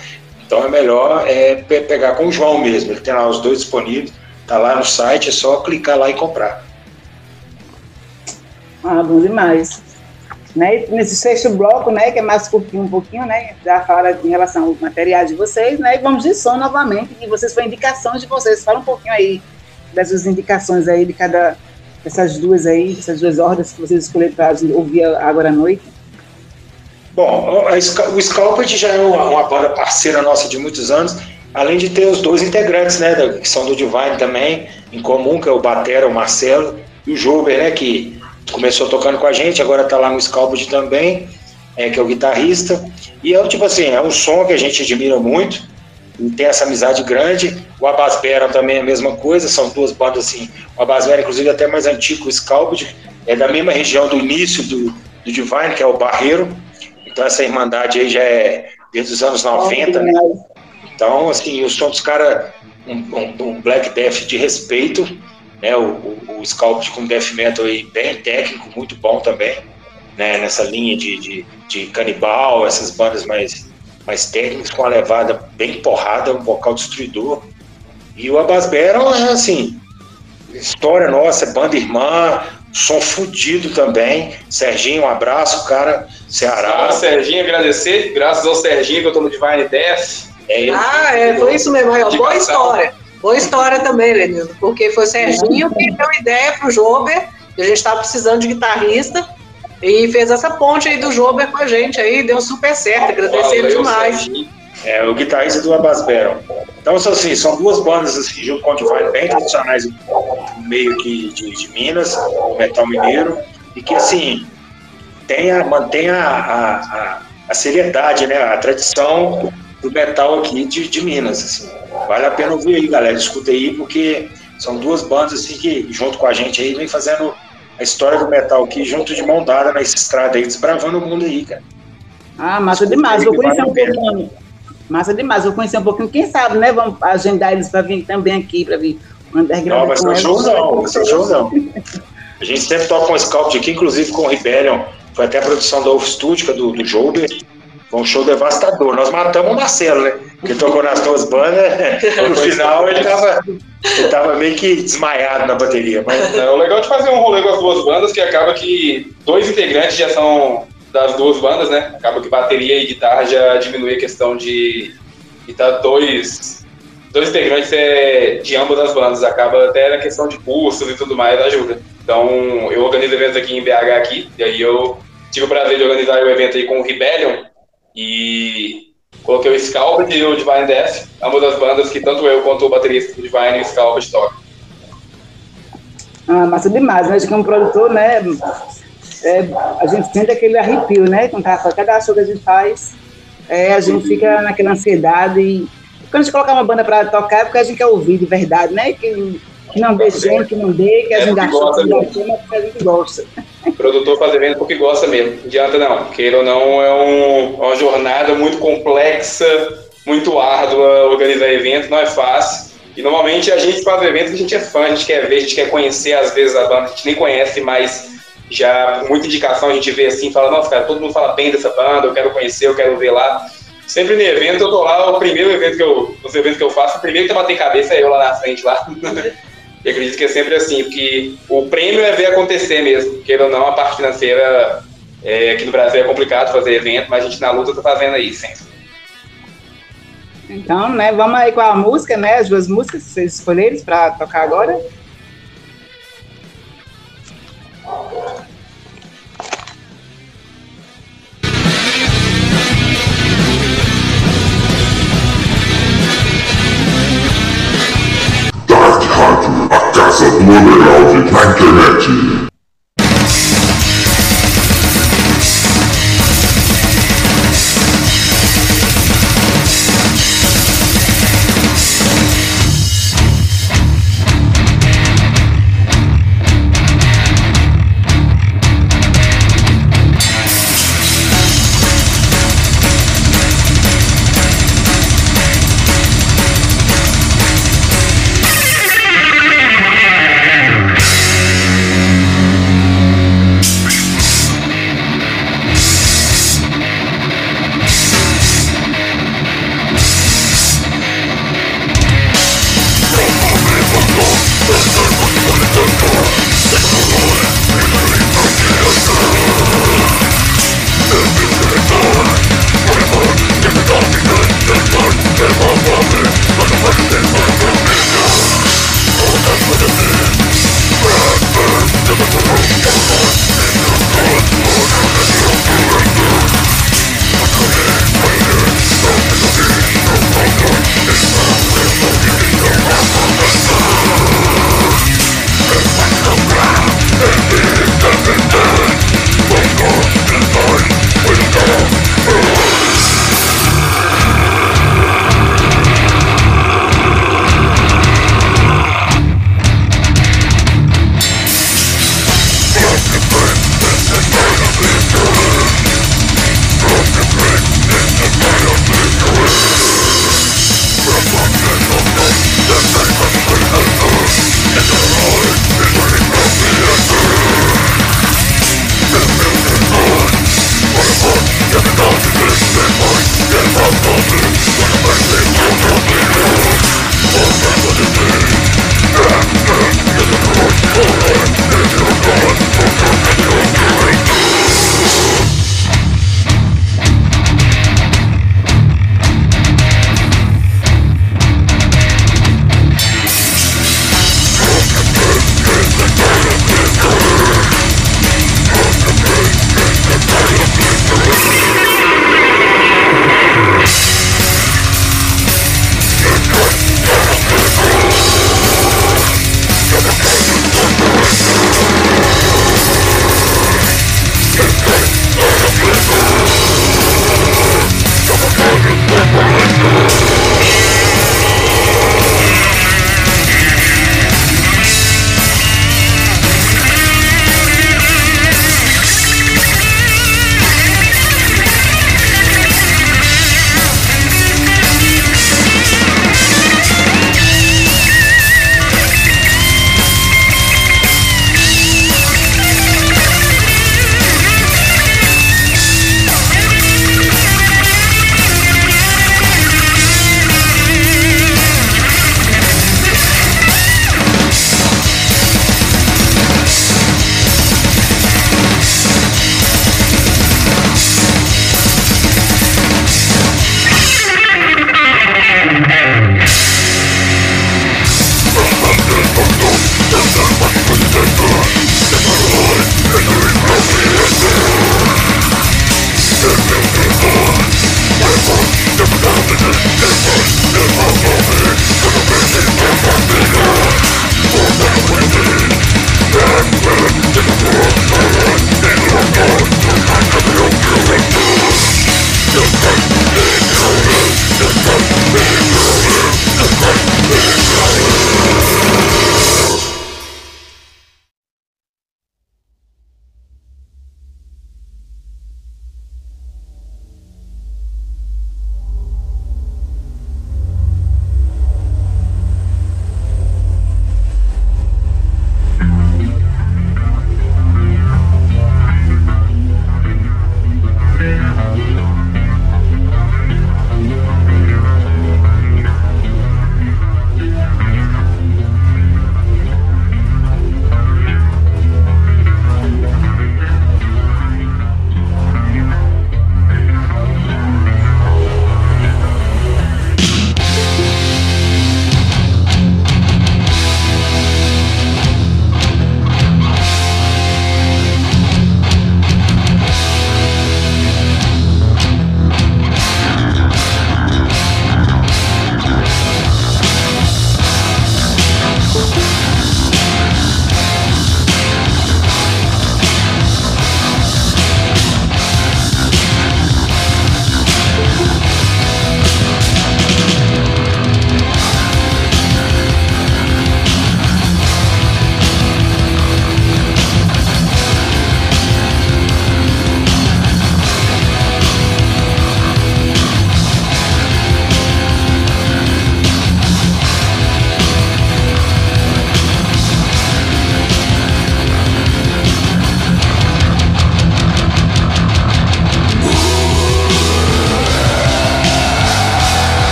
Então 0.47 0.65
é 0.65 0.69
melhor 0.69 1.25
é, 1.27 1.57
pe- 1.57 1.81
pegar 1.83 2.15
com 2.15 2.27
o 2.27 2.33
João 2.33 2.59
mesmo, 2.59 2.93
ele 2.93 3.01
tem 3.01 3.13
lá 3.15 3.27
os 3.29 3.41
dois 3.41 3.61
disponíveis, 3.61 4.13
tá 4.47 4.59
lá 4.59 4.77
no 4.77 4.85
site, 4.85 5.29
é 5.29 5.33
só 5.33 5.61
clicar 5.63 5.99
lá 5.99 6.11
e 6.11 6.15
comprar. 6.15 6.65
Ah, 8.83 9.03
bom 9.03 9.21
demais. 9.21 9.83
Né? 10.55 10.85
Nesse 10.89 11.17
sexto 11.17 11.51
bloco, 11.51 11.91
né, 11.91 12.13
que 12.13 12.19
é 12.21 12.23
mais 12.23 12.47
curtinho 12.47 12.85
um 12.85 12.89
pouquinho, 12.89 13.27
né, 13.27 13.57
já 13.65 13.81
fala 13.81 14.13
em 14.13 14.29
relação 14.29 14.65
aos 14.67 14.79
materiais 14.79 15.31
de 15.31 15.35
vocês, 15.35 15.81
né, 15.81 15.97
e 15.97 15.99
vamos 15.99 16.23
de 16.23 16.33
som 16.33 16.57
novamente, 16.57 17.17
e 17.21 17.27
vocês 17.27 17.53
foi 17.53 17.65
indicação 17.65 18.13
de 18.17 18.27
vocês, 18.27 18.63
fala 18.63 18.79
um 18.79 18.85
pouquinho 18.85 19.13
aí 19.13 19.43
dessas 19.95 20.27
indicações 20.27 20.89
aí 20.89 21.05
de 21.05 21.13
cada, 21.13 21.57
dessas 22.03 22.39
duas 22.39 22.67
aí, 22.67 22.97
essas 22.99 23.21
duas 23.21 23.39
ordens 23.39 23.73
que 23.73 23.81
vocês 23.81 24.05
escolheram 24.05 24.35
para 24.35 24.55
ouvir 24.75 25.05
agora 25.05 25.49
à 25.49 25.53
noite. 25.53 25.83
Bom, 27.15 27.69
o 28.15 28.21
Scalped 28.21 28.77
já 28.77 28.89
é 28.89 28.99
uma, 28.99 29.31
uma 29.31 29.45
banda 29.45 29.71
parceira 29.71 30.21
nossa 30.21 30.49
de 30.49 30.59
muitos 30.59 30.91
anos, 30.91 31.17
além 31.55 31.79
de 31.79 31.89
ter 31.89 32.07
os 32.07 32.21
dois 32.21 32.43
integrantes, 32.43 32.99
né, 32.99 33.39
que 33.41 33.49
são 33.49 33.65
do 33.65 33.77
Divine 33.77 34.17
também, 34.19 34.67
em 34.93 35.01
comum, 35.01 35.41
que 35.41 35.49
é 35.49 35.53
o 35.53 35.61
Batera, 35.61 36.09
o 36.09 36.13
Marcelo, 36.13 36.77
e 37.07 37.13
o 37.13 37.17
Jober, 37.17 37.57
né, 37.57 37.71
que 37.71 38.21
começou 38.51 38.89
tocando 38.89 39.19
com 39.19 39.27
a 39.27 39.33
gente, 39.33 39.63
agora 39.63 39.85
tá 39.85 39.97
lá 39.97 40.11
no 40.11 40.21
Scalped 40.21 40.69
também, 40.69 41.29
é, 41.77 41.89
que 41.89 41.99
é 41.99 42.03
o 42.03 42.07
guitarrista, 42.07 42.85
e 43.23 43.33
é 43.35 43.47
tipo 43.47 43.65
assim, 43.65 43.87
é 43.87 44.03
um 44.03 44.11
som 44.11 44.45
que 44.45 44.53
a 44.53 44.57
gente 44.57 44.83
admira 44.83 45.19
muito, 45.19 45.63
tem 46.37 46.47
essa 46.47 46.65
amizade 46.65 47.03
grande, 47.03 47.67
o 47.81 47.87
Abasbera 47.87 48.49
também 48.49 48.77
é 48.77 48.81
a 48.81 48.85
mesma 48.85 49.17
coisa, 49.17 49.49
são 49.49 49.69
duas 49.71 49.93
bandas 49.93 50.27
assim, 50.27 50.49
o 50.77 50.83
Abasbera 50.83 51.21
inclusive 51.21 51.49
é 51.49 51.53
até 51.53 51.67
mais 51.67 51.87
antigo 51.87 52.29
o 52.29 52.33
Scalped, 52.33 52.95
é 53.27 53.35
da 53.35 53.49
mesma 53.49 53.73
região 53.73 54.09
do 54.09 54.17
início 54.17 54.63
do, 54.65 54.91
do 55.25 55.33
Divine, 55.33 55.75
que 55.77 55.83
é 55.83 55.87
o 55.87 55.97
Barreiro, 55.97 56.57
então 57.07 57.25
essa 57.25 57.43
irmandade 57.43 58.01
aí 58.01 58.09
já 58.09 58.21
é 58.23 58.71
desde 58.93 59.13
os 59.13 59.23
anos 59.23 59.43
90, 59.43 60.01
né? 60.01 60.13
Então, 60.95 61.29
assim, 61.29 61.65
o 61.65 61.71
som 61.71 61.91
dos 61.91 62.01
caras, 62.01 62.53
um, 62.87 62.93
um- 62.95 63.49
um 63.49 63.61
black 63.61 63.91
death 63.91 64.27
de 64.27 64.37
respeito, 64.37 65.05
né? 65.61 65.77
O, 65.77 65.83
o, 65.83 66.43
o 66.43 66.91
com 66.93 67.07
death 67.07 67.33
metal 67.35 67.65
aí 67.65 67.83
bem 67.93 68.17
técnico, 68.17 68.71
muito 68.77 68.95
bom 68.97 69.19
também, 69.21 69.57
né? 70.17 70.39
Nessa 70.39 70.63
linha 70.65 70.97
de, 70.97 71.19
de, 71.19 71.47
de 71.69 71.87
canibal, 71.87 72.67
essas 72.67 72.91
bandas 72.93 73.27
mais, 73.27 73.69
mais 74.07 74.27
técnicas, 74.27 74.71
com 74.71 74.85
a 74.85 74.89
levada 74.89 75.49
bem 75.53 75.81
porrada, 75.81 76.33
um 76.33 76.43
vocal 76.43 76.75
destruidor. 76.75 77.43
E 78.17 78.31
o 78.31 78.39
Abasbera 78.39 78.99
é 78.99 79.33
assim, 79.33 79.81
história 80.53 81.11
nossa, 81.11 81.47
é 81.47 81.53
banda 81.53 81.77
irmã, 81.77 82.43
som 82.73 83.01
fudido 83.01 83.71
também. 83.71 84.35
Serginho, 84.51 85.03
um 85.03 85.09
abraço, 85.09 85.67
cara, 85.67 86.09
Ceará. 86.29 86.89
Ah, 86.89 86.93
Serginho, 86.93 87.43
agradecer. 87.43 88.13
Graças 88.13 88.47
ao 88.47 88.55
Serginho 88.55 89.03
que 89.03 89.09
eu 89.09 89.13
tô 89.13 89.21
no 89.21 89.31
Divine 89.31 89.69
Death. 89.69 90.29
É 90.49 90.61
ele. 90.61 90.71
Ah, 90.73 91.17
é, 91.17 91.35
foi 91.37 91.55
isso 91.55 91.71
mesmo. 91.71 91.93
Aí, 91.93 92.03
ó, 92.03 92.11
boa 92.11 92.37
história. 92.37 92.95
Boa 93.21 93.39
história 93.39 93.81
também, 93.81 94.13
Lenildo, 94.13 94.55
porque 94.61 94.91
foi 94.91 95.05
o 95.05 95.07
Serginho 95.07 95.71
que 95.71 95.91
deu 95.93 96.13
ideia 96.21 96.53
pro 96.59 96.71
Jober, 96.71 97.27
e 97.57 97.63
a 97.63 97.65
gente 97.65 97.79
estava 97.79 98.01
precisando 98.01 98.41
de 98.41 98.49
guitarrista, 98.49 99.27
e 99.83 100.11
fez 100.11 100.31
essa 100.31 100.51
ponte 100.51 100.89
aí 100.89 100.99
do 100.99 101.13
Jober 101.13 101.51
com 101.51 101.59
a 101.59 101.67
gente 101.67 102.01
aí, 102.01 102.23
deu 102.23 102.41
super 102.41 102.75
certo, 102.75 103.11
agradecer 103.11 103.63
Valeu, 103.63 103.77
demais. 103.77 104.31
É, 104.85 105.03
o 105.05 105.15
guitarrista 105.15 105.63
do 105.63 105.73
Abasberon. 105.73 106.37
Então, 106.81 106.99
são, 106.99 107.13
assim, 107.13 107.35
são 107.35 107.57
duas 107.57 107.81
bandas 107.81 108.19
assim, 108.19 108.43
junto 108.43 108.63
com 108.63 108.73
o 108.73 108.77
Divine 108.77 109.11
bem 109.13 109.29
tradicionais 109.29 109.87
no 109.87 110.69
meio 110.69 110.97
que 110.99 111.33
de, 111.33 111.51
de 111.51 111.69
Minas, 111.69 112.15
o 112.17 112.57
metal 112.57 112.87
mineiro, 112.87 113.39
e 113.75 113.83
que 113.83 113.95
assim 113.95 114.47
tem 115.27 115.51
a, 115.51 115.65
mantém 115.65 116.11
a, 116.11 116.23
a, 116.23 116.75
a, 116.77 117.23
a 117.49 117.55
seriedade, 117.55 118.27
né? 118.27 118.37
A 118.37 118.59
tradição 118.59 119.53
do 119.81 119.91
metal 119.91 120.41
aqui 120.41 120.65
de, 120.67 120.89
de 120.89 121.03
Minas. 121.03 121.43
Assim. 121.43 121.71
Vale 122.07 122.27
a 122.27 122.31
pena 122.31 122.53
ouvir 122.53 122.77
aí, 122.77 122.87
galera. 122.87 123.17
Escuta 123.17 123.51
aí, 123.51 123.75
porque 123.75 124.29
são 124.59 124.77
duas 124.77 125.03
bandas 125.03 125.41
assim 125.41 125.57
que, 125.57 125.87
junto 125.91 126.19
com 126.19 126.27
a 126.27 126.33
gente 126.33 126.61
aí, 126.61 126.75
vem 126.75 126.89
fazendo 126.89 127.35
a 127.79 127.83
história 127.83 128.19
do 128.19 128.29
metal 128.29 128.65
aqui, 128.65 128.85
junto 128.85 129.15
de 129.15 129.23
mão 129.23 129.45
dada 129.45 129.73
nessa 129.73 129.97
estrada 129.97 130.37
aí, 130.37 130.45
desbravando 130.45 130.99
o 130.99 131.01
mundo 131.01 131.25
aí, 131.25 131.45
cara. 131.45 131.63
Ah, 132.39 132.61
massa 132.61 132.87
demais. 132.87 133.25
Vou 133.25 133.35
conhecer 133.35 133.63
um 133.63 133.73
pouquinho. 133.73 134.31
Massa 134.89 135.15
demais. 135.15 135.45
Vou 135.45 135.53
conhecer 135.53 135.79
um 135.79 135.83
pouquinho. 135.83 136.09
Quem 136.09 136.31
sabe, 136.31 136.59
né? 136.59 136.73
Vamos 136.73 137.01
agendar 137.03 137.53
eles 137.53 137.69
para 137.69 137.83
vir 137.83 138.05
também 138.05 138.35
aqui, 138.35 138.65
para 138.65 138.77
vir 138.77 138.99
underground. 139.35 139.67
Não, 139.67 139.87
vai 139.87 139.97
ser 139.97 140.09
um 140.09 140.17
showzão, 140.17 140.77
vai 140.77 140.89
ser 140.89 141.03
um 141.03 141.07
showzão. 141.07 141.53
A 142.41 142.45
gente 142.45 142.61
sempre 142.61 142.87
toca 142.89 143.13
um 143.13 143.19
scout 143.19 143.57
aqui, 143.57 143.71
inclusive 143.71 144.13
com 144.13 144.23
o 144.23 144.29
Rebellion. 144.29 144.81
Foi 145.15 145.27
até 145.27 145.39
a 145.39 145.43
produção 145.43 145.81
da 145.81 145.91
Wolf 145.91 146.07
Studio, 146.07 146.51
é 146.51 146.55
do, 146.55 146.73
do 146.73 146.85
Joder. 146.85 147.31
Foi 147.95 148.01
um 148.01 148.05
show 148.05 148.25
devastador. 148.25 148.97
Nós 148.97 149.09
matamos 149.11 149.53
o 149.53 149.55
Marcelo, 149.55 150.03
né? 150.03 150.15
Que 150.45 150.53
tocou 150.57 150.83
nas 150.83 151.01
duas 151.03 151.25
bandas. 151.31 152.03
No 152.29 152.35
final 152.35 152.89
ele 152.89 153.05
tava, 153.05 153.41
ele 153.47 154.09
tava 154.09 154.35
meio 154.35 154.57
que 154.57 154.75
desmaiado 154.83 155.47
na 155.47 155.55
bateria. 155.55 156.03
Mas... 156.05 156.35
É, 156.35 156.51
o 156.51 156.57
legal 156.57 156.81
de 156.81 156.89
fazer 156.89 157.11
um 157.11 157.21
rolê 157.21 157.41
com 157.43 157.51
as 157.51 157.61
duas 157.61 157.85
bandas 157.85 158.13
que 158.13 158.21
acaba 158.21 158.53
que 158.53 159.15
dois 159.25 159.49
integrantes 159.49 159.97
já 159.97 160.09
são 160.09 160.67
das 160.93 161.15
duas 161.15 161.39
bandas, 161.39 161.71
né? 161.71 161.95
Acaba 161.95 162.21
que 162.21 162.29
bateria 162.29 162.83
e 162.83 162.87
guitarra 162.87 163.25
já 163.27 163.59
diminui 163.59 163.95
a 163.95 163.99
questão 163.99 164.37
de 164.37 164.93
estar 165.47 165.73
tá 165.73 165.79
dois, 165.79 166.67
dois 167.13 167.29
integrantes 167.29 167.73
é, 167.73 168.41
de 168.43 168.57
ambas 168.57 168.81
as 168.81 168.93
bandas. 168.93 169.23
Acaba 169.23 169.67
até 169.67 169.91
na 169.91 169.99
questão 169.99 170.27
de 170.27 170.37
custos 170.39 170.91
e 170.91 170.97
tudo 170.97 171.17
mais, 171.17 171.41
ajuda. 171.41 171.81
Então, 172.03 172.29
eu 172.73 172.83
organizo 172.83 173.15
eventos 173.15 173.37
aqui 173.37 173.57
em 173.57 173.63
BH 173.63 173.97
aqui, 173.97 174.29
e 174.37 174.43
aí 174.43 174.61
eu 174.61 174.99
tive 175.31 175.47
o 175.47 175.49
prazer 175.49 175.77
de 175.77 175.85
organizar 175.85 176.21
o 176.23 176.27
um 176.27 176.31
evento 176.31 176.57
aí 176.57 176.65
com 176.65 176.81
o 176.81 176.83
Rebellion 176.83 177.54
e 177.95 178.93
coloquei 179.23 179.55
o 179.55 179.61
Scalped 179.61 180.15
e 180.15 180.25
o 180.25 180.37
Divine 180.37 180.67
Death, 180.67 181.07
ambas 181.23 181.43
as 181.45 181.59
bandas 181.59 181.91
que 181.91 182.01
tanto 182.01 182.27
eu 182.27 182.43
quanto 182.43 182.67
o 182.67 182.69
baterista 182.69 183.15
do 183.15 183.23
Divine 183.23 183.59
e 183.59 183.63
o 183.63 183.65
Scalped 183.65 184.11
tocam. 184.11 184.45
Ah, 186.27 186.47
massa 186.47 186.71
demais, 186.71 187.09
né? 187.09 187.19
Como 187.29 187.45
produtor, 187.45 187.91
né? 187.91 188.23
é, 189.25 189.49
a 189.81 189.87
gente 189.87 190.13
sente 190.13 190.31
aquele 190.31 190.59
arrepio, 190.59 191.09
né? 191.09 191.29
Com 191.29 191.43
cada 191.43 192.01
show 192.01 192.15
que 192.15 192.21
a 192.21 192.25
gente 192.25 192.41
faz, 192.41 192.95
é, 193.49 193.75
a 193.75 193.81
gente 193.81 194.07
fica 194.07 194.43
naquela 194.43 194.73
ansiedade. 194.73 195.41
E 195.41 195.69
quando 196.11 196.21
a 196.21 196.23
gente 196.23 196.33
coloca 196.33 196.53
uma 196.53 196.65
banda 196.65 196.85
para 196.85 197.07
tocar, 197.07 197.41
é 197.41 197.45
porque 197.45 197.59
a 197.59 197.65
gente 197.65 197.77
quer 197.77 197.87
ouvir 197.87 198.19
de 198.19 198.27
verdade, 198.27 198.73
né? 198.73 198.93
Que, 198.93 199.41
que 199.73 199.81
não 199.81 199.97
dê 199.97 200.11
gente, 200.11 200.49
que 200.49 200.57
não 200.57 200.71
dê, 200.71 201.05
que 201.09 201.15
a 201.15 201.19
é 201.19 201.27
gente 201.27 201.41
achou 201.41 201.75
que 201.75 201.87
não 201.87 202.01
dê, 202.05 202.25
mas 202.25 202.41
porque 202.41 202.57
a 202.57 202.61
gente 202.61 202.85
gosta. 202.85 203.25
O 203.67 203.73
produtor 203.73 204.19
faz 204.19 204.35
evento 204.35 204.59
porque 204.59 204.75
gosta 204.75 205.07
mesmo. 205.07 205.37
Não 205.37 205.45
adianta 205.45 205.79
não. 205.79 206.05
Queira 206.11 206.39
ou 206.39 206.45
não, 206.45 206.83
é 206.83 206.93
um, 206.95 207.55
uma 207.55 207.77
jornada 207.77 208.35
muito 208.35 208.59
complexa, 208.59 209.47
muito 210.07 210.39
árdua 210.39 211.07
organizar 211.11 211.53
evento, 211.53 211.91
não 211.91 211.99
é 211.99 212.07
fácil. 212.07 212.75
E 212.97 213.03
normalmente 213.03 213.51
a 213.51 213.59
gente 213.59 213.83
faz 213.83 214.03
eventos, 214.03 214.33
a 214.33 214.37
gente 214.37 214.55
é 214.55 214.61
fã, 214.61 214.85
a 214.85 214.91
gente 214.91 215.07
quer 215.07 215.27
ver, 215.27 215.37
a 215.37 215.41
gente 215.41 215.55
quer 215.55 215.69
conhecer 215.69 216.13
às 216.13 216.33
vezes 216.33 216.55
a 216.55 216.67
banda, 216.67 216.85
a 216.85 216.87
gente 216.89 217.07
nem 217.07 217.15
conhece, 217.15 217.61
mas 217.61 218.15
já 218.51 218.99
por 219.01 219.11
muita 219.11 219.27
indicação 219.27 219.71
a 219.71 219.75
gente 219.75 219.91
vê 219.91 220.07
assim, 220.07 220.31
fala, 220.31 220.51
nossa, 220.51 220.71
cara, 220.71 220.85
todo 220.85 221.01
mundo 221.01 221.13
fala 221.13 221.33
bem 221.33 221.51
dessa 221.51 221.71
banda, 221.71 222.07
eu 222.07 222.15
quero 222.15 222.31
conhecer, 222.31 222.67
eu 222.67 222.75
quero 222.77 222.97
ver 222.97 223.11
lá. 223.11 223.45
Sempre 223.87 224.17
no 224.17 224.23
evento, 224.23 224.63
eu 224.63 224.71
tô 224.71 224.83
lá, 224.83 225.11
o 225.11 225.19
primeiro 225.19 225.51
evento 225.51 225.77
que 225.77 225.83
eu, 225.83 226.17
os 226.23 226.35
eventos 226.35 226.59
que 226.59 226.65
eu 226.65 226.71
faço, 226.71 226.99
o 226.99 227.01
primeiro 227.01 227.29
que 227.29 227.35
bater 227.35 227.59
cabeça 227.59 227.95
é 227.95 228.03
eu 228.03 228.09
lá 228.09 228.29
na 228.29 228.35
frente 228.37 228.65
lá. 228.65 228.87
e 229.85 229.91
acredito 229.91 230.17
que 230.17 230.25
é 230.25 230.29
sempre 230.29 230.55
assim, 230.55 230.85
porque 230.85 231.35
o 231.49 231.67
prêmio 231.69 232.01
é 232.01 232.13
ver 232.13 232.27
acontecer 232.27 232.83
mesmo, 232.83 233.23
queira 233.23 233.45
ou 233.45 233.51
não, 233.51 233.67
a 233.67 233.73
parte 233.73 233.97
financeira 233.97 234.83
é, 235.23 235.53
aqui 235.53 235.65
no 235.65 235.73
Brasil 235.73 236.01
é 236.01 236.05
complicado 236.05 236.53
fazer 236.53 236.75
evento, 236.75 237.11
mas 237.11 237.25
a 237.25 237.29
gente 237.29 237.41
na 237.41 237.51
luta 237.51 237.75
tá 237.75 237.83
fazendo 237.83 238.15
aí 238.15 238.33
sempre. 238.33 238.65
Então, 240.49 240.91
né, 240.91 241.13
vamos 241.13 241.39
aí 241.39 241.53
com 241.53 241.61
a 241.61 241.75
música, 241.75 242.17
né, 242.17 242.37
as 242.37 242.49
duas 242.49 242.69
músicas 242.69 243.03
que 243.03 243.11
vocês 243.11 243.35
escolheram 243.35 243.79
para 243.81 244.11
tocar 244.13 244.43
agora. 244.43 244.79
Casa 260.15 260.31
do 260.31 260.43
Underground 260.43 261.33
na 261.33 261.51
internet. 261.51 262.34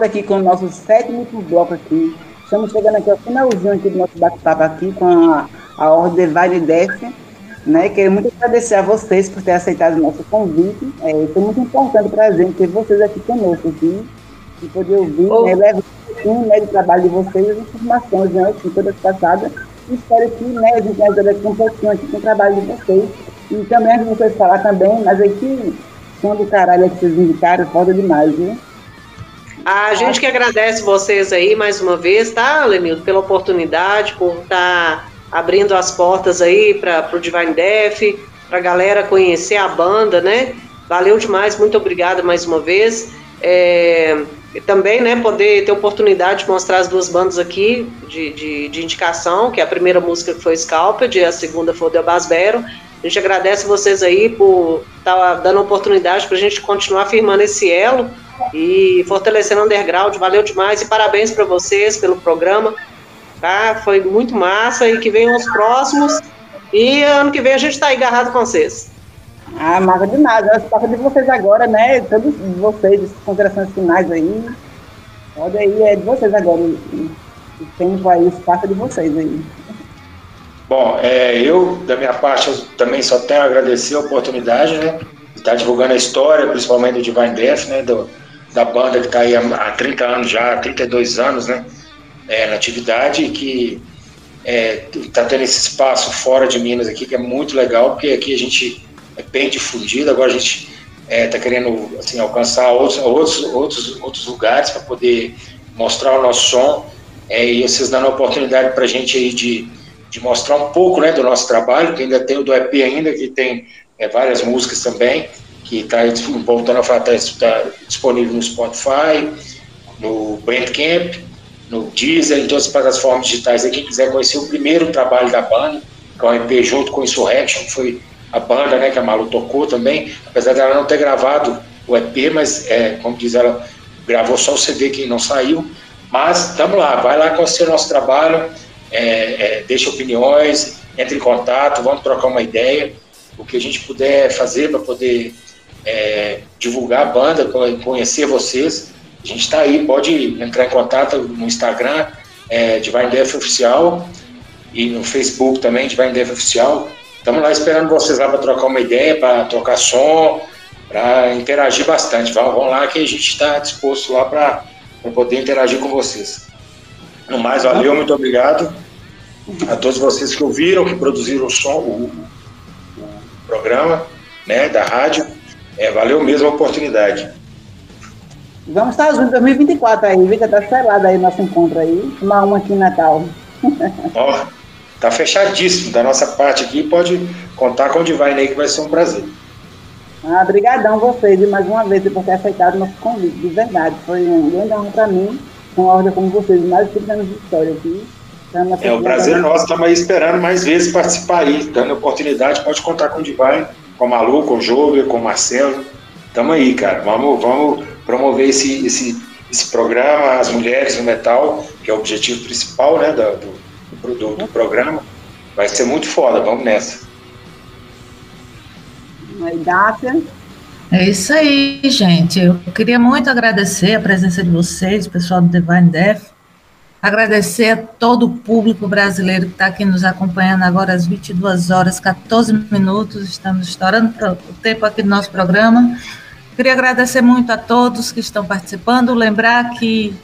Volta 0.00 0.06
aqui 0.06 0.22
com 0.22 0.34
o 0.34 0.42
nosso 0.42 0.68
sétimo 0.70 1.26
bloco 1.42 1.74
aqui. 1.74 2.16
Estamos 2.42 2.72
chegando 2.72 2.96
aqui 2.96 3.10
ao 3.10 3.18
finalzinho 3.18 3.74
aqui 3.74 3.90
do 3.90 3.98
nosso 3.98 4.18
bate-papo 4.18 4.62
aqui 4.62 4.92
com 4.92 5.06
a, 5.06 5.46
a 5.76 5.90
Ordem 5.90 6.26
Divine 6.26 6.60
Death. 6.60 7.12
Né? 7.66 7.90
Quero 7.90 8.10
muito 8.10 8.32
agradecer 8.34 8.76
a 8.76 8.82
vocês 8.82 9.28
por 9.28 9.42
ter 9.42 9.52
aceitado 9.52 9.98
o 9.98 10.02
nosso 10.02 10.24
convite. 10.30 10.90
É, 11.02 11.26
foi 11.34 11.42
muito 11.42 11.60
importante 11.60 12.08
para 12.08 12.28
a 12.28 12.32
gente 12.32 12.54
ter 12.54 12.66
vocês 12.68 12.98
aqui 13.02 13.20
conosco 13.20 13.68
aqui 13.68 14.02
e 14.62 14.68
poder 14.68 14.96
ouvir, 14.96 15.30
oh. 15.30 15.44
né, 15.44 15.54
levar 15.54 15.78
um 15.78 15.82
pouquinho 16.06 16.46
né, 16.46 16.60
do 16.60 16.66
trabalho 16.68 17.02
de 17.02 17.08
vocês, 17.08 17.50
as 17.50 17.58
informações, 17.58 18.30
né, 18.30 18.54
assim, 18.56 18.70
todas 18.70 18.96
passadas. 18.96 19.52
Espero 19.90 20.30
que 20.30 20.44
né, 20.44 20.70
a 20.76 20.80
gente 20.80 21.02
ajude 21.02 21.28
aqui 21.28 21.46
um 21.46 21.54
pouquinho 21.54 21.92
aqui 21.92 22.06
com 22.06 22.16
o 22.16 22.20
trabalho 22.22 22.54
de 22.54 22.66
vocês. 22.72 23.04
E 23.50 23.64
também, 23.64 23.92
antes 23.92 24.08
de 24.08 24.14
vocês 24.14 24.36
falar 24.36 24.60
também, 24.60 25.02
mas 25.04 25.20
aqui, 25.20 25.74
som 26.22 26.34
do 26.34 26.46
caralho 26.46 26.88
que 26.88 27.00
vocês 27.00 27.18
indicaram, 27.18 27.66
foda 27.66 27.92
demais, 27.92 28.34
viu? 28.34 28.56
A 29.64 29.94
gente 29.94 30.18
que 30.18 30.26
agradece 30.26 30.82
vocês 30.82 31.32
aí 31.32 31.54
mais 31.54 31.80
uma 31.80 31.96
vez, 31.96 32.30
tá, 32.30 32.64
Lenildo, 32.64 33.02
pela 33.02 33.18
oportunidade, 33.18 34.14
por 34.14 34.38
estar 34.42 34.48
tá 34.48 35.10
abrindo 35.30 35.74
as 35.74 35.90
portas 35.90 36.40
aí 36.40 36.74
para 36.74 37.10
o 37.12 37.20
Divine 37.20 37.52
Death, 37.52 38.18
para 38.48 38.58
a 38.58 38.60
galera 38.60 39.02
conhecer 39.02 39.56
a 39.56 39.68
banda, 39.68 40.20
né? 40.20 40.54
Valeu 40.88 41.18
demais, 41.18 41.58
muito 41.58 41.76
obrigada 41.76 42.22
mais 42.22 42.46
uma 42.46 42.58
vez. 42.58 43.12
É, 43.42 44.22
também, 44.66 45.00
né, 45.00 45.16
poder 45.16 45.64
ter 45.64 45.70
oportunidade 45.70 46.44
de 46.44 46.50
mostrar 46.50 46.78
as 46.78 46.88
duas 46.88 47.08
bandas 47.08 47.38
aqui 47.38 47.88
de, 48.08 48.32
de, 48.32 48.68
de 48.68 48.82
indicação, 48.82 49.50
que 49.50 49.60
a 49.60 49.66
primeira 49.66 50.00
música 50.00 50.34
foi 50.34 50.56
Scalped 50.56 51.22
a 51.22 51.30
segunda 51.30 51.72
foi 51.72 51.90
The 51.90 52.02
Basbero. 52.02 52.58
A 52.58 53.06
gente 53.06 53.18
agradece 53.18 53.66
vocês 53.66 54.02
aí 54.02 54.28
por 54.28 54.82
estar 54.98 55.14
tá 55.14 55.34
dando 55.34 55.60
oportunidade 55.60 56.26
para 56.26 56.36
a 56.36 56.40
gente 56.40 56.60
continuar 56.60 57.06
firmando 57.06 57.42
esse 57.42 57.70
elo 57.70 58.10
e 58.54 59.04
fortalecendo 59.06 59.62
o 59.62 59.64
underground. 59.64 60.16
Valeu 60.16 60.42
demais 60.42 60.82
e 60.82 60.86
parabéns 60.86 61.30
para 61.30 61.44
vocês 61.44 61.96
pelo 61.96 62.16
programa. 62.16 62.74
Tá? 63.40 63.80
Foi 63.84 64.00
muito 64.00 64.34
massa 64.34 64.88
e 64.88 64.98
que 64.98 65.10
venham 65.10 65.36
os 65.36 65.44
próximos. 65.44 66.20
E 66.72 67.02
ano 67.02 67.32
que 67.32 67.40
vem 67.40 67.54
a 67.54 67.58
gente 67.58 67.72
está 67.72 67.90
agarrado 67.90 68.32
com 68.32 68.40
vocês. 68.40 68.90
Ah, 69.58 69.80
massa 69.80 70.06
demais. 70.06 70.46
Eu 70.46 70.58
espaço 70.58 70.88
de 70.88 70.96
vocês 70.96 71.28
agora, 71.28 71.66
né? 71.66 72.00
Todos 72.02 72.34
vocês, 72.56 73.02
as 73.02 73.10
considerações 73.24 73.70
finais 73.72 74.10
aí. 74.10 74.44
Pode 75.34 75.58
aí, 75.58 75.82
é 75.82 75.96
de 75.96 76.02
vocês 76.02 76.32
agora. 76.34 76.60
O 76.60 77.66
tempo 77.76 78.08
aí, 78.08 78.24
o 78.24 78.28
espaço 78.28 78.68
de 78.68 78.74
vocês 78.74 79.16
aí. 79.16 79.40
Bom, 80.68 80.98
é, 81.02 81.36
eu, 81.42 81.76
da 81.86 81.96
minha 81.96 82.12
parte, 82.12 82.48
eu 82.48 82.56
também 82.76 83.02
só 83.02 83.18
tenho 83.18 83.42
a 83.42 83.44
agradecer 83.44 83.96
a 83.96 84.00
oportunidade, 84.00 84.78
né? 84.78 85.00
De 85.34 85.40
estar 85.40 85.56
divulgando 85.56 85.94
a 85.94 85.96
história, 85.96 86.46
principalmente 86.46 86.94
do 86.94 87.02
Divine 87.02 87.34
Death, 87.34 87.66
né? 87.66 87.82
Do, 87.82 88.08
da 88.52 88.64
banda 88.64 89.00
que 89.00 89.06
está 89.06 89.20
aí 89.20 89.36
há 89.36 89.70
30 89.72 90.04
anos 90.04 90.30
já, 90.30 90.54
há 90.54 90.56
32 90.58 91.18
anos, 91.18 91.46
né? 91.46 91.64
É, 92.28 92.48
na 92.48 92.56
atividade 92.56 93.28
que 93.30 93.80
está 94.44 95.22
é, 95.22 95.24
tendo 95.24 95.42
esse 95.42 95.68
espaço 95.68 96.12
fora 96.12 96.46
de 96.46 96.58
Minas 96.58 96.88
aqui, 96.88 97.06
que 97.06 97.14
é 97.14 97.18
muito 97.18 97.56
legal, 97.56 97.90
porque 97.90 98.08
aqui 98.08 98.34
a 98.34 98.38
gente 98.38 98.84
é 99.16 99.22
bem 99.22 99.48
difundido, 99.48 100.10
agora 100.10 100.30
a 100.30 100.32
gente 100.32 100.68
está 101.02 101.14
é, 101.14 101.26
tá 101.26 101.38
querendo 101.38 101.90
assim, 101.98 102.18
alcançar 102.18 102.70
outros, 102.70 102.98
outros, 102.98 103.44
outros, 103.44 104.00
outros 104.00 104.26
lugares 104.26 104.70
para 104.70 104.82
poder 104.82 105.34
mostrar 105.74 106.18
o 106.18 106.22
nosso 106.22 106.50
som. 106.50 106.90
É, 107.28 107.44
e 107.44 107.62
vocês 107.62 107.90
dando 107.90 108.06
a 108.06 108.10
oportunidade 108.10 108.74
para 108.74 108.84
a 108.84 108.88
gente 108.88 109.16
aí 109.16 109.32
de, 109.32 109.68
de 110.10 110.20
mostrar 110.20 110.56
um 110.56 110.72
pouco 110.72 111.00
né, 111.00 111.12
do 111.12 111.22
nosso 111.22 111.46
trabalho, 111.46 111.94
que 111.94 112.02
ainda 112.02 112.20
tem 112.20 112.38
o 112.38 112.42
do 112.42 112.52
EP 112.52 112.72
ainda, 112.74 113.12
que 113.12 113.28
tem 113.28 113.66
é, 113.98 114.08
várias 114.08 114.42
músicas 114.42 114.82
também, 114.82 115.28
que 115.70 115.82
está 115.82 115.98
voltando 116.44 116.80
a 116.80 116.82
falar, 116.82 117.08
está 117.14 117.48
tá 117.48 117.70
disponível 117.86 118.34
no 118.34 118.42
Spotify, 118.42 119.30
no 120.00 120.36
Bandcamp, 120.38 121.14
no 121.70 121.84
Deezer, 121.92 122.38
em 122.38 122.48
todas 122.48 122.66
as 122.66 122.72
plataformas 122.72 123.28
digitais. 123.28 123.64
Aí, 123.64 123.70
quem 123.70 123.86
quiser 123.86 124.10
conhecer 124.10 124.38
o 124.38 124.48
primeiro 124.48 124.90
trabalho 124.90 125.30
da 125.30 125.42
banda, 125.42 125.80
que 126.18 126.26
é 126.26 126.28
o 126.28 126.34
EP 126.34 126.64
junto 126.64 126.90
com 126.90 127.04
Insurrection, 127.04 127.62
que 127.62 127.70
foi 127.70 128.02
a 128.32 128.40
banda 128.40 128.78
né, 128.78 128.90
que 128.90 128.98
a 128.98 129.02
Malu 129.02 129.28
tocou 129.28 129.64
também, 129.64 130.12
apesar 130.26 130.54
dela 130.54 130.74
não 130.74 130.84
ter 130.84 130.96
gravado 130.96 131.56
o 131.86 131.96
EP, 131.96 132.32
mas, 132.34 132.68
é, 132.68 132.98
como 133.00 133.16
diz 133.16 133.36
ela, 133.36 133.64
gravou 134.08 134.36
só 134.36 134.54
o 134.54 134.58
CD 134.58 134.90
que 134.90 135.06
não 135.06 135.20
saiu. 135.20 135.64
Mas 136.10 136.50
estamos 136.50 136.76
lá, 136.76 136.96
vai 136.96 137.16
lá 137.16 137.30
conhecer 137.30 137.62
o 137.62 137.70
nosso 137.70 137.88
trabalho, 137.88 138.50
é, 138.90 139.02
é, 139.02 139.64
deixa 139.68 139.88
opiniões, 139.88 140.80
entre 140.98 141.14
em 141.14 141.20
contato, 141.20 141.80
vamos 141.80 142.02
trocar 142.02 142.26
uma 142.26 142.42
ideia, 142.42 142.92
o 143.38 143.44
que 143.44 143.56
a 143.56 143.60
gente 143.60 143.80
puder 143.82 144.32
fazer 144.32 144.68
para 144.68 144.80
poder 144.80 145.32
é, 145.84 146.40
divulgar 146.58 147.02
a 147.02 147.04
banda, 147.06 147.46
conhecer 147.82 148.26
vocês. 148.26 148.92
A 149.22 149.26
gente 149.26 149.40
está 149.40 149.60
aí, 149.60 149.84
pode 149.84 150.40
entrar 150.42 150.66
em 150.66 150.70
contato 150.70 151.18
no 151.18 151.46
Instagram, 151.46 152.06
é, 152.48 152.78
Divine 152.78 153.10
Death 153.10 153.34
Oficial, 153.34 154.08
e 154.72 154.86
no 154.86 155.02
Facebook 155.04 155.60
também, 155.60 155.88
Divine 155.88 156.12
Death 156.12 156.32
Oficial. 156.32 156.88
Estamos 157.18 157.42
lá 157.42 157.52
esperando 157.52 157.88
vocês 157.90 158.18
lá 158.18 158.28
para 158.28 158.38
trocar 158.38 158.66
uma 158.66 158.80
ideia, 158.80 159.16
para 159.16 159.44
trocar 159.44 159.76
som, 159.76 160.40
para 160.88 161.34
interagir 161.34 161.84
bastante. 161.84 162.32
Vão, 162.32 162.68
lá 162.68 162.86
que 162.86 162.98
a 162.98 163.06
gente 163.06 163.28
está 163.28 163.58
disposto 163.58 164.12
lá 164.12 164.24
para 164.24 164.64
poder 165.14 165.40
interagir 165.40 165.78
com 165.78 165.88
vocês. 165.88 166.48
No 167.28 167.38
mais, 167.38 167.62
valeu, 167.64 167.94
muito 167.94 168.12
obrigado 168.14 168.72
a 169.68 169.76
todos 169.76 169.98
vocês 169.98 170.34
que 170.34 170.42
ouviram, 170.42 170.84
que 170.84 170.94
produziram 170.94 171.46
o 171.46 171.50
som, 171.50 171.78
o, 171.78 172.10
o 172.96 173.46
programa 173.46 174.06
né, 174.46 174.68
da 174.68 174.84
rádio. 174.84 175.26
É, 175.80 175.90
valeu 175.90 176.22
mesmo 176.22 176.46
a 176.46 176.50
oportunidade. 176.50 177.26
Vamos 178.68 178.90
estar 178.90 179.12
juntos 179.12 179.28
em 179.28 179.30
2024 179.30 180.06
aí, 180.08 180.26
viu? 180.26 180.38
Já 180.38 180.46
tá 180.46 180.60
selado 180.60 181.06
aí 181.06 181.16
nosso 181.16 181.40
encontro 181.40 181.78
aí. 181.78 182.14
Tomar 182.20 182.44
uma 182.44 182.58
aqui 182.58 182.74
em 182.74 182.76
Natal. 182.76 183.24
Ó, 184.14 184.44
tá 185.00 185.10
fechadíssimo. 185.10 185.90
Da 185.90 186.02
nossa 186.02 186.26
parte 186.26 186.64
aqui, 186.64 186.82
pode 186.82 187.26
contar 187.56 187.88
com 187.88 188.00
o 188.00 188.04
Divine 188.04 188.34
aí, 188.34 188.48
que 188.48 188.54
vai 188.54 188.68
ser 188.68 188.82
um 188.82 188.90
prazer. 188.90 189.24
Ah, 190.22 190.44
brigadão 190.44 190.98
vocês, 190.98 191.40
e 191.40 191.46
mais 191.46 191.66
uma 191.66 191.82
vez, 191.84 192.02
por 192.12 192.22
ter 192.24 192.32
aceitado 192.32 192.74
o 192.74 192.80
nosso 192.80 192.92
convite, 193.00 193.36
de 193.36 193.48
verdade. 193.48 193.96
Foi 194.04 194.20
um 194.20 194.50
grande 194.50 194.74
honra 194.74 194.90
para 194.90 195.06
mim, 195.06 195.40
com 195.74 195.90
a 195.90 195.94
ordem 195.94 196.12
como 196.12 196.28
vocês, 196.28 196.62
mais 196.62 196.88
de 196.88 196.92
30 196.92 197.12
anos 197.14 197.26
de 197.26 197.34
história 197.36 197.72
aqui. 197.72 198.06
É, 198.82 198.92
o 198.92 199.00
prazer 199.00 199.38
nosso, 199.38 199.62
estamos 199.62 199.86
aí 199.86 199.92
esperando 199.94 200.42
mais 200.42 200.64
vezes 200.64 200.92
participar 200.92 201.44
aí, 201.44 201.64
dando 201.72 201.94
oportunidade, 201.94 202.62
pode 202.64 202.82
contar 202.82 203.08
com 203.08 203.20
o 203.20 203.22
Divine 203.22 203.66
com 204.00 204.06
o 204.06 204.08
Malu, 204.08 204.44
com 204.44 204.56
o 204.56 204.60
Júlio, 204.62 205.06
com 205.08 205.18
o 205.18 205.22
Marcelo. 205.22 205.84
Tamo 206.32 206.52
aí, 206.52 206.72
cara. 206.72 207.02
Vamos, 207.02 207.42
vamos 207.42 207.86
promover 208.06 208.48
esse, 208.48 208.86
esse, 208.86 209.22
esse 209.52 209.70
programa, 209.70 210.40
as 210.40 210.50
mulheres 210.50 210.96
no 210.96 211.02
metal, 211.02 211.66
que 211.84 211.90
é 211.90 211.94
o 211.94 211.98
objetivo 211.98 212.42
principal 212.44 212.98
né, 212.98 213.12
do, 213.12 214.14
do, 214.14 214.36
do 214.36 214.48
programa. 214.48 215.02
Vai 215.54 215.68
ser 215.68 215.84
muito 215.84 216.08
foda, 216.08 216.40
vamos 216.40 216.64
nessa. 216.64 217.06
É 220.90 221.06
isso 221.06 221.34
aí, 221.34 221.82
gente. 221.84 222.40
Eu 222.40 222.54
queria 222.74 222.98
muito 222.98 223.28
agradecer 223.28 223.96
a 223.96 224.00
presença 224.00 224.42
de 224.42 224.48
vocês, 224.48 225.06
pessoal 225.06 225.42
do 225.42 225.48
Divine 225.48 225.90
Death. 225.90 226.22
Agradecer 227.02 227.70
a 227.70 227.76
todo 227.78 228.26
o 228.26 228.30
público 228.30 228.86
brasileiro 228.86 229.46
que 229.46 229.52
está 229.52 229.66
aqui 229.66 229.86
nos 229.86 230.04
acompanhando 230.04 230.64
agora 230.64 230.92
às 230.92 231.06
22 231.06 231.70
horas, 231.70 231.98
14 231.98 232.52
minutos. 232.70 233.22
Estamos 233.22 233.68
estourando 233.68 234.12
o 234.22 234.52
tempo 234.60 234.84
aqui 234.84 235.02
do 235.02 235.08
nosso 235.08 235.30
programa. 235.30 235.98
Queria 236.54 236.74
agradecer 236.74 237.22
muito 237.22 237.50
a 237.50 237.56
todos 237.56 238.12
que 238.12 238.20
estão 238.20 238.44
participando. 238.44 239.14
Lembrar 239.14 239.70
que 239.78 240.14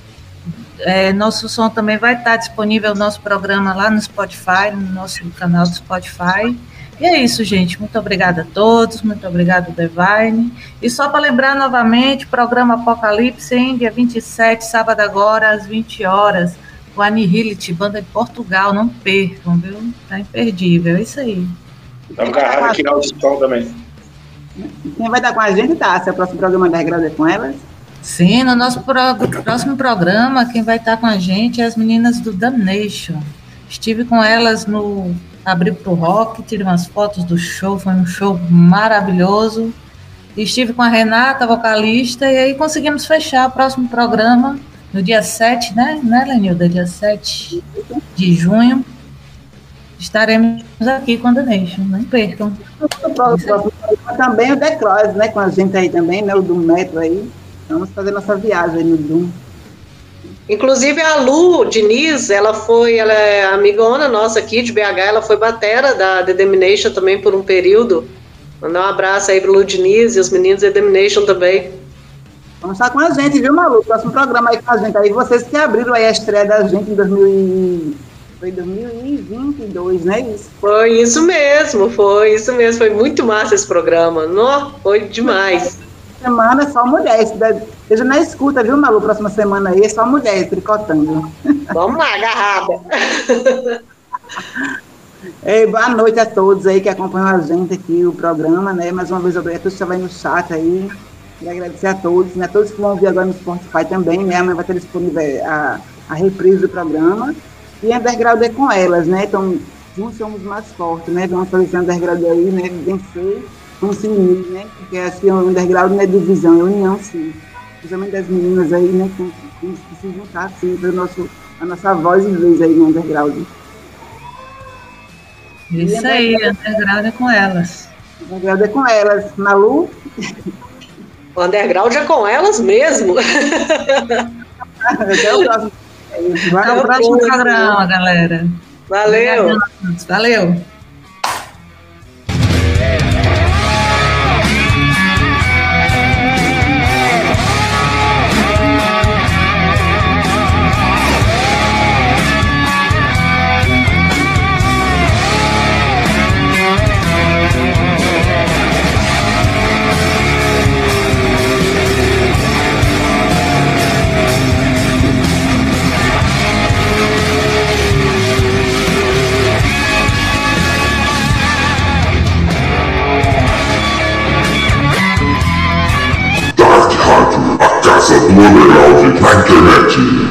é, 0.80 1.14
nosso 1.14 1.48
som 1.48 1.70
também 1.70 1.96
vai 1.96 2.16
estar 2.16 2.36
disponível 2.36 2.92
no 2.92 2.98
nosso 2.98 3.22
programa 3.22 3.72
lá 3.72 3.88
no 3.88 3.98
Spotify, 3.98 4.70
no 4.70 4.92
nosso 4.92 5.26
canal 5.30 5.66
do 5.66 5.74
Spotify. 5.74 6.54
E 7.00 7.06
é 7.06 7.22
isso, 7.22 7.42
gente. 7.42 7.80
Muito 7.80 7.98
obrigada 7.98 8.42
a 8.42 8.44
todos, 8.44 9.00
muito 9.00 9.26
obrigada, 9.26 9.72
Devine. 9.72 10.52
E 10.82 10.90
só 10.90 11.08
para 11.08 11.20
lembrar 11.20 11.54
novamente, 11.54 12.26
programa 12.26 12.74
Apocalipse, 12.74 13.54
em 13.54 13.78
dia 13.78 13.90
27, 13.90 14.62
sábado 14.62 15.00
agora, 15.00 15.52
às 15.52 15.66
20 15.66 16.04
horas 16.04 16.65
o 16.96 17.02
Anihility, 17.02 17.72
banda 17.72 18.00
de 18.00 18.08
Portugal, 18.08 18.72
não 18.72 18.88
percam, 18.88 19.56
viu? 19.58 19.92
Tá 20.08 20.18
imperdível, 20.18 20.96
é 20.96 21.02
isso 21.02 21.20
aí. 21.20 21.46
Estamos 22.08 22.36
agarrados 22.36 22.70
aqui 22.70 22.82
na 22.82 22.92
audição 22.92 23.38
também. 23.38 23.74
Quem 24.96 25.08
vai 25.10 25.20
estar 25.20 25.34
com 25.34 25.40
a 25.40 25.50
gente, 25.50 25.74
tá? 25.76 26.00
Se 26.00 26.08
é 26.08 26.12
o 26.12 26.14
próximo 26.14 26.38
programa 26.38 26.70
da 26.70 26.78
Regra 26.78 27.10
com 27.10 27.26
elas? 27.26 27.56
Sim, 28.00 28.44
no 28.44 28.54
nosso 28.54 28.80
pro... 28.80 29.42
próximo 29.42 29.76
programa, 29.76 30.46
quem 30.46 30.62
vai 30.62 30.76
estar 30.76 30.96
com 30.96 31.06
a 31.06 31.18
gente 31.18 31.60
é 31.60 31.64
as 31.64 31.76
meninas 31.76 32.20
do 32.20 32.32
Damnation. 32.32 33.20
Estive 33.68 34.04
com 34.04 34.22
elas 34.22 34.64
no 34.64 35.14
Abril 35.44 35.74
pro 35.74 35.94
Rock, 35.94 36.42
tirei 36.42 36.64
umas 36.64 36.86
fotos 36.86 37.24
do 37.24 37.36
show, 37.36 37.78
foi 37.78 37.92
um 37.92 38.06
show 38.06 38.38
maravilhoso. 38.48 39.74
Estive 40.36 40.72
com 40.72 40.82
a 40.82 40.88
Renata, 40.88 41.46
vocalista, 41.46 42.30
e 42.30 42.38
aí 42.38 42.54
conseguimos 42.54 43.06
fechar 43.06 43.48
o 43.48 43.50
próximo 43.50 43.88
programa 43.88 44.58
no 44.96 45.02
dia 45.02 45.22
7, 45.22 45.76
né, 45.76 46.00
né, 46.02 46.24
Lenilda? 46.26 46.66
Dia 46.66 46.86
7 46.86 47.62
de 48.14 48.34
junho, 48.34 48.82
estaremos 49.98 50.64
aqui 50.80 51.18
com 51.18 51.28
a 51.28 51.32
Donation, 51.32 51.82
não 51.82 52.02
percam. 52.04 52.50
Também 54.16 54.52
o 54.52 54.56
The 54.56 54.76
Cross, 54.76 55.14
né, 55.14 55.28
com 55.28 55.40
a 55.40 55.50
gente 55.50 55.76
aí 55.76 55.90
também, 55.90 56.22
né, 56.22 56.34
o 56.34 56.40
do 56.40 56.54
Metro 56.54 56.98
aí. 56.98 57.28
Vamos 57.68 57.90
fazer 57.90 58.10
nossa 58.10 58.36
viagem 58.36 58.84
no 58.84 58.96
Doom. 58.96 59.28
Inclusive 60.48 60.98
a 61.02 61.16
Lu 61.16 61.66
Diniz, 61.66 62.30
ela 62.30 62.54
foi, 62.54 62.96
ela 62.96 63.12
é 63.12 63.44
amigona 63.44 64.08
nossa 64.08 64.38
aqui 64.38 64.62
de 64.62 64.72
BH, 64.72 64.98
ela 64.98 65.20
foi 65.20 65.36
batera 65.36 65.94
da 65.94 66.22
The 66.22 66.32
Demination 66.32 66.90
também 66.92 67.20
por 67.20 67.34
um 67.34 67.42
período. 67.42 68.08
Mandar 68.62 68.86
um 68.86 68.88
abraço 68.88 69.30
aí 69.30 69.42
pro 69.42 69.52
Lu 69.52 69.62
Diniz 69.62 70.16
e 70.16 70.20
os 70.20 70.30
meninos 70.30 70.62
da 70.62 70.70
Demination 70.70 71.26
também. 71.26 71.70
Vamos 72.60 72.76
estar 72.76 72.90
com 72.90 72.98
a 72.98 73.10
gente, 73.10 73.40
viu, 73.40 73.52
Malu? 73.52 73.84
Próximo 73.84 74.12
programa 74.12 74.50
aí 74.50 74.62
com 74.62 74.70
a 74.70 74.76
gente. 74.78 74.96
Aí 74.96 75.12
vocês 75.12 75.42
que 75.42 75.56
abriram 75.56 75.92
aí 75.92 76.06
a 76.06 76.10
estreia 76.10 76.46
da 76.46 76.62
gente 76.66 76.90
em 76.90 76.94
2000 76.94 77.26
e... 77.26 77.96
foi 78.40 78.50
2022, 78.50 80.04
né? 80.04 80.20
Isso. 80.20 80.50
Foi 80.60 81.00
isso 81.00 81.22
mesmo, 81.22 81.90
foi 81.90 82.34
isso 82.34 82.52
mesmo. 82.52 82.78
Foi 82.78 82.90
muito 82.90 83.24
massa 83.24 83.54
esse 83.54 83.66
programa. 83.66 84.26
Nó, 84.26 84.70
foi 84.82 85.00
demais. 85.00 85.78
Semana 86.20 86.62
é 86.62 86.70
só 86.70 86.86
mulheres. 86.86 87.30
Seja 87.88 88.04
na 88.04 88.18
escuta, 88.18 88.62
viu, 88.62 88.76
Malu? 88.76 89.00
Próxima 89.00 89.28
semana 89.28 89.70
aí 89.70 89.82
é 89.82 89.88
só 89.88 90.06
mulheres 90.06 90.48
tricotando. 90.48 91.30
Vamos 91.72 91.98
lá, 91.98 92.14
agarrada. 92.14 92.80
Ei, 95.44 95.66
boa 95.66 95.88
noite 95.88 96.18
a 96.18 96.26
todos 96.26 96.66
aí 96.66 96.80
que 96.80 96.88
acompanham 96.88 97.28
a 97.28 97.40
gente 97.40 97.74
aqui, 97.74 98.04
o 98.04 98.12
programa, 98.12 98.72
né? 98.72 98.92
Mais 98.92 99.10
uma 99.10 99.20
vez, 99.20 99.36
obrigado 99.36 99.60
a 99.60 99.62
todos 99.62 99.76
que 99.76 99.82
estavam 99.82 99.96
aí 99.96 100.02
no 100.02 100.08
chat 100.08 100.52
aí. 100.52 100.90
E 101.40 101.48
agradecer 101.48 101.88
a 101.88 101.94
todos, 101.94 102.34
né? 102.34 102.48
Todos 102.48 102.70
que 102.70 102.80
vão 102.80 102.92
ouvir 102.92 103.08
agora 103.08 103.26
no 103.26 103.34
Spotify 103.34 103.84
também, 103.88 104.24
né? 104.24 104.36
Amanhã 104.36 104.54
vai 104.54 104.64
ter 104.64 104.74
disponível 104.74 105.22
a, 105.44 105.80
a 106.08 106.14
reprise 106.14 106.60
do 106.60 106.68
programa. 106.68 107.34
E 107.82 107.94
Underground 107.94 108.42
é 108.42 108.48
com 108.48 108.72
elas, 108.72 109.06
né? 109.06 109.24
Então, 109.24 109.58
juntos 109.94 110.16
somos 110.16 110.42
mais 110.42 110.66
fortes, 110.72 111.12
né? 111.12 111.26
Vamos 111.26 111.50
fazer 111.50 111.64
esse 111.64 111.76
Underground 111.76 112.24
aí, 112.24 112.50
né? 112.50 112.70
Vencer, 112.84 113.44
vamos 113.80 113.98
se 113.98 114.08
unir, 114.08 114.46
né? 114.50 114.66
Porque 114.78 114.96
assim, 114.96 115.30
o 115.30 115.48
Underground 115.48 115.92
não 115.92 116.00
é 116.00 116.06
divisão, 116.06 116.60
é 116.60 116.64
união, 116.64 116.98
sim. 116.98 117.34
Principalmente 117.80 118.12
das 118.12 118.28
meninas 118.28 118.72
aí, 118.72 118.88
né? 118.88 119.10
Que, 119.16 119.30
que 119.60 120.00
se 120.00 120.12
juntar, 120.14 120.50
sim, 120.58 120.74
para 120.80 120.90
nosso, 120.90 121.28
a 121.60 121.66
nossa 121.66 121.94
voz 121.94 122.24
e 122.24 122.30
vez 122.30 122.62
aí 122.62 122.74
no 122.74 122.86
Underground. 122.86 123.44
Isso 125.70 126.06
aí, 126.06 126.34
Underground 126.34 127.04
é 127.04 127.10
com 127.10 127.30
elas. 127.30 127.88
Underground 128.22 128.62
é 128.62 128.68
com 128.68 128.86
elas. 128.86 129.36
Malu? 129.36 129.90
O 131.36 131.42
underground 131.42 131.94
é 131.94 132.04
com 132.04 132.26
elas 132.26 132.58
mesmo. 132.58 133.14
Até 134.80 135.34
o 135.34 135.44
próximo. 135.44 135.72
Até 136.56 136.72
o 136.72 136.82
próximo 136.82 137.18
programa, 137.18 137.86
galera. 137.86 138.46
Valeu. 138.88 139.58
Valeu. 140.08 140.56
Internet. 179.48 180.25